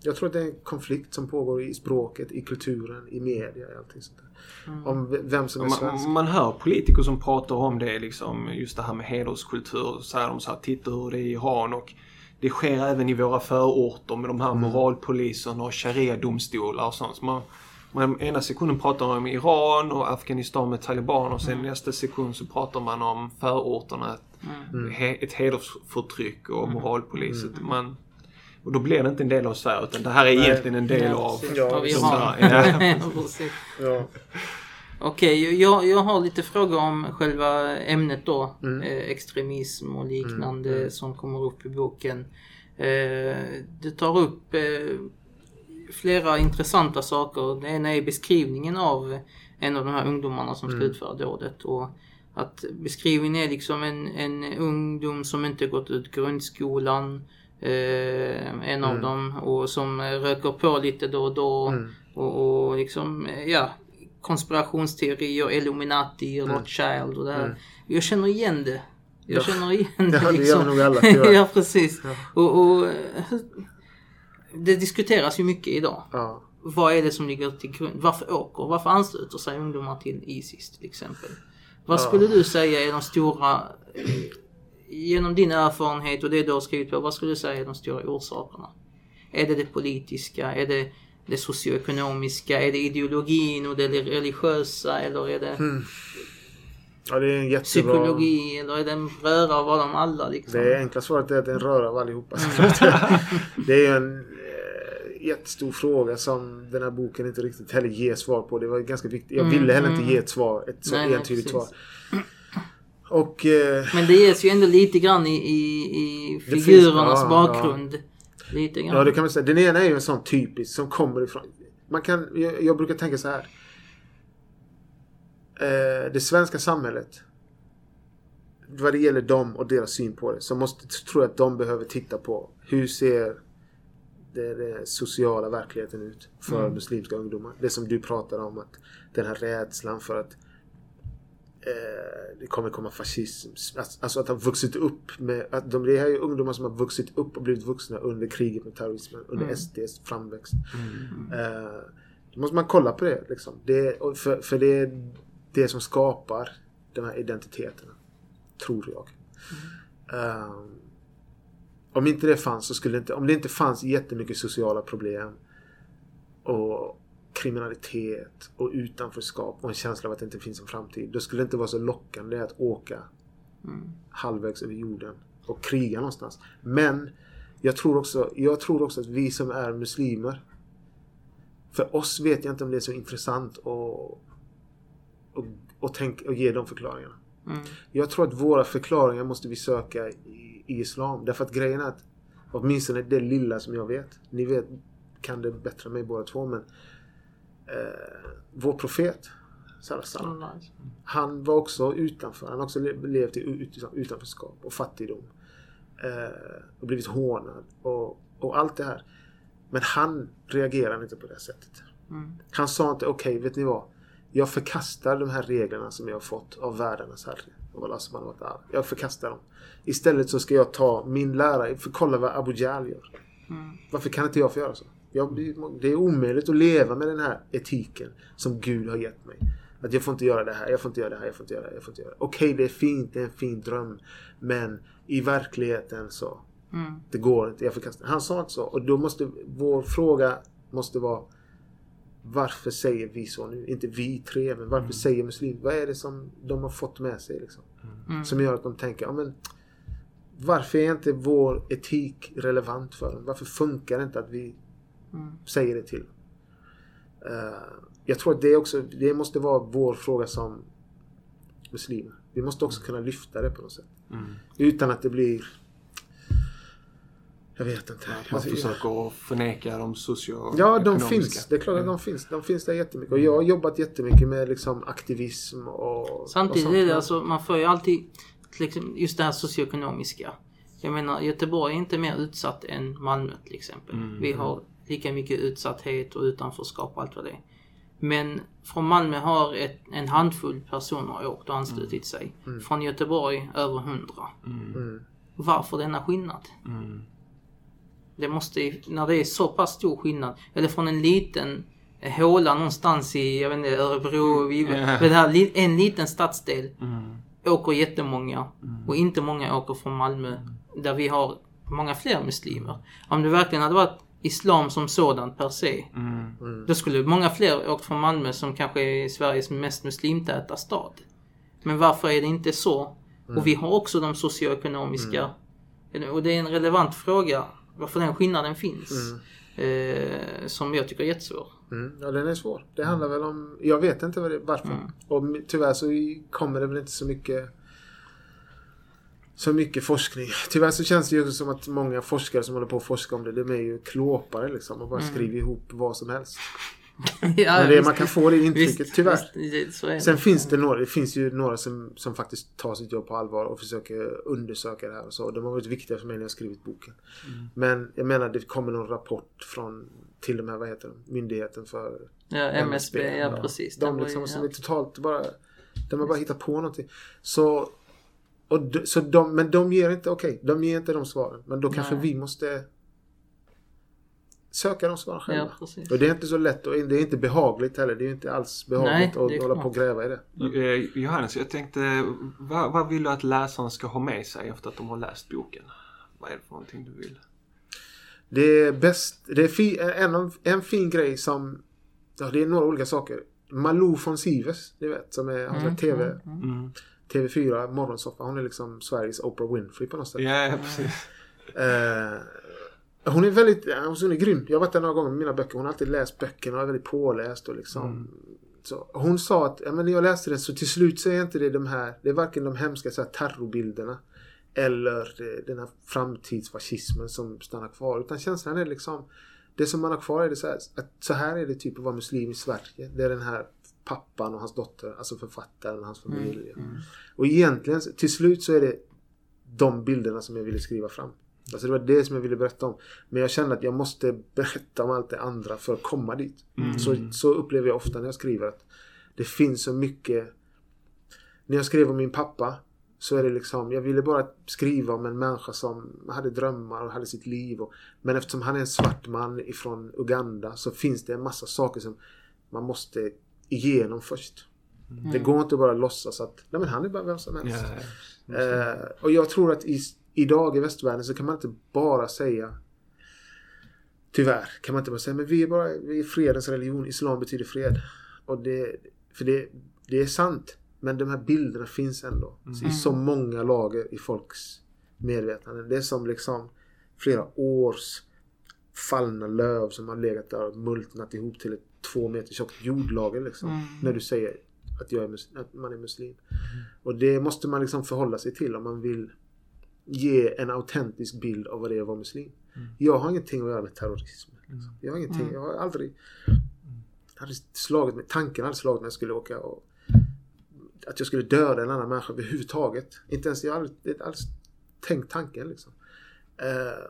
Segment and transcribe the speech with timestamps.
[0.04, 3.68] Jag tror att det är en konflikt som pågår i språket, i kulturen, i media
[3.68, 4.26] och allting sånt där.
[4.92, 6.04] Om v- vem som är svensk.
[6.06, 9.94] Man, man hör politiker som pratar om det liksom, just det här med hederskultur.
[9.98, 11.94] Så säger de så här, titta hur det är i Iran och
[12.40, 14.62] det sker även i våra förorter med de här Mm.
[14.62, 17.16] moralpoliserna och sharia-domstolar och sånt.
[17.16, 17.42] Så man,
[17.92, 21.66] man ena sekunden pratar man om Iran och Afghanistan med talibaner och sen Mm.
[21.66, 24.14] nästa sekund så pratar man om förorterna.
[24.14, 24.22] Ett,
[24.74, 24.92] Mm.
[24.92, 27.46] he, ett hedersförtryck och moralpolis.
[27.62, 27.98] Man,
[28.64, 30.88] och då blir det inte en del av Sverige utan det här är egentligen en
[30.88, 31.40] del Ja, av...
[31.56, 32.36] Ja, Av Iran.
[32.40, 33.02] där,
[33.82, 34.04] ja.
[35.02, 38.56] Okej, jag, jag har lite frågor om själva ämnet då.
[38.64, 38.82] Mm.
[38.82, 42.26] Eh, extremism och liknande som kommer upp i boken.
[42.78, 43.38] Eh,
[43.82, 44.62] du tar upp eh,
[45.94, 47.62] flera intressanta saker.
[47.62, 49.20] Det ena är beskrivningen av
[49.60, 51.64] en av de här ungdomarna som ska utföra dådet.
[51.64, 51.90] Och
[52.34, 57.24] att beskrivningen är liksom en, en ungdom som inte gått ut grundskolan.
[57.62, 61.68] Eh, en av dem och som röker på lite då och då.
[61.68, 61.90] Mm.
[62.14, 63.70] Och, och liksom, ja,
[64.22, 67.56] konspirationsteorier, Illuminati, Rothschild och det här.
[67.88, 68.82] Jag känner igen det.
[69.26, 69.42] Jag Ja.
[69.44, 70.60] känner igen Ja, det det liksom.
[70.60, 71.32] gör nog alla, tyvärr.
[71.34, 72.02] ja, precis.
[72.34, 72.94] Och, och eh,
[74.54, 76.04] det diskuteras ju mycket idag.
[76.12, 76.44] Ja.
[76.62, 77.94] Vad är det som ligger till grund?
[77.96, 78.64] Varför åker?
[78.64, 81.30] Varför ansluter sig ungdomar till Isis till exempel?
[81.86, 83.62] Vad skulle du säga är de stora,
[84.90, 87.76] genom din erfarenhet och det du har skrivit på, vad skulle du säga är de
[87.76, 88.70] stora orsakerna?
[89.32, 90.54] Är det det politiska?
[90.54, 90.92] Är det
[91.26, 92.62] det socioekonomiska?
[92.62, 95.00] Är det ideologin och det religiösa?
[95.00, 95.58] Eller är det
[97.10, 97.64] ja, det är en jättebra...
[97.64, 98.58] psykologi?
[98.58, 100.30] Eller är det en röra av dem alla?
[100.30, 100.62] Liksom?
[100.62, 102.38] Det enkla svaret är att det är en röra av allihopa.
[103.68, 104.26] det är en
[105.20, 108.60] jättestor fråga som den här boken inte riktigt heller ger svar på.
[108.60, 109.38] Det var ganska viktigt.
[109.38, 111.70] Jag ville heller inte ge ett svar, ett så Nej, nej, entydigt precis.
[111.70, 112.24] svar.
[113.10, 113.46] Och...
[113.46, 115.56] Eh, Men det ges ju ändå lite grann i, i,
[116.36, 117.98] i finns- figurernas ja, bakgrund.
[118.52, 118.96] Lite grann.
[118.98, 119.46] ja, det kan man säga.
[119.46, 121.42] Den ena är ju en sån typisk som kommer ifrån...
[121.90, 123.48] Man kan, jag, jag brukar tänka så här.
[125.62, 127.22] Eh, det svenska samhället.
[128.68, 130.42] Vad det gäller dem och deras syn på det.
[130.42, 132.50] Så måste, tror jag att de behöver titta på.
[132.68, 133.36] Hur ser
[134.42, 137.54] det, det sociala verkligheten ut för muslimska ungdomar?
[137.60, 138.58] Det som du pratar om.
[138.58, 138.76] att
[139.14, 140.38] Den här rädslan för att
[141.62, 143.50] eh, det kommer komma fascism.
[144.00, 145.48] Alltså att ha vuxit upp med...
[145.52, 148.66] Att de, det här är ungdomar som har vuxit upp och blivit vuxna under kriget
[148.66, 149.24] med terrorismen.
[149.28, 150.54] Under SDs framväxt.
[151.34, 151.82] Eh,
[152.34, 153.24] då måste man kolla på det.
[153.30, 153.54] Liksom.
[153.66, 155.12] det för, för det är
[155.52, 156.50] det som skapar
[156.94, 157.92] de här identiteterna.
[158.66, 159.10] Tror jag.
[160.20, 160.54] Eh,
[161.94, 163.14] om inte det fanns så skulle det inte...
[163.14, 165.34] Om det inte fanns jättemycket sociala problem
[166.44, 167.02] och
[167.34, 171.10] kriminalitet och utanförskap och en känsla av att det inte finns en framtid.
[171.10, 173.04] Då skulle det inte vara så lockande att åka
[174.10, 175.16] halvvägs över jorden
[175.46, 176.40] och kriga någonstans.
[176.62, 177.10] Men
[177.62, 180.44] jag tror också, jag tror också att vi som är muslimer
[181.72, 184.22] för oss vet jag inte om det är så intressant att och,
[185.80, 187.16] och, tänk, och ge de förklaringarna.
[187.48, 187.60] Mm.
[187.92, 191.26] Jag tror att våra förklaringar måste vi söka i, i Islam.
[191.26, 192.04] Därför att grejen är att
[192.52, 194.20] åtminstone det lilla som jag vet.
[194.30, 194.66] Ni vet,
[195.22, 196.60] kan det bättre än mig båda två men
[197.68, 199.30] eh, vår profet.
[200.56, 200.72] Nice.
[201.04, 202.48] Han var också utanför.
[202.48, 205.24] Han har också le- levt i ut- utanförskap och fattigdom.
[206.04, 209.04] Eh, och blivit hånad och, och allt det här.
[209.70, 211.84] Men han reagerade inte på det sättet.
[212.10, 212.34] Mm.
[212.52, 213.84] Han sa inte okej, vet ni vad?
[214.32, 217.52] Jag förkastar de här reglerna som jag har fått av världarnas herre.
[217.74, 218.60] Och Allah subhanahu wa ta'ala.
[218.72, 219.40] Jag förkastar dem.
[219.86, 223.12] Istället så ska jag ta min lära, för kolla vad Abu Jahl gör.
[223.50, 223.78] Mm.
[223.92, 224.86] Varför kan inte jag få göra så?
[225.12, 225.36] Jag,
[225.82, 229.38] det är omöjligt att leva med den här etiken som Gud har gett mig.
[229.82, 231.44] Att jag får inte göra det här, jag får inte göra det här, jag får
[231.44, 232.18] inte göra det här, jag får inte göra det.
[232.20, 234.00] Okej, det är fint, det är en fin dröm.
[234.40, 236.40] Men i verkligheten så,
[236.74, 236.94] Mm.
[237.12, 238.06] det går inte, jag förkastar.
[238.06, 238.64] Han sa inte så.
[238.64, 240.38] Och då måste, vår fråga
[240.72, 241.22] måste vara
[242.34, 243.66] varför säger vi så nu?
[243.66, 245.62] Inte vi tre, men varför säger muslimer?
[245.62, 247.64] Vad är det som de har fått med sig liksom?
[248.10, 248.26] Mm.
[248.26, 249.34] Som gör att de tänker, ja men
[250.38, 253.26] varför är inte vår etik relevant för dem?
[253.26, 254.56] Varför funkar det inte att vi
[255.14, 255.32] Mm.
[255.46, 256.10] säger det till dem?
[257.34, 257.60] Eh,
[258.06, 260.62] jag tror att det också, det måste vara vår fråga som
[261.72, 262.14] muslimer.
[262.34, 263.86] Vi måste också kunna lyfta det på något sätt.
[264.12, 264.24] Mm.
[264.58, 265.59] Utan att det blir...
[267.60, 268.08] Jag vet inte.
[268.08, 271.08] Man Alltså, försöker förneka de Ja, de socioekonomiska.
[271.10, 271.46] finns.
[271.46, 272.28] Det är klart att de finns.
[272.30, 273.14] De finns där jättemycket.
[273.14, 276.30] Och jag har jobbat jättemycket med liksom aktivism och...
[276.30, 276.76] Samtidigt och sånt.
[276.76, 278.10] är det alltså, man får ju alltid
[278.60, 280.32] liksom, just det här socioekonomiska.
[280.82, 283.96] Jag menar Göteborg är inte mer utsatt än Malmö till exempel.
[283.96, 287.42] Mm, Vi har lika mycket utsatthet och utanförskap och allt vad det är.
[288.00, 292.34] Men från Malmö har ett, en handfull personer åkt och anslutit sig.
[292.68, 294.24] Från Göteborg över hundra.
[294.46, 295.02] Mm.
[295.36, 296.42] Varför denna skillnad?
[298.20, 298.30] Mm.
[298.30, 300.38] Det måste när det är så pass stor skillnad.
[300.54, 301.64] Eller från en liten
[302.18, 304.48] håla någonstans i, jag vet inte, Örebro.
[304.48, 307.18] Vi, men det här, en liten stadsdel Mm.
[307.46, 308.46] åker jättemånga.
[308.88, 310.38] Och inte många åker från Malmö.
[310.76, 311.38] Där vi har
[311.72, 312.78] många fler muslimer.
[313.08, 315.86] Om det verkligen hade varit islam som sådant per se.
[315.96, 316.66] Mm.
[316.68, 320.94] Då skulle många fler åkt från Malmö som kanske är Sveriges mest muslimtäta stad.
[321.64, 322.96] Men varför är det inte så?
[323.28, 325.30] Och vi har också de socioekonomiska.
[326.12, 327.46] Och det är en relevant fråga
[327.80, 328.92] varför den skillnaden finns.
[329.56, 331.48] Eh, som jag tycker är jättesvår.
[331.72, 331.92] Mm.
[332.02, 332.66] Ja, den är svår.
[332.76, 333.58] Det handlar väl om...
[333.62, 334.68] Jag vet inte vad det, varför.
[335.08, 335.86] Och m- tyvärr så
[336.30, 337.50] kommer det väl inte så mycket...
[339.36, 340.28] Så mycket forskning.
[340.50, 343.24] Tyvärr så känns det ju som att många forskare som håller på att forska om
[343.24, 346.38] det, de är ju klåpare liksom och bara skriver ihop vad som helst.
[347.38, 349.20] ja, Men det, man kan få det intrycket, Visst, tyvärr.
[349.34, 350.06] visst.
[350.06, 353.16] Sen finns det några, det finns ju några som, som faktiskt tar sitt jobb på
[353.16, 355.32] allvar och försöker undersöka det här och så.
[355.32, 356.94] De har varit viktiga för mig när jag skrivit boken.
[357.54, 359.90] Men jag menar det kommer någon rapport från
[360.20, 363.78] till de här, vad heter de, myndigheten för Ja, MSB, ja precis.
[363.78, 365.26] De liksom som är totalt bara,
[365.90, 366.90] de har bara hittat på någonting.
[367.22, 367.70] Så,
[368.48, 371.44] och, så de, men de ger inte, okej, de ger inte de svaren.
[371.46, 372.04] Men då kanske Nej.
[372.04, 372.64] vi måste
[374.52, 375.52] söka de svaren själva.
[375.60, 375.68] Ja.
[375.92, 377.96] Och det är inte så lätt och det är inte behagligt heller.
[377.96, 380.20] Det är inte alls behagligt Nej, att hålla på och gräva i det.
[380.60, 382.04] Eh, Johannes, jag tänkte,
[382.40, 385.30] vad, vad vill du att läsaren ska ha med sig efter att de har läst
[385.30, 385.64] boken?
[386.20, 387.20] Vad är det för någonting du vill?
[388.30, 391.62] Det är bäst, det är fi, en, av- en fin grej som,
[392.20, 393.20] ja det är några olika saker.
[393.52, 396.72] Malou von Sivers, ni vet, som är, har mm, TV, Mm.
[397.14, 398.24] TV4, morgonsoffa.
[398.24, 400.22] Hon är liksom Sveriges Oprah Winfrey på något sätt.
[400.22, 401.08] Ja, ja, precis.
[401.56, 402.14] Eh,
[403.10, 404.46] hon är väldigt, hon är grym.
[404.50, 405.54] Jag har varit där några gånger med mina böcker.
[405.54, 408.08] Hon har alltid läst böckerna och är väldigt påläst och liksom.
[408.64, 411.22] Så, hon sa att, ja, men när jag läste den så till slut så är
[411.22, 413.98] inte det de här, det är varken de hemska så här, terrorbilderna
[414.54, 415.16] eller
[415.48, 418.00] den här framtidsfascismen som stannar kvar.
[418.00, 419.06] Utan känslan är liksom,
[419.56, 421.78] det som man har kvar är det så här, att så här är det typ
[421.78, 422.92] att vara muslim i Sverige.
[422.96, 423.46] Det är den här
[423.84, 426.54] pappan och hans dotter, alltså författaren och hans familj.
[427.16, 428.76] Och egentligen, till slut så är det
[429.58, 431.10] de bilderna som jag ville skriva fram.
[431.54, 432.78] Alltså det var det som jag ville berätta om.
[433.10, 436.46] Men jag kände att jag måste berätta om allt det andra för att komma dit.
[436.78, 438.66] Så, så upplever jag ofta när jag skriver att
[439.16, 440.34] det finns så mycket.
[441.46, 442.56] När jag skrev om min pappa
[443.00, 446.92] så är det liksom, jag ville bara skriva om en människa som hade drömmar och
[446.92, 447.62] hade sitt liv.
[447.62, 451.46] Och, men eftersom han är en svart man ifrån Uganda så finns det en massa
[451.46, 451.98] saker som
[452.50, 453.12] man måste
[453.50, 454.46] igenom först.
[455.14, 457.66] Det går inte bara att låtsas att nej men han är bara vem som helst.
[458.26, 458.42] Ja, ja.
[458.42, 459.80] Eh, och jag tror att i,
[460.14, 462.58] idag i västvärlden så kan man inte bara säga
[464.12, 466.86] Tyvärr kan man inte bara säga men vi är bara vi är fredens religion.
[466.86, 467.82] Islam betyder fred.
[468.26, 468.76] Och det,
[469.14, 469.50] för det,
[469.88, 470.58] det är sant.
[470.80, 472.38] Men de här bilderna finns ändå.
[472.66, 474.60] I så många lager i folks
[474.98, 475.64] medvetande.
[475.64, 476.50] Det är som liksom
[476.98, 478.02] flera års
[478.90, 481.64] fallna löv som har legat där och multnat ihop till ett
[481.94, 483.68] två meter tjockt jordlager liksom.
[483.84, 484.38] När du säger
[484.82, 486.16] att, jag är att man är muslim.
[486.84, 489.12] Och det måste man liksom förhålla sig till om man vill
[489.92, 492.32] ge en autentisk bild av vad det är att vara muslim.
[492.78, 494.32] Jag har ingenting att göra med terrorism.
[494.42, 494.78] Liksom.
[494.82, 495.94] Jag har ingenting, jag har aldrig,
[497.18, 499.66] aldrig slagit mig, tanken hade slagit mig att jag skulle åka och
[500.88, 503.00] att jag skulle döda en annan människa överhuvudtaget.
[503.10, 504.28] Inte ens, jag har aldrig, aldrig
[504.80, 505.72] tänkt tanken liksom.
[506.38, 506.84] Eh,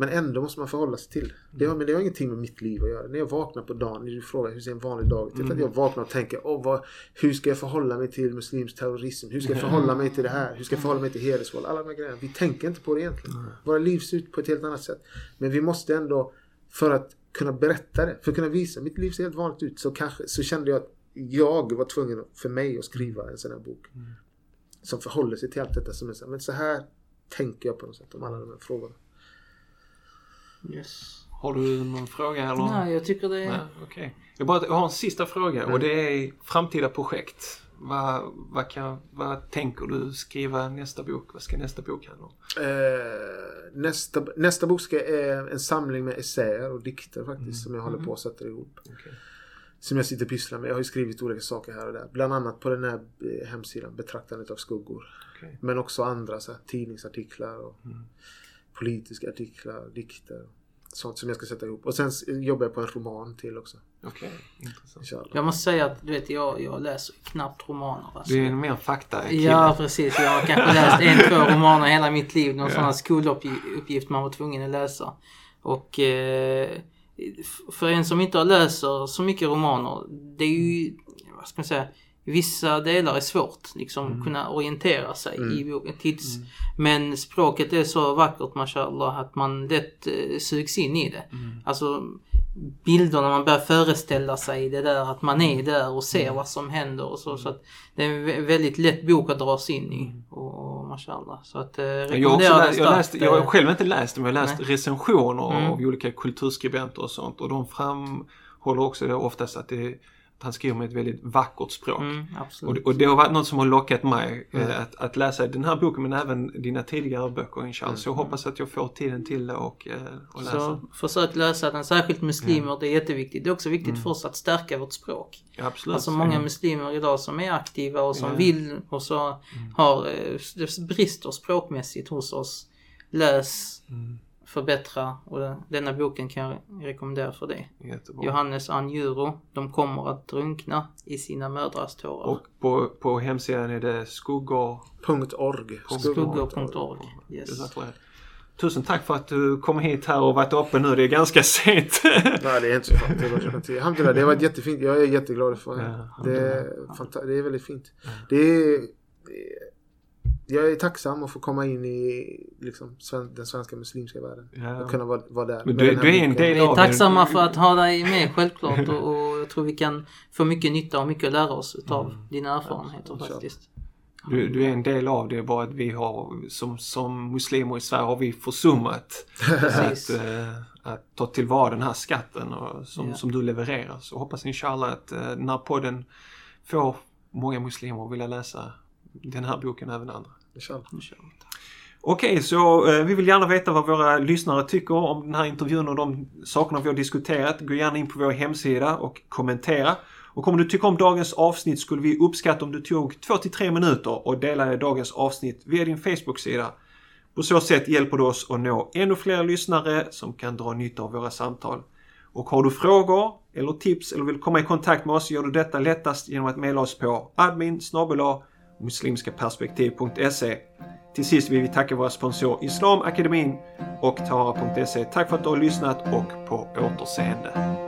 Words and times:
men 0.00 0.08
ändå 0.08 0.42
måste 0.42 0.60
man 0.60 0.68
förhålla 0.68 0.96
sig 0.96 1.12
till. 1.12 1.32
Det 1.50 1.66
har, 1.66 1.76
men 1.76 1.86
det 1.86 1.92
har 1.92 2.00
ingenting 2.00 2.28
med 2.28 2.38
mitt 2.38 2.60
liv 2.60 2.84
att 2.84 2.90
göra. 2.90 3.08
När 3.08 3.18
jag 3.18 3.30
vaknar 3.30 3.62
på 3.62 3.74
dagen, 3.74 4.04
när 4.04 4.12
du 4.12 4.22
frågar 4.22 4.52
hur 4.52 4.60
ser 4.60 4.70
en 4.70 4.78
vanlig 4.78 5.08
dag 5.08 5.28
ut? 5.28 5.38
Mm. 5.38 5.60
Jag 5.60 5.74
vaknar 5.74 6.02
och 6.02 6.10
tänker, 6.10 6.38
oh, 6.38 6.64
vad, 6.64 6.84
hur 7.14 7.32
ska 7.32 7.48
jag 7.48 7.58
förhålla 7.58 7.98
mig 7.98 8.10
till 8.10 8.34
muslimsk 8.34 8.76
terrorism? 8.76 9.30
Hur 9.30 9.40
ska 9.40 9.52
jag 9.52 9.60
förhålla 9.60 9.94
mig 9.94 10.10
till 10.10 10.22
det 10.22 10.28
här? 10.28 10.54
Hur 10.56 10.64
ska 10.64 10.74
jag 10.74 10.82
förhålla 10.82 11.00
mig 11.00 11.10
till 11.10 11.20
hedersvåld? 11.20 11.66
Alla 11.66 11.82
de 11.82 11.88
här 11.88 11.96
grejerna. 11.96 12.16
Vi 12.20 12.28
tänker 12.28 12.68
inte 12.68 12.80
på 12.80 12.94
det 12.94 13.00
egentligen. 13.00 13.38
Mm. 13.38 13.50
Våra 13.64 13.78
liv 13.78 13.98
ser 13.98 14.16
ut 14.16 14.32
på 14.32 14.40
ett 14.40 14.48
helt 14.48 14.64
annat 14.64 14.82
sätt. 14.82 15.02
Men 15.38 15.50
vi 15.50 15.60
måste 15.60 15.96
ändå, 15.96 16.32
för 16.68 16.90
att 16.90 17.16
kunna 17.32 17.52
berätta 17.52 18.06
det, 18.06 18.18
för 18.22 18.30
att 18.30 18.36
kunna 18.36 18.48
visa, 18.48 18.80
mitt 18.80 18.98
liv 18.98 19.10
ser 19.10 19.22
helt 19.22 19.36
vanligt 19.36 19.62
ut. 19.62 19.78
Så, 19.78 19.90
kanske, 19.90 20.28
så 20.28 20.42
kände 20.42 20.70
jag 20.70 20.76
att 20.82 20.94
jag 21.14 21.76
var 21.76 21.84
tvungen 21.84 22.24
för 22.34 22.48
mig 22.48 22.78
att 22.78 22.84
skriva 22.84 23.30
en 23.30 23.38
sån 23.38 23.50
här 23.50 23.58
bok. 23.58 23.86
Mm. 23.94 24.06
Som 24.82 25.00
förhåller 25.00 25.36
sig 25.36 25.50
till 25.50 25.60
allt 25.60 25.74
detta 25.74 25.92
som 25.92 26.08
är 26.08 26.12
så 26.12 26.24
här, 26.24 26.30
men 26.30 26.40
så 26.40 26.52
här 26.52 26.82
tänker 27.28 27.68
jag 27.68 27.78
på 27.78 27.86
något 27.86 27.96
sätt 27.96 28.14
om 28.14 28.22
alla 28.22 28.38
de 28.38 28.50
här 28.50 28.58
frågorna. 28.60 28.94
Yes. 30.70 31.24
Har 31.30 31.54
du 31.54 31.84
någon 31.84 32.06
fråga 32.06 32.42
eller? 32.42 32.84
Nej, 32.84 32.92
jag 32.92 33.04
tycker 33.04 33.28
det 33.28 33.42
är... 33.42 33.50
Nej, 33.50 33.60
okay. 33.82 34.10
jag, 34.36 34.46
bara, 34.46 34.66
jag 34.66 34.72
har 34.72 34.84
en 34.84 34.90
sista 34.90 35.26
fråga 35.26 35.62
mm. 35.62 35.72
och 35.72 35.80
det 35.80 35.92
är 35.92 36.32
framtida 36.42 36.88
projekt. 36.88 37.62
Vad, 37.80 38.32
vad, 38.34 38.70
kan, 38.70 38.98
vad 39.10 39.50
tänker 39.50 39.86
du 39.86 40.12
skriva 40.12 40.68
nästa 40.68 41.02
bok? 41.02 41.32
Vad 41.32 41.42
ska 41.42 41.56
nästa 41.56 41.82
bok 41.82 42.06
handla 42.06 42.26
om? 42.26 42.32
Eh, 42.60 43.72
nästa, 43.72 44.26
nästa 44.36 44.66
bok 44.66 44.80
ska 44.80 45.00
är 45.00 45.50
en 45.50 45.60
samling 45.60 46.04
med 46.04 46.18
essäer 46.18 46.72
och 46.72 46.82
dikter 46.82 47.24
faktiskt 47.24 47.42
mm. 47.42 47.54
som 47.54 47.74
jag 47.74 47.82
håller 47.82 47.98
på 47.98 48.12
att 48.12 48.20
sätta 48.20 48.44
ihop. 48.44 48.80
Okay. 48.82 49.12
Som 49.80 49.96
jag 49.96 50.06
sitter 50.06 50.24
och 50.24 50.28
pysslar 50.28 50.58
med. 50.58 50.68
Jag 50.68 50.74
har 50.74 50.80
ju 50.80 50.84
skrivit 50.84 51.22
olika 51.22 51.40
saker 51.40 51.72
här 51.72 51.86
och 51.86 51.92
där. 51.92 52.08
Bland 52.12 52.34
annat 52.34 52.60
på 52.60 52.68
den 52.68 52.84
här 52.84 53.00
eh, 53.20 53.46
hemsidan 53.48 53.96
Betraktandet 53.96 54.50
av 54.50 54.56
skuggor. 54.56 55.04
Okay. 55.36 55.56
Men 55.60 55.78
också 55.78 56.02
andra 56.02 56.40
så 56.40 56.52
här, 56.52 56.60
tidningsartiklar 56.66 57.58
och 57.58 57.76
mm. 57.84 58.04
Politiska 58.78 59.28
artiklar, 59.28 59.88
dikter. 59.94 60.46
Sånt 60.92 61.18
som 61.18 61.28
jag 61.28 61.36
ska 61.36 61.46
sätta 61.46 61.66
ihop. 61.66 61.86
Och 61.86 61.94
sen 61.94 62.10
jobbar 62.42 62.66
jag 62.66 62.74
på 62.74 62.80
en 62.80 62.86
roman 62.86 63.36
till 63.36 63.58
också. 63.58 63.76
Okej, 64.04 64.28
okay, 64.28 64.68
intressant. 64.68 65.30
Jag 65.34 65.44
måste 65.44 65.62
säga 65.62 65.86
att 65.86 66.06
du 66.06 66.12
vet, 66.12 66.30
jag, 66.30 66.60
jag 66.60 66.82
läser 66.82 67.14
knappt 67.24 67.68
romaner. 67.68 68.06
Alltså. 68.14 68.34
Du 68.34 68.44
är 68.44 68.46
en 68.46 68.60
mer 68.60 68.76
fakta 68.76 69.22
-kille. 69.22 69.40
Ja, 69.40 69.74
precis. 69.76 70.18
Jag 70.18 70.30
har 70.30 70.40
kanske 70.40 70.74
läst 70.74 71.02
en, 71.02 71.18
två 71.28 71.54
romaner 71.54 71.86
hela 71.86 72.10
mitt 72.10 72.34
liv. 72.34 72.56
Någon 72.56 72.68
ja. 72.68 72.74
sån 72.74 72.84
här 72.84 72.92
skoluppgift 72.92 74.08
man 74.08 74.22
var 74.22 74.30
tvungen 74.30 74.64
att 74.64 74.70
läsa. 74.70 75.16
Och 75.62 75.98
eh, 75.98 76.70
för 77.72 77.88
en 77.88 78.04
som 78.04 78.20
inte 78.20 78.38
har 78.38 78.44
läser 78.44 79.06
så 79.06 79.22
mycket 79.22 79.48
romaner, 79.48 80.04
det 80.38 80.44
är 80.44 80.48
ju, 80.48 80.96
vad 81.36 81.48
ska 81.48 81.60
man 81.60 81.64
säga, 81.64 81.88
vissa 82.32 82.80
delar 82.80 83.16
är 83.16 83.20
svårt 83.20 83.68
liksom 83.74 84.06
mm. 84.06 84.24
kunna 84.24 84.48
orientera 84.48 85.14
sig 85.14 85.36
mm. 85.36 85.58
i 85.58 85.64
boken. 85.64 85.94
Tids, 85.98 86.36
mm. 86.36 86.48
Men 86.78 87.16
språket 87.16 87.72
är 87.72 87.84
så 87.84 88.14
vackert 88.14 88.54
mashallah 88.54 89.18
att 89.18 89.34
man 89.34 89.68
lätt 89.68 90.06
eh, 90.06 90.38
sugs 90.38 90.78
in 90.78 90.96
i 90.96 91.10
det. 91.10 91.36
Mm. 91.36 91.60
Alltså 91.64 92.02
bilderna 92.84 93.28
man 93.28 93.44
börjar 93.44 93.58
föreställa 93.58 94.36
sig 94.36 94.70
det 94.70 94.82
där 94.82 95.10
att 95.10 95.22
man 95.22 95.42
är 95.42 95.62
där 95.62 95.90
och 95.90 96.04
ser 96.04 96.22
mm. 96.22 96.34
vad 96.34 96.48
som 96.48 96.70
händer 96.70 97.04
och 97.04 97.18
så. 97.18 97.36
så 97.36 97.48
att 97.48 97.64
det 97.94 98.04
är 98.04 98.28
en 98.28 98.46
väldigt 98.46 98.78
lätt 98.78 99.06
bok 99.06 99.30
att 99.30 99.38
dras 99.38 99.70
in 99.70 99.92
i. 99.92 100.02
Mm. 100.02 100.24
Och, 100.30 100.78
och 100.78 100.88
mashallah. 100.88 101.38
Så 101.42 101.58
att 101.58 101.78
eh, 101.78 101.84
jag, 101.86 102.40
läst, 102.40 102.78
jag, 102.78 102.90
läst, 102.90 103.14
jag 103.14 103.40
har 103.40 103.46
själv 103.46 103.70
inte 103.70 103.84
läst 103.84 104.14
det 104.14 104.20
men 104.20 104.34
jag 104.34 104.40
har 104.40 104.46
läst 104.46 104.60
nej. 104.60 104.68
recensioner 104.68 105.42
av 105.42 105.80
olika 105.80 106.10
kulturskribenter 106.10 107.02
och 107.02 107.10
sånt 107.10 107.40
och 107.40 107.48
de 107.48 107.66
framhåller 107.66 108.82
också 108.82 109.06
det 109.06 109.14
oftast 109.14 109.56
att 109.56 109.68
det 109.68 110.00
han 110.40 110.52
skriver 110.52 110.76
med 110.76 110.88
ett 110.88 110.96
väldigt 110.96 111.20
vackert 111.22 111.70
språk. 111.70 112.00
Mm, 112.00 112.26
och, 112.62 112.76
och, 112.84 112.94
det 112.94 113.04
har 113.04 113.16
varit 113.16 113.32
något 113.32 113.46
som 113.46 113.58
har 113.58 113.66
lockat 113.66 114.02
mig 114.02 114.48
mm. 114.52 114.70
eh, 114.70 114.80
att, 114.80 114.94
att, 114.94 115.16
läsa 115.16 115.46
den 115.46 115.64
här 115.64 115.76
boken 115.76 116.02
men 116.02 116.12
även 116.12 116.62
dina 116.62 116.82
tidigare 116.82 117.30
böcker 117.30 117.66
inshallah. 117.66 117.92
Mm. 117.92 117.98
Så 117.98 118.08
jag 118.08 118.14
hoppas 118.14 118.46
att 118.46 118.58
jag 118.58 118.70
får 118.70 118.88
tiden 118.88 119.24
till 119.24 119.46
det 119.46 119.54
och, 119.54 119.88
eh, 119.88 119.96
och 120.32 120.42
läsa. 120.42 120.58
Så 120.58 120.80
försök 120.94 121.36
läsa 121.36 121.70
den, 121.70 121.84
särskilt 121.84 122.22
muslimer, 122.22 122.76
det 122.80 122.88
är 122.88 122.92
jätteviktigt. 122.92 123.44
Det 123.44 123.50
är 123.50 123.52
också 123.52 123.68
viktigt 123.68 123.88
mm. 123.88 124.02
för 124.02 124.10
oss 124.10 124.24
att 124.24 124.36
stärka 124.36 124.78
vårt 124.78 124.92
språk. 124.92 125.44
Ja, 125.56 125.66
absolut. 125.66 125.94
Alltså 125.94 126.10
många 126.10 126.40
muslimer 126.40 126.92
idag 126.92 127.20
som 127.20 127.40
är 127.40 127.52
aktiva 127.52 128.02
och 128.02 128.16
som 128.16 128.36
vill 128.36 128.80
och 128.88 129.02
så 129.02 129.26
mm. 129.26 129.74
har, 129.76 130.06
eh, 130.06 130.38
det 130.56 130.78
brister 130.78 131.30
språkmässigt 131.30 132.08
hos 132.08 132.32
oss. 132.32 132.66
Läs 133.10 133.82
mm 133.88 134.18
förbättra 134.48 135.16
och 135.24 135.54
denna 135.68 135.92
boken 135.92 136.28
kan 136.28 136.42
jag 136.42 136.86
rekommendera 136.86 137.32
för 137.32 137.46
det. 137.46 137.64
Jättebra. 137.78 138.24
Johannes 138.24 138.70
Anjuro, 138.70 139.40
De 139.52 139.72
kommer 139.72 140.10
att 140.10 140.28
drunkna 140.28 140.88
i 141.04 141.18
sina 141.18 141.48
mödrars 141.48 141.94
tårar. 141.94 142.26
Och 142.26 142.40
på, 142.60 142.86
på 143.00 143.18
hemsidan 143.18 143.70
är 143.70 143.80
det 143.80 144.06
skuggor.org. 144.06 145.80
Skuggor.org. 146.00 147.00
Yes. 147.30 147.74
Tusen 148.60 148.82
tack 148.82 149.02
för 149.02 149.14
att 149.14 149.28
du 149.28 149.60
kom 149.60 149.78
hit 149.78 150.04
här 150.04 150.20
och 150.20 150.34
varit 150.34 150.52
uppe 150.52 150.78
nu. 150.78 150.96
Det 150.96 151.02
är 151.02 151.08
ganska 151.08 151.42
sent. 151.42 152.00
Nej, 152.04 152.60
det 152.60 152.72
är 152.72 152.74
inte 152.74 152.86
så 152.86 152.94
farligt. 152.94 153.20
Det 153.20 153.28
var 153.28 154.12
Det 154.12 154.20
har 154.20 154.26
varit 154.26 154.42
jättefint. 154.42 154.82
Jag 154.82 155.02
är 155.02 155.06
jätteglad 155.06 155.58
för 155.58 155.76
det. 155.76 156.08
Ja, 156.16 156.22
det, 156.24 156.38
är, 156.40 157.26
det 157.26 157.38
är 157.38 157.42
väldigt 157.42 157.64
fint. 157.64 157.92
Det 158.28 158.36
är 158.36 158.80
jag 160.50 160.72
är 160.72 160.76
tacksam 160.76 161.24
att 161.24 161.30
få 161.30 161.40
komma 161.40 161.66
in 161.66 161.84
i 161.84 162.40
liksom, 162.60 162.96
den 163.36 163.46
svenska 163.46 163.76
muslimska 163.76 164.20
världen. 164.20 164.48
Ja. 164.52 164.82
Och 164.82 164.90
kunna 164.90 165.04
vara, 165.04 165.22
vara 165.28 165.46
där. 165.46 165.62
Men 165.64 165.76
du, 165.76 165.94
du 165.94 166.16
är 166.16 166.24
en 166.24 166.34
del 166.34 166.60
av 166.60 166.66
Vi 166.66 166.72
är 166.72 166.86
tacksamma 166.86 167.26
för 167.26 167.38
att 167.38 167.56
ha 167.56 167.74
dig 167.74 168.04
med 168.04 168.34
självklart. 168.34 168.88
Och, 168.88 169.08
och, 169.08 169.38
jag 169.38 169.50
tror 169.50 169.64
vi 169.64 169.72
kan 169.72 170.06
få 170.32 170.44
mycket 170.44 170.72
nytta 170.72 170.98
och 170.98 171.06
mycket 171.06 171.26
att 171.26 171.32
lära 171.32 171.50
oss 171.50 171.74
utav 171.74 172.06
mm. 172.06 172.28
dina 172.30 172.56
erfarenheter 172.56 173.16
ja, 173.20 173.26
faktiskt. 173.26 173.60
Du, 174.30 174.48
du, 174.48 174.64
är 174.64 174.68
en 174.68 174.82
del 174.82 175.08
av 175.08 175.28
det, 175.28 175.42
bara 175.42 175.64
att 175.64 175.74
vi 175.74 175.90
har 175.90 176.48
som, 176.48 176.78
som 176.78 177.32
muslimer 177.32 177.76
i 177.76 177.80
Sverige 177.80 178.04
har 178.04 178.16
vi 178.16 178.32
försummat 178.32 179.26
att, 179.62 180.10
äh, 180.10 180.92
att 180.92 181.04
ta 181.14 181.26
tillvara 181.26 181.70
den 181.70 181.82
här 181.82 181.92
skatten 181.92 182.52
och, 182.52 182.86
som, 182.86 183.08
ja. 183.08 183.14
som 183.14 183.32
du 183.32 183.42
levererar. 183.42 183.98
Så 184.00 184.18
hoppas 184.18 184.46
inshallah 184.46 184.92
att 184.92 185.12
äh, 185.12 185.18
den 185.18 185.48
här 185.48 185.58
podden 185.58 186.04
får 186.64 186.96
många 187.30 187.60
muslimer 187.60 188.06
att 188.06 188.12
vilja 188.12 188.26
läsa 188.26 188.72
den 189.12 189.44
här 189.44 189.58
boken 189.58 189.90
även 189.90 190.10
andra. 190.10 190.30
Inshallah. 190.58 190.84
Okej, 192.00 192.30
okay, 192.30 192.42
så 192.42 192.86
eh, 192.88 193.04
vi 193.04 193.14
vill 193.14 193.28
gärna 193.28 193.46
veta 193.46 193.72
vad 193.72 193.86
våra 193.86 194.18
lyssnare 194.18 194.64
tycker 194.64 194.94
om 194.94 195.22
den 195.22 195.34
här 195.34 195.44
intervjun 195.44 195.88
och 195.88 195.96
de 195.96 196.28
sakerna 196.44 196.80
vi 196.80 196.88
har 196.88 196.94
diskuterat. 196.94 197.60
Gå 197.60 197.74
gärna 197.74 197.98
in 197.98 198.06
på 198.06 198.18
vår 198.18 198.30
hemsida 198.30 198.96
och 198.96 199.22
kommentera. 199.28 199.96
Och 200.34 200.48
om 200.48 200.56
du 200.56 200.64
tycker 200.64 200.88
om 200.88 200.96
dagens 200.96 201.32
avsnitt 201.32 201.80
skulle 201.80 202.02
vi 202.02 202.18
uppskatta 202.18 202.64
om 202.64 202.72
du 202.72 202.80
tog 202.80 203.12
2-3 203.12 203.70
minuter 203.70 204.28
och 204.28 204.40
delade 204.40 204.76
dagens 204.76 205.12
avsnitt 205.12 205.62
via 205.66 205.84
din 205.84 205.98
Facebook-sida. 205.98 206.72
På 207.34 207.42
så 207.42 207.60
sätt 207.60 207.88
hjälper 207.88 208.16
du 208.16 208.22
oss 208.22 208.50
att 208.50 208.60
nå 208.60 208.90
ännu 208.94 209.14
fler 209.14 209.44
lyssnare 209.44 210.06
som 210.10 210.32
kan 210.32 210.56
dra 210.56 210.72
nytta 210.72 211.02
av 211.02 211.12
våra 211.12 211.30
samtal. 211.30 211.82
Och 212.32 212.50
har 212.50 212.62
du 212.62 212.70
frågor 212.70 213.32
eller 213.54 213.72
tips 213.72 214.12
eller 214.12 214.24
vill 214.24 214.40
komma 214.40 214.60
i 214.60 214.62
kontakt 214.62 215.04
med 215.04 215.16
oss 215.16 215.30
gör 215.30 215.42
du 215.42 215.50
detta 215.50 215.78
lättast 215.78 216.28
genom 216.28 216.46
att 216.46 216.56
mejla 216.56 216.80
oss 216.80 216.98
på 216.98 217.32
admin 217.34 217.80
muslimskaperspektiv.se. 218.78 220.56
Till 221.14 221.24
sist 221.24 221.50
vill 221.50 221.62
vi 221.62 221.68
tacka 221.68 221.96
våra 221.96 222.10
sponsorer 222.10 222.64
Islamakademin 222.64 223.58
och 224.00 224.16
Tara.se. 224.16 225.04
Tack 225.04 225.28
för 225.28 225.36
att 225.36 225.42
du 225.42 225.48
har 225.48 225.56
lyssnat 225.56 226.02
och 226.12 226.48
på 226.48 226.68
återseende. 226.78 227.78